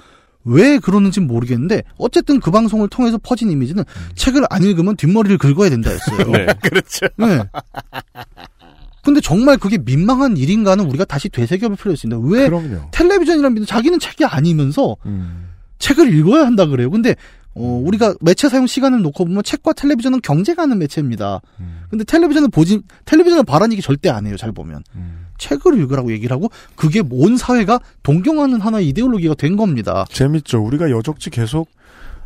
왜 0.45 0.79
그러는지 0.79 1.21
모르겠는데 1.21 1.83
어쨌든 1.99 2.41
그 2.41 2.51
방송을 2.51 2.89
통해서 2.89 3.19
퍼진 3.19 3.51
이미지는 3.51 3.85
책을 4.15 4.45
안 4.49 4.63
읽으면 4.63 4.97
뒷머리를 4.97 5.39
긁어야 5.39 5.71
된다였어요. 5.71 6.27
네. 6.33 6.47
그렇죠. 6.63 7.07
네. 7.17 7.43
근데 9.03 9.21
정말 9.21 9.57
그게 9.57 9.79
민망한 9.79 10.37
일인가는 10.37 10.85
우리가 10.85 11.05
다시 11.05 11.29
되새겨볼 11.29 11.77
필요가 11.77 11.95
있습니다. 11.95 12.21
왜 12.29 12.49
그럼요. 12.49 12.91
텔레비전이란 12.91 13.55
미디어 13.55 13.67
자기는 13.67 13.99
책이 13.99 14.25
아니면서 14.25 14.97
음. 15.07 15.49
책을 15.79 16.15
읽어야 16.15 16.45
한다 16.45 16.67
그래요. 16.67 16.91
근데 16.91 17.15
어, 17.55 17.83
우리가 17.85 18.15
매체 18.21 18.49
사용 18.49 18.67
시간을 18.67 19.03
놓고 19.03 19.25
보면 19.25 19.43
책과 19.43 19.73
텔레비전은 19.73 20.21
경제가 20.21 20.63
하는 20.63 20.79
매체입니다. 20.79 21.41
음. 21.61 21.81
근데 21.89 22.05
텔레비전은 22.05 22.51
보지 22.51 22.83
텔레비전은 23.07 23.45
바라는 23.45 23.73
얘기 23.73 23.83
절대 23.83 24.09
안 24.11 24.27
해요. 24.27 24.37
잘 24.37 24.53
보면 24.53 24.83
음. 24.95 25.20
책을 25.41 25.77
읽으라고 25.79 26.13
얘기를 26.13 26.35
하고 26.35 26.51
그게 26.77 27.03
온 27.11 27.37
사회가 27.37 27.81
동경하는 28.05 28.61
하나의 28.61 28.89
이데올로기가 28.89 29.35
된 29.35 29.57
겁니다. 29.57 30.05
재밌죠. 30.11 30.63
우리가 30.63 30.91
여적지 30.91 31.31
계속 31.31 31.69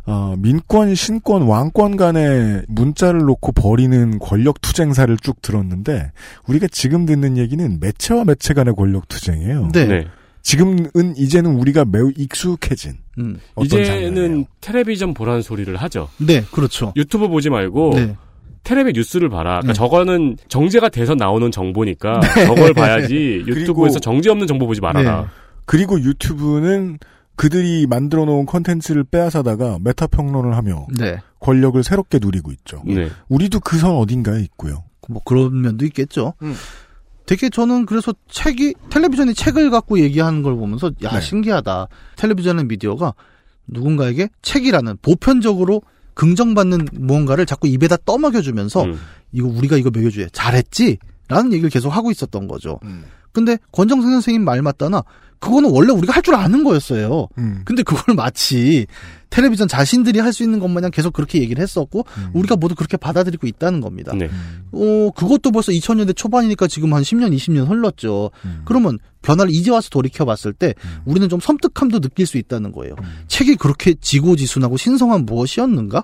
어, 0.07 0.35
민권, 0.37 0.93
신권, 0.93 1.43
왕권 1.43 1.97
간의 1.97 2.63
문자를 2.67 3.21
놓고 3.21 3.53
벌이는 3.53 4.19
권력 4.19 4.61
투쟁사를 4.61 5.17
쭉 5.17 5.41
들었는데 5.41 6.11
우리가 6.47 6.67
지금 6.71 7.07
듣는 7.07 7.37
얘기는 7.37 7.79
매체와 7.79 8.23
매체 8.25 8.53
간의 8.53 8.75
권력 8.75 9.07
투쟁이에요. 9.07 9.69
네. 9.73 9.85
네. 9.85 10.07
지금은 10.43 11.15
이제는 11.17 11.55
우리가 11.55 11.85
매우 11.85 12.11
익숙해진 12.15 12.97
음. 13.17 13.39
어떤 13.55 13.81
이제는 13.81 14.15
장르예요. 14.15 14.43
텔레비전 14.61 15.15
보라는 15.15 15.41
소리를 15.41 15.75
하죠. 15.75 16.07
네, 16.17 16.43
그렇죠. 16.51 16.93
유튜브 16.95 17.27
보지 17.27 17.49
말고 17.49 17.93
네. 17.95 18.15
텔레비 18.65 18.91
뉴스를 18.93 19.29
봐라. 19.29 19.61
그러니까 19.61 19.67
네. 19.67 19.73
저거는 19.73 20.37
정제가 20.49 20.89
돼서 20.89 21.15
나오는 21.15 21.49
정보니까 21.51 22.19
저걸 22.47 22.73
봐야지 22.73 23.43
유튜브에서 23.47 23.73
그리고- 23.93 23.99
정제 23.99 24.29
없는 24.29 24.47
정보 24.47 24.67
보지 24.67 24.81
말아라. 24.81 25.21
네. 25.21 25.27
그리고 25.65 25.99
유튜브는 25.99 26.99
그들이 27.37 27.85
만들어 27.87 28.25
놓은 28.25 28.45
컨텐츠를 28.45 29.03
빼앗아다가 29.05 29.77
메타 29.81 30.07
평론을 30.07 30.55
하며 30.55 30.87
네. 30.97 31.17
권력을 31.39 31.81
새롭게 31.83 32.19
누리고 32.21 32.51
있죠. 32.51 32.81
네. 32.85 33.09
우리도 33.29 33.59
그 33.61 33.77
선 33.77 33.91
어딘가에 33.95 34.41
있고요. 34.41 34.83
뭐 35.09 35.21
그런 35.25 35.61
면도 35.61 35.85
있겠죠. 35.85 36.33
음. 36.41 36.53
되게 37.25 37.49
저는 37.49 37.85
그래서 37.87 38.13
책이 38.29 38.75
텔레비전이 38.89 39.33
책을 39.33 39.69
갖고 39.71 39.99
얘기하는 39.99 40.43
걸 40.43 40.55
보면서 40.55 40.91
야 41.03 41.11
네. 41.11 41.21
신기하다. 41.21 41.87
텔레비전의 42.17 42.65
미디어가 42.65 43.13
누군가에게 43.67 44.29
책이라는 44.43 44.97
보편적으로 45.01 45.81
긍정받는 46.15 46.87
무언가를 46.93 47.45
자꾸 47.45 47.67
입에다 47.67 47.97
떠먹여주면서 48.05 48.83
음. 48.83 48.99
이거 49.31 49.47
우리가 49.47 49.77
이거 49.77 49.91
먹여줘야 49.93 50.27
잘했지? 50.31 50.97
라는 51.27 51.53
얘기를 51.53 51.69
계속 51.69 51.89
하고 51.89 52.11
있었던 52.11 52.47
거죠. 52.47 52.79
음. 52.83 53.05
근데 53.31 53.57
권정생 53.71 54.09
선생님 54.11 54.43
말 54.43 54.61
맞다나 54.61 55.03
그거는 55.39 55.69
원래 55.71 55.91
우리가 55.93 56.13
할 56.13 56.21
줄 56.21 56.33
아는 56.35 56.63
거였어요. 56.63 57.27
음. 57.37 57.61
근데 57.65 57.83
그걸 57.83 58.15
마치 58.15 58.87
텔레비전 59.29 59.67
자신들이 59.67 60.19
할 60.19 60.33
수 60.33 60.43
있는 60.43 60.59
것 60.59 60.67
마냥 60.69 60.89
계속 60.91 61.13
그렇게 61.13 61.39
얘기를 61.41 61.61
했었고 61.61 62.05
음. 62.17 62.29
우리가 62.33 62.55
모두 62.55 62.73
그렇게 62.75 62.97
받아들이고 62.97 63.45
있다는 63.47 63.79
겁니다. 63.81 64.13
네. 64.15 64.29
어, 64.71 65.11
그것도 65.15 65.51
벌써 65.51 65.71
2000년대 65.71 66.15
초반이니까 66.15 66.67
지금 66.67 66.93
한 66.93 67.03
10년, 67.03 67.35
20년 67.35 67.69
흘렀죠. 67.69 68.31
음. 68.45 68.61
그러면 68.65 68.97
변화를 69.21 69.53
이제 69.53 69.71
와서 69.71 69.89
돌이켜 69.89 70.25
봤을 70.25 70.53
때 70.53 70.73
우리는 71.05 71.27
좀 71.29 71.39
섬뜩함도 71.39 71.99
느낄 71.99 72.25
수 72.25 72.37
있다는 72.37 72.71
거예요. 72.71 72.95
책이 73.27 73.55
그렇게 73.55 73.93
지고지순하고 73.93 74.77
신성한 74.77 75.25
무엇이었는가? 75.25 76.03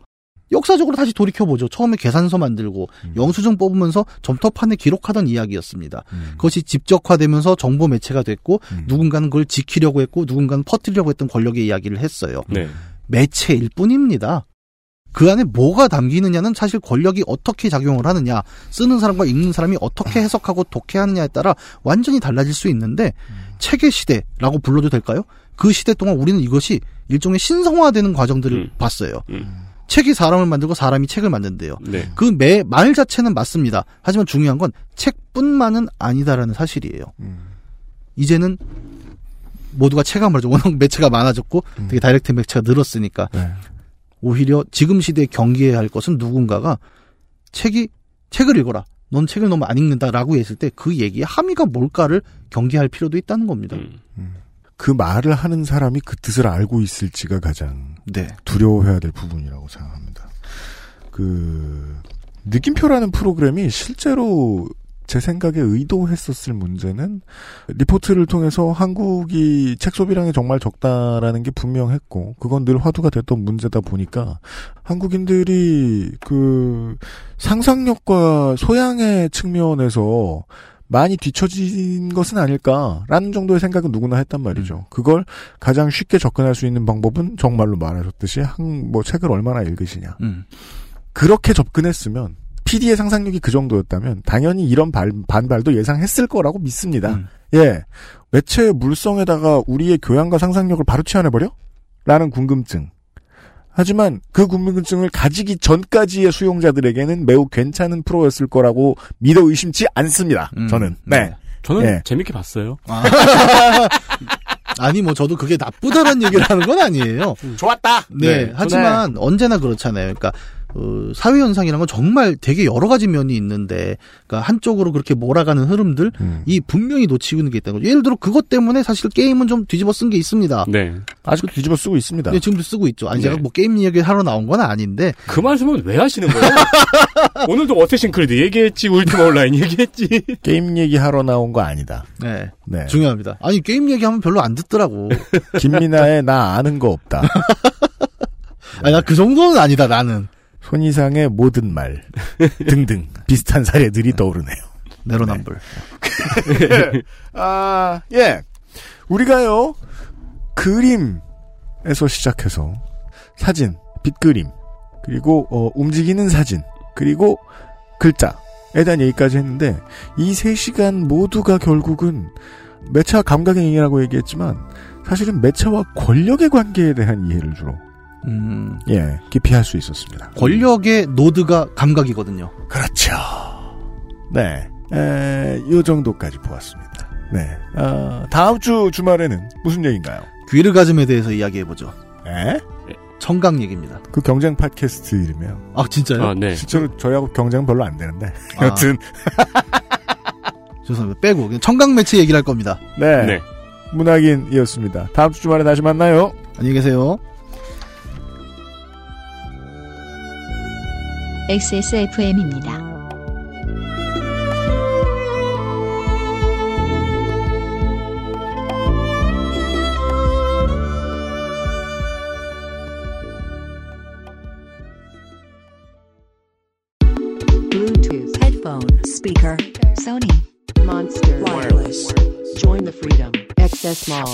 역사적으로 0.51 0.95
다시 0.95 1.13
돌이켜보죠. 1.13 1.67
처음에 1.69 1.97
계산서 1.97 2.37
만들고 2.37 2.89
영수증 3.15 3.57
뽑으면서 3.57 4.05
점토판에 4.21 4.75
기록하던 4.75 5.27
이야기였습니다. 5.27 6.03
그것이 6.31 6.63
집적화되면서 6.63 7.55
정보 7.55 7.87
매체가 7.87 8.23
됐고 8.23 8.61
누군가는 8.87 9.29
그걸 9.29 9.45
지키려고 9.45 10.01
했고 10.01 10.25
누군가는 10.27 10.63
퍼뜨리려고 10.63 11.09
했던 11.09 11.27
권력의 11.27 11.65
이야기를 11.65 11.99
했어요. 11.99 12.43
네. 12.49 12.67
매체일 13.07 13.69
뿐입니다. 13.75 14.45
그 15.13 15.29
안에 15.29 15.43
뭐가 15.43 15.87
담기느냐는 15.89 16.53
사실 16.53 16.79
권력이 16.79 17.23
어떻게 17.27 17.67
작용을 17.69 18.05
하느냐, 18.05 18.43
쓰는 18.69 18.99
사람과 18.99 19.25
읽는 19.25 19.51
사람이 19.51 19.77
어떻게 19.81 20.21
해석하고 20.21 20.63
독해하느냐에 20.65 21.27
따라 21.27 21.53
완전히 21.83 22.21
달라질 22.21 22.53
수 22.53 22.69
있는데, 22.69 23.13
책의 23.59 23.91
시대라고 23.91 24.59
불러도 24.59 24.89
될까요? 24.89 25.23
그 25.57 25.73
시대 25.73 25.93
동안 25.93 26.15
우리는 26.15 26.39
이것이 26.39 26.79
일종의 27.09 27.39
신성화되는 27.39 28.13
과정들을 28.13 28.57
음. 28.57 28.69
봤어요. 28.77 29.21
음. 29.91 29.93
책이 29.93 30.13
사람을 30.13 30.45
만들고 30.45 30.73
사람이 30.73 31.07
책을 31.07 31.29
만든대요. 31.29 31.75
네. 31.81 32.09
그매말 32.15 32.93
자체는 32.93 33.33
맞습니다. 33.33 33.83
하지만 34.01 34.25
중요한 34.25 34.57
건 34.57 34.71
책뿐만은 34.95 35.87
아니다라는 35.99 36.53
사실이에요. 36.53 37.03
음. 37.19 37.39
이제는 38.15 38.57
모두가 39.71 40.03
체감을 40.03 40.37
하죠. 40.37 40.49
워낙 40.49 40.75
매체가 40.77 41.09
많아졌고 41.09 41.63
되게 41.87 41.99
다이렉트 41.99 42.31
매체가 42.31 42.61
늘었으니까 42.69 43.29
네. 43.33 43.51
오히려 44.21 44.63
지금 44.71 45.01
시대에 45.01 45.25
경계해야 45.25 45.77
할 45.77 45.89
것은 45.89 46.17
누군가가 46.17 46.77
책이 47.51 47.89
책을 48.29 48.57
읽어라. 48.57 48.85
넌 49.09 49.27
책을 49.27 49.49
너무 49.49 49.65
안 49.65 49.77
읽는다라고 49.77 50.37
했을 50.37 50.55
때 50.55 50.69
그 50.73 50.95
얘기의 50.95 51.25
함의가 51.25 51.65
뭘까를 51.65 52.21
경계할 52.49 52.87
필요도 52.87 53.17
있다는 53.17 53.45
겁니다. 53.47 53.75
음. 54.17 54.35
그 54.81 54.89
말을 54.89 55.35
하는 55.35 55.63
사람이 55.63 55.99
그 56.03 56.15
뜻을 56.15 56.47
알고 56.47 56.81
있을지가 56.81 57.39
가장 57.39 57.93
네. 58.11 58.25
두려워해야 58.45 58.97
될 58.97 59.11
부분이라고 59.11 59.67
생각합니다. 59.67 60.27
그 61.11 61.99
느낌표라는 62.45 63.11
프로그램이 63.11 63.69
실제로 63.69 64.67
제 65.05 65.19
생각에 65.19 65.59
의도했었을 65.59 66.53
문제는 66.53 67.21
리포트를 67.67 68.25
통해서 68.25 68.71
한국이 68.71 69.75
책 69.77 69.93
소비량이 69.93 70.33
정말 70.33 70.59
적다라는 70.59 71.43
게 71.43 71.51
분명했고 71.51 72.37
그건 72.39 72.65
늘 72.65 72.79
화두가 72.79 73.11
됐던 73.11 73.45
문제다 73.45 73.81
보니까 73.81 74.39
한국인들이 74.81 76.13
그 76.21 76.95
상상력과 77.37 78.55
소양의 78.57 79.29
측면에서 79.29 80.43
많이 80.91 81.15
뒤처진 81.15 82.09
것은 82.13 82.37
아닐까라는 82.37 83.31
정도의 83.31 83.61
생각은 83.61 83.91
누구나 83.93 84.17
했단 84.17 84.41
말이죠. 84.41 84.87
그걸 84.89 85.23
가장 85.59 85.89
쉽게 85.89 86.17
접근할 86.17 86.53
수 86.53 86.65
있는 86.67 86.85
방법은 86.85 87.37
정말로 87.37 87.77
말하셨듯이 87.77 88.41
한 88.41 88.91
뭐 88.91 89.01
책을 89.01 89.31
얼마나 89.31 89.61
읽으시냐. 89.61 90.17
음. 90.21 90.43
그렇게 91.13 91.53
접근했으면 91.53 92.35
PD의 92.65 92.95
상상력이 92.97 93.39
그 93.39 93.51
정도였다면 93.51 94.23
당연히 94.25 94.67
이런 94.67 94.91
발- 94.91 95.11
반발도 95.27 95.75
예상했을 95.77 96.27
거라고 96.27 96.59
믿습니다. 96.59 97.13
음. 97.13 97.27
예. 97.53 97.83
매체의 98.31 98.73
물성에다가 98.73 99.61
우리의 99.67 99.97
교양과 100.01 100.37
상상력을 100.37 100.83
바로 100.85 101.03
치환해버려? 101.03 101.51
라는 102.05 102.29
궁금증. 102.29 102.89
하지만 103.73 104.21
그 104.31 104.47
궁금증을 104.47 105.09
가지기 105.09 105.57
전까지의 105.57 106.31
수용자들에게는 106.31 107.25
매우 107.25 107.47
괜찮은 107.47 108.03
프로였을 108.03 108.47
거라고 108.47 108.95
믿어 109.19 109.41
의심치 109.41 109.85
않습니다. 109.95 110.51
음. 110.57 110.67
저는. 110.67 110.95
네. 111.05 111.33
저는 111.63 111.83
예. 111.83 112.01
재밌게 112.03 112.33
봤어요. 112.33 112.77
아. 112.87 113.03
아니 114.79 115.01
뭐 115.01 115.13
저도 115.13 115.35
그게 115.35 115.57
나쁘다는 115.59 116.23
얘기를 116.23 116.43
하는 116.49 116.65
건 116.65 116.79
아니에요. 116.79 117.35
좋았다! 117.57 118.05
네, 118.09 118.45
네. 118.45 118.53
하지만 118.55 119.15
언제나 119.17 119.57
그렇잖아요. 119.57 120.13
그러니까 120.13 120.31
어, 120.73 121.11
사회 121.15 121.39
현상이란 121.39 121.79
건 121.79 121.87
정말 121.87 122.35
되게 122.35 122.65
여러 122.65 122.87
가지 122.87 123.07
면이 123.07 123.35
있는데, 123.35 123.97
그러니까 124.27 124.47
한쪽으로 124.47 124.91
그렇게 124.91 125.13
몰아가는 125.13 125.63
흐름들, 125.65 126.11
음. 126.21 126.43
이 126.45 126.59
분명히 126.59 127.07
놓치고 127.07 127.39
있는 127.39 127.51
게 127.51 127.57
있다는 127.57 127.79
거죠. 127.79 127.89
예를 127.89 128.03
들어 128.03 128.15
그것 128.15 128.49
때문에 128.49 128.83
사실 128.83 129.09
게임은 129.09 129.47
좀 129.47 129.65
뒤집어 129.65 129.91
쓴 129.93 130.09
게 130.09 130.17
있습니다. 130.17 130.65
네. 130.69 130.95
아직도 131.23 131.53
뒤집어 131.53 131.75
쓰고 131.75 131.97
있습니다. 131.97 132.31
네, 132.31 132.39
지금도 132.39 132.63
쓰고 132.63 132.87
있죠. 132.89 133.07
아니 133.09 133.21
네. 133.21 133.29
제가 133.29 133.37
뭐 133.41 133.51
게임 133.51 133.77
얘기 133.79 133.99
하러 133.99 134.23
나온 134.23 134.47
건 134.47 134.61
아닌데, 134.61 135.13
그 135.27 135.39
말씀은 135.39 135.83
왜 135.85 135.97
하시는 135.97 136.27
거예요? 136.27 136.49
오늘도 137.49 137.73
어쌔신 137.75 138.11
크리드 138.11 138.33
얘기했지, 138.41 138.87
울티마 138.87 139.23
온라인 139.25 139.55
얘기했지. 139.55 140.07
게임 140.43 140.77
얘기 140.77 140.97
하러 140.97 141.23
나온 141.23 141.51
거 141.53 141.61
아니다. 141.61 142.03
네, 142.19 142.49
네. 142.65 142.85
중요합니다. 142.87 143.37
아니 143.41 143.61
게임 143.61 143.89
얘기하면 143.89 144.21
별로 144.21 144.41
안 144.41 144.55
듣더라고. 144.55 145.09
김민아의 145.59 146.23
나 146.23 146.55
아는 146.55 146.79
거 146.79 146.89
없다. 146.89 147.21
아니 148.83 148.93
나 148.93 149.01
그 149.01 149.15
정도는 149.15 149.57
아니다 149.59 149.87
나는. 149.87 150.27
손 150.71 150.83
이상의 150.83 151.27
모든 151.27 151.73
말 151.73 152.01
등등 152.65 153.05
비슷한 153.27 153.65
사례들이 153.65 154.13
떠오르네요. 154.13 154.55
내로남불. 155.03 155.59
아, 157.33 158.01
예. 158.13 158.41
우리가요, 159.09 159.75
그림에서 160.55 162.07
시작해서 162.07 162.73
사진, 163.35 163.75
빗그림, 164.01 164.47
그리고, 165.03 165.45
어, 165.51 165.71
움직이는 165.75 166.29
사진, 166.29 166.61
그리고 166.95 167.37
글자에 167.99 168.85
대한 168.85 169.01
얘기까지 169.01 169.39
했는데, 169.39 169.77
이 170.17 170.33
세 170.33 170.55
시간 170.55 171.05
모두가 171.05 171.57
결국은 171.57 172.29
매체와 172.93 173.23
감각의 173.23 173.65
얘기라고 173.65 174.01
얘기했지만, 174.03 174.57
사실은 175.05 175.41
매체와 175.41 175.83
권력의 175.97 176.49
관계에 176.49 176.93
대한 176.93 177.27
이해를 177.27 177.55
주로, 177.55 177.75
음, 178.27 178.79
예, 178.89 179.19
깊이 179.29 179.53
할 179.53 179.63
수 179.63 179.77
있었습니다. 179.77 180.31
권력의 180.37 181.07
노드가 181.07 181.67
감각이거든요. 181.75 182.51
그렇죠. 182.67 183.11
네. 184.31 184.67
에, 184.93 185.61
요 185.71 185.81
정도까지 185.83 186.37
보았습니다. 186.39 187.09
네. 187.33 187.49
어, 187.75 188.25
다음 188.29 188.59
주 188.59 188.89
주말에는 188.91 189.49
무슨 189.63 189.85
얘기인가요? 189.85 190.21
귀르가즘에 190.49 191.05
대해서 191.05 191.31
이야기해보죠. 191.31 191.93
에? 192.27 192.59
청각 193.19 193.61
얘기입니다. 193.61 193.99
그 194.11 194.19
경쟁 194.21 194.55
팟캐스트 194.55 195.15
이름이에요. 195.15 195.71
아 195.75 195.85
진짜요? 195.89 196.23
아, 196.23 196.33
네. 196.33 196.55
실제로 196.55 196.95
저희하고 196.97 197.27
경쟁 197.33 197.65
별로 197.65 197.85
안 197.85 197.95
되는데. 197.95 198.33
아. 198.57 198.65
여튼, 198.65 198.97
죄송합니다. 200.85 201.19
빼고 201.21 201.43
그냥 201.47 201.59
청각 201.59 201.93
매체 201.93 202.17
얘기를 202.17 202.35
할 202.35 202.43
겁니다. 202.43 202.79
네. 202.99 203.25
네. 203.25 203.41
문학인이었습니다. 203.93 205.09
다음 205.13 205.31
주 205.31 205.41
주말에 205.43 205.63
다시 205.63 205.81
만나요. 205.81 206.33
안녕히 206.57 206.73
계세요. 206.73 207.17
XSFM입니다. 211.48 212.80
Bluetooth. 227.70 228.36
Headphone. 228.42 229.04
Speaker. 229.04 229.56
Sony. 230.00 230.32
Monster. 230.84 231.40
Wireless. 231.44 232.12
Join 232.56 232.84
the 232.84 232.92
freedom. 232.92 233.32
XS 233.58 234.08
Mall. 234.08 234.26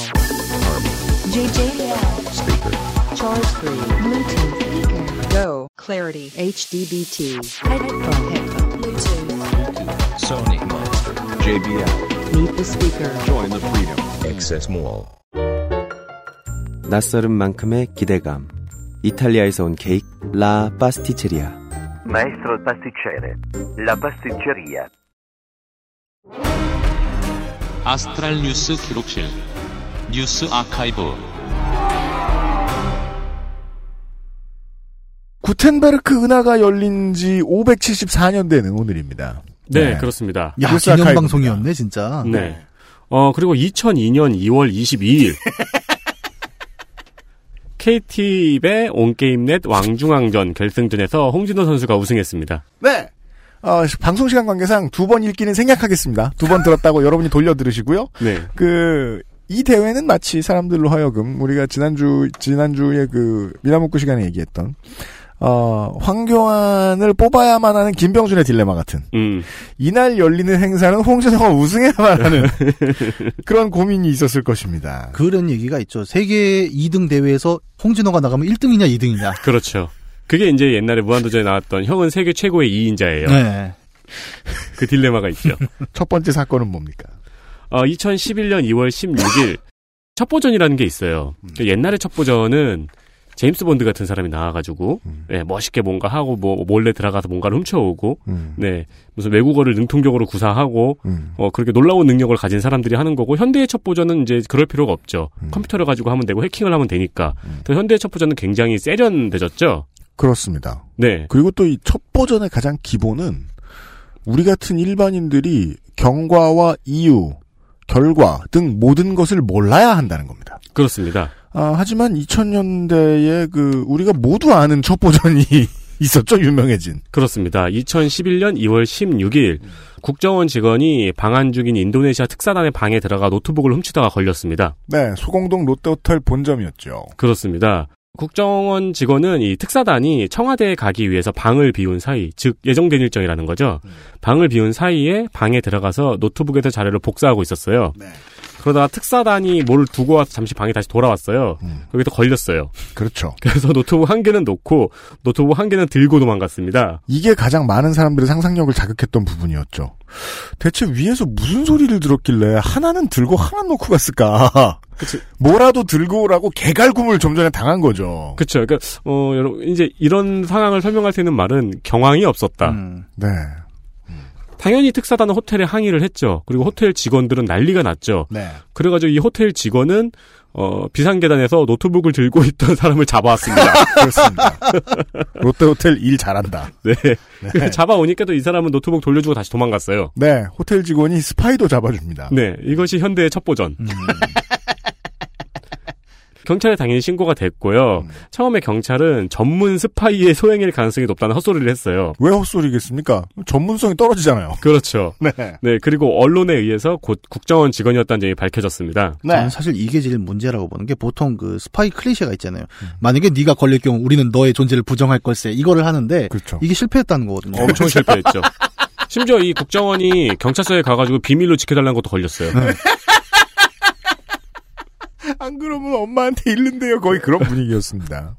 JJL. 1.32 1.98
Speaker. 2.32 3.16
Charge 3.16 3.46
3. 3.60 3.68
Bluetooth. 4.00 4.62
Speaker. 4.62 5.05
Go. 5.37 5.67
Clarity. 5.77 6.31
HDBT. 6.31 7.37
Headphone. 7.61 8.31
Headphone. 8.33 8.71
Bluetooth. 8.81 10.17
Sony 10.17 10.57
Monster. 10.65 11.13
JBL. 11.45 11.93
Meet 12.33 12.57
the 12.57 12.63
speaker. 12.63 13.09
Join 13.25 13.51
the 13.51 13.59
freedom. 13.59 13.99
Access 14.25 14.67
Mall. 14.67 15.05
낯설은 16.89 17.29
만큼의 17.29 17.89
기대감. 17.95 18.47
이탈리아에서 19.03 19.65
온 19.65 19.75
케이크 19.75 20.07
라 20.33 20.71
파스티체리아. 20.79 21.53
Maestro 22.07 22.57
pasticcere. 22.63 23.35
La 23.77 23.95
pasticceria. 23.95 24.89
아스트랄 27.83 28.41
뉴스 28.41 28.75
기록실 28.75 29.23
뉴스 30.11 30.45
아카이브 30.51 31.36
구텐베르크 35.47 36.25
은하가 36.25 36.59
열린 36.59 37.13
지 37.13 37.39
574년 37.41 38.49
되는 38.49 38.71
오늘입니다. 38.71 39.41
네, 39.69 39.95
그렇습니다. 39.97 40.53
야 40.61 40.77
기념. 40.77 41.13
방송이었네 41.15 41.71
진짜. 41.71 42.21
네. 42.29 42.59
어, 43.07 43.31
그리고 43.31 43.55
2002년 43.55 44.37
2월 44.37 44.69
22일. 44.69 45.33
KT의 47.77 48.89
온게임넷 48.91 49.65
왕중왕전 49.65 50.53
결승전에서 50.53 51.29
홍진호 51.31 51.63
선수가 51.63 51.95
우승했습니다. 51.95 52.65
네. 52.81 53.07
어, 53.61 53.83
방송 54.01 54.27
시간 54.27 54.45
관계상 54.47 54.89
두 54.89 55.07
번 55.07 55.23
읽기는 55.23 55.53
생략하겠습니다. 55.53 56.31
두 56.37 56.47
번 56.47 56.61
들었다고 56.61 57.03
여러분이 57.07 57.29
돌려 57.29 57.53
들으시고요. 57.53 58.09
네. 58.19 58.41
그, 58.55 59.21
이 59.47 59.63
대회는 59.63 60.05
마치 60.07 60.41
사람들로 60.41 60.89
하여금 60.89 61.41
우리가 61.41 61.67
지난주, 61.67 62.27
지난주에 62.37 63.05
그 63.05 63.53
미나문구 63.61 63.97
시간에 63.97 64.25
얘기했던 64.25 64.75
어, 65.39 65.95
황교안을 66.01 67.13
뽑아야만 67.13 67.75
하는 67.75 67.91
김병준의 67.91 68.43
딜레마 68.43 68.73
같은. 68.73 69.01
음. 69.13 69.43
이날 69.77 70.17
열리는 70.17 70.59
행사는 70.59 70.99
홍진호가 70.99 71.49
우승해야만 71.49 72.23
하는 72.23 72.45
그런 73.45 73.69
고민이 73.69 74.09
있었을 74.09 74.43
것입니다. 74.43 75.09
그런 75.13 75.49
얘기가 75.49 75.77
있죠. 75.79 76.05
세계 76.05 76.67
2등 76.67 77.07
대회에서 77.07 77.59
홍진호가 77.83 78.19
나가면 78.19 78.47
1등이냐 78.47 78.89
2등이냐. 78.97 79.41
그렇죠. 79.43 79.89
그게 80.25 80.49
이제 80.49 80.73
옛날에 80.73 81.01
무한도전에 81.01 81.43
나왔던 81.43 81.85
형은 81.85 82.09
세계 82.09 82.33
최고의 82.33 82.69
2인자예요. 82.69 83.27
네. 83.27 83.73
그 84.75 84.87
딜레마가 84.87 85.29
있죠. 85.29 85.55
첫 85.93 86.09
번째 86.09 86.31
사건은 86.31 86.67
뭡니까? 86.67 87.05
어, 87.69 87.83
2011년 87.83 88.63
2월 88.65 88.89
16일 88.89 89.57
첩보전이라는 90.15 90.75
게 90.77 90.83
있어요. 90.83 91.35
그 91.57 91.67
옛날에 91.67 91.97
첩보전은 91.97 92.87
제임스 93.37 93.63
본드 93.63 93.85
같은 93.85 94.05
사람이 94.05 94.27
나와가지고 94.27 94.99
네, 95.29 95.43
멋있게 95.45 95.81
뭔가 95.81 96.09
하고 96.09 96.35
뭐 96.35 96.65
몰래 96.67 96.91
들어가서 96.91 97.29
뭔가를 97.29 97.57
훔쳐오고 97.59 98.19
음. 98.27 98.53
네 98.57 98.85
무슨 99.15 99.31
외국어를 99.31 99.75
능통적으로 99.75 100.25
구사하고 100.25 100.97
음. 101.05 101.33
어 101.37 101.49
그렇게 101.51 101.71
놀라운 101.71 102.05
능력을 102.07 102.35
가진 102.35 102.59
사람들이 102.59 102.95
하는 102.95 103.15
거고 103.15 103.37
현대의 103.37 103.67
첩보전은 103.67 104.23
이제 104.23 104.41
그럴 104.49 104.65
필요가 104.65 104.91
없죠. 104.91 105.29
컴퓨터를 105.51 105.85
가지고 105.85 106.11
하면 106.11 106.25
되고 106.25 106.43
해킹을 106.43 106.73
하면 106.73 106.87
되니까. 106.87 107.33
또 107.63 107.73
현대의 107.73 107.99
첩보전은 107.99 108.35
굉장히 108.35 108.77
세련되졌죠. 108.77 109.85
그렇습니다. 110.17 110.83
네. 110.95 111.25
그리고 111.29 111.51
또 111.51 111.63
이 111.65 111.77
첩보전의 111.83 112.49
가장 112.49 112.77
기본은 112.81 113.45
우리 114.25 114.43
같은 114.43 114.77
일반인들이 114.79 115.75
경과와 115.95 116.75
이유, 116.85 117.33
결과 117.87 118.41
등 118.51 118.79
모든 118.79 119.15
것을 119.15 119.41
몰라야 119.41 119.95
한다는 119.95 120.27
겁니다. 120.27 120.59
그렇습니다. 120.73 121.29
아, 121.59 121.73
하지만 121.75 122.13
2000년대에 122.13 123.51
그 123.51 123.83
우리가 123.87 124.13
모두 124.13 124.53
아는 124.53 124.83
첩보전이 124.83 125.41
있었죠, 125.99 126.39
유명해진. 126.39 127.01
그렇습니다. 127.09 127.65
2011년 127.65 128.55
2월 128.59 128.83
16일 128.83 129.57
국정원 130.03 130.47
직원이 130.47 131.11
방한 131.13 131.51
중인 131.51 131.75
인도네시아 131.75 132.27
특사단의 132.27 132.69
방에 132.69 132.99
들어가 132.99 133.29
노트북을 133.29 133.73
훔치다가 133.73 134.09
걸렸습니다. 134.09 134.75
네, 134.85 135.15
소공동 135.17 135.65
롯데호텔 135.65 136.19
본점이었죠. 136.19 137.07
그렇습니다. 137.15 137.87
국정원 138.19 138.93
직원은 138.93 139.41
이 139.41 139.55
특사단이 139.57 140.29
청와대에 140.29 140.75
가기 140.75 141.09
위해서 141.09 141.31
방을 141.31 141.71
비운 141.71 141.99
사이, 141.99 142.29
즉 142.35 142.57
예정된 142.65 143.01
일정이라는 143.01 143.47
거죠. 143.47 143.79
방을 144.21 144.49
비운 144.49 144.73
사이에 144.73 145.27
방에 145.33 145.61
들어가서 145.61 146.17
노트북에서 146.19 146.69
자료를 146.69 146.99
복사하고 146.99 147.41
있었어요. 147.41 147.93
그러다가 148.67 148.87
특사단이 148.87 149.63
뭘 149.63 149.85
두고 149.85 150.15
와서 150.15 150.31
잠시 150.31 150.53
방에 150.53 150.73
다시 150.73 150.87
돌아왔어요. 150.89 151.57
거기서 151.91 152.11
걸렸어요. 152.11 152.69
그렇죠. 152.93 153.33
그래서 153.41 153.69
노트북 153.71 154.09
한 154.09 154.23
개는 154.23 154.43
놓고 154.43 154.91
노트북 155.23 155.57
한 155.57 155.69
개는 155.69 155.87
들고 155.87 156.19
도망갔습니다. 156.19 157.01
이게 157.07 157.33
가장 157.33 157.65
많은 157.65 157.93
사람들의 157.93 158.27
상상력을 158.27 158.73
자극했던 158.73 159.23
부분이었죠. 159.25 159.95
대체 160.59 160.85
위에서 160.85 161.25
무슨 161.25 161.65
소리를 161.65 161.99
들었길래 161.99 162.59
하나는 162.61 163.07
들고 163.07 163.35
하나 163.35 163.63
놓고 163.63 163.85
갔을까? 163.87 164.79
뭐라도 165.39 165.83
들고 165.83 166.23
오라고 166.23 166.49
개갈굼을 166.49 167.19
좀 167.19 167.35
전에 167.35 167.49
당한 167.49 167.81
거죠. 167.81 168.33
그렇죠. 168.37 168.65
그러니까 168.65 168.77
어 169.05 169.33
여러분 169.35 169.63
이제 169.63 169.89
이런 169.99 170.45
상황을 170.45 170.81
설명할 170.81 171.13
수 171.13 171.21
있는 171.21 171.33
말은 171.33 171.71
경황이 171.83 172.25
없었다. 172.25 172.71
네. 173.15 173.27
당연히 174.59 174.91
특사단은 174.91 175.33
호텔에 175.35 175.63
항의를 175.63 176.01
했죠. 176.01 176.43
그리고 176.45 176.63
호텔 176.65 176.93
직원들은 176.93 177.45
난리가 177.45 177.83
났죠. 177.83 178.27
네. 178.29 178.47
그래가지고 178.73 179.11
이 179.11 179.17
호텔 179.19 179.53
직원은 179.53 180.11
어, 180.53 180.87
비상계단에서 180.87 181.65
노트북을 181.67 182.13
들고 182.13 182.43
있던 182.45 182.75
사람을 182.75 183.05
잡아왔습니다. 183.05 183.73
그렇습니다. 183.95 184.57
롯데호텔 185.35 185.99
일 186.01 186.17
잘한다. 186.17 186.71
네. 186.83 187.69
잡아오니까 187.69 188.25
또 188.25 188.33
이 188.33 188.39
사람은 188.39 188.71
노트북 188.71 189.01
돌려주고 189.01 189.35
다시 189.35 189.51
도망갔어요. 189.51 190.11
네, 190.15 190.45
호텔 190.57 190.83
직원이 190.83 191.21
스파이도 191.21 191.67
잡아줍니다. 191.67 192.29
네, 192.31 192.55
이것이 192.63 192.97
현대의 192.97 193.29
첩보전. 193.29 193.75
경찰에 196.47 196.77
당연히 196.77 197.01
신고가 197.01 197.33
됐고요. 197.33 198.05
처음에 198.31 198.61
경찰은 198.61 199.27
전문 199.29 199.77
스파이의 199.77 200.33
소행일 200.33 200.71
가능성이 200.71 201.05
높다는 201.05 201.35
헛소리를 201.35 201.69
했어요. 201.69 202.13
왜 202.19 202.31
헛소리겠습니까? 202.31 203.25
전문성이 203.45 203.97
떨어지잖아요. 203.97 204.53
그렇죠. 204.61 205.13
네. 205.19 205.31
네, 205.61 205.77
그리고 205.81 206.21
언론에 206.23 206.53
의해서 206.53 206.95
곧 207.01 207.19
국정원 207.29 207.73
직원이었다는 207.73 208.21
점이 208.21 208.35
밝혀졌습니다. 208.35 209.15
네. 209.25 209.33
저는 209.35 209.49
사실 209.49 209.73
이게 209.75 209.99
제일 209.99 210.19
문제라고 210.19 210.69
보는 210.69 210.85
게 210.85 210.95
보통 210.95 211.35
그 211.35 211.57
스파이 211.59 211.89
클리셰가 211.89 212.31
있잖아요. 212.35 212.63
만약에 213.01 213.29
네가 213.31 213.53
걸릴 213.53 213.79
경우 213.79 213.99
우리는 214.01 214.29
너의 214.31 214.53
존재를 214.53 214.83
부정할 214.83 215.19
걸세. 215.19 215.51
이거를 215.51 215.85
하는데 215.85 216.29
그렇죠. 216.29 216.59
이게 216.61 216.73
실패했다는 216.73 217.27
거거든요. 217.27 217.61
엄청 217.61 217.89
실패했죠. 217.89 218.41
심지어 219.09 219.39
이 219.39 219.51
국정원이 219.51 220.31
경찰서에 220.39 220.81
가가지고 220.81 221.19
비밀로 221.19 221.57
지켜달라는 221.57 221.93
것도 221.93 222.09
걸렸어요. 222.09 222.51
안 225.39 225.59
그러면 225.59 225.95
엄마한테 225.95 226.51
잃는데요. 226.51 226.99
거의 226.99 227.19
그런 227.19 227.39
분위기였습니다. 227.39 228.35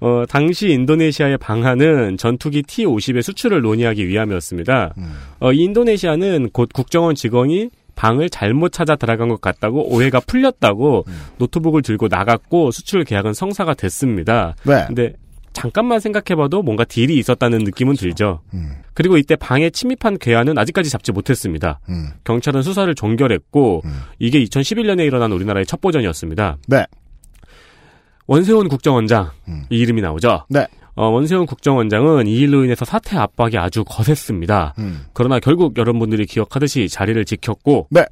어, 0.00 0.24
당시 0.28 0.70
인도네시아의 0.70 1.38
방한은 1.38 2.16
전투기 2.16 2.62
T-50의 2.62 3.22
수출을 3.22 3.62
논의하기 3.62 4.06
위함이었습니다. 4.08 4.94
어, 5.40 5.52
이 5.52 5.62
인도네시아는 5.62 6.50
곧 6.52 6.70
국정원 6.72 7.14
직원이 7.14 7.70
방을 7.94 8.28
잘못 8.28 8.72
찾아 8.72 8.96
들어간 8.96 9.28
것 9.28 9.40
같다고 9.40 9.88
오해가 9.88 10.20
풀렸다고 10.20 11.04
노트북을 11.38 11.82
들고 11.82 12.08
나갔고 12.08 12.70
수출 12.70 13.04
계약은 13.04 13.34
성사가 13.34 13.74
됐습니다. 13.74 14.56
네. 14.64 14.84
근데 14.86 15.14
잠깐만 15.54 16.00
생각해봐도 16.00 16.62
뭔가 16.62 16.84
딜이 16.84 17.16
있었다는 17.16 17.60
느낌은 17.60 17.94
들죠. 17.94 18.42
그리고 18.92 19.16
이때 19.16 19.36
방에 19.36 19.70
침입한 19.70 20.18
괴한은 20.18 20.58
아직까지 20.58 20.90
잡지 20.90 21.12
못했습니다. 21.12 21.80
음. 21.88 22.10
경찰은 22.24 22.62
수사를 22.62 22.92
종결했고 22.94 23.82
이게 24.18 24.44
2011년에 24.44 25.06
일어난 25.06 25.32
우리나라의 25.32 25.64
첩보전이었습니다. 25.64 26.58
네. 26.68 26.84
원세훈 28.26 28.68
국정원장 28.68 29.30
이 29.70 29.78
이름이 29.78 30.02
나오죠. 30.02 30.46
네. 30.48 30.66
어, 30.96 31.08
원세훈 31.08 31.46
국정원장은 31.46 32.26
이 32.28 32.36
일로 32.36 32.64
인해서 32.64 32.84
사태 32.84 33.16
압박이 33.16 33.58
아주 33.58 33.84
거셌습니다. 33.84 34.74
음. 34.78 35.06
그러나 35.12 35.40
결국 35.40 35.76
여러분들이 35.76 36.24
기억하듯이 36.26 36.88
자리를 36.88 37.24
지켰고 37.24 37.88
네. 37.90 38.04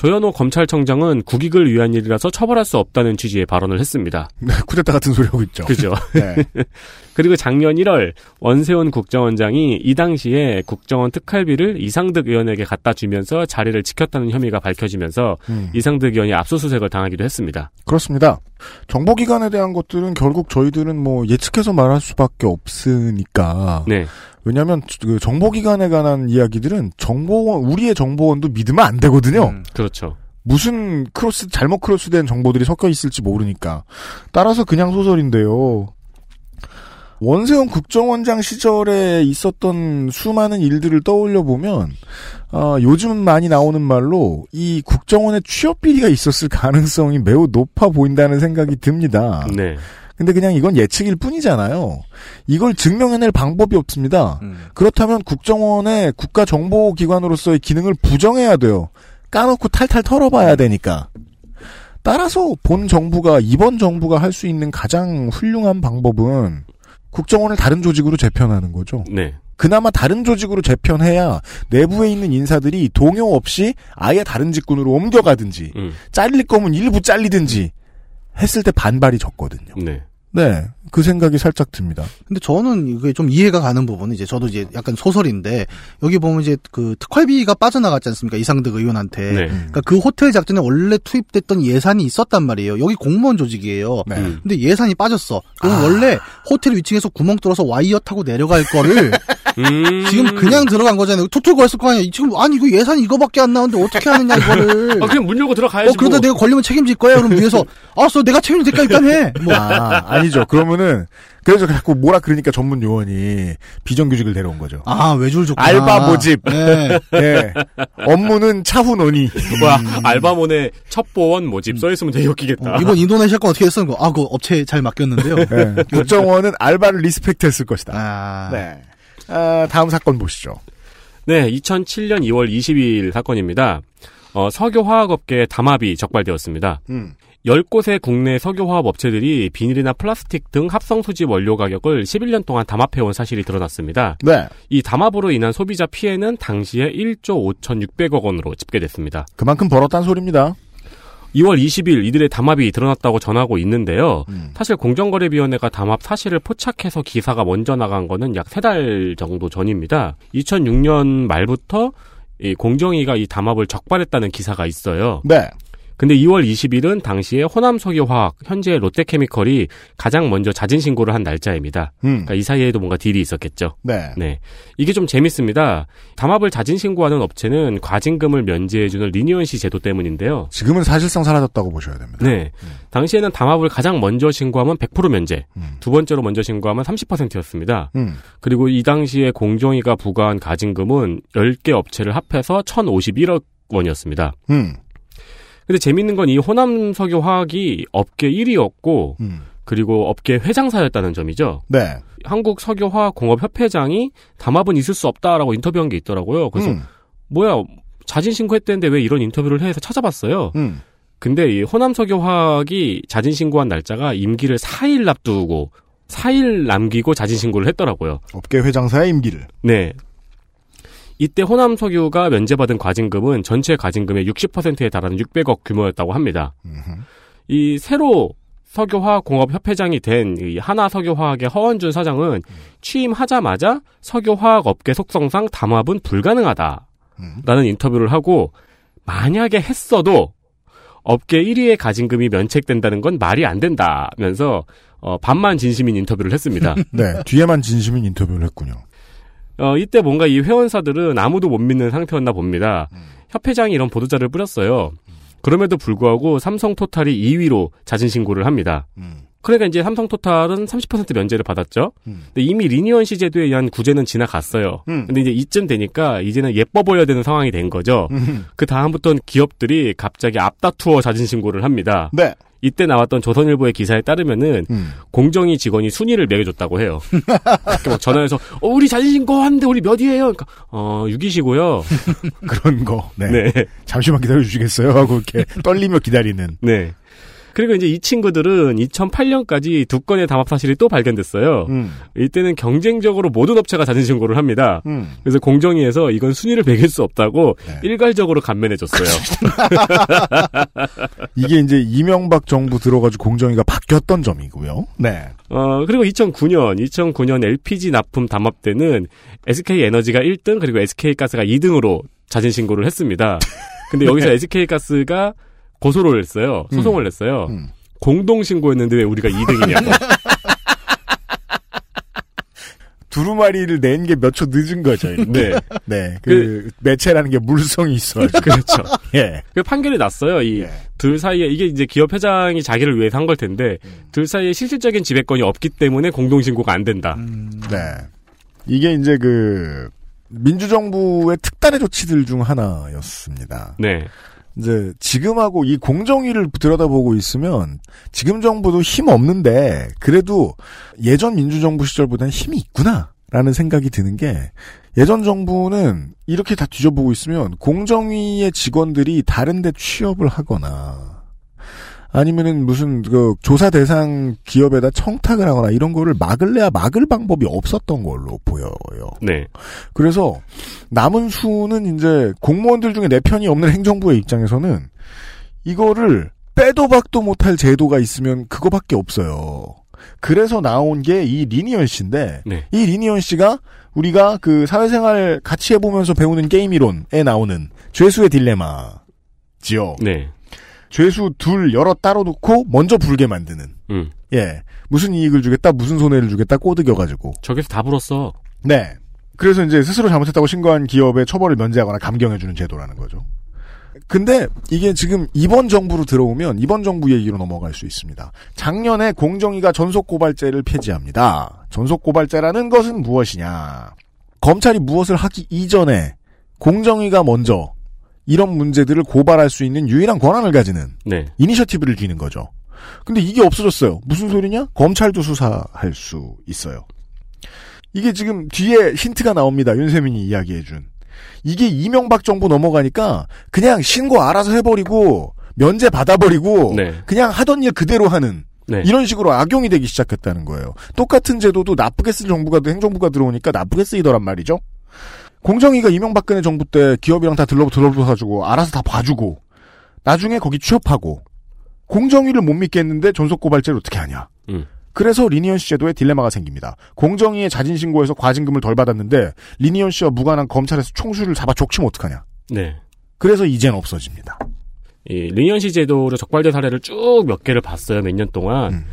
조현호 0.00 0.32
검찰청장은 0.32 1.24
국익을 1.24 1.70
위한 1.70 1.92
일이라서 1.92 2.30
처벌할 2.30 2.64
수 2.64 2.78
없다는 2.78 3.18
취지의 3.18 3.44
발언을 3.44 3.78
했습니다. 3.78 4.30
네, 4.40 4.54
쿠데타 4.66 4.94
같은 4.94 5.12
소리 5.12 5.26
하고 5.26 5.42
있죠. 5.42 5.66
그죠. 5.66 5.92
네. 6.14 6.42
그리고 7.12 7.36
작년 7.36 7.74
1월 7.74 8.14
원세훈 8.38 8.90
국정원장이 8.90 9.76
이 9.76 9.94
당시에 9.94 10.62
국정원 10.64 11.10
특활비를 11.10 11.82
이상득 11.82 12.28
의원에게 12.28 12.64
갖다 12.64 12.94
주면서 12.94 13.44
자리를 13.44 13.82
지켰다는 13.82 14.30
혐의가 14.30 14.58
밝혀지면서 14.58 15.36
음. 15.50 15.68
이상득 15.74 16.14
의원이 16.14 16.32
압수수색을 16.32 16.88
당하기도 16.88 17.22
했습니다. 17.22 17.70
그렇습니다. 17.84 18.40
정보기관에 18.88 19.50
대한 19.50 19.74
것들은 19.74 20.14
결국 20.14 20.48
저희들은 20.48 20.96
뭐 20.96 21.26
예측해서 21.28 21.74
말할 21.74 22.00
수밖에 22.00 22.46
없으니까. 22.46 23.84
네. 23.86 24.06
왜냐하면 24.50 24.82
그 25.00 25.20
정보기관에 25.20 25.88
관한 25.88 26.28
이야기들은 26.28 26.90
정보원 26.96 27.64
우리의 27.70 27.94
정보원도 27.94 28.48
믿으면 28.48 28.84
안 28.84 28.96
되거든요. 28.98 29.62
그렇죠. 29.72 30.16
무슨 30.42 31.06
cross 31.12 31.48
잘못 31.50 31.78
cross된 31.78 32.26
정보들이 32.26 32.64
섞여 32.64 32.88
있을지 32.88 33.22
모르니까. 33.22 33.84
따라서 34.32 34.64
그냥 34.64 34.90
소설인데요. 34.90 35.94
원세훈 37.20 37.68
국정원장 37.68 38.42
시절에 38.42 39.22
있었던 39.22 40.08
수많은 40.10 40.60
일들을 40.60 41.02
떠올려 41.04 41.44
보면 41.44 41.92
어, 42.50 42.76
요즘 42.80 43.18
많이 43.18 43.48
나오는 43.48 43.80
말로 43.80 44.46
이 44.50 44.82
국정원에 44.84 45.40
취업 45.44 45.80
비리가 45.80 46.08
있었을 46.08 46.48
가능성이 46.48 47.20
매우 47.20 47.46
높아 47.52 47.90
보인다는 47.90 48.40
생각이 48.40 48.76
듭니다. 48.76 49.46
네. 49.54 49.76
근데 50.20 50.34
그냥 50.34 50.52
이건 50.52 50.76
예측일 50.76 51.16
뿐이잖아요. 51.16 52.02
이걸 52.46 52.74
증명해낼 52.74 53.32
방법이 53.32 53.74
없습니다. 53.74 54.38
그렇다면 54.74 55.22
국정원의 55.22 56.12
국가정보기관으로서의 56.12 57.58
기능을 57.58 57.94
부정해야 58.02 58.58
돼요. 58.58 58.90
까놓고 59.30 59.68
탈탈 59.68 60.02
털어봐야 60.02 60.56
되니까. 60.56 61.08
따라서 62.02 62.54
본 62.62 62.86
정부가 62.86 63.40
이번 63.40 63.78
정부가 63.78 64.18
할 64.20 64.30
수 64.34 64.46
있는 64.46 64.70
가장 64.70 65.30
훌륭한 65.32 65.80
방법은 65.80 66.64
국정원을 67.08 67.56
다른 67.56 67.80
조직으로 67.80 68.18
재편하는 68.18 68.72
거죠. 68.72 69.04
네. 69.10 69.34
그나마 69.56 69.90
다른 69.90 70.22
조직으로 70.22 70.60
재편해야 70.60 71.40
내부에 71.70 72.12
있는 72.12 72.34
인사들이 72.34 72.90
동요 72.92 73.24
없이 73.32 73.72
아예 73.94 74.22
다른 74.22 74.52
직군으로 74.52 74.92
옮겨가든지 74.92 75.72
음. 75.76 75.92
잘릴 76.12 76.44
거면 76.44 76.74
일부 76.74 77.00
잘리든지 77.00 77.72
했을 78.36 78.62
때 78.62 78.70
반발이 78.70 79.18
적거든요. 79.18 79.72
네. 79.82 80.02
네, 80.32 80.64
그 80.92 81.02
생각이 81.02 81.38
살짝 81.38 81.72
듭니다. 81.72 82.04
근데 82.26 82.38
저는 82.40 82.86
이게 82.88 83.12
좀 83.12 83.30
이해가 83.30 83.60
가는 83.60 83.84
부분은 83.84 84.14
이제 84.14 84.24
저도 84.24 84.46
이제 84.46 84.66
약간 84.74 84.94
소설인데 84.96 85.66
여기 86.04 86.18
보면 86.18 86.40
이제 86.42 86.56
그 86.70 86.94
특활비가 87.00 87.54
빠져나갔지 87.54 88.08
않습니까 88.10 88.36
이상득 88.36 88.74
의원한테. 88.76 89.32
네. 89.32 89.46
그러니까 89.48 89.80
그 89.84 89.98
호텔 89.98 90.30
작전에 90.30 90.60
원래 90.60 90.98
투입됐던 90.98 91.64
예산이 91.64 92.04
있었단 92.04 92.44
말이에요. 92.44 92.78
여기 92.78 92.94
공무원 92.94 93.36
조직이에요. 93.36 94.04
네. 94.06 94.16
음. 94.16 94.38
근데 94.42 94.58
예산이 94.58 94.94
빠졌어. 94.94 95.42
그럼 95.60 95.82
원래 95.82 96.18
호텔 96.48 96.74
위층에서 96.76 97.08
구멍 97.08 97.36
뚫어서 97.36 97.64
와이어 97.64 97.98
타고 98.00 98.22
내려갈 98.22 98.62
거를 98.64 99.10
음. 99.58 100.04
지금 100.10 100.34
그냥 100.36 100.64
들어간 100.64 100.96
거잖아요. 100.96 101.26
툭툭 101.26 101.58
했을 101.60 101.76
거 101.78 101.90
아니야. 101.90 102.04
지금 102.12 102.36
아니 102.36 102.54
이거 102.56 102.70
예산 102.70 102.98
이거밖에 103.00 103.40
안 103.40 103.52
나오는데 103.52 103.82
어떻게 103.82 104.08
하느냐 104.08 104.36
이거를. 104.36 105.02
아, 105.02 105.06
그냥 105.06 105.26
문 105.26 105.36
열고 105.38 105.54
들어가야지. 105.54 105.90
어 105.90 105.92
그러다 105.98 106.16
뭐. 106.16 106.20
내가 106.20 106.34
걸리면 106.34 106.62
책임질 106.62 106.94
거야. 106.94 107.16
그럼 107.16 107.32
위에서 107.32 107.64
알았어 107.96 108.22
내가 108.24 108.40
책임질 108.40 108.72
테니까 108.72 108.98
일단 108.98 109.10
해. 109.10 109.32
뭐 109.42 109.54
아, 109.54 110.19
아니죠. 110.20 110.44
그러면은 110.46 111.06
그래서 111.44 111.66
자꾸 111.66 111.94
뭐라 111.94 112.18
그러니까 112.18 112.50
전문 112.50 112.82
요원이 112.82 113.54
비정규직을 113.84 114.32
데려온 114.34 114.58
거죠. 114.58 114.82
아, 114.86 115.12
외줄 115.12 115.46
좋구나. 115.46 115.66
알바 115.66 116.08
모집. 116.08 116.40
네. 116.44 116.98
네. 117.10 117.52
업무는 118.06 118.62
차후 118.62 118.96
논의. 118.96 119.30
뭐야, 119.60 119.78
알바몬의 120.04 120.70
첩보원 120.88 121.46
모집 121.46 121.78
써 121.78 121.90
있으면 121.90 122.12
되게 122.12 122.26
웃기겠다. 122.26 122.76
어, 122.76 122.78
이번 122.80 122.96
인도네시아 122.96 123.38
건 123.38 123.50
어떻게 123.50 123.64
했어? 123.66 123.82
아, 123.98 124.12
그 124.12 124.22
업체 124.22 124.64
잘 124.64 124.82
맡겼는데요. 124.82 125.36
네. 125.36 125.74
국정원은 125.92 126.52
알바를 126.58 127.00
리스펙트했을 127.00 127.64
것이다. 127.66 127.92
아, 127.96 128.50
네. 128.52 128.82
아, 129.28 129.66
다음 129.70 129.88
사건 129.90 130.18
보시죠. 130.18 130.60
네, 131.26 131.50
2007년 131.50 132.22
2월 132.24 132.50
22일 132.50 133.12
사건입니다. 133.12 133.80
어, 134.32 134.50
석유화학업계에 134.50 135.46
담합이 135.46 135.96
적발되었습니다. 135.96 136.80
음. 136.90 137.14
10곳의 137.46 138.02
국내 138.02 138.38
석유화학 138.38 138.84
업체들이 138.86 139.48
비닐이나 139.50 139.94
플라스틱 139.94 140.50
등 140.52 140.66
합성 140.70 141.02
수지 141.02 141.24
원료 141.24 141.56
가격을 141.56 142.04
11년 142.04 142.44
동안 142.44 142.66
담합해온 142.66 143.12
사실이 143.14 143.44
드러났습니다. 143.44 144.18
네. 144.22 144.46
이 144.68 144.82
담합으로 144.82 145.30
인한 145.30 145.52
소비자 145.52 145.86
피해는 145.86 146.36
당시에 146.36 146.92
1조 146.92 147.54
5,600억 147.62 148.22
원으로 148.22 148.54
집계됐습니다. 148.54 149.26
그만큼 149.36 149.68
벌었다는 149.70 150.04
소리입니다. 150.04 150.54
2월 151.34 151.62
20일 151.64 152.04
이들의 152.06 152.28
담합이 152.28 152.72
드러났다고 152.72 153.20
전하고 153.20 153.56
있는데요. 153.58 154.24
음. 154.28 154.50
사실 154.54 154.76
공정거래위원회가 154.76 155.68
담합 155.70 156.02
사실을 156.02 156.40
포착해서 156.40 157.02
기사가 157.02 157.44
먼저 157.44 157.76
나간 157.76 158.08
거는 158.08 158.34
약 158.36 158.48
세 158.48 158.60
달 158.60 159.14
정도 159.16 159.48
전입니다. 159.48 160.16
2006년 160.34 161.26
말부터 161.28 161.92
이 162.40 162.54
공정위가 162.54 163.14
이 163.16 163.26
담합을 163.28 163.66
적발했다는 163.68 164.30
기사가 164.32 164.66
있어요. 164.66 165.22
네. 165.24 165.48
근데 166.00 166.14
2월 166.14 166.50
20일은 166.50 167.02
당시에 167.02 167.42
호남 167.42 167.76
석유화학, 167.76 168.36
현재 168.46 168.78
롯데케미컬이 168.78 169.68
가장 169.98 170.30
먼저 170.30 170.50
자진 170.50 170.80
신고를 170.80 171.12
한 171.12 171.22
날짜입니다. 171.22 171.92
음. 172.04 172.24
그러니까 172.24 172.32
이 172.32 172.40
사이에도 172.40 172.78
뭔가 172.78 172.96
딜이 172.96 173.20
있었겠죠. 173.20 173.76
네. 173.82 174.14
네. 174.16 174.40
이게 174.78 174.94
좀 174.94 175.06
재밌습니다. 175.06 175.86
담합을 176.16 176.48
자진 176.48 176.78
신고하는 176.78 177.20
업체는 177.20 177.80
과징금을 177.82 178.44
면제해주는 178.44 179.10
리니언시 179.10 179.58
제도 179.58 179.78
때문인데요. 179.78 180.48
지금은 180.50 180.84
사실상 180.84 181.22
사라졌다고 181.22 181.68
보셔야 181.70 181.98
됩니다. 181.98 182.26
네. 182.26 182.50
당시에는 182.88 183.30
담합을 183.32 183.68
가장 183.68 184.00
먼저 184.00 184.30
신고하면 184.30 184.78
100% 184.78 185.10
면제, 185.10 185.44
음. 185.58 185.76
두 185.80 185.90
번째로 185.90 186.22
먼저 186.22 186.42
신고하면 186.42 186.82
30%였습니다. 186.82 187.90
음. 187.96 188.14
그리고 188.40 188.68
이 188.68 188.82
당시에 188.82 189.32
공정위가 189.32 189.96
부과한 189.96 190.40
가징금은 190.40 191.20
10개 191.36 191.72
업체를 191.72 192.16
합해서 192.16 192.62
1,051억 192.62 193.42
원이었습니다. 193.68 194.32
음. 195.70 195.72
근데 195.72 195.78
재밌는 195.78 196.16
건 196.16 196.28
이 196.28 196.36
호남 196.38 196.92
석유화학이 196.92 197.86
업계 197.92 198.30
1위였고, 198.30 199.20
음. 199.20 199.42
그리고 199.64 200.08
업계 200.08 200.34
회장사였다는 200.34 201.14
점이죠. 201.14 201.62
네. 201.68 201.96
한국 202.24 202.60
석유화학공업협회장이 202.60 204.10
담합은 204.38 204.76
있을 204.76 204.94
수 204.94 205.06
없다라고 205.08 205.54
인터뷰한 205.54 205.88
게 205.88 205.96
있더라고요. 205.96 206.50
그래서 206.50 206.70
음. 206.70 206.82
뭐야 207.28 207.62
자진 208.04 208.32
신고했대는데 208.32 208.88
왜 208.88 209.00
이런 209.00 209.22
인터뷰를 209.22 209.60
해 209.60 209.68
해서 209.68 209.78
찾아봤어요. 209.80 210.52
음. 210.56 210.80
근데 211.20 211.50
이 211.54 211.62
호남 211.62 211.94
석유화학이 211.94 213.02
자진 213.08 213.32
신고한 213.32 213.68
날짜가 213.68 214.14
임기를 214.14 214.56
4일 214.58 215.08
앞두고 215.08 215.70
4일 216.08 216.66
남기고 216.66 217.14
자진 217.14 217.36
신고를 217.38 217.68
했더라고요. 217.68 218.18
업계 218.32 218.58
회장사의 218.58 219.08
임기를. 219.10 219.46
네. 219.62 219.92
이때 221.20 221.42
호남 221.42 221.76
석유가 221.76 222.30
면제받은 222.30 222.78
과징금은 222.78 223.42
전체 223.42 223.76
과징금의 223.76 224.24
60%에 224.26 224.88
달하는 224.88 225.18
600억 225.18 225.58
규모였다고 225.66 226.14
합니다. 226.14 226.54
이 227.46 227.76
새로 227.78 228.30
석유화학공업협회장이 228.64 230.00
된 230.00 230.36
이 230.40 230.56
하나석유화학의 230.58 231.50
허원준 231.50 231.92
사장은 231.92 232.40
취임하자마자 232.80 233.82
석유화학 234.00 234.66
업계 234.66 234.94
속성상 234.94 235.48
담합은 235.52 236.00
불가능하다라는 236.02 236.84
음. 237.20 237.64
인터뷰를 237.64 238.10
하고 238.12 238.52
만약에 239.04 239.60
했어도 239.60 240.32
업계 241.02 241.42
1위의 241.42 241.76
가징금이 241.76 242.30
면책된다는 242.30 243.02
건 243.02 243.18
말이 243.18 243.44
안 243.44 243.60
된다면서 243.60 244.64
어, 245.00 245.18
반만 245.18 245.58
진심인 245.58 245.96
인터뷰를 245.96 246.32
했습니다. 246.32 246.74
네. 246.92 247.22
뒤에만 247.26 247.60
진심인 247.60 248.06
인터뷰를 248.06 248.42
했군요. 248.44 248.74
어, 249.60 249.76
이때 249.76 250.00
뭔가 250.00 250.26
이 250.26 250.40
회원사들은 250.40 251.18
아무도 251.18 251.48
못 251.48 251.58
믿는 251.58 251.90
상태였나 251.90 252.32
봅니다. 252.32 252.88
협회장이 253.30 253.72
이런 253.72 253.88
보도자를 253.88 254.28
뿌렸어요. 254.28 254.92
그럼에도 255.42 255.76
불구하고 255.76 256.38
삼성토탈이 256.38 257.12
2위로 257.12 257.70
자진 257.84 258.08
신고를 258.08 258.46
합니다. 258.46 258.86
음. 258.98 259.22
그러니까 259.42 259.66
이제 259.66 259.82
삼성토탈은 259.82 260.66
30% 260.66 261.14
면제를 261.14 261.42
받았죠. 261.42 261.92
음. 262.06 262.24
근데 262.26 262.42
이미 262.42 262.68
리니언시 262.68 263.16
제도에 263.16 263.44
의한 263.44 263.70
구제는 263.70 264.04
지나갔어요. 264.04 264.84
음. 264.88 265.06
근데 265.06 265.22
이제 265.22 265.30
이쯤 265.30 265.66
되니까 265.66 266.20
이제는 266.20 266.54
예뻐 266.54 266.82
보여야 266.82 267.06
되는 267.06 267.22
상황이 267.22 267.50
된 267.50 267.70
거죠. 267.70 268.08
음. 268.10 268.44
그 268.56 268.66
다음부터는 268.66 269.20
기업들이 269.24 269.94
갑자기 269.96 270.38
앞다투어 270.38 271.00
자진 271.00 271.24
신고를 271.24 271.64
합니다. 271.64 272.10
네. 272.12 272.34
이때 272.62 272.86
나왔던 272.86 273.22
조선일보의 273.22 273.72
기사에 273.72 274.02
따르면은 274.02 274.66
음. 274.70 274.92
공정위 275.10 275.58
직원이 275.58 275.90
순위를 275.90 276.26
매겨줬다고 276.26 276.80
해요. 276.80 277.00
이렇게 277.12 277.90
막 277.90 278.00
전화해서 278.00 278.36
어, 278.60 278.68
우리 278.68 278.88
자진 278.88 279.12
신고 279.12 279.36
하는데 279.36 279.64
우리 279.66 279.80
몇 279.80 280.00
위예요? 280.00 280.32
그러니까 280.32 280.46
어 280.68 281.04
6위시고요. 281.08 281.82
그런 282.46 282.84
거. 282.84 283.10
네. 283.16 283.30
네. 283.30 283.64
잠시만 283.84 284.20
기다려 284.20 284.42
주시겠어요? 284.42 284.90
하고 284.90 285.14
이렇게 285.16 285.44
떨리며 285.62 286.00
기다리는. 286.00 286.58
네. 286.60 286.92
그리고 287.60 287.74
이제 287.74 287.86
이 287.86 287.98
친구들은 287.98 288.76
2008년까지 288.76 289.86
두 289.86 290.00
건의 290.00 290.26
담합 290.26 290.48
사실이 290.48 290.76
또 290.76 290.88
발견됐어요. 290.88 291.66
음. 291.68 291.92
이때는 292.16 292.54
경쟁적으로 292.54 293.28
모든 293.28 293.58
업체가 293.58 293.84
자진 293.84 294.02
신고를 294.02 294.38
합니다. 294.38 294.80
음. 294.86 295.12
그래서 295.22 295.38
공정위에서 295.40 296.10
이건 296.10 296.32
순위를 296.32 296.62
매길 296.66 296.88
수 296.88 297.02
없다고 297.02 297.58
네. 297.66 297.80
일괄적으로 297.82 298.40
감면해줬어요. 298.40 299.04
이게 301.36 301.58
이제 301.58 301.84
이명박 301.86 302.46
정부 302.46 302.78
들어가지고 302.78 303.24
공정위가 303.24 303.62
바뀌었던 303.64 304.22
점이고요. 304.22 304.86
네. 304.96 305.28
어, 305.50 305.84
그리고 305.84 306.04
2009년, 306.04 306.82
2009년 306.82 307.44
LPG 307.44 307.90
납품 307.90 308.26
담합 308.26 308.62
때는 308.62 309.06
SK 309.46 309.82
에너지가 309.82 310.20
1등 310.20 310.60
그리고 310.60 310.78
SK 310.78 311.14
가스가 311.14 311.44
2등으로 311.44 312.00
자진 312.30 312.50
신고를 312.50 312.86
했습니다. 312.86 313.38
근데 313.90 314.06
여기서 314.08 314.30
SK 314.30 314.64
가스가 314.64 315.34
고소를 315.80 316.20
했어요. 316.20 316.66
소송을 316.72 317.04
냈어요. 317.04 317.46
네. 317.48 317.54
음. 317.56 317.68
공동 318.00 318.42
신고했는데 318.42 318.96
왜 318.96 319.02
우리가 319.02 319.28
2등이냐고. 319.28 319.90
두루마리를 323.10 323.80
낸 323.80 324.04
게 324.06 324.14
몇 324.14 324.30
초 324.32 324.46
늦은 324.48 324.84
거죠. 324.84 325.08
네. 325.26 325.52
네. 325.84 326.16
그, 326.22 326.70
매체라는 326.78 327.30
게 327.30 327.38
물성이 327.40 327.94
있어요. 327.94 328.28
그렇죠. 328.40 328.84
예. 329.16 329.42
그 329.52 329.64
판결이 329.64 329.98
났어요. 329.98 330.40
이 330.42 330.60
예. 330.60 330.70
둘 330.96 331.18
사이에 331.18 331.46
이게 331.48 331.66
이제 331.66 331.86
기업 331.86 332.12
회장이 332.12 332.62
자기를 332.62 332.96
위해서 332.98 333.18
한 333.18 333.26
걸 333.26 333.36
텐데 333.36 333.78
둘 334.12 334.26
사이에 334.28 334.52
실질적인 334.52 335.02
지배권이 335.02 335.42
없기 335.42 335.70
때문에 335.70 336.10
공동 336.10 336.40
신고가 336.40 336.72
안 336.72 336.84
된다. 336.84 337.16
네. 337.68 337.78
이게 338.66 338.92
이제 338.94 339.18
그, 339.18 339.88
민주정부의 340.28 341.36
특단의 341.42 341.80
조치들 341.80 342.24
중 342.26 342.42
하나였습니다. 342.42 343.74
네. 343.80 344.06
이제 344.56 344.92
지금하고 344.98 345.64
이 345.64 345.76
공정위를 345.76 346.50
들여다보고 346.58 347.14
있으면 347.14 347.78
지금 348.12 348.40
정부도 348.40 348.82
힘 348.82 349.08
없는데 349.08 349.88
그래도 350.00 350.54
예전 351.02 351.36
민주정부 351.36 351.86
시절보다는 351.86 352.30
힘이 352.30 352.58
있구나라는 352.58 353.52
생각이 353.52 353.90
드는 353.90 354.16
게 354.16 354.50
예전 354.96 355.22
정부는 355.22 356.14
이렇게 356.26 356.54
다 356.54 356.66
뒤져보고 356.66 357.12
있으면 357.12 357.56
공정위의 357.58 358.52
직원들이 358.52 359.22
다른 359.24 359.62
데 359.62 359.72
취업을 359.76 360.26
하거나 360.28 361.19
아니면은 362.12 362.66
무슨 362.66 363.02
그 363.02 363.34
조사 363.42 363.70
대상 363.70 364.36
기업에다 364.44 364.90
청탁을 364.90 365.46
하거나 365.46 365.70
이런 365.70 365.92
거를 365.92 366.14
막을래야 366.18 366.70
막을 366.70 367.06
방법이 367.06 367.46
없었던 367.48 368.02
걸로 368.02 368.38
보여요. 368.44 368.72
네. 369.22 369.46
그래서 369.92 370.40
남은 370.90 371.28
수는 371.28 371.94
이제 371.96 372.32
공무원들 372.40 372.94
중에 372.94 373.08
내 373.08 373.20
편이 373.20 373.46
없는 373.46 373.70
행정부의 373.70 374.18
입장에서는 374.18 374.80
이거를 375.64 376.30
빼도 376.54 376.88
박도 376.88 377.22
못할 377.22 377.56
제도가 377.56 377.98
있으면 377.98 378.46
그거밖에 378.48 378.96
없어요. 378.96 379.76
그래서 380.20 380.60
나온 380.60 381.02
게 381.02 381.22
이 381.24 381.44
leniency인데 381.44 382.42
네. 382.46 382.64
이 382.72 382.86
leniency가 382.86 383.58
우리가 383.94 384.38
그 384.40 384.66
사회생활 384.66 385.40
같이 385.44 385.74
해보면서 385.74 386.14
배우는 386.14 386.48
게임 386.48 386.72
이론에 386.72 387.22
나오는 387.24 387.68
죄수의 387.92 388.28
딜레마지요. 388.30 389.96
네. 390.02 390.28
죄수 390.90 391.32
둘 391.38 391.72
여러 391.72 391.94
따로 391.94 392.22
놓고 392.24 392.66
먼저 392.68 392.98
불게 392.98 393.26
만드는. 393.26 393.66
음. 393.90 394.10
예. 394.32 394.62
무슨 394.88 395.14
이익을 395.14 395.40
주겠다, 395.40 395.72
무슨 395.72 395.98
손해를 395.98 396.28
주겠다 396.28 396.56
꼬드겨가지고. 396.56 397.34
저기서 397.42 397.68
다 397.68 397.82
불었어. 397.82 398.32
네. 398.62 398.94
그래서 399.36 399.64
이제 399.64 399.82
스스로 399.82 400.08
잘못했다고 400.08 400.46
신고한 400.46 400.86
기업의 400.86 401.24
처벌을 401.26 401.56
면제하거나 401.56 401.98
감경해주는 401.98 402.54
제도라는 402.54 402.96
거죠. 402.96 403.24
근데 404.06 404.46
이게 404.70 404.92
지금 404.92 405.26
이번 405.32 405.68
정부로 405.68 406.04
들어오면 406.04 406.58
이번 406.58 406.82
정부 406.82 407.12
얘기로 407.12 407.38
넘어갈 407.38 407.72
수 407.72 407.86
있습니다. 407.86 408.32
작년에 408.54 409.12
공정위가 409.12 409.72
전속고발제를 409.72 410.62
폐지합니다. 410.62 411.66
전속고발제라는 411.70 412.68
것은 412.68 413.02
무엇이냐. 413.02 413.92
검찰이 414.40 414.78
무엇을 414.78 415.16
하기 415.16 415.46
이전에 415.50 416.14
공정위가 416.58 417.22
먼저 417.22 417.72
이런 418.26 418.56
문제들을 418.56 419.02
고발할 419.04 419.50
수 419.50 419.64
있는 419.64 419.88
유일한 419.88 420.18
권한을 420.18 420.52
가지는 420.52 420.94
네. 421.04 421.26
이니셔티브를 421.38 421.96
쥐는 421.96 422.18
거죠. 422.18 422.50
근데 423.04 423.20
이게 423.20 423.42
없어졌어요. 423.42 424.00
무슨 424.04 424.28
소리냐? 424.28 424.66
검찰도 424.74 425.22
수사할 425.22 425.92
수 425.94 426.36
있어요. 426.46 426.84
이게 427.92 428.12
지금 428.12 428.48
뒤에 428.48 428.94
힌트가 428.94 429.32
나옵니다. 429.32 429.76
윤세민이 429.76 430.24
이야기해준. 430.26 430.86
이게 431.42 431.68
이명박 431.68 432.24
정부 432.24 432.48
넘어가니까 432.48 433.26
그냥 433.50 433.82
신고 433.82 434.22
알아서 434.22 434.52
해버리고 434.52 435.34
면제 435.54 435.90
받아버리고 435.90 436.74
네. 436.76 436.94
그냥 437.06 437.30
하던 437.30 437.62
일 437.62 437.72
그대로 437.72 438.08
하는 438.08 438.44
네. 438.66 438.82
이런 438.86 439.04
식으로 439.04 439.32
악용이 439.32 439.68
되기 439.68 439.86
시작했다는 439.86 440.44
거예요. 440.44 440.74
똑같은 440.94 441.40
제도도 441.40 441.74
나쁘게 441.74 442.12
쓸 442.12 442.28
정부가 442.28 442.60
행정부가 442.64 443.08
들어오니까 443.10 443.50
나쁘게 443.50 443.84
쓰이더란 443.84 444.22
말이죠. 444.22 444.60
공정위가 445.42 445.88
이명박근혜 445.88 446.42
정부 446.42 446.64
때 446.64 446.96
기업이랑 447.00 447.36
다 447.36 447.44
들러 447.44 447.68
들러붙어가지고 447.70 448.46
알아서 448.46 448.70
다 448.70 448.82
봐주고 448.82 449.38
나중에 450.04 450.38
거기 450.38 450.58
취업하고 450.58 451.22
공정위를 451.86 452.42
못 452.42 452.54
믿겠는데 452.54 453.12
전속고발죄를 453.12 453.78
어떻게 453.78 453.98
하냐. 453.98 454.28
음. 454.50 454.66
그래서 454.92 455.28
leniency 455.28 455.68
제도에 455.70 455.92
딜레마가 455.92 456.30
생깁니다. 456.30 456.76
공정위에 456.94 457.48
자진 457.48 457.76
신고해서 457.76 458.14
과징금을 458.14 458.60
덜 458.60 458.74
받았는데 458.74 459.32
leniency와 459.60 460.10
무관한 460.10 460.46
검찰에서 460.48 460.90
총수를 460.94 461.34
잡아 461.34 461.54
족치면 461.54 461.86
어떡하냐. 461.88 462.24
네. 462.50 462.76
그래서 463.18 463.46
이젠 463.46 463.74
없어집니다. 463.74 464.38
이 465.08 465.14
leniency 465.32 465.72
제도로 465.72 466.16
적발된 466.16 466.52
사례를 466.52 466.80
쭉 466.80 467.24
몇 467.26 467.42
개를 467.44 467.60
봤어요. 467.60 468.02
몇 468.02 468.14
년 468.14 468.28
동안. 468.32 468.72
음. 468.72 468.84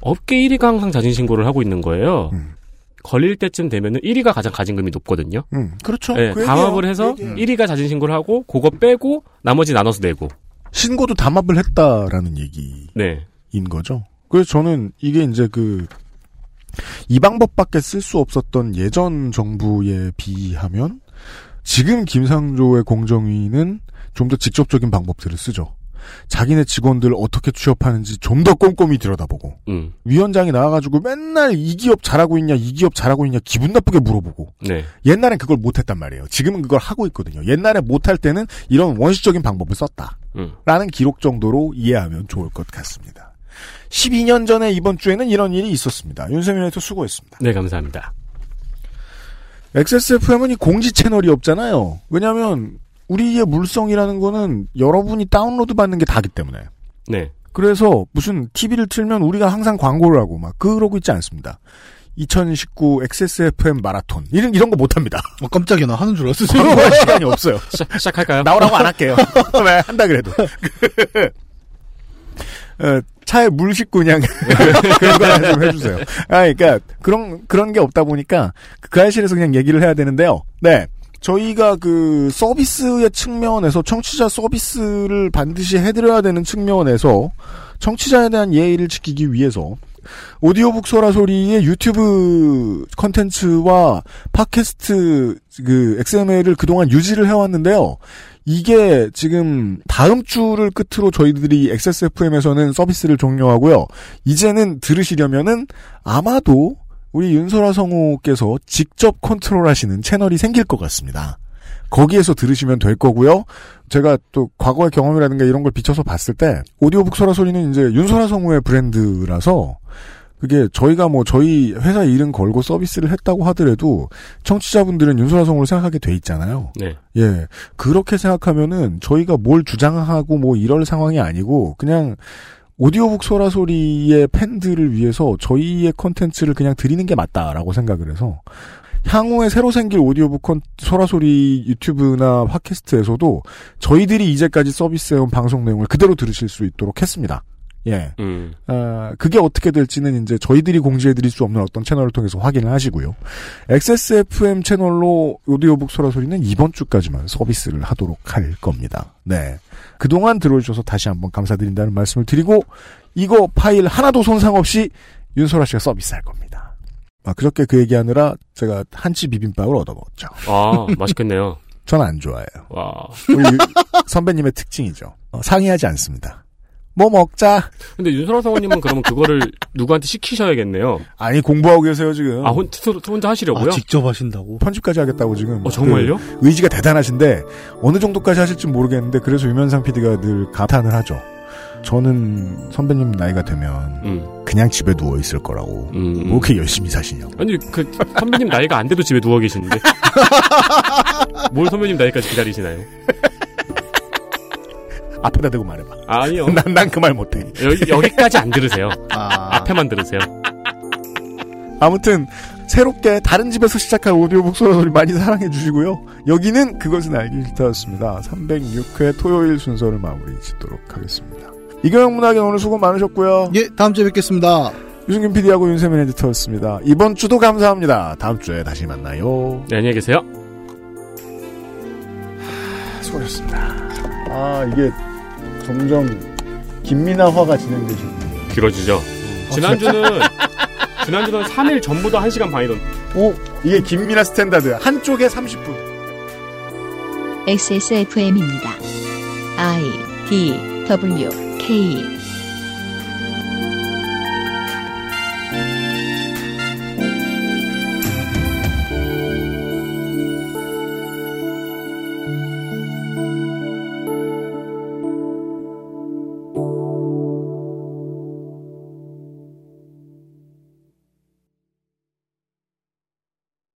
업계 0.00 0.36
1위가 0.36 0.62
항상 0.62 0.92
자진 0.92 1.12
신고를 1.12 1.44
하고 1.46 1.60
있는 1.62 1.80
거예요. 1.80 2.30
걸릴 3.08 3.36
때쯤 3.36 3.70
되면은 3.70 4.00
1위가 4.02 4.34
가장 4.34 4.52
가진금이 4.52 4.90
높거든요. 4.90 5.42
음, 5.54 5.72
그렇죠. 5.82 6.12
네, 6.12 6.34
그 6.34 6.44
담합을. 6.44 6.84
해서 6.84 7.14
그 7.14 7.22
얘기예요. 7.22 7.36
1위가 7.36 7.66
자진 7.66 7.88
신고를 7.88 8.14
하고 8.14 8.42
그거 8.42 8.68
빼고 8.68 9.24
나머지 9.42 9.72
나눠서 9.72 10.00
내고. 10.02 10.28
신고도 10.72 11.14
담합을 11.14 11.56
했다라는 11.56 12.36
얘기인 12.36 12.88
네. 12.94 13.24
거죠. 13.70 14.04
그래서 14.28 14.50
저는 14.50 14.92
이게 15.00 15.24
이제 15.24 15.48
그, 15.50 15.86
이 17.08 17.18
방법밖에 17.18 17.80
쓸 17.80 18.02
수 18.02 18.18
없었던 18.18 18.76
예전 18.76 19.32
정부에 19.32 20.10
비하면 20.18 21.00
지금 21.64 22.04
김상조의 22.04 22.82
공정위는 22.84 23.80
좀 24.12 24.28
더 24.28 24.36
직접적인 24.36 24.90
방법들을 24.90 25.38
쓰죠. 25.38 25.74
자기네 26.28 26.64
직원들 26.64 27.12
어떻게 27.14 27.50
취업하는지 27.50 28.18
좀 28.18 28.38
더 28.44 28.54
꼼꼼히 28.54 28.98
들여다보고 28.98 29.58
음. 29.68 29.92
위원장이 30.04 30.52
나와가지고 30.52 31.00
맨날 31.00 31.54
이 31.54 31.74
기업 31.74 32.02
잘하고 32.04 32.38
있냐 32.38 32.54
이 32.54 32.72
기업 32.72 32.94
잘하고 32.94 33.26
있냐 33.26 33.40
기분 33.44 33.72
나쁘게 33.72 33.98
물어보고 33.98 34.54
네. 34.62 34.84
옛날엔 35.04 35.38
그걸 35.38 35.56
못했단 35.56 35.98
말이에요. 35.98 36.28
지금은 36.28 36.62
그걸 36.62 36.78
하고 36.78 37.06
있거든요. 37.08 37.44
옛날에 37.44 37.80
못할 37.80 38.16
때는 38.16 38.46
이런 38.68 38.96
원시적인 38.96 39.42
방법을 39.42 39.74
썼다. 39.74 40.18
음. 40.36 40.52
라는 40.64 40.86
기록 40.86 41.20
정도로 41.20 41.72
이해하면 41.74 42.28
좋을 42.28 42.48
것 42.50 42.66
같습니다. 42.68 43.32
12년 43.88 44.46
전에 44.46 44.70
이번 44.70 44.98
주에는 44.98 45.28
이런 45.28 45.52
일이 45.52 45.70
있었습니다. 45.70 46.30
윤세민 46.30 46.62
에디터 46.64 46.78
수고했습니다. 46.80 47.38
네, 47.40 47.52
감사합니다. 47.52 48.12
XSFM은 49.74 50.50
이 50.52 50.54
공지 50.56 50.92
채널이 50.92 51.28
없잖아요. 51.28 52.00
왜냐하면 52.08 52.78
우리의 53.08 53.44
물성이라는 53.46 54.20
거는 54.20 54.68
여러분이 54.78 55.26
다운로드 55.26 55.74
받는 55.74 55.98
게 55.98 56.04
다기 56.04 56.28
때문에. 56.28 56.58
네. 57.08 57.30
그래서 57.52 58.04
무슨 58.12 58.48
TV를 58.52 58.86
틀면 58.86 59.22
우리가 59.22 59.48
항상 59.48 59.76
광고를 59.76 60.20
하고 60.20 60.38
막 60.38 60.54
그러고 60.58 60.96
있지 60.98 61.10
않습니다. 61.10 61.58
2019 62.16 63.00
XSFM 63.04 63.80
마라톤 63.80 64.24
이런 64.32 64.52
이런 64.54 64.70
거 64.70 64.76
못합니다. 64.76 65.20
어, 65.40 65.48
깜짝이야 65.48 65.86
나 65.86 65.94
하는 65.94 66.14
줄 66.14 66.26
알았어. 66.26 66.46
광고할 66.46 66.92
시간이 66.92 67.24
없어요. 67.24 67.58
시작, 67.70 67.92
시작할까요? 67.98 68.42
나오라고 68.42 68.76
안 68.76 68.86
할게요. 68.86 69.16
왜 69.64 69.80
한다 69.86 70.06
그래도. 70.06 70.30
어, 72.80 73.00
차에 73.24 73.48
물 73.48 73.74
싣고 73.74 74.00
그냥 74.00 74.20
그런 74.98 75.18
거 75.18 75.24
하나 75.24 75.52
좀 75.52 75.62
해주세요. 75.62 75.98
아, 76.28 76.52
그러니까 76.52 76.78
그런 77.02 77.46
그런 77.46 77.72
게 77.72 77.80
없다 77.80 78.04
보니까 78.04 78.52
그 78.80 79.02
아실에서 79.02 79.34
그냥 79.34 79.54
얘기를 79.54 79.82
해야 79.82 79.94
되는데요. 79.94 80.42
네. 80.60 80.86
저희가 81.20 81.76
그 81.76 82.30
서비스의 82.32 83.10
측면에서 83.10 83.82
청취자 83.82 84.28
서비스를 84.28 85.30
반드시 85.30 85.78
해드려야 85.78 86.20
되는 86.20 86.44
측면에서 86.44 87.30
청취자에 87.80 88.28
대한 88.28 88.54
예의를 88.54 88.88
지키기 88.88 89.32
위해서 89.32 89.76
오디오북 90.40 90.86
소라 90.86 91.12
소리의 91.12 91.64
유튜브 91.64 92.86
컨텐츠와 92.96 94.02
팟캐스트 94.32 95.38
그 95.64 95.96
XML을 96.00 96.54
그동안 96.54 96.90
유지를 96.90 97.26
해왔는데요. 97.26 97.96
이게 98.44 99.10
지금 99.12 99.78
다음 99.88 100.22
주를 100.22 100.70
끝으로 100.70 101.10
저희들이 101.10 101.70
XSFM에서는 101.70 102.72
서비스를 102.72 103.18
종료하고요. 103.18 103.86
이제는 104.24 104.80
들으시려면은 104.80 105.66
아마도 106.02 106.76
우리 107.12 107.34
윤소라 107.34 107.72
성우께서 107.72 108.56
직접 108.66 109.20
컨트롤하시는 109.20 110.02
채널이 110.02 110.38
생길 110.38 110.64
것 110.64 110.78
같습니다. 110.78 111.38
거기에서 111.90 112.34
들으시면 112.34 112.78
될 112.78 112.96
거고요. 112.96 113.44
제가 113.88 114.18
또 114.32 114.50
과거의 114.58 114.90
경험이라든가 114.90 115.44
이런 115.44 115.62
걸 115.62 115.72
비춰서 115.72 116.02
봤을 116.02 116.34
때 116.34 116.62
오디오북 116.80 117.16
소라 117.16 117.32
소리는 117.32 117.70
이제 117.70 117.82
윤소라 117.82 118.28
성우의 118.28 118.60
브랜드라서 118.60 119.78
그게 120.38 120.68
저희가 120.72 121.08
뭐 121.08 121.24
저희 121.24 121.72
회사 121.72 122.04
이름 122.04 122.30
걸고 122.30 122.62
서비스를 122.62 123.10
했다고 123.10 123.44
하더라도 123.46 124.08
청취자분들은 124.44 125.18
윤소라 125.18 125.44
성우를 125.44 125.66
생각하게 125.66 125.98
돼 125.98 126.14
있잖아요. 126.14 126.72
네. 126.76 126.96
예. 127.16 127.46
그렇게 127.76 128.16
생각하면은 128.16 129.00
저희가 129.00 129.36
뭘 129.36 129.64
주장하고 129.64 130.38
뭐 130.38 130.56
이럴 130.56 130.84
상황이 130.84 131.18
아니고 131.18 131.74
그냥 131.76 132.14
오디오북 132.78 133.24
소라 133.24 133.50
소리의 133.50 134.28
팬들을 134.28 134.92
위해서 134.92 135.36
저희의 135.40 135.92
컨텐츠를 135.96 136.54
그냥 136.54 136.74
드리는 136.76 137.04
게 137.06 137.16
맞다라고 137.16 137.72
생각을 137.72 138.10
해서 138.10 138.40
향후에 139.04 139.48
새로 139.48 139.72
생길 139.72 139.98
오디오북 139.98 140.42
컨 140.42 140.60
소라 140.78 141.06
소리 141.06 141.64
유튜브나 141.66 142.44
팟캐스트에서도 142.46 143.42
저희들이 143.80 144.32
이제까지 144.32 144.70
서비스해온 144.70 145.30
방송 145.30 145.64
내용을 145.64 145.86
그대로 145.86 146.14
들으실 146.14 146.48
수 146.48 146.64
있도록 146.64 147.02
했습니다. 147.02 147.42
예. 147.86 148.12
음. 148.20 148.52
아, 148.66 149.12
그게 149.18 149.38
어떻게 149.38 149.70
될지는 149.70 150.22
이제 150.22 150.36
저희들이 150.38 150.78
공지해드릴 150.78 151.30
수 151.30 151.44
없는 151.44 151.60
어떤 151.60 151.84
채널을 151.84 152.10
통해서 152.10 152.38
확인을 152.38 152.70
하시고요. 152.70 153.14
XSFM 153.68 154.62
채널로 154.62 155.38
오디오북 155.46 155.90
소라 155.90 156.10
소리는 156.10 156.42
이번 156.44 156.72
주까지만 156.72 157.28
서비스를 157.28 157.82
하도록 157.82 158.18
할 158.24 158.54
겁니다. 158.60 159.14
네. 159.24 159.58
그동안 159.98 160.38
들어주셔서 160.38 160.82
다시 160.82 161.08
한번 161.08 161.30
감사드린다는 161.30 161.92
말씀을 161.92 162.24
드리고, 162.24 162.62
이거 163.14 163.48
파일 163.54 163.86
하나도 163.86 164.22
손상 164.22 164.54
없이 164.54 164.90
윤소라 165.36 165.64
씨가 165.64 165.78
서비스할 165.80 166.22
겁니다. 166.22 166.74
아, 167.24 167.32
그저께 167.34 167.64
그 167.66 167.78
얘기하느라 167.80 168.34
제가 168.54 168.84
한치 168.92 169.26
비빔밥을 169.28 169.74
얻어먹었죠. 169.76 170.28
아, 170.46 170.86
맛있겠네요. 170.96 171.56
전안 171.84 172.18
좋아해요. 172.20 172.46
와. 172.70 172.92
우리 173.28 173.44
유- 173.44 173.58
선배님의 174.06 174.52
특징이죠. 174.52 175.14
어, 175.32 175.42
상의하지 175.42 175.86
않습니다. 175.86 176.44
뭐 176.98 177.08
먹자. 177.10 177.70
근데 177.96 178.12
윤소라 178.12 178.42
성우님은 178.42 178.80
그러면 178.80 179.04
그거를 179.04 179.40
누구한테 179.72 180.08
시키셔야겠네요. 180.08 180.98
아니 181.16 181.40
공부하고 181.40 181.82
계세요 181.82 182.12
지금. 182.12 182.44
아, 182.44 182.50
혼, 182.50 182.68
혼자 183.06 183.28
하시려고요? 183.28 183.68
아, 183.68 183.70
직접 183.70 184.04
하신다고? 184.04 184.58
편집까지 184.58 184.98
하겠다고 184.98 185.36
지금. 185.36 185.64
어, 185.64 185.70
정말요? 185.70 186.16
그 186.16 186.38
의지가 186.42 186.66
대단하신데 186.68 187.44
어느 187.82 188.00
정도까지 188.00 188.40
하실지 188.40 188.66
모르겠는데 188.66 189.20
그래서 189.20 189.46
유면상 189.46 189.84
PD가 189.84 190.20
늘 190.20 190.50
감탄을 190.50 190.92
하죠. 190.92 191.22
저는 191.82 192.72
선배님 192.72 193.12
나이가 193.12 193.42
되면 193.44 194.00
음. 194.04 194.44
그냥 194.44 194.68
집에 194.68 194.92
누워 194.94 195.16
있을 195.18 195.38
거라고. 195.38 195.92
음. 195.94 196.24
뭐 196.26 196.38
이렇게 196.38 196.56
열심히 196.56 196.90
사시냐고. 196.90 197.30
아니 197.38 197.56
그 197.70 197.88
선배님 198.18 198.48
나이가 198.48 198.76
안 198.76 198.88
돼도 198.88 199.04
집에 199.04 199.20
누워 199.20 199.38
계시는데 199.38 199.78
뭘 201.52 201.68
선배님 201.68 201.96
나이까지 201.96 202.28
기다리시나요? 202.30 202.80
앞에다 205.22 205.50
대고 205.50 205.64
말해봐. 205.64 205.94
아니요. 206.06 206.46
난그말 206.74 207.14
못해. 207.14 207.44
여기, 207.62 207.90
여기 207.90 208.08
까지 208.10 208.38
안 208.38 208.50
들으세요. 208.50 208.88
아, 209.10 209.56
앞에만 209.56 209.88
들으세요. 209.88 210.20
아무튼 211.80 212.26
새롭게 212.68 213.20
다른 213.20 213.50
집에서 213.50 213.78
시작한 213.78 214.14
오디오북 214.14 214.56
소리 214.56 214.90
많이 214.90 215.12
사랑해 215.12 215.48
주시고요. 215.48 216.00
여기는 216.26 216.78
그것은 216.78 217.16
알기 217.16 217.44
싫다였습니다. 217.46 218.20
306회 218.20 219.18
토요일 219.18 219.58
순서를 219.58 219.98
마무리 219.98 220.38
짓도록 220.40 220.80
하겠습니다. 220.94 221.48
이경영 221.82 222.14
문학인 222.16 222.42
오늘 222.42 222.58
수고 222.58 222.76
많으셨고요. 222.78 223.52
예, 223.54 223.68
다음 223.76 223.94
주에 223.94 224.04
뵙겠습니다. 224.04 224.72
유승균 225.08 225.32
PD하고 225.32 225.68
윤세민 225.70 226.00
에디터였습니다. 226.00 226.80
이번 226.84 227.14
주도 227.14 227.38
감사합니다. 227.38 228.16
다음 228.18 228.38
주에 228.38 228.62
다시 228.62 228.84
만나요. 228.86 229.64
네, 229.70 229.76
안녕히 229.78 229.94
계세요. 229.94 230.18
수고하셨습니다. 233.00 233.58
아 234.30 234.64
이게 234.70 234.90
점점 235.68 236.08
김민아화가 236.82 237.58
진행되시네요. 237.58 238.48
길어지죠. 238.54 239.02
지난주는 239.52 240.02
지난주는 241.04 241.42
3일 241.42 241.82
전부터 241.82 242.20
1시간 242.20 242.50
반이던 242.50 242.80
오 243.14 243.34
이게 243.62 243.80
김민아 243.82 244.24
standard 244.24 244.70
한쪽에 244.80 245.26
30분. 245.28 245.76
XSFM입니다. 247.46 248.70
I 249.58 249.82
D 250.30 250.84
W 250.88 251.28
K 251.58 252.17